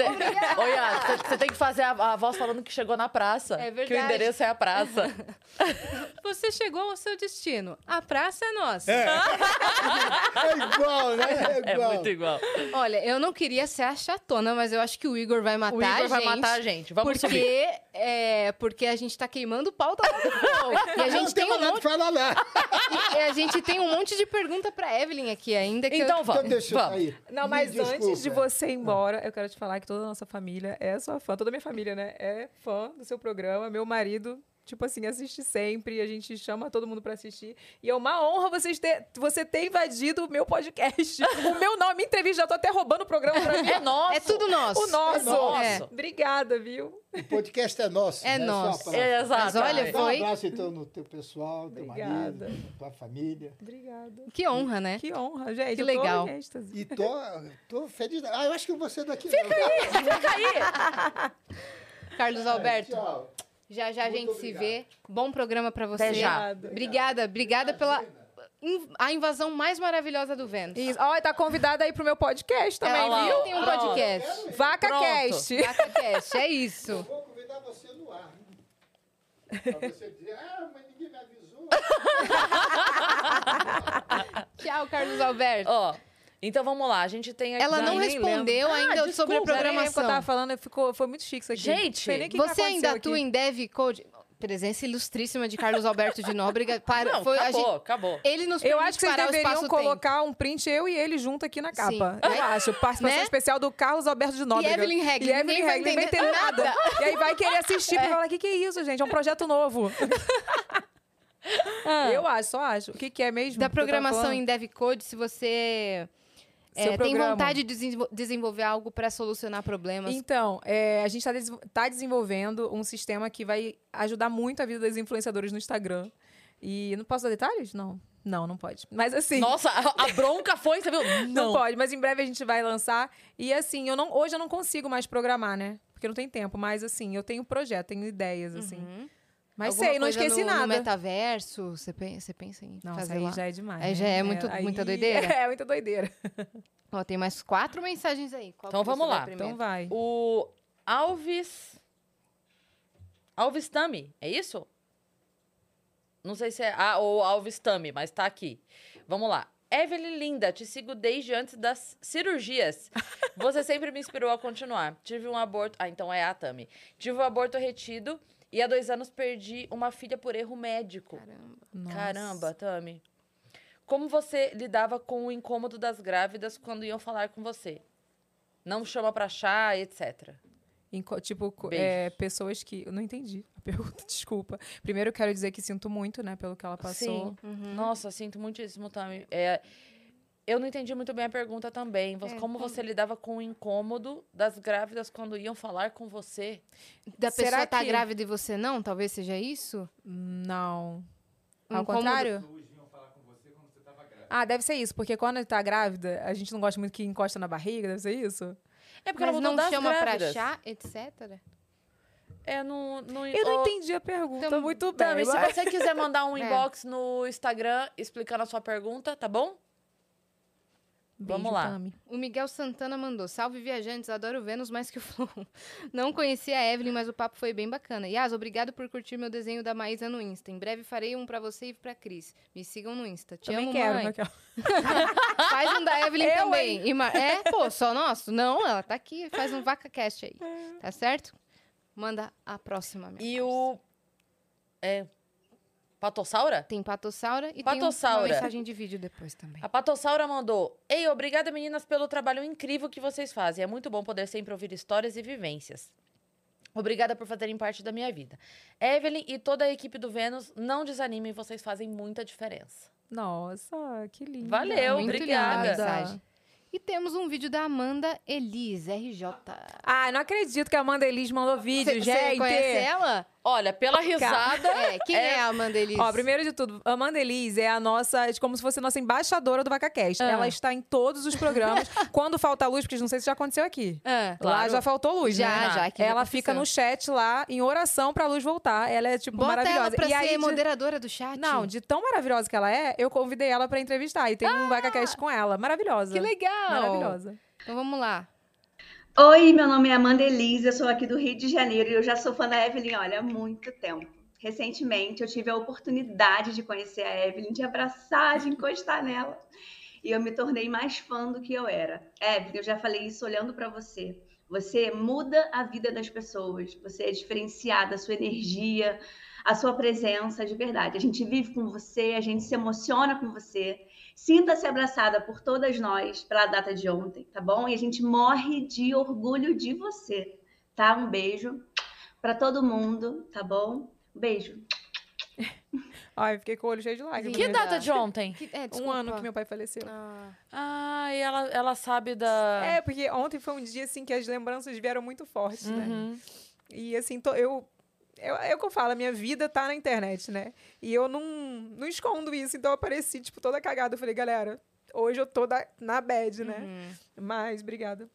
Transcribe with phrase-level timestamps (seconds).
[0.58, 3.56] Olha, você tem que fazer a, a, voz falando que chegou na praça.
[3.56, 3.88] É verdade.
[3.88, 5.14] Que o endereço é a praça.
[6.24, 7.78] Você chegou ao seu destino.
[7.86, 8.92] A praça é nossa.
[8.92, 11.26] É, é igual, né?
[11.66, 11.92] É, igual.
[11.92, 12.40] é muito igual.
[12.74, 15.76] Olha, eu não queria ser a chatona, mas eu acho que o Igor vai matar
[15.76, 16.94] o Igor vai matar a gente.
[16.94, 17.68] Vamos porque, subir.
[17.94, 20.72] É, porque a gente tá queimando pauta fogo.
[20.74, 22.36] E a não gente tem tem um monte, de falar lá.
[23.16, 25.90] e a gente tem um monte de pergunta pra Evelyn aqui ainda.
[25.90, 26.40] Que Então eu, vamos.
[26.42, 26.94] Então deixa eu vamos.
[26.96, 27.18] sair.
[27.32, 28.50] Não, Me mas antes de desculpa.
[28.50, 31.36] você ir embora, eu quero te falar que toda a nossa família é sua fã.
[31.36, 32.14] Toda a minha família, né?
[32.20, 33.70] É fã do seu programa.
[33.70, 36.00] Meu marido, tipo assim, assiste sempre.
[36.00, 37.56] A gente chama todo mundo pra assistir.
[37.82, 41.22] E é uma honra vocês ter, você ter invadido o meu podcast.
[41.46, 43.70] o meu nome, minha entrevista, já tô até roubando o programa pra mim.
[43.70, 44.14] É nosso.
[44.14, 44.82] É tudo nosso.
[44.84, 45.20] O nosso.
[45.20, 45.64] É nosso.
[45.64, 45.84] É.
[45.84, 47.02] Obrigada, viu?
[47.12, 48.26] O podcast é nosso.
[48.26, 48.96] É não só nosso.
[48.96, 49.44] É, exato.
[49.44, 52.48] Mas olha, Dá um foi- abraço, então, no teu pessoal, teu Obrigada.
[52.48, 53.52] marido, tua família.
[53.60, 54.26] Obrigada.
[54.32, 55.00] Que honra, né?
[55.00, 55.70] Que honra, gente.
[55.78, 56.28] Que tô legal.
[56.28, 56.72] êxtase.
[56.74, 57.20] E tô,
[57.68, 58.24] tô feliz.
[58.26, 59.28] Ah, eu acho que você daqui.
[59.28, 59.48] Fica
[62.18, 63.34] Carlos Alberto, Tchau.
[63.70, 64.60] Já já a gente se obrigado.
[64.62, 64.86] vê.
[65.08, 66.04] Bom programa pra você.
[66.04, 66.52] Até já.
[66.52, 68.04] Obrigada, obrigada pela
[69.00, 70.78] a invasão mais maravilhosa do Vênus.
[70.78, 71.00] Isso.
[71.02, 73.40] Ó, tá convidada aí pro meu podcast também, Ela viu?
[73.44, 73.80] tem um Pronto.
[73.88, 74.52] podcast.
[74.58, 75.02] Vaca Pronto.
[75.02, 75.56] Cast.
[75.62, 77.04] VacaCast, é isso.
[77.04, 78.30] Vou convidar você no ar.
[79.48, 81.70] Pra você dizer, ah, mas ninguém me avisou.
[84.58, 85.72] Tchau, Carlos Alberto.
[85.72, 85.96] Ó,
[86.42, 87.02] então vamos lá.
[87.02, 87.64] A gente tem aqui.
[87.64, 88.72] Ela não nem respondeu lembro.
[88.74, 90.22] ainda Ah, sobre a desculpa, Nem lembro o que eu tava programação.
[90.22, 91.62] falando, ficou, foi muito chique isso aqui.
[91.62, 93.22] Gente, nem Você que ainda atua aqui.
[93.22, 94.06] em Dev Code?
[94.40, 96.80] Presença ilustríssima de Carlos Alberto de Nóbrega.
[96.88, 98.20] Para, Não, foi, a acabou, gente- acabou.
[98.24, 101.62] ele nos Eu acho que vocês deveriam colocar um print eu e ele junto aqui
[101.62, 101.92] na capa.
[101.92, 102.20] Sim.
[102.24, 102.40] Eu Né?
[102.40, 102.74] acho.
[102.76, 103.24] Participação Né?
[103.24, 104.70] especial do Carlos Alberto de Nóbrega.
[104.70, 105.28] E Evelyn Regli.
[105.30, 105.84] E Evelyn Regli.
[105.94, 106.74] Vai entender ter nada.
[107.02, 109.02] E aí vai querer assistir e falar, o que, que é isso, gente?
[109.02, 109.92] É um projeto novo.
[111.86, 112.12] Ah.
[112.12, 112.92] Eu acho, só acho.
[112.92, 113.60] O que, que é mesmo?
[113.60, 116.08] Da programação em Dev Code, se você
[116.80, 120.14] é, Seu tem vontade de desenvol- desenvolver algo para solucionar problemas.
[120.16, 124.98] Então, é, a gente está desenvolvendo um sistema que vai ajudar muito a vida das
[124.98, 126.10] influenciadoras no Instagram.
[126.62, 127.74] E não posso dar detalhes?
[127.74, 128.00] Não.
[128.24, 128.86] Não, não pode.
[128.92, 129.40] Mas assim.
[129.40, 131.02] Nossa, a, a bronca foi, você viu?
[131.30, 131.46] Não.
[131.46, 131.54] Não.
[131.54, 133.10] pode, mas em breve a gente vai lançar.
[133.38, 135.80] E assim, eu não, hoje eu não consigo mais programar, né?
[135.94, 136.58] Porque não tem tempo.
[136.58, 138.76] Mas assim, eu tenho projeto, tenho ideias, assim.
[138.78, 139.10] Uhum.
[139.60, 140.68] Mas Alguma sei, não esqueci no, No nada.
[140.68, 143.32] metaverso, você pensa, pensa em Não, isso fazer aí lá?
[143.32, 143.84] já é demais.
[143.84, 143.96] Aí né?
[143.96, 145.28] já é muito- muita doideira?
[145.36, 146.10] É, muita doideira.
[146.94, 148.54] Ó, tem mais quatro mensagens aí.
[148.54, 149.28] Qual Então vamos lá.
[149.30, 149.90] Então vai.
[149.92, 150.48] O
[150.86, 151.78] Alves.
[153.36, 154.66] Alves Tami, é isso?
[156.24, 158.62] Não sei se é A ou Alves Tami, mas tá aqui.
[159.10, 159.46] Vamos lá.
[159.70, 162.90] Evelyn Linda, te sigo desde antes das cirurgias.
[163.36, 164.96] Você sempre me inspirou a continuar.
[165.04, 165.76] Tive um aborto.
[165.78, 166.70] Ah, então é a Tami.
[166.98, 168.18] Tive um aborto retido
[168.52, 171.18] e há dois anos perdi uma filha por erro médico.
[171.18, 171.90] Caramba.
[171.92, 173.02] Caramba, Tami.
[173.86, 177.82] Como você lidava com o incômodo das grávidas quando iam falar com você?
[178.64, 180.34] Não chama pra chá, etc.
[180.92, 182.84] Enco- tipo, é, pessoas que.
[182.86, 184.60] Eu não entendi a pergunta, desculpa.
[184.82, 187.36] Primeiro, eu quero dizer que sinto muito, né, pelo que ela passou.
[187.44, 187.74] Uhum.
[187.76, 189.26] Nossa, sinto muitíssimo, Tami.
[189.32, 189.62] É,
[190.50, 192.18] eu não entendi muito bem a pergunta também.
[192.18, 196.62] Você- É, como você lidava com o incômodo das grávidas quando iam falar com você?
[197.18, 198.82] Da Será pessoa tá que- grávida e você não?
[198.82, 199.88] Talvez seja isso?
[200.04, 201.04] Não.
[201.70, 202.60] Um Ao incômodo- contrário?
[204.30, 207.40] Ah, deve ser isso, porque quando tá grávida, a gente não gosta muito que encosta
[207.40, 208.56] na barriga, deve ser isso?
[209.04, 210.34] É porque Mas ela não das chama pra grávidas.
[210.34, 211.40] chá, etc?
[212.46, 215.08] É, no, no, Eu não entendi a pergunta Então, muito bem.
[215.08, 216.42] Tami, se você quiser mandar um É.
[216.46, 219.58] inbox no Instagram explicando a sua pergunta, tá bom?
[221.22, 221.72] Vamos Beijo, lá.
[221.72, 221.94] Tami.
[222.08, 223.28] O Miguel Santana mandou.
[223.28, 224.10] Salve, viajantes.
[224.10, 225.30] Adoro Vênus mais que o Flow.
[225.92, 228.08] Não conhecia a Evelyn, mas o papo foi bem bacana.
[228.08, 230.50] Yas, obrigado por curtir meu desenho da Maísa no Insta.
[230.50, 232.34] Em breve farei um pra você e pra Cris.
[232.56, 233.36] Me sigam no Insta.
[233.38, 234.04] Te Também amo, quero, mãe.
[234.06, 234.28] Raquel.
[235.50, 236.88] Faz um da Evelyn Eu, também.
[236.88, 238.32] E ma- É, pô, só nosso?
[238.32, 239.30] Não, ela tá aqui.
[239.32, 240.36] Faz um VacaCast aí.
[240.80, 241.36] Tá certo?
[241.94, 243.12] Manda a próxima.
[243.12, 243.46] minha E parça.
[243.54, 243.80] o.
[244.82, 245.06] É.
[246.00, 246.64] Patossaura?
[246.64, 248.24] Tem Patossaura e Patossaura.
[248.24, 249.62] tem uma mensagem de vídeo depois também.
[249.62, 253.64] A Patossaura mandou: Ei, obrigada meninas pelo trabalho incrível que vocês fazem.
[253.64, 255.92] É muito bom poder sempre ouvir histórias e vivências.
[256.74, 258.40] Obrigada por fazerem parte da minha vida.
[258.80, 262.90] Evelyn e toda a equipe do Vênus, não desanimem, vocês fazem muita diferença.
[263.10, 263.76] Nossa,
[264.12, 264.50] que lindo.
[264.50, 265.64] Valeu, Muito obrigada.
[265.64, 266.22] linda mensagem.
[266.72, 269.26] E temos um vídeo da Amanda Elis, RJ.
[269.82, 272.38] Ah, não acredito que a Amanda Elis mandou vídeo, Você gente.
[272.38, 273.26] conhece ela?
[273.44, 274.68] Olha, pela risada.
[274.90, 275.98] É, quem é, a Amanda Elis?
[276.00, 278.82] Ó, primeiro de tudo, a Amanda Elis é a nossa, é como se fosse a
[278.82, 280.22] nossa embaixadora do VacaCast.
[280.22, 280.30] Ah.
[280.32, 281.88] Ela está em todos os programas.
[282.12, 284.00] Quando falta luz, porque não sei se já aconteceu aqui.
[284.04, 284.72] Ah, Lá Claro.
[284.72, 285.72] já faltou luz, Já, né?
[285.74, 288.90] já, aqui já Ela fica no chat lá, em oração pra luz voltar.
[288.92, 289.80] Ela é, tipo, Bota maravilhosa.
[289.88, 291.38] ela pra e ser aí, de- moderadora do chat.
[291.40, 294.30] Não, de tão maravilhosa que ela é, eu convidei ela pra entrevistar.
[294.32, 295.58] E tem um VacaCast com ela.
[295.58, 296.12] Maravilhosa.
[296.12, 296.14] Ah!
[296.14, 296.70] Que legal.
[296.72, 297.36] Maravilhosa.
[297.64, 298.28] Então vamos lá.
[299.22, 302.02] Oi, meu nome é Amanda Elisa, eu sou aqui do Rio de Janeiro e eu
[302.02, 304.08] já sou fã da Evelyn, olha, há muito tempo.
[304.40, 309.38] Recentemente eu tive a oportunidade de conhecer a Evelyn, de abraçar, de encostar nela.
[310.02, 312.02] E eu me tornei mais fã do que eu era.
[312.22, 314.16] Evelyn, eu já falei isso olhando para você.
[314.50, 318.98] Você muda a vida das pessoas, você é diferenciada, a sua energia,
[319.44, 320.96] a sua presença, de verdade.
[320.96, 323.82] A gente vive com você, a gente se emociona com você.
[324.24, 327.70] Sinta-se abraçada por todas nós pela data de ontem, tá bom?
[327.70, 330.38] E a gente morre de orgulho de você,
[330.76, 330.94] tá?
[330.98, 331.64] Um beijo
[332.22, 333.90] para todo mundo, tá bom?
[334.14, 334.62] Um beijo.
[336.16, 337.38] Ai, fiquei com o olho cheio de lágrimas.
[337.38, 338.34] Que data de ontem?
[338.34, 339.84] Que- é, Um ano que meu pai faleceu.
[339.88, 342.62] Ah, Ah, e ela, ela sabe da.
[342.66, 345.86] É, porque ontem foi um dia, assim, que as lembranças vieram muito fortes, né?
[345.88, 346.20] Uhum.
[346.72, 347.66] E, assim, tô- eu...
[348.22, 350.54] eu- É o que eu falo, a minha vida tá na internet, né?
[350.82, 353.96] E eu não, não escondo isso, então eu apareci, tipo, toda cagada.
[353.96, 354.60] Eu falei, galera,
[354.94, 356.58] hoje eu tô da- na bad, né?
[356.60, 356.96] uhum.
[357.24, 358.10] Mas, obrigada.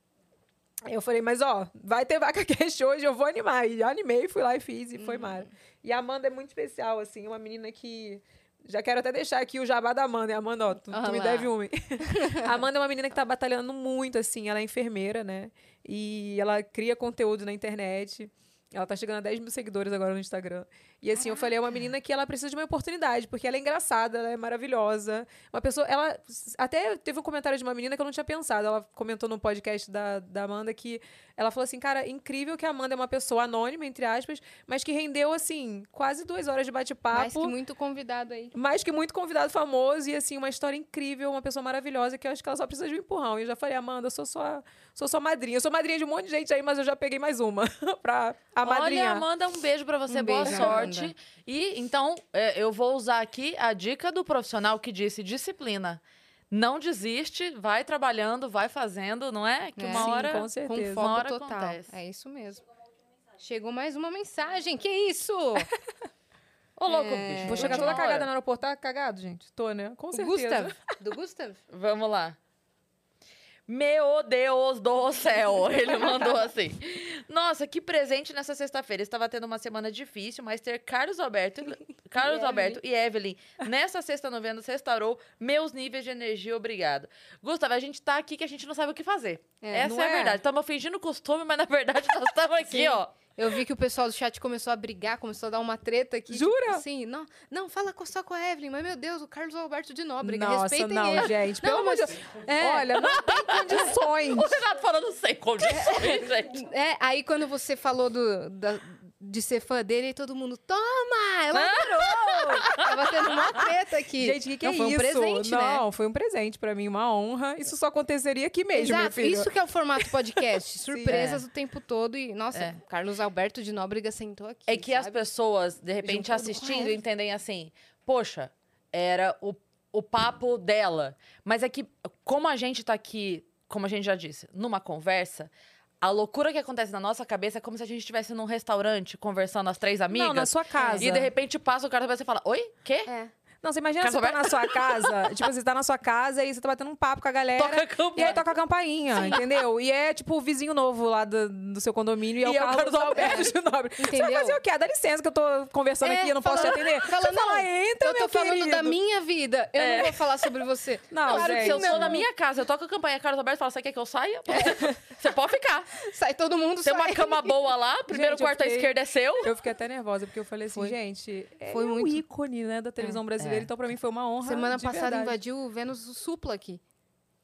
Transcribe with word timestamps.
Eu 0.86 1.00
falei, 1.00 1.22
mas 1.22 1.40
ó, 1.40 1.66
vai 1.74 2.04
ter 2.04 2.18
vaca 2.18 2.44
cash 2.44 2.80
hoje, 2.82 3.04
eu 3.04 3.14
vou 3.14 3.26
animar. 3.26 3.66
E 3.68 3.82
animei, 3.82 4.28
fui 4.28 4.42
lá 4.42 4.54
e 4.54 4.60
fiz, 4.60 4.92
e 4.92 4.98
Uhum. 4.98 5.04
foi 5.06 5.16
mara. 5.16 5.46
E 5.82 5.92
a 5.92 5.98
Amanda 5.98 6.26
é 6.26 6.30
muito 6.30 6.48
especial, 6.48 6.98
assim, 6.98 7.26
uma 7.26 7.38
menina 7.38 7.70
que. 7.72 8.20
Já 8.66 8.82
quero 8.82 9.00
até 9.00 9.12
deixar 9.12 9.40
aqui 9.42 9.60
o 9.60 9.66
jabá 9.66 9.92
da 9.92 10.04
Amanda. 10.04 10.34
Amanda, 10.34 10.66
ó, 10.68 10.74
tu, 10.74 10.90
tu 10.90 11.12
me 11.12 11.20
deve 11.20 11.46
uma. 11.46 11.64
a 12.48 12.52
Amanda 12.54 12.78
é 12.78 12.80
uma 12.80 12.88
menina 12.88 13.10
que 13.10 13.14
tá 13.14 13.24
batalhando 13.24 13.72
muito, 13.74 14.16
assim. 14.18 14.48
Ela 14.48 14.58
é 14.58 14.62
enfermeira, 14.62 15.22
né? 15.22 15.50
E 15.86 16.36
ela 16.40 16.62
cria 16.62 16.96
conteúdo 16.96 17.44
na 17.44 17.52
internet. 17.52 18.30
Ela 18.74 18.86
tá 18.86 18.96
chegando 18.96 19.18
a 19.18 19.20
10 19.20 19.40
mil 19.40 19.50
seguidores 19.50 19.92
agora 19.92 20.12
no 20.12 20.18
Instagram. 20.18 20.64
E 21.04 21.10
assim, 21.10 21.28
eu 21.28 21.36
falei, 21.36 21.58
é 21.58 21.60
uma 21.60 21.70
menina 21.70 22.00
que 22.00 22.10
ela 22.10 22.26
precisa 22.26 22.48
de 22.48 22.56
uma 22.56 22.64
oportunidade, 22.64 23.28
porque 23.28 23.46
ela 23.46 23.58
é 23.58 23.60
engraçada, 23.60 24.20
ela 24.20 24.30
é 24.30 24.38
maravilhosa. 24.38 25.28
Uma 25.52 25.60
pessoa, 25.60 25.86
ela. 25.86 26.18
Até 26.56 26.96
teve 26.96 27.20
um 27.20 27.22
comentário 27.22 27.58
de 27.58 27.62
uma 27.62 27.74
menina 27.74 27.94
que 27.94 28.00
eu 28.00 28.04
não 28.06 28.10
tinha 28.10 28.24
pensado. 28.24 28.66
Ela 28.66 28.88
comentou 28.94 29.28
no 29.28 29.38
podcast 29.38 29.90
da, 29.90 30.20
da 30.20 30.44
Amanda 30.44 30.72
que 30.72 31.02
ela 31.36 31.50
falou 31.50 31.64
assim, 31.64 31.78
cara, 31.78 32.08
incrível 32.08 32.56
que 32.56 32.64
a 32.64 32.70
Amanda 32.70 32.94
é 32.94 32.96
uma 32.96 33.06
pessoa 33.06 33.42
anônima, 33.42 33.84
entre 33.84 34.06
aspas, 34.06 34.40
mas 34.66 34.82
que 34.82 34.92
rendeu, 34.92 35.30
assim, 35.30 35.82
quase 35.92 36.24
duas 36.24 36.48
horas 36.48 36.64
de 36.64 36.72
bate-papo. 36.72 37.18
Mais 37.18 37.32
que 37.34 37.46
muito 37.46 37.74
convidado 37.74 38.32
aí. 38.32 38.50
Mais 38.54 38.82
que 38.82 38.90
muito 38.90 39.12
convidado 39.12 39.52
famoso 39.52 40.08
e, 40.08 40.16
assim, 40.16 40.38
uma 40.38 40.48
história 40.48 40.76
incrível, 40.76 41.30
uma 41.32 41.42
pessoa 41.42 41.62
maravilhosa 41.62 42.16
que 42.16 42.26
eu 42.26 42.30
acho 42.30 42.42
que 42.42 42.48
ela 42.48 42.56
só 42.56 42.66
precisa 42.66 42.88
de 42.88 42.94
um 42.94 42.98
empurrão. 42.98 43.38
E 43.38 43.42
eu 43.42 43.46
já 43.48 43.56
falei, 43.56 43.76
Amanda, 43.76 44.06
eu 44.06 44.10
sou 44.10 44.24
sua, 44.24 44.64
sou 44.94 45.06
sua 45.06 45.20
madrinha. 45.20 45.58
Eu 45.58 45.60
sou 45.60 45.70
madrinha 45.70 45.98
de 45.98 46.04
um 46.04 46.08
monte 46.08 46.26
de 46.26 46.30
gente 46.30 46.54
aí, 46.54 46.62
mas 46.62 46.78
eu 46.78 46.84
já 46.84 46.96
peguei 46.96 47.18
mais 47.18 47.40
uma 47.40 47.64
pra 48.00 48.34
a 48.54 48.64
madrinha. 48.64 49.02
Olha, 49.02 49.12
Amanda, 49.12 49.48
um 49.48 49.60
beijo 49.60 49.84
pra 49.84 49.98
você, 49.98 50.20
Um 50.20 50.24
boa 50.24 50.44
beijo, 50.44 50.56
sorte. 50.56 50.93
E 51.46 51.78
então, 51.80 52.14
é, 52.32 52.60
eu 52.60 52.70
vou 52.72 52.94
usar 52.94 53.20
aqui 53.20 53.54
a 53.58 53.72
dica 53.72 54.10
do 54.12 54.24
profissional 54.24 54.78
que 54.78 54.90
disse 54.92 55.22
disciplina. 55.22 56.00
Não 56.50 56.78
desiste, 56.78 57.50
vai 57.50 57.84
trabalhando, 57.84 58.48
vai 58.48 58.68
fazendo, 58.68 59.32
não 59.32 59.46
é? 59.46 59.72
Que 59.72 59.84
É. 59.84 59.88
uma 59.88 60.04
Sim, 60.04 60.10
hora. 60.10 60.32
com 60.32 60.40
Com 60.40 60.48
certeza. 60.48 60.92
Uma 60.92 61.02
foco 61.02 61.08
hora 61.18 61.28
total. 61.28 61.48
acontece. 61.58 61.94
É 61.96 62.08
isso 62.08 62.28
mesmo. 62.28 62.64
Chegou 63.38 63.72
mais 63.72 63.96
uma 63.96 64.10
mensagem. 64.10 64.76
Que 64.78 64.88
isso? 64.88 65.32
Ô, 66.80 66.86
louco, 66.86 67.08
É. 67.10 67.34
bicho. 67.34 67.46
Vou 67.48 67.56
chegar 67.56 67.78
toda 67.78 67.94
cagada 67.94 68.24
no 68.24 68.30
aeroporto. 68.32 68.60
Tá 68.62 68.76
cagado, 68.76 69.20
gente? 69.20 69.50
Tô, 69.52 69.72
né? 69.72 69.92
Com 69.96 70.12
certeza. 70.12 70.62
Gustav. 70.62 70.72
Do 71.00 71.10
Gustav? 71.12 71.56
Vamos 71.70 72.08
lá. 72.10 72.36
Meu 73.66 74.22
Deus 74.22 74.78
do 74.78 75.10
céu! 75.12 75.68
Ele 75.72 75.96
mandou 75.96 76.36
assim. 76.36 76.70
Nossa, 77.28 77.66
que 77.66 77.80
presente 77.80 78.32
nessa 78.34 78.54
sexta-feira. 78.54 79.02
Estava 79.02 79.28
tendo 79.28 79.44
uma 79.44 79.56
semana 79.56 79.90
difícil, 79.90 80.44
mas 80.44 80.60
ter 80.60 80.80
Carlos 80.80 81.18
Alberto, 81.18 81.62
Carlos 82.10 82.42
E 82.42 82.44
Alberto 82.44 82.80
e 82.82 82.94
Evelyn 82.94 83.36
nessa 83.66 84.02
sexta 84.02 84.30
novena 84.30 84.60
restaurou 84.64 85.18
meus 85.40 85.72
níveis 85.72 86.04
de 86.04 86.10
energia. 86.10 86.54
Obrigado. 86.54 87.08
Gustavo, 87.42 87.72
a 87.72 87.78
gente 87.78 88.02
tá 88.02 88.18
aqui 88.18 88.36
que 88.36 88.44
a 88.44 88.48
gente 88.48 88.66
não 88.66 88.74
sabe 88.74 88.92
o 88.92 88.94
que 88.94 89.02
fazer. 89.02 89.40
É, 89.62 89.80
Essa 89.80 90.02
é 90.02 90.04
a 90.04 90.10
é? 90.10 90.14
verdade. 90.16 90.36
Estamos 90.36 90.66
fingindo 90.66 91.00
costume, 91.00 91.44
mas 91.44 91.56
na 91.56 91.64
verdade 91.64 92.06
nós 92.14 92.24
estamos 92.24 92.56
aqui, 92.60 92.78
Sim. 92.78 92.88
ó. 92.88 93.08
Eu 93.36 93.50
vi 93.50 93.64
que 93.64 93.72
o 93.72 93.76
pessoal 93.76 94.06
do 94.06 94.12
chat 94.12 94.40
começou 94.40 94.72
a 94.72 94.76
brigar, 94.76 95.18
começou 95.18 95.48
a 95.48 95.50
dar 95.50 95.58
uma 95.60 95.76
treta 95.76 96.16
aqui. 96.18 96.32
Jura? 96.36 96.52
Tipo, 96.66 96.70
assim, 96.76 97.04
não, 97.04 97.26
não, 97.50 97.68
fala 97.68 97.92
com- 97.92 98.06
só 98.06 98.22
com 98.22 98.32
a 98.32 98.50
Evelyn. 98.52 98.70
Mas, 98.70 98.84
meu 98.84 98.96
Deus, 98.96 99.22
o 99.22 99.26
Carlos 99.26 99.54
Alberto 99.56 99.92
de 99.92 100.04
Nóbrega, 100.04 100.46
Nossa, 100.46 100.62
respeitem 100.62 100.94
não, 100.94 101.16
ele. 101.16 101.26
gente. 101.26 101.60
Pelo 101.60 101.72
Não, 101.74 101.80
amor 101.80 101.96
de 101.96 102.06
Deus. 102.06 102.18
É. 102.46 102.66
Olha, 102.76 103.00
não 103.00 103.22
tem 103.22 103.44
condições. 103.44 104.30
O 104.38 104.46
Renato 104.46 104.80
falando 104.80 105.12
sem 105.12 105.34
condições, 105.34 106.28
gente. 106.28 106.68
É, 106.72 106.96
aí 107.00 107.24
quando 107.24 107.48
você 107.48 107.74
falou 107.74 108.08
do, 108.08 108.50
da- 108.50 108.78
de 109.30 109.40
ser 109.42 109.60
fã 109.60 109.82
dele, 109.84 110.12
todo 110.14 110.34
mundo, 110.34 110.56
toma, 110.56 111.44
ela 111.46 111.60
adorou! 111.66 112.60
Tava 112.76 113.06
tendo 113.08 113.30
uma 113.30 113.52
treta 113.52 113.96
aqui. 113.98 114.26
Gente, 114.32 114.46
o 114.46 114.50
que, 114.50 114.56
que 114.58 114.66
Não, 114.66 114.72
é 114.72 114.76
foi 114.76 114.86
isso? 114.86 114.94
um 114.94 114.98
presente, 114.98 115.50
né? 115.50 115.56
não, 115.58 115.92
foi 115.92 116.06
um 116.06 116.12
presente 116.12 116.58
pra 116.58 116.74
mim, 116.74 116.88
uma 116.88 117.12
honra. 117.14 117.56
Isso 117.58 117.76
só 117.76 117.86
aconteceria 117.86 118.46
aqui 118.46 118.64
mesmo, 118.64 118.94
meu 118.94 119.00
Exato, 119.02 119.14
filho. 119.14 119.28
isso 119.32 119.50
que 119.50 119.58
é 119.58 119.62
o 119.64 119.66
formato 119.66 120.08
podcast. 120.10 120.78
Surpresas 120.78 121.44
o 121.44 121.48
tempo 121.48 121.80
todo. 121.80 122.16
E, 122.16 122.34
nossa, 122.34 122.58
É. 122.62 122.76
Carlos 122.88 123.18
Alberto 123.20 123.62
de 123.62 123.72
Nóbrega 123.72 124.10
sentou 124.12 124.46
aqui. 124.46 124.64
É 124.66 124.76
que 124.76 124.92
as 124.94 125.04
sabe? 125.06 125.18
pessoas, 125.18 125.80
de 125.80 125.92
repente, 125.92 126.28
Juntou 126.28 126.34
assistindo, 126.34 126.90
entendem 126.90 127.32
assim: 127.32 127.72
poxa, 128.04 128.50
era 128.92 129.36
o, 129.40 129.54
o 129.92 130.02
papo 130.02 130.58
dela. 130.58 131.16
Mas 131.44 131.62
é 131.62 131.68
que, 131.68 131.86
como 132.24 132.46
a 132.48 132.56
gente 132.56 132.84
tá 132.84 132.92
aqui, 132.92 133.44
como 133.68 133.86
a 133.86 133.88
gente 133.88 134.04
já 134.04 134.14
disse, 134.14 134.48
numa 134.52 134.80
conversa. 134.80 135.50
A 136.04 136.10
loucura 136.10 136.52
que 136.52 136.58
acontece 136.58 136.92
na 136.92 137.00
nossa 137.00 137.24
cabeça 137.24 137.56
é 137.56 137.60
como 137.62 137.78
se 137.78 137.82
a 137.82 137.86
gente 137.86 138.00
estivesse 138.00 138.34
num 138.34 138.44
restaurante 138.44 139.16
conversando 139.16 139.70
as 139.70 139.78
três 139.78 140.02
amigas. 140.02 140.28
Não, 140.28 140.34
na 140.34 140.44
sua 140.44 140.62
casa. 140.62 141.02
E 141.02 141.10
de 141.10 141.18
repente 141.18 141.58
passa 141.58 141.86
o 141.86 141.90
cara 141.90 142.04
e 142.04 142.08
você 142.08 142.22
fala: 142.26 142.42
Oi? 142.44 142.60
Quê? 142.84 143.02
É. 143.08 143.28
Não, 143.64 143.72
você 143.72 143.78
imagina 143.80 144.10
você 144.10 144.20
tá 144.20 144.30
na 144.32 144.44
sua 144.44 144.68
casa, 144.68 145.30
tipo, 145.34 145.52
você 145.52 145.62
tá 145.64 145.74
na 145.74 145.82
sua 145.82 145.96
casa 145.98 146.44
e 146.44 146.52
você 146.54 146.60
tá 146.60 146.68
batendo 146.68 146.90
um 146.90 146.94
papo 146.96 147.22
com 147.22 147.28
a 147.28 147.32
galera. 147.32 147.62
Toca 147.62 147.82
a 147.82 147.86
campainha. 147.86 148.14
E 148.16 148.22
aí 148.28 148.34
toca 148.34 148.50
a 148.50 148.54
campainha, 148.54 149.26
entendeu? 149.26 149.80
E 149.80 149.90
é 149.90 150.12
tipo 150.14 150.36
o 150.36 150.40
vizinho 150.40 150.74
novo 150.74 151.06
lá 151.08 151.24
do, 151.24 151.48
do 151.48 151.80
seu 151.80 151.92
condomínio 151.94 152.40
e 152.40 152.44
é 152.44 152.48
o 152.50 152.52
E 152.52 152.56
é 152.56 152.60
o 152.60 152.64
Carlos 152.66 152.84
Carlos 152.92 152.94
Alberto 152.94 153.42
de 153.42 153.60
Nobre. 153.60 153.90
Você 153.96 154.02
vai 154.02 154.20
Entendeu? 154.20 154.38
fazer 154.40 154.54
o 154.54 154.60
quê? 154.60 154.78
Dá 154.78 154.86
licença 154.86 155.22
que 155.22 155.28
eu 155.28 155.32
tô 155.32 155.42
conversando 155.72 156.12
É, 156.12 156.18
aqui, 156.20 156.28
eu 156.28 156.34
não 156.34 156.42
posso 156.42 156.56
te 156.58 156.62
falando- 156.62 156.80
atender. 156.80 157.00
falando, 157.00 157.24
Você 157.26 157.32
fala, 157.32 157.52
não, 157.54 157.58
entra, 157.60 158.08
eu 158.08 158.12
tô 158.14 158.18
meu 158.20 158.28
falando 158.28 158.48
querido. 158.50 158.70
da 158.70 158.82
minha 158.82 159.20
vida. 159.22 159.70
Eu 159.72 159.80
É. 159.80 159.96
não 159.96 160.04
vou 160.04 160.12
falar 160.12 160.38
sobre 160.38 160.62
você. 160.64 161.00
Não, 161.10 161.28
claro 161.36 161.54
que 161.54 161.62
se 161.62 161.68
eu 161.70 161.80
gente. 161.80 161.90
tô 161.90 161.98
na 161.98 162.08
minha 162.08 162.32
casa, 162.34 162.60
eu 162.60 162.66
toco 162.66 162.84
a 162.84 162.88
campanha, 162.88 163.18
Carlos 163.18 163.38
Alberto 163.38 163.58
fala: 163.58 163.70
Você 163.70 163.80
quer 163.82 163.92
que 163.92 163.98
eu 163.98 164.06
saia? 164.06 164.40
Você 165.18 165.32
pode 165.32 165.52
ficar. 165.52 165.82
Sai 166.12 166.34
todo 166.34 166.58
mundo, 166.58 166.82
Tem 166.82 166.92
sai. 166.92 166.94
uma 166.94 167.14
cama 167.14 167.40
boa 167.40 167.76
lá, 167.76 168.02
primeiro 168.04 168.32
Gente, 168.32 168.42
quarto 168.44 168.60
à 168.60 168.64
fiquei- 168.64 168.76
esquerda 168.76 169.00
é 169.00 169.04
seu. 169.04 169.32
Eu 169.44 169.56
fiquei 169.56 169.72
até 169.72 169.88
nervosa, 169.88 170.26
porque 170.26 170.38
eu 170.40 170.44
falei 170.44 170.66
assim, 170.66 170.80
Foi. 170.80 170.88
gente, 170.88 171.46
é 171.58 171.72
Foi 171.72 171.84
um 171.84 171.88
muito. 172.00 172.08
ícone, 172.08 172.64
né, 172.64 172.80
da 172.82 172.92
televisão 172.92 173.24
brasileira, 173.24 173.53
então 173.62 173.76
pra 173.76 173.88
mim 173.88 173.96
foi 173.96 174.10
uma 174.10 174.28
honra 174.28 174.48
Semana 174.48 174.78
passada 174.78 175.00
verdade. 175.02 175.22
invadiu 175.22 175.58
o 175.58 175.70
Vênus 175.70 176.06
o 176.08 176.14
Supla 176.14 176.54
aqui. 176.54 176.80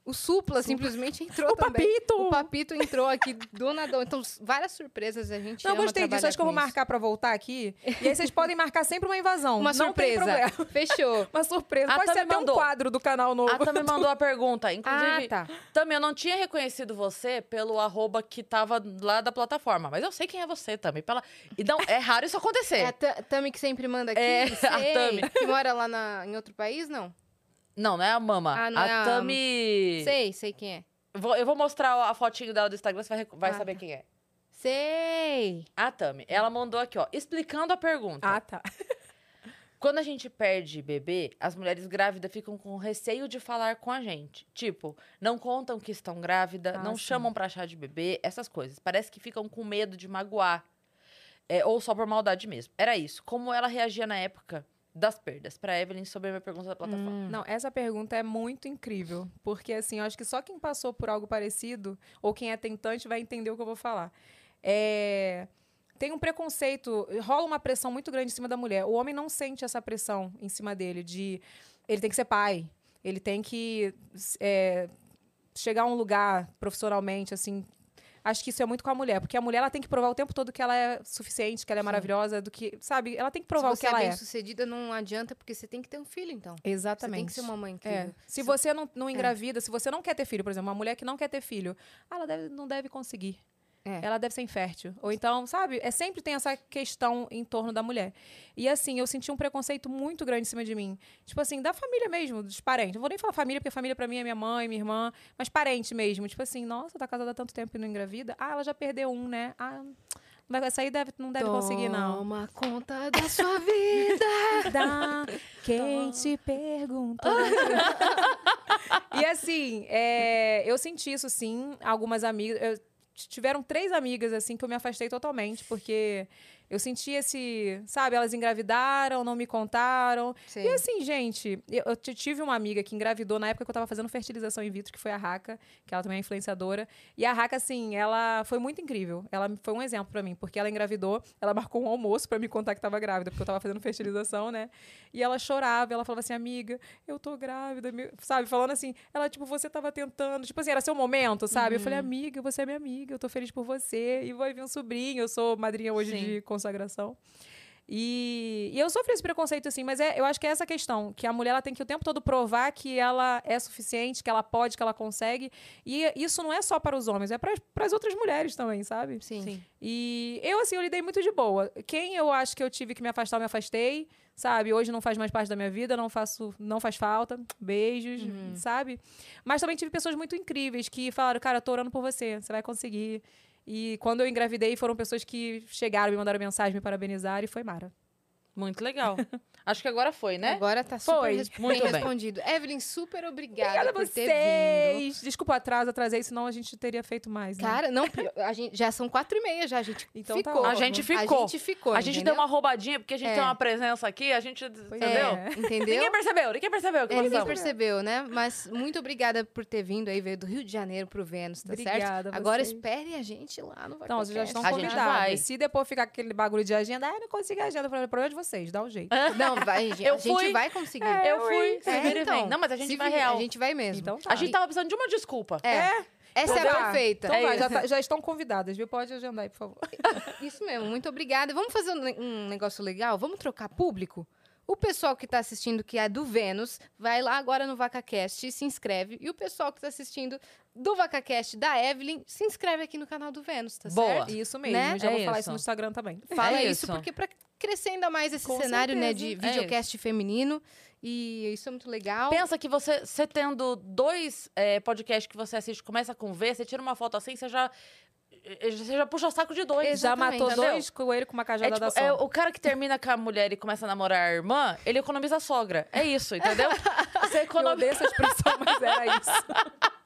O 0.05 0.15
Supla 0.15 0.63
simplesmente 0.63 1.23
entrou 1.23 1.51
O 1.53 1.57
também. 1.57 1.87
Papito! 1.87 2.15
O 2.23 2.31
Papito 2.31 2.75
entrou 2.75 3.07
aqui 3.07 3.35
do 3.35 3.73
nadão. 3.73 4.03
Então, 4.03 4.23
várias 4.41 4.73
surpresas 4.73 5.31
a 5.31 5.39
gente 5.39 5.65
Não, 5.65 5.73
ama 5.73 5.83
gostei 5.83 6.09
disso. 6.09 6.27
Acho 6.27 6.37
que 6.37 6.41
eu 6.41 6.47
vou 6.47 6.55
isso. 6.55 6.61
marcar 6.65 6.87
pra 6.87 6.99
voltar 6.99 7.33
aqui. 7.33 7.75
E 8.01 8.09
aí 8.09 8.15
vocês 8.17 8.31
podem 8.31 8.57
marcar 8.57 8.83
sempre 8.85 9.07
uma 9.09 9.17
invasão. 9.17 9.61
Uma 9.61 9.73
Não 9.75 9.93
tem 9.93 10.17
surpresa. 10.17 10.49
problema. 10.49 10.67
Fechou. 10.73 11.29
Uma 11.33 11.45
surpresa. 11.45 11.93
A 11.93 11.97
Pode 11.97 12.07
ser 12.13 12.15
Tami 12.21 12.27
até 12.31 12.35
mandou. 12.37 12.55
um 12.55 12.59
quadro 12.59 12.91
do 12.91 12.99
canal 12.99 13.35
novo. 13.35 13.53
A 13.53 13.59
Tami 13.59 13.83
mandou 13.83 14.09
a 14.09 14.17
pergunta. 14.17 14.73
Inclusive, 14.75 15.25
Ah, 15.27 15.29
tá. 15.29 15.47
Tami, 15.73 15.95
eu 15.95 16.01
não 16.01 16.15
tinha 16.15 16.35
reconhecido 16.37 16.95
você 16.95 17.41
pelo 17.43 17.79
arroba 17.79 18.23
que 18.23 18.43
tava 18.43 18.83
lá 19.03 19.21
da 19.21 19.31
plataforma. 19.31 19.91
Mas 19.91 20.03
eu 20.03 20.11
sei 20.11 20.27
quem 20.27 20.41
é 20.41 20.47
você, 20.47 20.79
Tami. 20.79 21.03
Pela... 21.03 21.23
E 21.59 21.63
não, 21.63 21.79
é 21.87 21.99
raro 21.99 22.25
isso 22.25 22.37
acontecer. 22.39 22.79
É 22.79 22.87
a 22.87 22.93
Ta- 22.93 23.23
Tami 23.29 23.53
que 23.53 23.61
sempre 23.61 23.87
manda 23.87 24.13
aqui? 24.13 24.21
É, 24.21 24.45
a 24.45 24.57
sei. 24.79 24.95
Tami. 24.95 25.31
Que 25.31 25.47
mora 25.47 25.73
lá 25.75 25.87
na- 25.87 26.25
em 26.27 26.35
outro 26.37 26.55
país, 26.55 26.89
não? 26.89 27.15
Não, 27.81 27.97
não 27.97 28.05
é 28.05 28.11
a 28.13 28.21
Mama. 28.21 28.55
Ah, 28.67 28.71
não 28.71 28.83
a 28.83 28.87
é 28.87 29.05
Tami... 29.05 30.01
Sei, 30.05 30.33
sei 30.33 30.53
quem 30.53 30.75
é. 30.75 30.85
Vou- 31.15 31.35
eu 31.37 31.47
vou 31.47 31.57
mostrar 31.57 31.95
a 32.09 32.15
fotinho 32.15 32.53
dela 32.53 32.69
do 32.69 32.75
Instagram, 32.75 33.03
você 33.03 33.15
vai, 33.15 33.27
vai 33.33 33.51
Ah, 33.51 33.55
saber 33.55 33.75
tá. 33.75 33.81
quem 33.81 33.93
é. 33.93 34.05
Sei. 34.51 35.65
A 35.77 35.91
Tami. 35.91 36.25
Ela 36.29 36.51
mandou 36.51 36.79
aqui, 36.79 36.99
ó. 36.99 37.07
Explicando 37.13 37.73
a 37.73 37.77
pergunta. 37.77 38.29
Ah, 38.29 38.41
tá. 38.41 38.61
Quando 39.81 39.97
a 39.97 40.03
gente 40.03 40.29
perde 40.29 40.83
bebê, 40.83 41.31
as 41.41 41.57
mulheres 41.57 41.87
grávidas 41.87 42.31
ficam 42.31 42.59
com 42.59 42.77
receio 42.77 43.27
de 43.27 43.41
falar 43.41 43.77
com 43.77 43.91
a 43.91 44.03
gente. 44.03 44.47
Tipo, 44.53 44.95
não 45.19 45.39
contam 45.39 45.81
que 45.81 45.91
estão 45.91 46.21
grávidas, 46.21 46.75
Ah, 46.77 46.79
não 46.83 46.93
sim. 46.95 47.05
chamam 47.05 47.33
pra 47.33 47.49
chá 47.49 47.65
de 47.65 47.77
bebê, 47.77 48.21
essas 48.23 48.47
coisas. 48.47 48.79
Parece 48.79 49.11
que 49.11 49.19
ficam 49.19 49.49
com 49.49 49.65
medo 49.65 49.97
de 49.97 50.07
magoar. 50.07 50.63
É, 51.49 51.65
ou 51.65 51.81
só 51.81 51.95
por 51.95 52.07
maldade 52.07 52.47
mesmo. 52.47 52.75
Era 52.77 52.95
isso. 52.97 53.23
Como 53.25 53.53
ela 53.53 53.67
reagia 53.67 54.07
na 54.07 54.19
época 54.19 54.67
das 54.95 55.19
perdas? 55.19 55.57
Pra 55.57 55.79
Evelyn, 55.81 56.05
sobre 56.05 56.29
a 56.29 56.33
minha 56.33 56.41
pergunta 56.41 56.69
da 56.69 56.77
plataforma. 56.77 57.11
Hum. 57.11 57.29
Não, 57.31 57.45
essa 57.47 57.71
pergunta 57.71 58.17
é 58.17 58.23
muito 58.23 58.67
incrível. 58.69 59.29
Porque, 59.43 59.73
assim, 59.73 59.99
eu 59.99 60.05
acho 60.05 60.17
que 60.19 60.25
só 60.25 60.43
quem 60.43 60.59
passou 60.59 60.93
por 60.93 61.09
algo 61.09 61.27
parecido, 61.27 61.99
ou 62.21 62.35
quem 62.35 62.51
é 62.51 62.57
tentante, 62.57 63.07
vai 63.07 63.21
entender 63.21 63.51
o 63.51 63.57
que 63.57 63.63
eu 63.63 63.67
vou 63.67 63.77
falar. 63.77 64.13
É, 64.63 65.47
Tem 65.99 66.13
um 66.13 66.19
preconceito, 66.19 67.07
rola 67.23 67.47
uma 67.47 67.59
pressão 67.59 67.93
muito 67.93 68.11
grande 68.11 68.33
em 68.33 68.35
cima 68.35 68.49
da 68.49 68.57
mulher. 68.57 68.85
O 68.85 68.93
homem 68.93 69.15
não 69.15 69.29
sente 69.29 69.65
essa 69.65 69.81
pressão 69.83 70.33
em 70.41 70.49
cima 70.49 70.75
dele, 70.75 71.03
de 71.03 71.41
ele 71.87 72.01
tem 72.01 72.11
que 72.11 72.17
ser 72.17 72.25
pai, 72.25 72.69
ele 73.05 73.21
tem 73.21 73.43
que 73.43 73.95
é, 74.39 74.89
chegar 75.55 75.83
a 75.83 75.87
um 75.87 75.95
lugar 75.95 76.49
profissionalmente, 76.59 77.35
assim. 77.35 77.65
Acho 78.23 78.45
que 78.45 78.51
isso 78.51 78.63
é 78.63 78.67
muito 78.67 78.85
com 78.85 78.91
a 78.91 78.95
mulher, 78.95 79.21
porque 79.21 79.37
a 79.37 79.41
mulher 79.41 79.59
ela 79.59 79.71
tem 79.71 79.81
que 79.81 79.89
provar 79.89 80.09
o 80.11 80.15
tempo 80.15 80.35
todo 80.35 80.53
que 80.53 80.61
ela 80.61 80.77
é 80.77 81.01
suficiente, 81.05 81.65
que 81.65 81.73
ela 81.73 81.81
é 81.81 81.83
maravilhosa, 81.83 82.41
do 82.43 82.51
que, 82.51 82.77
sabe? 82.81 83.17
Ela 83.17 83.31
tem 83.31 83.41
que 83.43 83.49
provar 83.49 83.69
Se 83.69 83.73
o 83.73 83.77
você 83.77 83.81
que 83.81 83.87
ela 83.87 84.01
é 84.03 84.05
é. 84.05 84.09
bem 84.09 84.17
sucedida, 84.17 84.67
não 84.67 84.93
adianta, 84.93 85.35
porque 85.35 85.55
você 85.55 85.67
tem 85.67 85.81
que 85.81 85.89
ter 85.89 85.99
um 85.99 86.05
filho, 86.05 86.31
então. 86.33 86.57
Exatamente. 86.63 87.17
Você 87.17 87.17
tem 87.21 87.27
que 87.27 87.33
ser 87.33 87.41
uma 87.41 87.57
mãe 87.57 87.73
É. 87.73 87.75
incrível. 87.75 88.15
Se 88.27 88.43
você 88.43 88.75
não, 88.75 88.89
não 88.95 89.09
engravida, 89.09 89.61
se 89.61 89.71
você 89.71 89.91
não 89.91 90.03
quer 90.03 90.15
ter 90.15 90.25
filho, 90.25 90.45
por 90.45 90.51
exemplo, 90.51 90.69
uma 90.69 90.75
mulher 90.75 90.95
que 90.97 91.05
não 91.05 91.17
quer 91.17 91.29
ter 91.29 91.41
filho, 91.41 91.77
ela 92.11 92.27
deve- 92.27 92.49
não 92.51 92.69
deve 92.69 92.89
conseguir. 92.89 93.39
É. 93.85 94.01
Ela 94.05 94.19
deve 94.19 94.35
ser 94.35 94.43
infértil. 94.43 94.95
Ou 95.01 95.11
então, 95.11 95.47
sabe? 95.47 95.81
É 95.83 95.91
sempre 95.91 96.21
tem 96.21 96.35
essa 96.35 96.55
questão 96.57 97.27
em 97.31 97.43
torno 97.45 97.73
da 97.73 97.83
mulher. 97.83 98.13
E 98.57 98.69
assim, 98.69 98.99
eu 98.99 99.07
senti 99.07 99.33
um 99.33 99.37
preconceito 99.39 99.89
muito 99.89 100.25
grande 100.25 100.43
em 100.43 100.45
cima 100.45 100.63
de 100.65 100.75
mim. 100.75 100.99
Tipo 101.25 101.41
assim, 101.41 101.63
da 101.63 101.73
família 101.73 102.09
mesmo, 102.09 102.43
dos 102.43 102.61
parentes. 102.61 102.95
Não 102.95 103.01
vou 103.01 103.09
nem 103.09 103.17
falar 103.17 103.33
família, 103.33 103.59
porque 103.59 103.71
família 103.71 103.97
pra 103.97 104.07
mim 104.07 104.19
é 104.19 104.23
minha 104.23 104.35
mãe, 104.35 104.69
minha 104.69 104.81
irmã, 104.81 105.11
mas 105.39 105.49
parente 105.49 105.95
mesmo. 105.95 106.29
Tipo 106.29 106.43
assim, 106.43 106.67
nossa, 106.67 106.99
tá 106.99 107.09
casada 107.09 107.31
há 107.31 107.35
tanto 107.35 107.55
tempo 107.55 107.75
e 107.77 107.81
não 107.81 107.89
engravida. 107.89 108.37
Ah, 108.39 108.53
ela 108.53 108.63
já 108.65 108.75
perdeu 108.75 109.11
um, 109.11 109.27
né? 109.27 109.55
Ah, 109.59 109.83
essa 110.63 110.83
aí 110.83 110.91
deve, 110.91 111.13
não 111.17 111.33
deve 111.33 111.47
conseguir, 111.47 111.89
não. 111.89 112.19
Toma 112.19 112.51
conta 112.53 113.11
da 113.11 113.29
sua 113.31 113.59
vida. 113.61 114.71
Dá 114.73 115.25
quem 115.65 116.11
te 116.11 116.37
pergunta. 116.37 117.29
e 119.15 119.25
assim, 119.25 119.87
é, 119.89 120.65
eu 120.71 120.77
senti 120.77 121.13
isso 121.13 121.31
sim. 121.31 121.77
Algumas 121.83 122.25
amigas. 122.25 122.61
eu- 122.61 122.90
tiveram 123.27 123.63
três 123.63 123.93
amigas 123.93 124.33
assim 124.33 124.57
que 124.57 124.65
eu 124.65 124.69
me 124.69 124.75
afastei 124.75 125.09
totalmente, 125.09 125.65
porque 125.65 126.27
eu 126.71 126.79
senti 126.79 127.11
esse. 127.11 127.83
Sabe, 127.85 128.15
elas 128.15 128.33
engravidaram, 128.33 129.25
não 129.25 129.35
me 129.35 129.45
contaram. 129.45 130.35
Sei. 130.47 130.65
E 130.65 130.69
assim, 130.69 131.01
gente, 131.01 131.59
eu, 131.69 131.83
eu 131.85 131.97
tive 131.97 132.41
uma 132.41 132.55
amiga 132.55 132.81
que 132.83 132.95
engravidou 132.95 133.41
na 133.41 133.49
época 133.49 133.65
que 133.65 133.71
eu 133.71 133.75
tava 133.75 133.89
fazendo 133.89 134.09
fertilização 134.09 134.63
in 134.63 134.71
vitro, 134.71 134.93
que 134.93 134.99
foi 134.99 135.11
a 135.11 135.17
Raca, 135.17 135.59
que 135.85 135.93
ela 135.93 136.03
também 136.03 136.17
é 136.17 136.21
influenciadora. 136.21 136.87
E 137.19 137.27
a 137.27 137.33
Raca, 137.33 137.57
assim, 137.57 137.97
ela 137.97 138.45
foi 138.45 138.61
muito 138.61 138.81
incrível. 138.81 139.25
Ela 139.33 139.51
foi 139.63 139.75
um 139.75 139.83
exemplo 139.83 140.13
pra 140.13 140.23
mim, 140.23 140.37
porque 140.37 140.61
ela 140.61 140.71
engravidou, 140.71 141.21
ela 141.41 141.53
marcou 141.53 141.83
um 141.83 141.89
almoço 141.89 142.29
pra 142.29 142.39
me 142.39 142.47
contar 142.47 142.77
que 142.77 142.81
tava 142.81 143.01
grávida, 143.01 143.33
porque 143.33 143.43
eu 143.43 143.47
tava 143.47 143.59
fazendo 143.59 143.81
fertilização, 143.81 144.53
né? 144.53 144.71
E 145.13 145.23
ela 145.23 145.39
chorava, 145.41 145.93
ela 145.93 146.05
falava 146.05 146.21
assim, 146.21 146.33
amiga, 146.33 146.79
eu 147.07 147.19
tô 147.19 147.37
grávida, 147.37 147.93
sabe? 148.21 148.49
Falando 148.49 148.71
assim, 148.71 148.95
ela, 149.13 149.29
tipo, 149.29 149.45
você 149.45 149.69
tava 149.69 149.91
tentando, 149.91 150.47
tipo 150.47 150.61
assim, 150.61 150.71
era 150.71 150.81
seu 150.81 150.95
momento, 150.95 151.49
sabe? 151.49 151.75
Eu 151.75 151.81
falei, 151.81 151.99
amiga, 151.99 152.41
você 152.41 152.63
é 152.63 152.67
minha 152.67 152.77
amiga, 152.77 153.15
eu 153.15 153.19
tô 153.19 153.29
feliz 153.29 153.51
por 153.51 153.65
você. 153.65 154.23
E 154.23 154.33
vai 154.33 154.55
vir 154.55 154.63
um 154.63 154.69
sobrinho, 154.69 155.23
eu 155.23 155.29
sou 155.29 155.57
madrinha 155.57 155.93
hoje 155.93 156.13
Sim. 156.13 156.25
de 156.25 156.41
consagração. 156.61 157.17
E, 157.93 158.71
e 158.73 158.79
eu 158.79 158.89
sofri 158.89 159.13
esse 159.13 159.23
preconceito, 159.23 159.67
assim, 159.67 159.83
mas 159.83 159.99
é, 159.99 160.19
eu 160.19 160.25
acho 160.25 160.39
que 160.39 160.47
é 160.47 160.51
essa 160.51 160.65
questão, 160.65 161.13
que 161.13 161.27
a 161.27 161.33
mulher 161.33 161.51
ela 161.51 161.61
tem 161.61 161.75
que 161.75 161.83
o 161.83 161.85
tempo 161.85 162.05
todo 162.05 162.21
provar 162.21 162.71
que 162.71 162.97
ela 162.97 163.43
é 163.45 163.59
suficiente, 163.59 164.23
que 164.23 164.31
ela 164.31 164.45
pode, 164.45 164.77
que 164.77 164.83
ela 164.83 164.95
consegue. 164.95 165.51
E 165.85 166.13
isso 166.15 166.41
não 166.41 166.53
é 166.53 166.63
só 166.63 166.79
para 166.79 166.97
os 166.97 167.09
homens, 167.09 167.33
é 167.33 167.39
para 167.39 167.53
as 167.81 167.93
outras 167.93 168.15
mulheres 168.15 168.55
também, 168.55 168.85
sabe? 168.85 169.19
Sim. 169.21 169.61
E 169.83 170.41
eu, 170.45 170.61
assim, 170.61 170.77
eu 170.77 170.83
lidei 170.83 171.03
muito 171.03 171.21
de 171.21 171.33
boa. 171.33 171.69
Quem 171.85 172.15
eu 172.15 172.31
acho 172.31 172.57
que 172.57 172.63
eu 172.63 172.71
tive 172.71 172.95
que 172.95 173.03
me 173.03 173.09
afastar, 173.09 173.39
eu 173.39 173.41
me 173.41 173.47
afastei, 173.47 174.07
sabe? 174.37 174.73
Hoje 174.73 174.93
não 174.93 175.01
faz 175.01 175.19
mais 175.19 175.33
parte 175.33 175.49
da 175.49 175.57
minha 175.57 175.71
vida, 175.71 175.97
não 175.97 176.09
faço, 176.09 176.55
não 176.61 176.79
faz 176.79 176.95
falta. 176.95 177.41
Beijos, 177.59 178.23
sabe? 178.55 179.01
Mas 179.45 179.61
também 179.61 179.75
tive 179.75 179.91
pessoas 179.91 180.15
muito 180.15 180.37
incríveis 180.37 180.89
que 180.89 181.11
falaram, 181.11 181.41
cara, 181.41 181.59
eu 181.59 181.63
tô 181.63 181.73
orando 181.73 181.91
por 181.91 182.03
você, 182.03 182.41
você 182.41 182.53
vai 182.53 182.63
conseguir. 182.63 183.21
E 183.67 183.99
quando 183.99 184.21
eu 184.21 184.27
engravidei, 184.29 184.77
foram 184.77 184.97
pessoas 184.97 185.25
que 185.25 185.65
chegaram, 185.69 186.11
me 186.13 186.17
mandaram 186.19 186.39
mensagem, 186.39 186.75
me 186.75 186.81
parabenizaram 186.81 187.45
e 187.45 187.49
foi 187.49 187.63
mara. 187.63 187.93
Muito 188.61 188.85
legal. 188.85 189.17
Acho 189.67 189.83
que 189.83 189.89
agora 189.89 190.11
foi, 190.11 190.39
né? 190.39 190.53
Agora 190.55 190.83
tá 190.83 190.99
super 190.99 191.19
Foi. 191.19 191.37
res- 191.37 191.51
Muito 191.59 191.83
bem 191.83 191.93
respondido. 191.93 192.41
Evelyn, 192.47 192.81
super 192.81 193.25
obrigada, 193.27 193.69
Obrigada 193.71 193.91
a 193.91 193.93
por 193.93 194.09
ter 194.09 194.27
vindo. 194.27 194.33
vocês. 195.13 195.21
Desculpa 195.21 195.53
o 195.53 195.57
atraso, 195.57 195.91
atrasei, 195.91 196.23
senão 196.23 196.47
a 196.47 196.51
gente 196.51 196.77
teria 196.79 197.03
feito 197.05 197.29
mais. 197.29 197.59
Né? 197.59 197.65
Cara, 197.69 197.91
não, 197.91 198.05
a 198.37 198.53
gente, 198.55 198.75
já 198.77 198.91
são 198.91 199.07
quatro 199.09 199.37
e 199.39 199.43
meia 199.43 199.69
já, 199.69 199.79
a 199.79 199.83
gente 199.83 200.09
Então 200.15 200.41
tá 200.43 200.51
ficou. 200.51 200.67
A 200.67 200.75
gente 200.75 201.03
ficou. 201.03 201.21
A 201.21 201.41
gente 201.47 201.59
ficou, 201.59 201.93
A 201.93 202.01
gente 202.01 202.17
entendeu? 202.17 202.35
deu 202.35 202.43
uma 202.43 202.49
roubadinha, 202.51 202.99
porque 202.99 203.15
a 203.15 203.17
gente 203.19 203.29
É. 203.29 203.35
tem 203.35 203.43
uma 203.43 203.55
presença 203.55 204.09
aqui, 204.09 204.33
a 204.33 204.41
gente. 204.41 204.65
Entendeu? 204.65 205.07
É, 205.07 205.49
entendeu? 205.57 205.95
Ninguém 205.95 206.11
percebeu, 206.11 206.53
ninguém 206.55 206.71
percebeu 206.71 207.07
que 207.07 207.15
É, 207.15 207.23
ninguém 207.23 207.45
percebeu, 207.45 208.03
né? 208.03 208.27
Mas 208.31 208.67
muito 208.73 208.99
obrigada 208.99 209.45
por 209.45 209.65
ter 209.67 209.83
vindo 209.83 210.09
aí, 210.09 210.21
veio 210.23 210.39
do 210.39 210.47
Rio 210.47 210.65
de 210.65 210.73
Janeiro 210.73 211.07
pro 211.07 211.23
Vênus, 211.25 211.63
tá 211.63 211.75
Obrigada 211.75 212.01
certo? 212.01 212.35
a 212.35 212.37
Agora 212.37 212.65
vocês. 212.65 212.75
espere 212.77 213.15
a 213.15 213.23
gente 213.23 213.61
lá 213.61 213.87
no 213.89 213.97
Então, 214.03 214.19
vocês 214.19 214.35
já 214.35 214.45
estão 214.45 214.63
convidados. 214.65 215.41
Se 215.41 215.57
depois 215.59 215.87
ficar 215.87 216.05
aquele 216.05 216.33
bagulho 216.33 216.65
de 216.65 216.75
agenda, 216.75 217.07
ah, 217.07 217.19
não 217.21 217.29
consigo 217.29 217.61
agenda, 217.63 217.87
eu 217.87 217.91
falei, 217.91 218.07
problema 218.09 218.31
de 218.31 218.35
vocês, 218.35 218.50
dá 218.73 218.83
um 218.83 218.91
jeito. 218.91 219.11
Não, 219.37 219.55
vai, 219.57 219.89
gente. 219.89 220.03
Eu 220.05 220.15
a 220.15 220.19
gente 220.19 220.33
fui. 220.35 220.53
vai 220.53 220.71
conseguir. 220.71 221.07
Eu 221.27 221.41
fui, 221.47 221.81
É, 221.87 222.07
e 222.09 222.19
então. 222.23 222.47
Não, 222.49 222.59
mas 222.59 222.73
a 222.73 222.77
gente 222.77 222.89
se 222.89 222.97
vai 222.97 223.09
vira, 223.09 223.21
real. 223.21 223.37
A 223.37 223.41
gente 223.41 223.59
vai 223.59 223.75
mesmo. 223.75 224.01
Então 224.03 224.19
tá. 224.19 224.33
A 224.33 224.37
gente 224.37 224.51
tava 224.51 224.67
precisando 224.67 224.89
de 224.89 224.95
uma 224.95 225.09
desculpa. 225.09 225.59
É. 225.63 226.05
Essa 226.33 226.55
é 226.55 226.59
Então 226.61 226.71
a 226.71 226.75
tá. 226.75 226.83
perfeita. 226.85 227.27
Então 227.27 227.39
É 227.39 227.43
vai, 227.43 227.59
já, 227.59 227.67
isso. 227.67 227.75
tá- 227.75 227.87
já 227.87 228.01
estão 228.01 228.21
convidadas, 228.21 228.77
viu? 228.77 228.87
Pode 228.87 229.13
agendar 229.13 229.43
aí, 229.43 229.49
por 229.49 229.59
favor. 229.59 229.79
Isso 230.41 230.65
mesmo, 230.65 230.87
muito 230.87 231.09
obrigada. 231.09 231.53
Vamos 231.53 231.73
fazer 231.73 231.91
um, 231.91 232.23
um 232.23 232.49
negócio 232.49 232.85
legal? 232.85 233.19
Vamos 233.19 233.39
trocar 233.39 233.69
público? 233.69 234.27
O 234.67 234.77
pessoal 234.77 235.17
que 235.17 235.27
tá 235.27 235.41
assistindo, 235.41 235.83
que 235.83 235.99
é 235.99 236.09
do 236.09 236.25
Vênus, 236.25 236.79
vai 236.97 237.21
lá 237.21 237.37
agora 237.37 237.67
no 237.67 237.75
VacaCast 237.75 238.47
e 238.47 238.53
se 238.53 238.65
inscreve. 238.65 239.19
E 239.21 239.29
o 239.29 239.35
pessoal 239.35 239.73
que 239.73 239.81
tá 239.81 239.89
assistindo 239.89 240.39
do 240.73 240.95
VacaCast 240.95 241.57
da 241.57 241.77
Evelyn, 241.85 242.23
se 242.25 242.45
inscreve 242.45 242.85
aqui 242.85 242.97
no 242.97 243.09
canal 243.09 243.33
do 243.33 243.43
Vênus, 243.43 243.77
tá 243.77 243.89
Boa. 243.89 244.07
certo? 244.27 244.31
Isso 244.31 244.57
mesmo, 244.61 244.77
Né? 244.79 244.97
já 245.01 245.11
É 245.11 245.17
vou 245.17 245.25
falar 245.25 245.39
isso. 245.41 245.41
isso 245.41 245.51
no 245.51 245.57
Instagram 245.57 245.91
também. 245.93 246.23
Fala 246.37 246.59
É 246.61 246.63
isso, 246.67 246.85
isso. 246.85 246.93
porque 246.93 247.11
para 247.11 247.29
crescer 247.61 247.91
ainda 247.91 248.11
mais 248.11 248.33
esse 248.33 248.45
Com 248.47 248.61
cenário 248.61 248.97
né, 248.97 249.13
de 249.13 249.29
certeza. 249.31 249.47
É 249.47 249.51
videocast 249.53 249.99
feminino. 249.99 250.61
E 251.03 251.51
isso 251.55 251.69
é 251.69 251.73
muito 251.73 251.89
legal. 251.89 252.29
Pensa 252.31 252.59
que 252.59 252.69
você, 252.69 253.07
você 253.07 253.27
tendo 253.27 253.77
dois 253.77 254.51
é, 254.57 254.81
podcasts 254.81 255.27
que 255.27 255.37
você 255.37 255.57
assiste, 255.57 255.83
começa 255.83 256.15
com 256.15 256.33
V, 256.33 256.55
você 256.55 256.65
tira 256.65 256.83
uma 256.83 256.95
foto 256.95 257.17
assim, 257.17 257.35
você 257.37 257.49
já. 257.49 257.71
eh, 258.45 258.71
Você 258.71 258.97
já 258.97 259.07
puxa 259.07 259.31
saco 259.31 259.55
de 259.55 259.65
dois. 259.65 259.87
Já 259.87 259.93
Exatamente. 260.13 260.33
matou 260.41 260.53
Entendeu? 260.53 260.73
dois 260.73 260.91
coelhos 260.91 261.27
com 261.27 261.33
uma 261.33 261.43
É, 261.43 261.47
cajada 261.47 261.71
tipo, 261.75 261.81
da 261.81 261.87
é, 261.87 262.09
sombra. 262.11 262.23
o 262.25 262.29
cara 262.29 262.53
que 262.53 262.61
termina 262.61 262.99
com 262.99 263.11
a 263.11 263.17
mulher 263.17 263.51
e 263.51 263.57
começa 263.57 263.87
a 263.87 263.89
namorar 263.89 264.29
a 264.29 264.33
irmã, 264.35 264.77
ele 264.85 264.99
economiza 264.99 265.37
a 265.37 265.41
sogra. 265.41 265.89
É 265.91 266.05
isso, 266.05 266.35
entendeu? 266.37 266.69
Você 267.23 267.39
Eu 267.39 267.43
economiza. 267.45 267.73
odeio 267.77 267.91
essa 267.93 268.05
expressão, 268.05 268.59
mas 268.65 268.83
era 268.83 269.07
isso. 269.17 269.31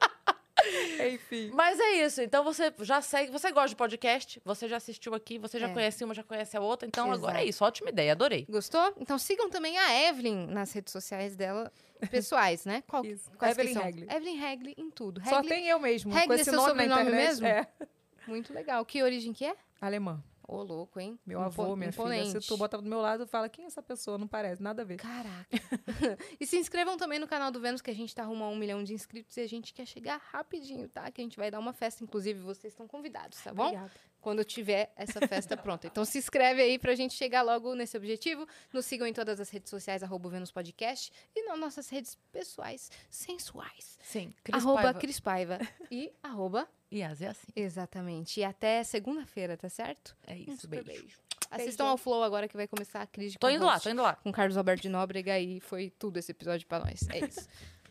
Enfim. 1.13 1.51
Mas 1.53 1.79
é 1.79 2.05
isso. 2.05 2.21
Então 2.21 2.43
você 2.43 2.73
já 2.81 3.01
segue. 3.01 3.31
Você 3.31 3.51
gosta 3.51 3.69
de 3.69 3.75
podcast, 3.75 4.41
você 4.43 4.67
já 4.67 4.77
assistiu 4.77 5.13
aqui, 5.13 5.37
você 5.37 5.59
já 5.59 5.67
É. 5.69 5.73
conhece 5.73 6.03
uma, 6.03 6.13
já 6.13 6.23
conhece 6.23 6.55
a 6.57 6.61
outra. 6.61 6.87
Então 6.87 7.11
agora 7.11 7.33
é 7.37 7.41
Exato. 7.41 7.49
isso. 7.49 7.63
Ótima 7.65 7.89
ideia, 7.89 8.11
adorei. 8.11 8.45
Gostou? 8.49 8.93
Então 8.99 9.17
sigam 9.17 9.49
também 9.49 9.77
a 9.77 10.07
Evelyn 10.09 10.47
nas 10.47 10.71
redes 10.73 10.91
sociais 10.91 11.35
dela, 11.35 11.71
pessoais, 12.09 12.65
né? 12.65 12.83
Qual, 12.87 13.05
Isso. 13.05 13.29
Evelyn? 13.41 13.77
Hagley. 13.77 14.07
Evelyn 14.09 14.43
Hagley 14.45 14.75
em 14.77 14.89
tudo. 14.91 15.21
Só 15.27 15.41
tem 15.41 15.67
eu 15.67 15.79
mesmo, 15.79 16.11
com 16.11 16.17
Hagley 16.17 16.37
é 16.37 16.41
esse 16.41 16.49
seu 16.51 16.59
nome 16.59 16.69
sobrenome 16.69 17.11
mesmo? 17.11 17.47
É. 17.47 17.67
Muito 18.27 18.53
legal. 18.53 18.83
Que 18.85 19.03
origem 19.03 19.33
que 19.33 19.45
é? 19.45 19.55
Alemã. 19.79 20.23
Ô, 20.47 20.61
louco, 20.61 20.99
hein? 20.99 21.19
Meu 21.25 21.39
Impo- 21.39 21.61
avô, 21.63 21.75
minha 21.75 21.89
imponente. 21.89 22.27
filha. 22.27 22.41
Se 22.41 22.47
tu 22.47 22.55
botar 22.57 22.77
do 22.77 22.87
meu 22.87 22.99
lado, 23.01 23.25
fala, 23.25 23.49
quem 23.49 23.65
é 23.65 23.67
essa 23.67 23.81
pessoa? 23.81 24.17
Não 24.17 24.27
parece, 24.27 24.61
nada 24.61 24.83
a 24.83 24.85
ver. 24.85 24.97
Caraca. 24.97 25.47
e 26.39 26.45
se 26.45 26.57
inscrevam 26.57 26.97
também 26.97 27.17
no 27.19 27.27
canal 27.27 27.51
do 27.51 27.59
Vênus, 27.59 27.81
que 27.81 27.89
a 27.89 27.95
gente 27.95 28.13
tá 28.13 28.23
rumo 28.23 28.43
a 28.43 28.49
um 28.49 28.55
milhão 28.55 28.83
de 28.83 28.93
inscritos 28.93 29.35
e 29.37 29.41
a 29.41 29.47
gente 29.47 29.73
quer 29.73 29.85
chegar 29.85 30.17
rapidinho, 30.31 30.87
tá? 30.87 31.09
Que 31.11 31.21
a 31.21 31.23
gente 31.23 31.37
vai 31.37 31.49
dar 31.49 31.59
uma 31.59 31.73
festa, 31.73 32.03
inclusive 32.03 32.39
vocês 32.39 32.73
estão 32.73 32.87
convidados, 32.87 33.41
tá 33.41 33.53
bom? 33.53 33.65
Obrigada. 33.67 33.91
Quando 34.21 34.43
tiver 34.43 34.91
essa 34.95 35.19
festa 35.27 35.55
pronta. 35.57 35.85
Então 35.87 36.03
se 36.03 36.17
inscreve 36.17 36.61
aí 36.61 36.79
pra 36.79 36.95
gente 36.95 37.13
chegar 37.13 37.43
logo 37.43 37.75
nesse 37.75 37.95
objetivo. 37.95 38.47
Nos 38.73 38.85
sigam 38.85 39.05
em 39.07 39.13
todas 39.13 39.39
as 39.39 39.49
redes 39.51 39.69
sociais, 39.69 40.01
arroba 40.01 40.29
Vênus 40.29 40.51
Podcast, 40.51 41.11
e 41.35 41.43
nas 41.47 41.59
nossas 41.59 41.89
redes 41.89 42.17
pessoais 42.31 42.89
sensuais. 43.09 43.99
Sim. 44.01 44.33
arroba 44.51 44.93
Cris 44.95 45.19
Paiva 45.19 45.59
e 45.91 46.11
arroba 46.23 46.67
E 46.91 47.03
as 47.03 47.21
é 47.21 47.27
assim. 47.27 47.47
Exatamente. 47.55 48.39
E 48.39 48.43
até 48.43 48.83
segunda-feira, 48.83 49.57
tá 49.57 49.69
certo? 49.69 50.15
É 50.25 50.37
isso, 50.37 50.61
super 50.61 50.83
beijo. 50.83 51.17
Assistam 51.49 51.85
ao 51.85 51.97
Flow 51.97 52.23
agora 52.23 52.47
que 52.47 52.57
vai 52.57 52.67
começar 52.67 53.01
a 53.01 53.07
crise 53.07 53.37
Tô 53.37 53.49
indo 53.49 53.65
lá, 53.65 53.79
tô 53.79 53.89
indo 53.89 54.01
lá. 54.01 54.15
com 54.15 54.31
Carlos 54.31 54.57
Alberto 54.57 54.81
de 54.83 54.89
Nóbrega 54.89 55.39
e 55.39 55.59
foi 55.59 55.89
tudo 55.89 56.17
esse 56.17 56.31
episódio 56.31 56.67
pra 56.67 56.79
nós. 56.79 57.07
É 57.09 57.25
isso. 57.25 57.47